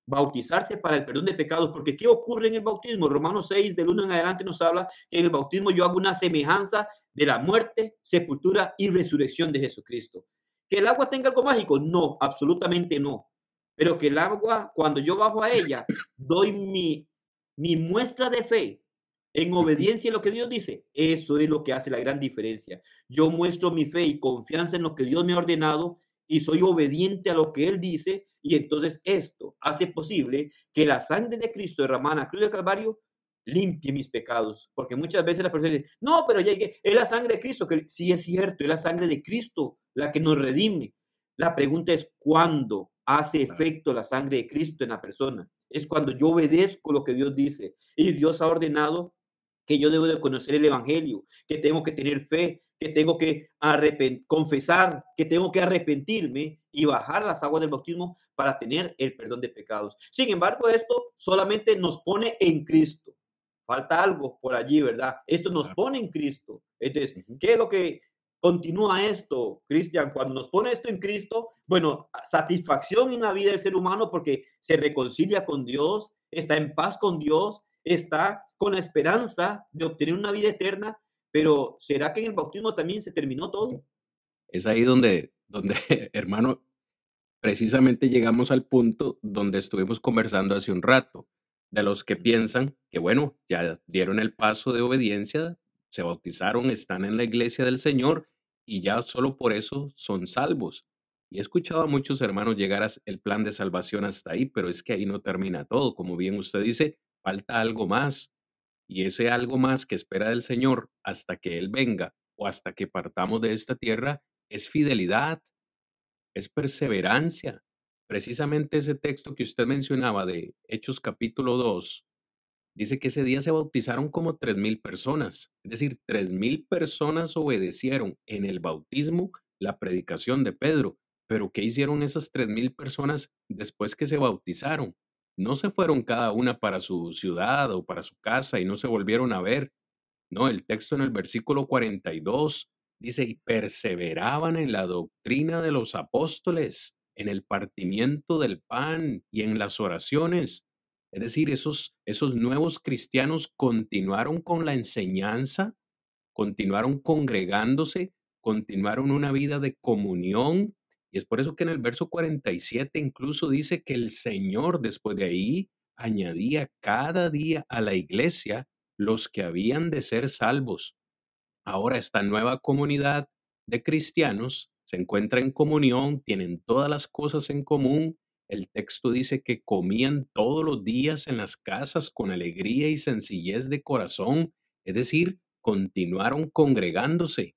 Bautizarse 0.07 0.77
para 0.77 0.97
el 0.97 1.05
perdón 1.05 1.25
de 1.25 1.35
pecados, 1.35 1.71
porque 1.73 1.97
¿qué 1.97 2.07
ocurre 2.07 2.49
en 2.49 2.55
el 2.55 2.61
bautismo? 2.61 3.09
Romanos 3.09 3.49
6, 3.49 3.75
del 3.75 3.89
1 3.89 4.05
en 4.05 4.13
adelante, 4.13 4.45
nos 4.45 4.63
habla 4.63 4.89
en 5.11 5.25
el 5.25 5.31
bautismo 5.31 5.73
yo 5.73 5.85
hago 5.85 5.97
una 5.97 6.15
semejanza 6.15 6.89
de 7.13 7.27
la 7.27 7.39
muerte, 7.39 7.97
sepultura 8.03 8.75
y 8.79 8.91
resurrección 8.91 9.51
de 9.51 9.61
Jesucristo. 9.61 10.27
¿Que 10.69 10.79
el 10.79 10.87
agua 10.87 11.11
tenga 11.11 11.31
algo 11.31 11.43
mágico? 11.43 11.81
No, 11.81 12.17
absolutamente 12.21 13.01
no 13.01 13.31
pero 13.81 13.97
que 13.97 14.09
el 14.09 14.19
agua, 14.19 14.71
cuando 14.75 15.01
yo 15.01 15.17
bajo 15.17 15.43
a 15.43 15.51
ella, 15.51 15.87
doy 16.15 16.53
mi, 16.53 17.09
mi 17.57 17.77
muestra 17.77 18.29
de 18.29 18.45
fe 18.45 18.83
en 19.33 19.53
obediencia 19.55 20.11
a 20.11 20.15
lo 20.15 20.21
que 20.21 20.31
Dios 20.31 20.49
dice. 20.49 20.85
Eso 20.93 21.39
es 21.39 21.49
lo 21.49 21.63
que 21.63 21.73
hace 21.73 21.91
la 21.91 21.99
gran 21.99 22.21
diferencia. 22.21 22.81
Yo 23.09 23.31
muestro 23.31 23.71
mi 23.71 23.87
fe 23.87 24.05
y 24.05 24.19
confianza 24.19 24.77
en 24.77 24.83
lo 24.83 24.95
que 24.95 25.05
Dios 25.05 25.25
me 25.25 25.33
ha 25.33 25.39
ordenado 25.39 26.01
y 26.27 26.41
soy 26.41 26.63
obediente 26.63 27.31
a 27.31 27.35
lo 27.35 27.53
que 27.53 27.69
Él 27.69 27.81
dice. 27.81 28.29
Y 28.43 28.57
entonces 28.57 29.01
esto 29.05 29.57
hace 29.61 29.87
posible 29.89 30.53
que 30.73 30.87
la 30.87 31.01
sangre 31.01 31.37
de 31.39 31.53
Cristo 31.53 31.83
derramada 31.83 32.15
en 32.15 32.21
la 32.21 32.29
cruz 32.29 32.43
del 32.43 32.51
Calvario 32.51 33.01
limpie 33.45 33.93
mis 33.93 34.09
pecados. 34.09 34.71
Porque 34.75 34.97
muchas 34.97 35.25
veces 35.25 35.45
la 35.45 35.53
persona 35.53 35.75
dice, 35.75 35.91
no, 36.01 36.25
pero 36.27 36.41
ya 36.41 36.53
es 36.53 36.95
la 36.95 37.07
sangre 37.07 37.35
de 37.35 37.41
Cristo, 37.41 37.67
que 37.67 37.85
sí 37.89 38.13
es 38.13 38.23
cierto, 38.23 38.65
es 38.65 38.69
la 38.69 38.79
sangre 38.79 39.07
de 39.07 39.23
Cristo 39.23 39.79
la 39.95 40.13
que 40.13 40.21
nos 40.21 40.39
redime. 40.39 40.95
La 41.37 41.55
pregunta 41.55 41.93
es 41.93 42.11
cuándo 42.19 42.91
hace 43.07 43.43
efecto 43.43 43.93
la 43.93 44.05
sangre 44.05 44.39
de 44.39 44.47
Cristo 44.47 44.85
en 44.85 44.91
la 44.91 45.01
persona. 45.01 45.49
Es 45.69 45.87
cuando 45.87 46.13
yo 46.13 46.29
obedezco 46.29 46.93
lo 46.93 47.03
que 47.03 47.15
Dios 47.15 47.35
dice. 47.35 47.77
Y 47.97 48.13
Dios 48.13 48.41
ha 48.41 48.47
ordenado 48.47 49.15
que 49.71 49.79
yo 49.79 49.89
debo 49.89 50.09
de 50.09 50.19
conocer 50.19 50.57
el 50.57 50.65
Evangelio, 50.65 51.25
que 51.47 51.59
tengo 51.59 51.85
que 51.85 51.93
tener 51.93 52.27
fe, 52.27 52.65
que 52.77 52.89
tengo 52.89 53.17
que 53.17 53.53
confesar, 54.27 55.05
que 55.17 55.25
tengo 55.25 55.53
que 55.53 55.61
arrepentirme 55.61 56.61
y 56.73 56.87
bajar 56.87 57.25
las 57.25 57.45
aguas 57.45 57.61
del 57.61 57.71
bautismo 57.71 58.19
para 58.35 58.59
tener 58.59 58.97
el 58.99 59.15
perdón 59.15 59.41
de 59.41 59.49
pecados. 59.49 59.97
Sin 60.11 60.29
embargo, 60.29 60.69
esto 60.69 61.13
solamente 61.17 61.77
nos 61.77 62.03
pone 62.03 62.37
en 62.41 62.65
Cristo. 62.65 63.15
Falta 63.65 64.03
algo 64.03 64.41
por 64.41 64.57
allí, 64.57 64.83
¿verdad? 64.83 65.19
Esto 65.25 65.51
nos 65.53 65.69
pone 65.69 65.99
en 65.99 66.09
Cristo. 66.09 66.65
Entonces, 66.81 67.25
¿qué 67.39 67.53
es 67.53 67.57
lo 67.57 67.69
que 67.69 68.01
continúa 68.41 69.07
esto, 69.07 69.63
Cristian? 69.69 70.11
Cuando 70.13 70.35
nos 70.35 70.49
pone 70.49 70.73
esto 70.73 70.89
en 70.89 70.99
Cristo, 70.99 71.51
bueno, 71.65 72.11
satisfacción 72.29 73.13
en 73.13 73.21
la 73.21 73.33
vida 73.33 73.53
del 73.53 73.61
ser 73.61 73.77
humano 73.77 74.11
porque 74.11 74.47
se 74.59 74.77
reconcilia 74.77 75.45
con 75.45 75.65
Dios, 75.65 76.11
está 76.29 76.57
en 76.57 76.75
paz 76.75 76.99
con 76.99 77.21
Dios, 77.21 77.63
está 77.85 78.45
con 78.57 78.73
la 78.73 78.79
esperanza 78.79 79.67
de 79.73 79.87
obtener 79.87 80.15
una 80.15 80.33
vida 80.33 80.49
eterna, 80.49 80.99
pero 81.31 81.77
¿será 81.81 82.13
que 82.13 82.21
en 82.21 82.27
el 82.27 82.33
bautismo 82.33 82.75
también 82.75 83.03
se 83.03 83.13
terminó 83.13 83.51
todo? 83.51 83.85
Es 84.49 84.67
ahí 84.67 84.83
donde, 84.83 85.33
donde, 85.49 85.75
hermano, 86.13 86.65
precisamente 87.41 88.09
llegamos 88.09 88.51
al 88.51 88.67
punto 88.67 89.19
donde 89.23 89.59
estuvimos 89.59 90.01
conversando 90.01 90.55
hace 90.55 90.73
un 90.73 90.83
rato, 90.83 91.29
de 91.71 91.83
los 91.83 92.05
que 92.05 92.17
piensan 92.17 92.77
que, 92.91 92.99
bueno, 92.99 93.39
ya 93.49 93.75
dieron 93.87 94.19
el 94.19 94.35
paso 94.35 94.73
de 94.73 94.81
obediencia, 94.81 95.59
se 95.89 96.03
bautizaron, 96.03 96.71
están 96.71 97.05
en 97.05 97.17
la 97.17 97.25
iglesia 97.25 97.65
del 97.65 97.79
Señor 97.79 98.29
y 98.67 98.81
ya 98.83 99.03
solo 99.03 99.37
por 99.37 99.53
eso 99.53 99.93
son 99.95 100.27
salvos. 100.27 100.87
Y 101.31 101.39
he 101.39 101.41
escuchado 101.41 101.83
a 101.83 101.87
muchos 101.87 102.21
hermanos 102.23 102.57
llegar 102.57 102.83
al 102.83 103.19
plan 103.21 103.45
de 103.45 103.53
salvación 103.53 104.05
hasta 104.05 104.33
ahí, 104.33 104.47
pero 104.47 104.69
es 104.69 104.83
que 104.83 104.93
ahí 104.93 105.07
no 105.07 105.21
termina 105.21 105.65
todo. 105.65 105.95
Como 105.95 106.17
bien 106.17 106.37
usted 106.37 106.63
dice, 106.63 106.99
falta 107.23 107.61
algo 107.61 107.87
más. 107.87 108.33
Y 108.89 109.05
ese 109.05 109.31
algo 109.31 109.59
más 109.59 109.87
que 109.87 109.95
espera 109.95 110.31
del 110.31 110.43
Señor 110.43 110.91
hasta 111.05 111.37
que 111.37 111.59
Él 111.59 111.69
venga 111.69 112.15
o 112.37 112.47
hasta 112.47 112.73
que 112.73 112.87
partamos 112.87 113.41
de 113.41 113.53
esta 113.53 113.77
tierra 113.77 114.23
es 114.51 114.69
fidelidad, 114.69 115.41
es 116.35 116.49
perseverancia. 116.49 117.63
Precisamente 118.09 118.79
ese 118.79 118.97
texto 118.97 119.35
que 119.35 119.45
usted 119.45 119.67
mencionaba 119.67 120.27
de 120.27 120.55
Hechos 120.67 121.01
capítulo 121.01 121.57
2, 121.57 122.05
dice 122.77 122.99
que 122.99 123.09
ese 123.09 123.23
día 123.23 123.41
se 123.41 123.51
bautizaron 123.51 124.11
como 124.11 124.37
tres 124.37 124.57
mil 124.57 124.81
personas. 124.81 125.53
Es 125.65 125.71
decir, 125.71 126.01
tres 126.07 126.33
mil 126.33 126.67
personas 126.67 127.37
obedecieron 127.37 128.17
en 128.27 128.45
el 128.45 128.59
bautismo 128.59 129.31
la 129.61 129.79
predicación 129.79 130.43
de 130.43 130.53
Pedro. 130.53 130.99
Pero 131.29 131.53
¿qué 131.53 131.63
hicieron 131.63 132.03
esas 132.03 132.33
tres 132.33 132.49
mil 132.49 132.75
personas 132.75 133.31
después 133.49 133.95
que 133.95 134.09
se 134.09 134.17
bautizaron? 134.17 134.97
No 135.41 135.57
se 135.57 135.71
fueron 135.71 136.03
cada 136.03 136.33
una 136.33 136.59
para 136.59 136.81
su 136.81 137.15
ciudad 137.15 137.73
o 137.73 137.83
para 137.83 138.03
su 138.03 138.15
casa 138.21 138.61
y 138.61 138.67
no 138.67 138.77
se 138.77 138.89
volvieron 138.89 139.33
a 139.33 139.41
ver. 139.41 139.73
No, 140.31 140.49
el 140.49 140.67
texto 140.67 140.97
en 140.97 141.01
el 141.01 141.09
versículo 141.09 141.67
42 141.67 142.71
dice, 143.01 143.25
y 143.25 143.37
perseveraban 143.37 144.59
en 144.59 144.71
la 144.71 144.87
doctrina 144.87 145.63
de 145.63 145.73
los 145.73 145.95
apóstoles, 145.95 146.95
en 147.17 147.29
el 147.31 147.43
partimiento 147.43 148.39
del 148.39 148.61
pan 148.61 149.25
y 149.31 149.41
en 149.41 149.59
las 149.59 149.81
oraciones. 149.81 150.67
Es 151.11 151.23
decir, 151.23 151.49
esos, 151.49 151.97
esos 152.05 152.37
nuevos 152.37 152.79
cristianos 152.79 153.51
continuaron 153.57 154.43
con 154.43 154.67
la 154.67 154.75
enseñanza, 154.75 155.75
continuaron 156.35 156.99
congregándose, 157.01 158.13
continuaron 158.43 159.11
una 159.11 159.33
vida 159.33 159.59
de 159.59 159.75
comunión 159.81 160.75
y 161.13 161.19
es 161.19 161.25
por 161.25 161.41
eso 161.41 161.57
que 161.57 161.65
en 161.65 161.71
el 161.71 161.79
verso 161.79 162.09
47 162.09 162.99
incluso 162.99 163.49
dice 163.49 163.83
que 163.83 163.95
el 163.95 164.11
Señor 164.11 164.81
después 164.81 165.17
de 165.17 165.25
ahí 165.25 165.71
añadía 165.97 166.71
cada 166.81 167.31
día 167.31 167.67
a 167.69 167.81
la 167.81 167.95
iglesia 167.95 168.69
los 168.97 169.29
que 169.29 169.43
habían 169.43 169.91
de 169.91 170.03
ser 170.03 170.29
salvos. 170.29 170.97
Ahora 171.65 171.99
esta 171.99 172.23
nueva 172.23 172.59
comunidad 172.59 173.29
de 173.67 173.83
cristianos 173.83 174.71
se 174.85 174.97
encuentra 174.97 175.41
en 175.41 175.53
comunión, 175.53 176.23
tienen 176.23 176.63
todas 176.67 176.89
las 176.89 177.07
cosas 177.07 177.51
en 177.51 177.65
común. 177.65 178.19
El 178.49 178.69
texto 178.69 179.11
dice 179.11 179.43
que 179.43 179.63
comían 179.63 180.29
todos 180.33 180.65
los 180.65 180.83
días 180.83 181.29
en 181.29 181.37
las 181.37 181.57
casas 181.57 182.11
con 182.11 182.31
alegría 182.31 182.89
y 182.89 182.97
sencillez 182.97 183.69
de 183.69 183.83
corazón, 183.83 184.53
es 184.85 184.95
decir, 184.95 185.39
continuaron 185.61 186.51
congregándose. 186.51 187.55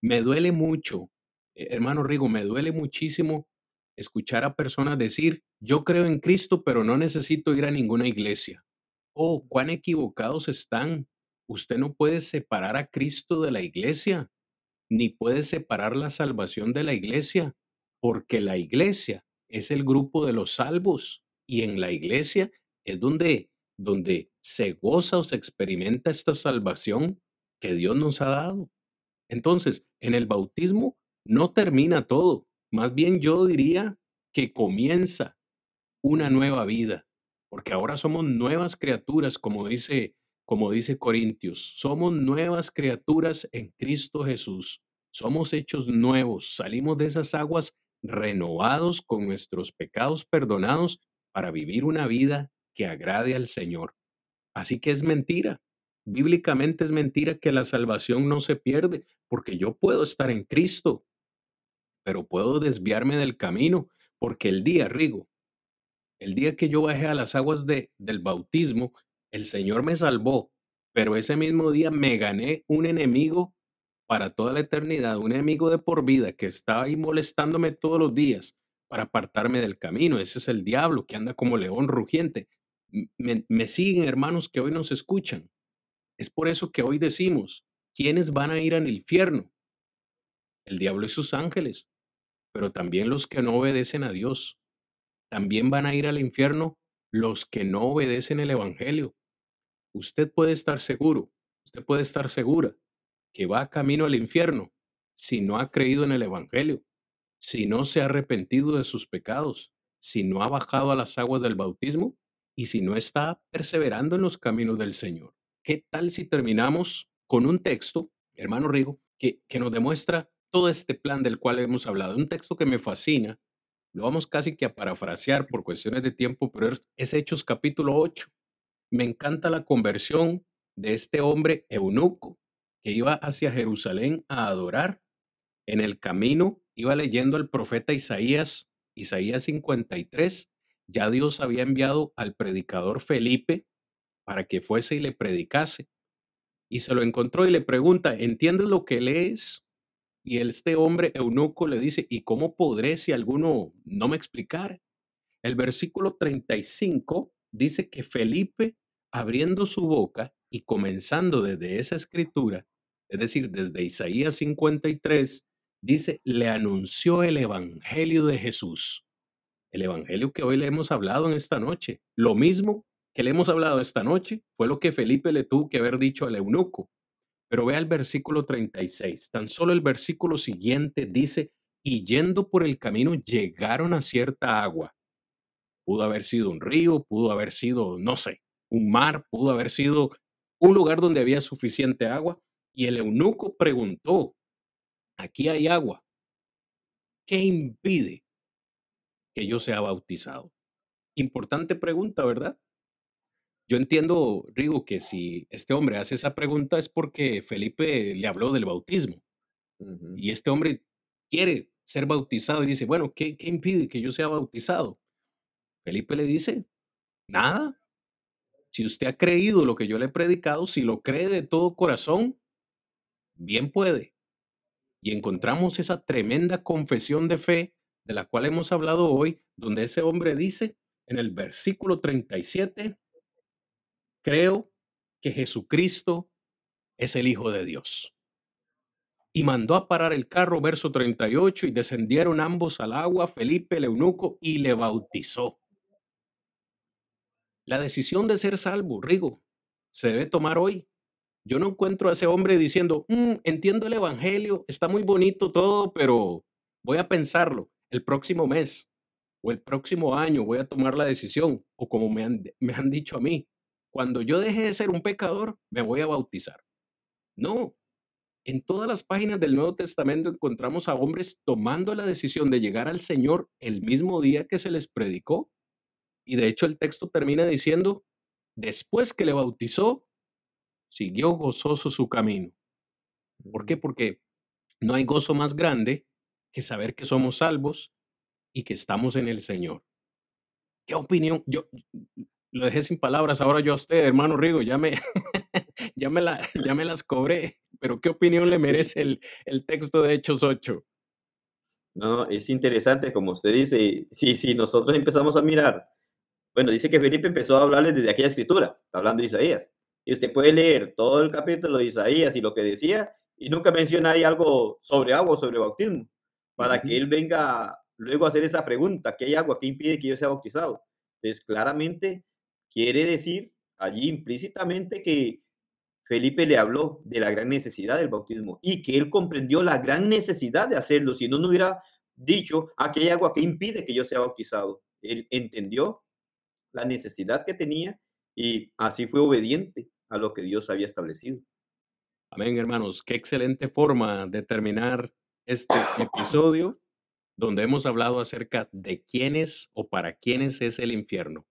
Me 0.00 0.22
duele 0.22 0.50
mucho 0.50 1.11
eh, 1.54 1.68
hermano 1.70 2.02
Rigo, 2.02 2.28
me 2.28 2.44
duele 2.44 2.72
muchísimo 2.72 3.48
escuchar 3.96 4.44
a 4.44 4.54
personas 4.54 4.98
decir, 4.98 5.42
yo 5.60 5.84
creo 5.84 6.06
en 6.06 6.18
Cristo, 6.18 6.64
pero 6.64 6.84
no 6.84 6.96
necesito 6.96 7.54
ir 7.54 7.64
a 7.64 7.70
ninguna 7.70 8.08
iglesia. 8.08 8.64
Oh, 9.14 9.46
cuán 9.46 9.70
equivocados 9.70 10.48
están. 10.48 11.06
Usted 11.48 11.76
no 11.76 11.94
puede 11.94 12.22
separar 12.22 12.76
a 12.76 12.86
Cristo 12.86 13.42
de 13.42 13.50
la 13.50 13.60
iglesia, 13.60 14.30
ni 14.90 15.10
puede 15.10 15.42
separar 15.42 15.96
la 15.96 16.08
salvación 16.08 16.72
de 16.72 16.84
la 16.84 16.94
iglesia, 16.94 17.54
porque 18.00 18.40
la 18.40 18.56
iglesia 18.56 19.26
es 19.50 19.70
el 19.70 19.84
grupo 19.84 20.24
de 20.24 20.32
los 20.32 20.52
salvos 20.52 21.22
y 21.46 21.62
en 21.62 21.80
la 21.80 21.92
iglesia 21.92 22.50
es 22.84 22.98
donde 22.98 23.52
donde 23.78 24.30
se 24.40 24.74
goza 24.74 25.18
o 25.18 25.24
se 25.24 25.36
experimenta 25.36 26.10
esta 26.10 26.34
salvación 26.34 27.20
que 27.60 27.74
Dios 27.74 27.96
nos 27.96 28.20
ha 28.20 28.28
dado. 28.28 28.70
Entonces, 29.28 29.86
en 30.00 30.14
el 30.14 30.26
bautismo 30.26 30.96
no 31.24 31.52
termina 31.52 32.06
todo, 32.06 32.46
más 32.70 32.94
bien 32.94 33.20
yo 33.20 33.46
diría 33.46 33.96
que 34.32 34.52
comienza 34.52 35.36
una 36.02 36.30
nueva 36.30 36.64
vida, 36.64 37.06
porque 37.48 37.72
ahora 37.72 37.96
somos 37.96 38.24
nuevas 38.24 38.76
criaturas, 38.76 39.38
como 39.38 39.68
dice, 39.68 40.14
como 40.46 40.70
dice 40.70 40.98
Corintios, 40.98 41.74
somos 41.78 42.12
nuevas 42.12 42.70
criaturas 42.70 43.48
en 43.52 43.72
Cristo 43.78 44.24
Jesús. 44.24 44.82
Somos 45.14 45.52
hechos 45.52 45.88
nuevos, 45.88 46.54
salimos 46.56 46.96
de 46.96 47.04
esas 47.06 47.34
aguas 47.34 47.74
renovados 48.02 49.02
con 49.02 49.26
nuestros 49.26 49.70
pecados 49.70 50.24
perdonados 50.24 51.00
para 51.32 51.50
vivir 51.50 51.84
una 51.84 52.06
vida 52.06 52.50
que 52.74 52.86
agrade 52.86 53.34
al 53.34 53.46
Señor. 53.46 53.94
Así 54.54 54.80
que 54.80 54.90
es 54.90 55.02
mentira. 55.02 55.60
Bíblicamente 56.04 56.84
es 56.84 56.92
mentira 56.92 57.36
que 57.36 57.52
la 57.52 57.64
salvación 57.64 58.28
no 58.28 58.40
se 58.40 58.56
pierde, 58.56 59.04
porque 59.28 59.58
yo 59.58 59.76
puedo 59.76 60.02
estar 60.02 60.30
en 60.30 60.44
Cristo, 60.44 61.04
pero 62.04 62.26
puedo 62.26 62.60
desviarme 62.60 63.16
del 63.16 63.36
camino, 63.36 63.88
porque 64.18 64.48
el 64.48 64.64
día, 64.64 64.88
Rigo, 64.88 65.28
el 66.20 66.34
día 66.34 66.56
que 66.56 66.68
yo 66.68 66.82
bajé 66.82 67.06
a 67.06 67.14
las 67.14 67.34
aguas 67.34 67.66
de, 67.66 67.90
del 67.98 68.20
bautismo, 68.20 68.92
el 69.32 69.44
Señor 69.44 69.82
me 69.82 69.96
salvó, 69.96 70.52
pero 70.92 71.16
ese 71.16 71.36
mismo 71.36 71.70
día 71.70 71.90
me 71.90 72.16
gané 72.16 72.64
un 72.68 72.86
enemigo 72.86 73.54
para 74.06 74.30
toda 74.30 74.52
la 74.52 74.60
eternidad, 74.60 75.18
un 75.18 75.32
enemigo 75.32 75.70
de 75.70 75.78
por 75.78 76.04
vida 76.04 76.32
que 76.32 76.46
estaba 76.46 76.84
ahí 76.84 76.96
molestándome 76.96 77.72
todos 77.72 77.98
los 77.98 78.14
días 78.14 78.58
para 78.88 79.04
apartarme 79.04 79.60
del 79.60 79.78
camino. 79.78 80.18
Ese 80.18 80.38
es 80.38 80.48
el 80.48 80.64
diablo 80.64 81.06
que 81.06 81.16
anda 81.16 81.34
como 81.34 81.56
león 81.56 81.88
rugiente. 81.88 82.48
Me, 83.16 83.46
me 83.48 83.66
siguen, 83.66 84.04
hermanos, 84.04 84.48
que 84.48 84.60
hoy 84.60 84.70
nos 84.70 84.92
escuchan. 84.92 85.50
Es 86.18 86.30
por 86.30 86.46
eso 86.48 86.72
que 86.72 86.82
hoy 86.82 86.98
decimos, 86.98 87.64
¿quiénes 87.94 88.32
van 88.32 88.50
a 88.50 88.60
ir 88.60 88.74
al 88.74 88.88
infierno? 88.88 89.51
El 90.64 90.78
diablo 90.78 91.06
y 91.06 91.08
sus 91.08 91.34
ángeles 91.34 91.88
pero 92.52 92.70
también 92.70 93.08
los 93.08 93.26
que 93.26 93.42
no 93.42 93.56
obedecen 93.56 94.04
a 94.04 94.12
Dios. 94.12 94.60
También 95.30 95.70
van 95.70 95.86
a 95.86 95.94
ir 95.94 96.06
al 96.06 96.20
infierno 96.20 96.78
los 97.10 97.46
que 97.46 97.64
no 97.64 97.82
obedecen 97.82 98.40
el 98.40 98.50
Evangelio. 98.50 99.16
Usted 99.94 100.30
puede 100.30 100.52
estar 100.52 100.80
seguro, 100.80 101.30
usted 101.66 101.84
puede 101.84 102.02
estar 102.02 102.28
segura 102.28 102.76
que 103.34 103.46
va 103.46 103.70
camino 103.70 104.04
al 104.04 104.14
infierno 104.14 104.72
si 105.14 105.40
no 105.40 105.58
ha 105.58 105.70
creído 105.70 106.04
en 106.04 106.12
el 106.12 106.22
Evangelio, 106.22 106.84
si 107.40 107.66
no 107.66 107.84
se 107.84 108.02
ha 108.02 108.06
arrepentido 108.06 108.76
de 108.76 108.84
sus 108.84 109.06
pecados, 109.06 109.72
si 109.98 110.22
no 110.24 110.42
ha 110.42 110.48
bajado 110.48 110.90
a 110.90 110.96
las 110.96 111.16
aguas 111.18 111.42
del 111.42 111.54
bautismo 111.54 112.16
y 112.54 112.66
si 112.66 112.82
no 112.82 112.96
está 112.96 113.42
perseverando 113.50 114.16
en 114.16 114.22
los 114.22 114.36
caminos 114.36 114.78
del 114.78 114.94
Señor. 114.94 115.34
¿Qué 115.62 115.86
tal 115.90 116.10
si 116.10 116.26
terminamos 116.26 117.10
con 117.26 117.46
un 117.46 117.60
texto, 117.60 118.10
hermano 118.34 118.68
Rigo, 118.68 119.00
que, 119.18 119.40
que 119.48 119.60
nos 119.60 119.70
demuestra 119.70 120.31
todo 120.52 120.68
este 120.68 120.94
plan 120.94 121.22
del 121.22 121.38
cual 121.38 121.58
hemos 121.58 121.86
hablado. 121.86 122.14
Un 122.14 122.28
texto 122.28 122.56
que 122.56 122.66
me 122.66 122.78
fascina, 122.78 123.40
lo 123.94 124.04
vamos 124.04 124.26
casi 124.26 124.54
que 124.54 124.66
a 124.66 124.74
parafrasear 124.74 125.46
por 125.46 125.64
cuestiones 125.64 126.02
de 126.02 126.12
tiempo, 126.12 126.52
pero 126.52 126.70
es, 126.96 127.14
Hechos 127.14 127.42
capítulo 127.42 127.96
8. 127.96 128.28
Me 128.90 129.04
encanta 129.04 129.50
la 129.50 129.64
conversión 129.64 130.46
de 130.76 130.92
este 130.92 131.20
hombre 131.22 131.66
eunuco 131.70 132.38
que 132.84 132.92
iba 132.92 133.14
hacia 133.14 133.50
Jerusalén 133.50 134.24
a 134.28 134.48
adorar. 134.48 135.02
En 135.66 135.80
el 135.80 135.98
camino 135.98 136.62
iba 136.74 136.94
leyendo 136.94 137.36
al 137.36 137.48
profeta 137.48 137.94
Isaías, 137.94 138.68
Isaías 138.94 139.44
53. 139.44 140.50
Ya 140.86 141.10
Dios 141.10 141.40
había 141.40 141.62
enviado 141.62 142.12
al 142.16 142.34
predicador 142.34 143.00
Felipe 143.00 143.66
para 144.24 144.44
que 144.44 144.60
fuese 144.60 144.96
y 144.96 145.00
le 145.00 145.12
predicase. 145.12 145.88
Y 146.70 146.80
se 146.80 146.94
lo 146.94 147.02
encontró 147.02 147.46
y 147.46 147.50
le 147.50 147.60
pregunta, 147.62 148.14
¿entiendes 148.14 148.68
lo 148.68 148.84
que 148.84 149.00
lees? 149.00 149.61
Y 150.24 150.38
este 150.38 150.76
hombre 150.76 151.10
eunuco 151.14 151.66
le 151.66 151.80
dice, 151.80 152.06
¿y 152.08 152.22
cómo 152.22 152.54
podré 152.54 152.96
si 152.96 153.12
alguno 153.12 153.72
no 153.84 154.08
me 154.08 154.16
explicar? 154.16 154.80
El 155.42 155.56
versículo 155.56 156.16
35 156.16 157.32
dice 157.52 157.90
que 157.90 158.02
Felipe, 158.02 158.76
abriendo 159.12 159.66
su 159.66 159.86
boca 159.86 160.32
y 160.50 160.62
comenzando 160.62 161.42
desde 161.42 161.78
esa 161.78 161.96
escritura, 161.96 162.66
es 163.08 163.18
decir, 163.18 163.50
desde 163.50 163.82
Isaías 163.82 164.36
53, 164.36 165.44
dice, 165.82 166.20
le 166.24 166.48
anunció 166.48 167.22
el 167.22 167.36
Evangelio 167.36 168.24
de 168.24 168.38
Jesús. 168.38 169.04
El 169.70 169.82
Evangelio 169.82 170.32
que 170.32 170.42
hoy 170.42 170.56
le 170.56 170.66
hemos 170.66 170.92
hablado 170.92 171.28
en 171.28 171.34
esta 171.34 171.58
noche. 171.58 172.00
Lo 172.16 172.34
mismo 172.34 172.86
que 173.14 173.22
le 173.22 173.30
hemos 173.30 173.48
hablado 173.48 173.80
esta 173.80 174.02
noche 174.02 174.42
fue 174.56 174.66
lo 174.66 174.78
que 174.80 174.92
Felipe 174.92 175.32
le 175.32 175.44
tuvo 175.44 175.68
que 175.68 175.78
haber 175.78 175.98
dicho 175.98 176.26
al 176.26 176.36
eunuco. 176.36 176.88
Pero 177.52 177.66
vea 177.66 177.76
el 177.76 177.84
versículo 177.84 178.46
36. 178.46 179.30
Tan 179.30 179.46
solo 179.46 179.74
el 179.74 179.82
versículo 179.82 180.38
siguiente 180.38 181.04
dice, 181.04 181.52
y 181.84 182.02
yendo 182.02 182.48
por 182.48 182.64
el 182.64 182.78
camino 182.78 183.12
llegaron 183.12 183.92
a 183.92 184.00
cierta 184.00 184.62
agua. 184.62 184.94
Pudo 185.84 186.02
haber 186.02 186.24
sido 186.24 186.48
un 186.48 186.62
río, 186.62 187.04
pudo 187.04 187.30
haber 187.30 187.52
sido, 187.52 187.98
no 187.98 188.16
sé, 188.16 188.40
un 188.70 188.90
mar, 188.90 189.26
pudo 189.28 189.50
haber 189.50 189.68
sido 189.68 190.08
un 190.62 190.72
lugar 190.72 191.02
donde 191.02 191.20
había 191.20 191.42
suficiente 191.42 192.06
agua. 192.06 192.40
Y 192.74 192.86
el 192.86 192.96
eunuco 192.96 193.54
preguntó, 193.54 194.34
aquí 195.18 195.48
hay 195.48 195.66
agua. 195.66 196.02
¿Qué 197.26 197.36
impide 197.42 198.24
que 199.34 199.46
yo 199.46 199.58
sea 199.58 199.82
bautizado? 199.82 200.50
Importante 201.16 201.74
pregunta, 201.74 202.24
¿verdad? 202.24 202.58
Yo 203.72 203.78
entiendo, 203.78 204.44
Rigo, 204.54 204.84
que 204.84 205.00
si 205.00 205.46
este 205.48 205.72
hombre 205.72 205.96
hace 205.96 206.14
esa 206.14 206.34
pregunta 206.34 206.78
es 206.78 206.90
porque 206.90 207.40
Felipe 207.40 208.14
le 208.14 208.28
habló 208.28 208.52
del 208.52 208.66
bautismo 208.66 209.22
y 210.14 210.30
este 210.30 210.50
hombre 210.50 210.82
quiere 211.30 211.70
ser 211.82 212.04
bautizado 212.04 212.62
y 212.62 212.66
dice, 212.66 212.84
bueno, 212.84 213.14
¿qué, 213.14 213.34
qué 213.34 213.48
impide 213.48 213.88
que 213.88 214.02
yo 214.02 214.12
sea 214.12 214.28
bautizado? 214.28 215.00
Felipe 215.86 216.16
le 216.16 216.24
dice, 216.24 216.66
nada. 217.26 217.80
Si 218.72 218.84
usted 218.84 219.06
ha 219.06 219.16
creído 219.16 219.64
lo 219.64 219.74
que 219.74 219.86
yo 219.86 219.98
le 219.98 220.04
he 220.04 220.10
predicado, 220.10 220.66
si 220.66 220.82
lo 220.82 221.00
cree 221.00 221.30
de 221.30 221.40
todo 221.40 221.74
corazón, 221.74 222.38
bien 223.36 223.70
puede. 223.70 224.14
Y 225.00 225.12
encontramos 225.12 225.78
esa 225.78 226.04
tremenda 226.04 226.62
confesión 226.62 227.26
de 227.26 227.38
fe 227.38 227.74
de 228.04 228.12
la 228.12 228.26
cual 228.26 228.44
hemos 228.44 228.70
hablado 228.70 229.08
hoy, 229.08 229.40
donde 229.56 229.84
ese 229.84 230.02
hombre 230.02 230.36
dice 230.36 230.76
en 231.06 231.18
el 231.18 231.30
versículo 231.30 232.00
37, 232.00 232.98
creo 234.22 234.70
que 235.20 235.32
Jesucristo 235.32 236.30
es 236.98 237.16
el 237.16 237.28
Hijo 237.28 237.50
de 237.50 237.64
Dios. 237.64 238.14
Y 239.34 239.44
mandó 239.44 239.74
a 239.74 239.88
parar 239.88 240.12
el 240.12 240.28
carro, 240.28 240.60
verso 240.60 240.92
38, 240.92 241.66
y 241.66 241.70
descendieron 241.70 242.40
ambos 242.40 242.80
al 242.80 242.92
agua, 242.92 243.26
Felipe 243.26 243.76
el 243.76 243.84
eunuco, 243.84 244.38
y 244.40 244.58
le 244.58 244.74
bautizó. 244.74 245.58
La 247.66 247.78
decisión 247.78 248.26
de 248.26 248.36
ser 248.36 248.58
salvo, 248.58 249.00
Rigo, 249.00 249.42
se 249.90 250.08
debe 250.08 250.26
tomar 250.26 250.58
hoy. 250.58 250.88
Yo 251.44 251.58
no 251.58 251.68
encuentro 251.68 252.08
a 252.08 252.12
ese 252.12 252.26
hombre 252.26 252.58
diciendo, 252.58 253.04
mm, 253.08 253.34
entiendo 253.44 253.86
el 253.86 253.94
Evangelio, 253.94 254.64
está 254.68 254.88
muy 254.88 255.02
bonito 255.02 255.50
todo, 255.50 255.92
pero 255.92 256.44
voy 256.84 256.98
a 256.98 257.08
pensarlo 257.08 257.70
el 257.90 258.04
próximo 258.04 258.46
mes 258.46 258.88
o 259.42 259.50
el 259.50 259.60
próximo 259.60 260.16
año, 260.16 260.44
voy 260.44 260.58
a 260.58 260.68
tomar 260.68 260.96
la 260.96 261.04
decisión, 261.04 261.64
o 261.76 261.88
como 261.88 262.08
me 262.08 262.24
han, 262.24 262.42
me 262.60 262.74
han 262.74 262.90
dicho 262.90 263.16
a 263.16 263.20
mí, 263.20 263.48
cuando 263.92 264.22
yo 264.22 264.40
deje 264.40 264.62
de 264.62 264.74
ser 264.74 264.90
un 264.90 265.02
pecador, 265.02 265.58
me 265.70 265.82
voy 265.82 266.00
a 266.00 266.06
bautizar. 266.06 266.64
No. 267.36 267.76
En 268.44 268.62
todas 268.62 268.88
las 268.88 269.04
páginas 269.04 269.38
del 269.38 269.54
Nuevo 269.54 269.76
Testamento 269.76 270.30
encontramos 270.30 270.88
a 270.88 270.94
hombres 270.94 271.40
tomando 271.44 271.94
la 271.94 272.04
decisión 272.04 272.50
de 272.50 272.60
llegar 272.60 272.88
al 272.88 273.00
Señor 273.00 273.48
el 273.60 273.82
mismo 273.82 274.20
día 274.20 274.46
que 274.48 274.58
se 274.58 274.70
les 274.70 274.88
predicó. 274.88 275.52
Y 276.26 276.36
de 276.36 276.48
hecho 276.48 276.66
el 276.66 276.78
texto 276.78 277.08
termina 277.08 277.44
diciendo, 277.46 278.04
después 278.56 279.12
que 279.12 279.26
le 279.26 279.32
bautizó, 279.32 280.06
siguió 280.90 281.30
gozoso 281.30 281.90
su 281.90 282.08
camino. 282.08 282.52
¿Por 283.50 283.66
qué? 283.66 283.76
Porque 283.76 284.20
no 284.80 284.94
hay 284.94 285.04
gozo 285.04 285.34
más 285.34 285.54
grande 285.54 286.06
que 286.52 286.62
saber 286.62 286.94
que 286.94 287.04
somos 287.04 287.38
salvos 287.38 287.92
y 288.54 288.64
que 288.64 288.74
estamos 288.74 289.16
en 289.16 289.28
el 289.28 289.42
Señor. 289.42 289.84
¿Qué 290.86 290.94
opinión? 290.94 291.44
Yo, 291.46 291.68
lo 292.52 292.66
dejé 292.66 292.82
sin 292.82 292.98
palabras 292.98 293.40
ahora 293.40 293.60
yo 293.60 293.72
a 293.72 293.76
usted, 293.76 294.04
hermano 294.04 294.36
Rigo, 294.36 294.62
ya 294.62 294.78
me, 294.78 294.92
ya 295.96 296.10
me, 296.10 296.20
la, 296.20 296.40
ya 296.64 296.74
me 296.74 296.84
las 296.84 297.02
cobré, 297.02 297.58
pero 297.80 298.00
¿qué 298.00 298.10
opinión 298.10 298.50
le 298.50 298.58
merece 298.58 299.00
el, 299.00 299.20
el 299.46 299.64
texto 299.66 300.02
de 300.02 300.14
Hechos 300.14 300.44
8? 300.44 300.84
No, 301.94 302.28
es 302.28 302.48
interesante, 302.48 303.12
como 303.12 303.32
usted 303.32 303.52
dice, 303.52 304.06
sí, 304.10 304.36
sí, 304.36 304.54
nosotros 304.54 304.96
empezamos 304.96 305.36
a 305.36 305.42
mirar, 305.42 305.88
bueno, 306.54 306.70
dice 306.70 306.90
que 306.90 307.00
Felipe 307.00 307.28
empezó 307.28 307.56
a 307.56 307.62
hablarles 307.62 307.94
desde 307.94 308.10
aquella 308.10 308.28
escritura, 308.28 308.78
hablando 308.92 309.22
de 309.22 309.26
Isaías, 309.26 309.70
y 310.04 310.12
usted 310.12 310.32
puede 310.32 310.52
leer 310.52 310.94
todo 310.94 311.22
el 311.22 311.30
capítulo 311.30 311.78
de 311.78 311.84
Isaías 311.84 312.36
y 312.36 312.42
lo 312.42 312.54
que 312.54 312.62
decía, 312.62 313.14
y 313.36 313.48
nunca 313.48 313.70
menciona 313.72 314.12
ahí 314.12 314.24
algo 314.24 314.78
sobre 314.82 315.14
agua, 315.14 315.36
sobre 315.38 315.58
bautismo, 315.58 316.08
para 316.54 316.80
que 316.82 316.96
él 316.96 317.06
venga 317.06 317.78
luego 317.96 318.26
a 318.26 318.28
hacer 318.28 318.44
esa 318.44 318.64
pregunta, 318.64 319.16
¿qué 319.16 319.26
hay 319.26 319.34
agua? 319.36 319.58
¿Qué 319.58 319.68
impide 319.68 319.98
que 319.98 320.08
yo 320.08 320.16
sea 320.16 320.28
bautizado? 320.28 320.82
Entonces, 321.20 321.44
claramente 321.44 322.24
Quiere 322.72 323.04
decir 323.04 323.52
allí 323.78 324.08
implícitamente 324.08 325.02
que 325.02 325.42
Felipe 326.04 326.46
le 326.46 326.56
habló 326.56 327.00
de 327.04 327.20
la 327.20 327.30
gran 327.30 327.48
necesidad 327.48 327.98
del 327.98 328.08
bautismo 328.08 328.58
y 328.62 328.82
que 328.82 328.96
él 328.96 329.10
comprendió 329.10 329.62
la 329.62 329.78
gran 329.78 330.08
necesidad 330.08 330.68
de 330.68 330.76
hacerlo. 330.76 331.14
Si 331.14 331.28
no, 331.28 331.38
no 331.38 331.48
hubiera 331.48 331.82
dicho, 332.16 332.70
aquí 332.76 333.00
hay 333.00 333.08
agua 333.10 333.32
que 333.32 333.40
impide 333.40 333.84
que 333.84 333.94
yo 333.94 334.04
sea 334.04 334.20
bautizado. 334.20 334.82
Él 335.02 335.26
entendió 335.30 336.02
la 336.72 336.84
necesidad 336.84 337.44
que 337.44 337.54
tenía 337.54 338.00
y 338.34 338.72
así 338.78 339.06
fue 339.06 339.20
obediente 339.20 339.90
a 340.08 340.18
lo 340.18 340.32
que 340.32 340.42
Dios 340.42 340.70
había 340.70 340.86
establecido. 340.86 341.40
Amén, 342.30 342.56
hermanos. 342.56 343.02
Qué 343.02 343.14
excelente 343.14 343.68
forma 343.68 344.26
de 344.26 344.42
terminar 344.42 345.12
este 345.46 345.76
episodio 345.98 346.80
donde 347.36 347.62
hemos 347.62 347.86
hablado 347.86 348.20
acerca 348.20 348.68
de 348.72 349.02
quiénes 349.02 349.70
o 349.74 349.88
para 349.88 350.14
quiénes 350.14 350.60
es 350.62 350.78
el 350.78 350.92
infierno. 350.92 351.46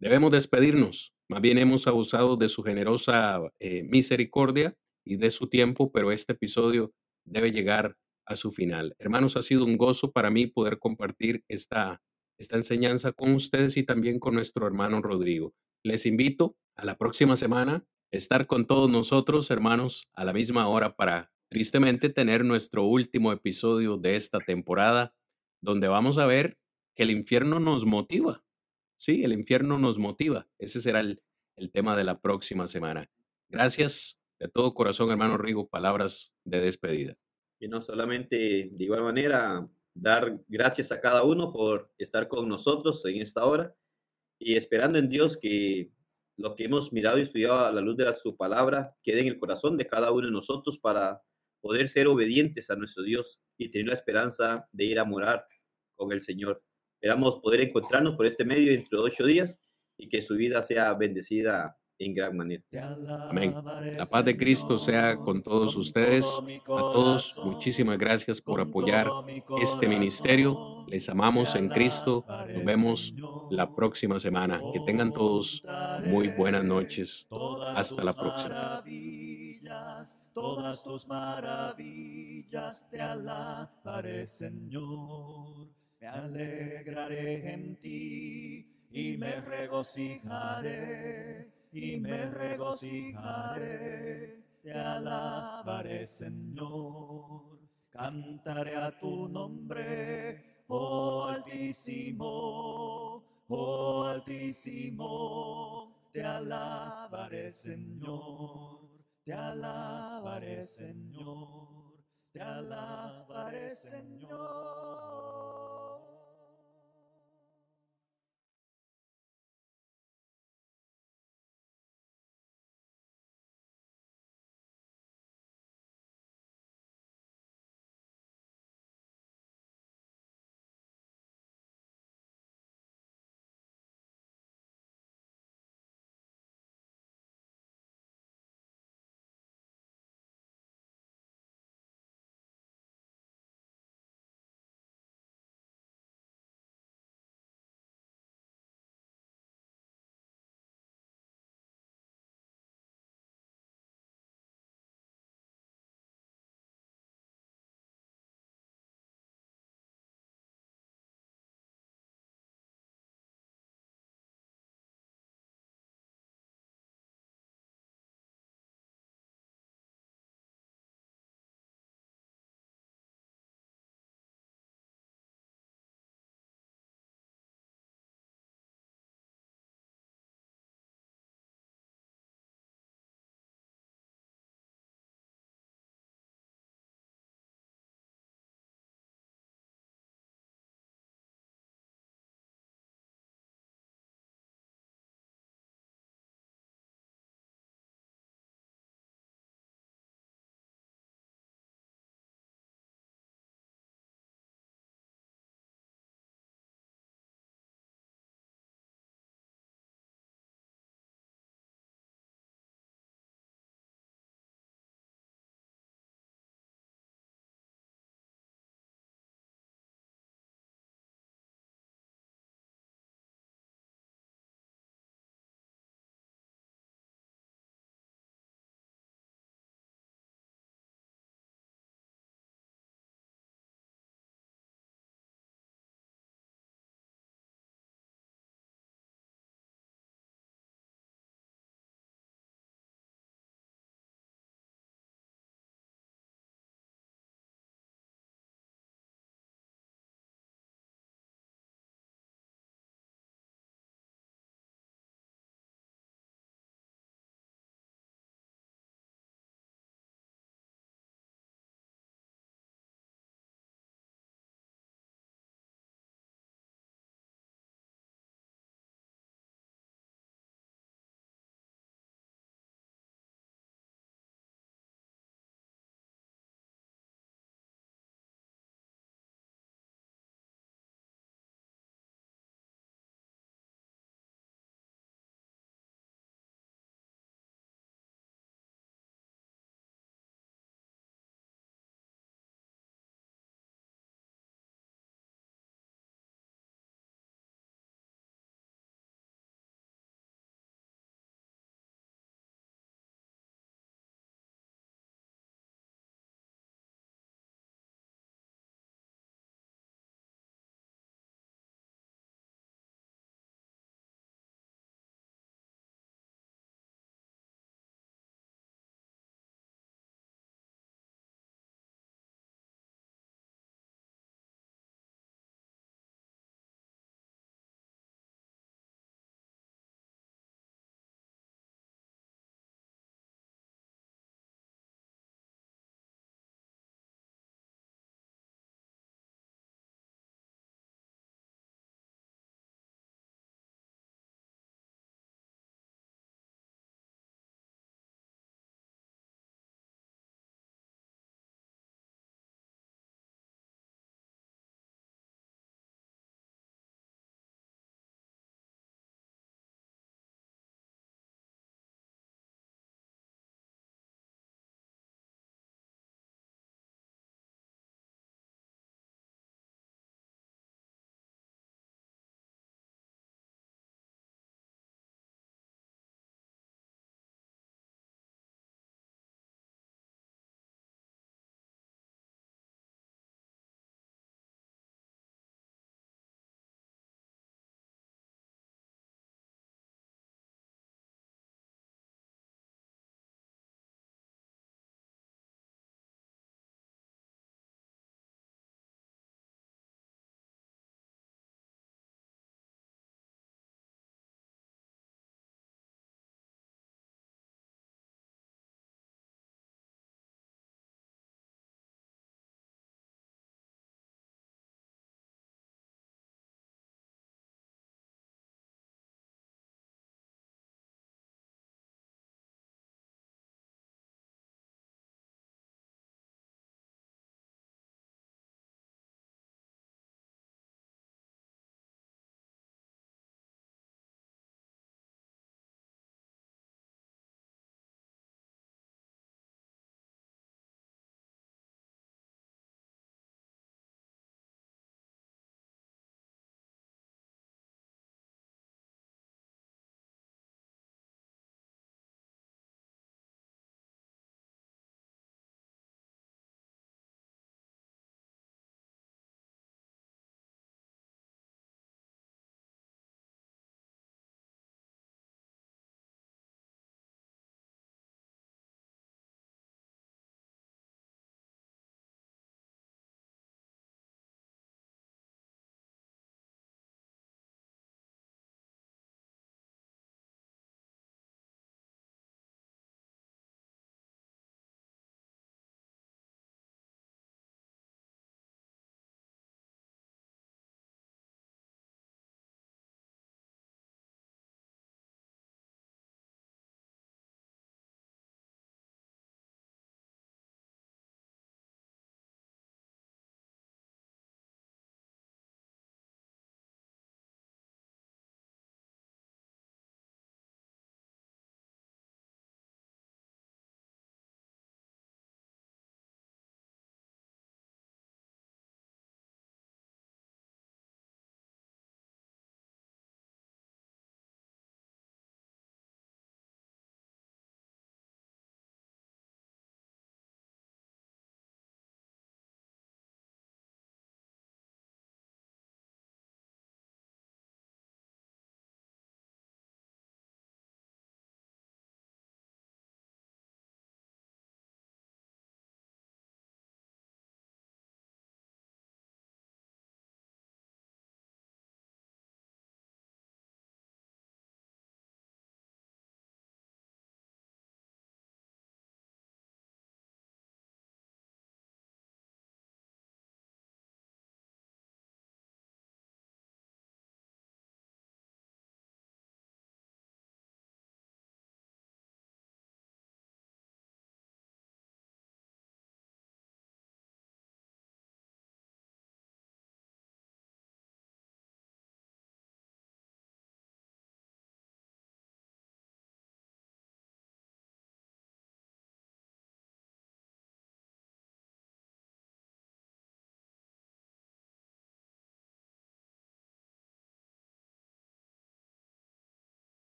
Debemos 0.00 0.30
despedirnos. 0.30 1.12
Más 1.28 1.40
bien 1.40 1.58
hemos 1.58 1.88
abusado 1.88 2.36
de 2.36 2.48
su 2.48 2.62
generosa 2.62 3.40
eh, 3.58 3.82
misericordia 3.82 4.76
y 5.04 5.16
de 5.16 5.32
su 5.32 5.48
tiempo, 5.48 5.90
pero 5.90 6.12
este 6.12 6.34
episodio 6.34 6.92
debe 7.24 7.50
llegar 7.50 7.96
a 8.24 8.36
su 8.36 8.52
final. 8.52 8.94
Hermanos, 9.00 9.36
ha 9.36 9.42
sido 9.42 9.64
un 9.64 9.76
gozo 9.76 10.12
para 10.12 10.30
mí 10.30 10.46
poder 10.46 10.78
compartir 10.78 11.42
esta, 11.48 12.00
esta 12.38 12.56
enseñanza 12.56 13.10
con 13.10 13.34
ustedes 13.34 13.76
y 13.76 13.82
también 13.82 14.20
con 14.20 14.34
nuestro 14.34 14.68
hermano 14.68 15.02
Rodrigo. 15.02 15.52
Les 15.82 16.06
invito 16.06 16.56
a 16.76 16.84
la 16.84 16.96
próxima 16.96 17.34
semana 17.34 17.84
estar 18.12 18.46
con 18.46 18.66
todos 18.66 18.88
nosotros, 18.88 19.50
hermanos, 19.50 20.06
a 20.14 20.24
la 20.24 20.32
misma 20.32 20.68
hora 20.68 20.94
para 20.94 21.32
tristemente 21.50 22.08
tener 22.08 22.44
nuestro 22.44 22.84
último 22.84 23.32
episodio 23.32 23.96
de 23.96 24.14
esta 24.14 24.38
temporada, 24.38 25.12
donde 25.60 25.88
vamos 25.88 26.18
a 26.18 26.26
ver 26.26 26.56
que 26.94 27.02
el 27.02 27.10
infierno 27.10 27.58
nos 27.58 27.84
motiva 27.84 28.44
Sí, 28.98 29.22
el 29.22 29.32
infierno 29.32 29.78
nos 29.78 29.96
motiva. 29.96 30.48
Ese 30.58 30.82
será 30.82 31.00
el, 31.00 31.22
tema 31.72 31.96
de 31.96 32.04
la 32.04 32.20
próxima 32.20 32.66
semana. 32.66 33.10
Gracias 33.48 34.20
de 34.38 34.48
todo 34.48 34.74
corazón, 34.74 35.10
hermano 35.10 35.38
Rigo, 35.38 35.68
palabras 35.68 36.34
de 36.44 36.60
despedida. 36.60 37.16
Y 37.60 37.68
no 37.68 37.80
solamente 37.80 38.70
de 38.72 38.84
igual 38.84 39.02
manera 39.02 39.68
dar 39.94 40.40
gracias 40.46 40.92
a 40.92 41.00
cada 41.00 41.24
uno 41.24 41.52
por 41.52 41.92
estar 41.98 42.28
con 42.28 42.48
nosotros 42.48 43.04
en 43.06 43.20
esta 43.20 43.44
hora 43.44 43.74
y 44.38 44.56
esperando 44.56 44.98
en 44.98 45.08
Dios 45.08 45.36
que 45.36 45.90
lo 46.36 46.54
que 46.54 46.64
hemos 46.64 46.92
mirado 46.92 47.18
y 47.18 47.22
estudiado 47.22 47.66
a 47.66 47.72
la 47.72 47.80
luz 47.80 47.96
de 47.96 48.12
su 48.14 48.36
palabra 48.36 48.96
quede 49.02 49.20
en 49.20 49.26
el 49.28 49.38
corazón 49.38 49.76
de 49.76 49.86
cada 49.86 50.12
uno 50.12 50.26
de 50.26 50.32
nosotros 50.32 50.78
para 50.78 51.22
poder 51.60 51.88
ser 51.88 52.06
obedientes 52.06 52.70
a 52.70 52.76
nuestro 52.76 53.02
Dios 53.02 53.40
y 53.56 53.70
tener 53.70 53.88
la 53.88 53.94
esperanza 53.94 54.68
de 54.72 54.84
ir 54.84 55.00
a 55.00 55.04
morar 55.04 55.44
con 55.96 56.12
el 56.12 56.20
Señor. 56.20 56.62
Esperamos 57.00 57.36
poder 57.36 57.60
encontrarnos 57.60 58.16
por 58.16 58.26
este 58.26 58.44
medio 58.44 58.72
dentro 58.72 59.00
de 59.00 59.04
ocho 59.04 59.24
días 59.24 59.60
y 59.96 60.08
que 60.08 60.20
su 60.20 60.34
vida 60.34 60.62
sea 60.64 60.92
bendecida 60.94 61.78
en 61.98 62.14
gran 62.14 62.36
manera. 62.36 62.62
Amén. 63.30 63.54
La 63.96 64.04
paz 64.04 64.24
de 64.24 64.36
Cristo 64.36 64.78
sea 64.78 65.16
con 65.16 65.42
todos 65.42 65.76
ustedes. 65.76 66.26
A 66.26 66.80
todos, 66.92 67.36
muchísimas 67.44 67.98
gracias 67.98 68.40
por 68.40 68.60
apoyar 68.60 69.08
este 69.60 69.86
ministerio. 69.86 70.84
Les 70.88 71.08
amamos 71.08 71.54
en 71.54 71.68
Cristo. 71.68 72.24
Nos 72.28 72.64
vemos 72.64 73.14
la 73.50 73.68
próxima 73.68 74.18
semana. 74.18 74.60
Que 74.72 74.80
tengan 74.80 75.12
todos 75.12 75.62
muy 76.06 76.28
buenas 76.28 76.64
noches. 76.64 77.28
Hasta 77.74 78.02
la 78.02 78.12
próxima. 78.12 78.82
Todas 80.34 80.82
tus 80.82 81.06
maravillas 81.06 82.88
te 82.90 83.00
alabaré, 83.00 84.26
Señor. 84.26 85.68
Me 86.00 86.06
alegraré 86.06 87.54
en 87.54 87.74
ti 87.80 88.64
y 88.92 89.16
me 89.16 89.40
regocijaré, 89.40 91.50
y 91.72 91.98
me 91.98 92.30
regocijaré, 92.30 94.44
te 94.62 94.72
alabaré 94.72 96.06
Señor. 96.06 97.58
Cantaré 97.90 98.76
a 98.76 98.96
tu 98.96 99.28
nombre, 99.28 100.62
oh 100.68 101.24
Altísimo, 101.24 103.24
oh 103.48 104.04
Altísimo, 104.04 105.96
te 106.12 106.22
alabaré 106.22 107.50
Señor, 107.50 108.88
te 109.24 109.32
alabaré 109.32 110.64
Señor, 110.64 111.96
te 112.32 112.40
alabaré 112.40 113.74
Señor. 113.74 115.37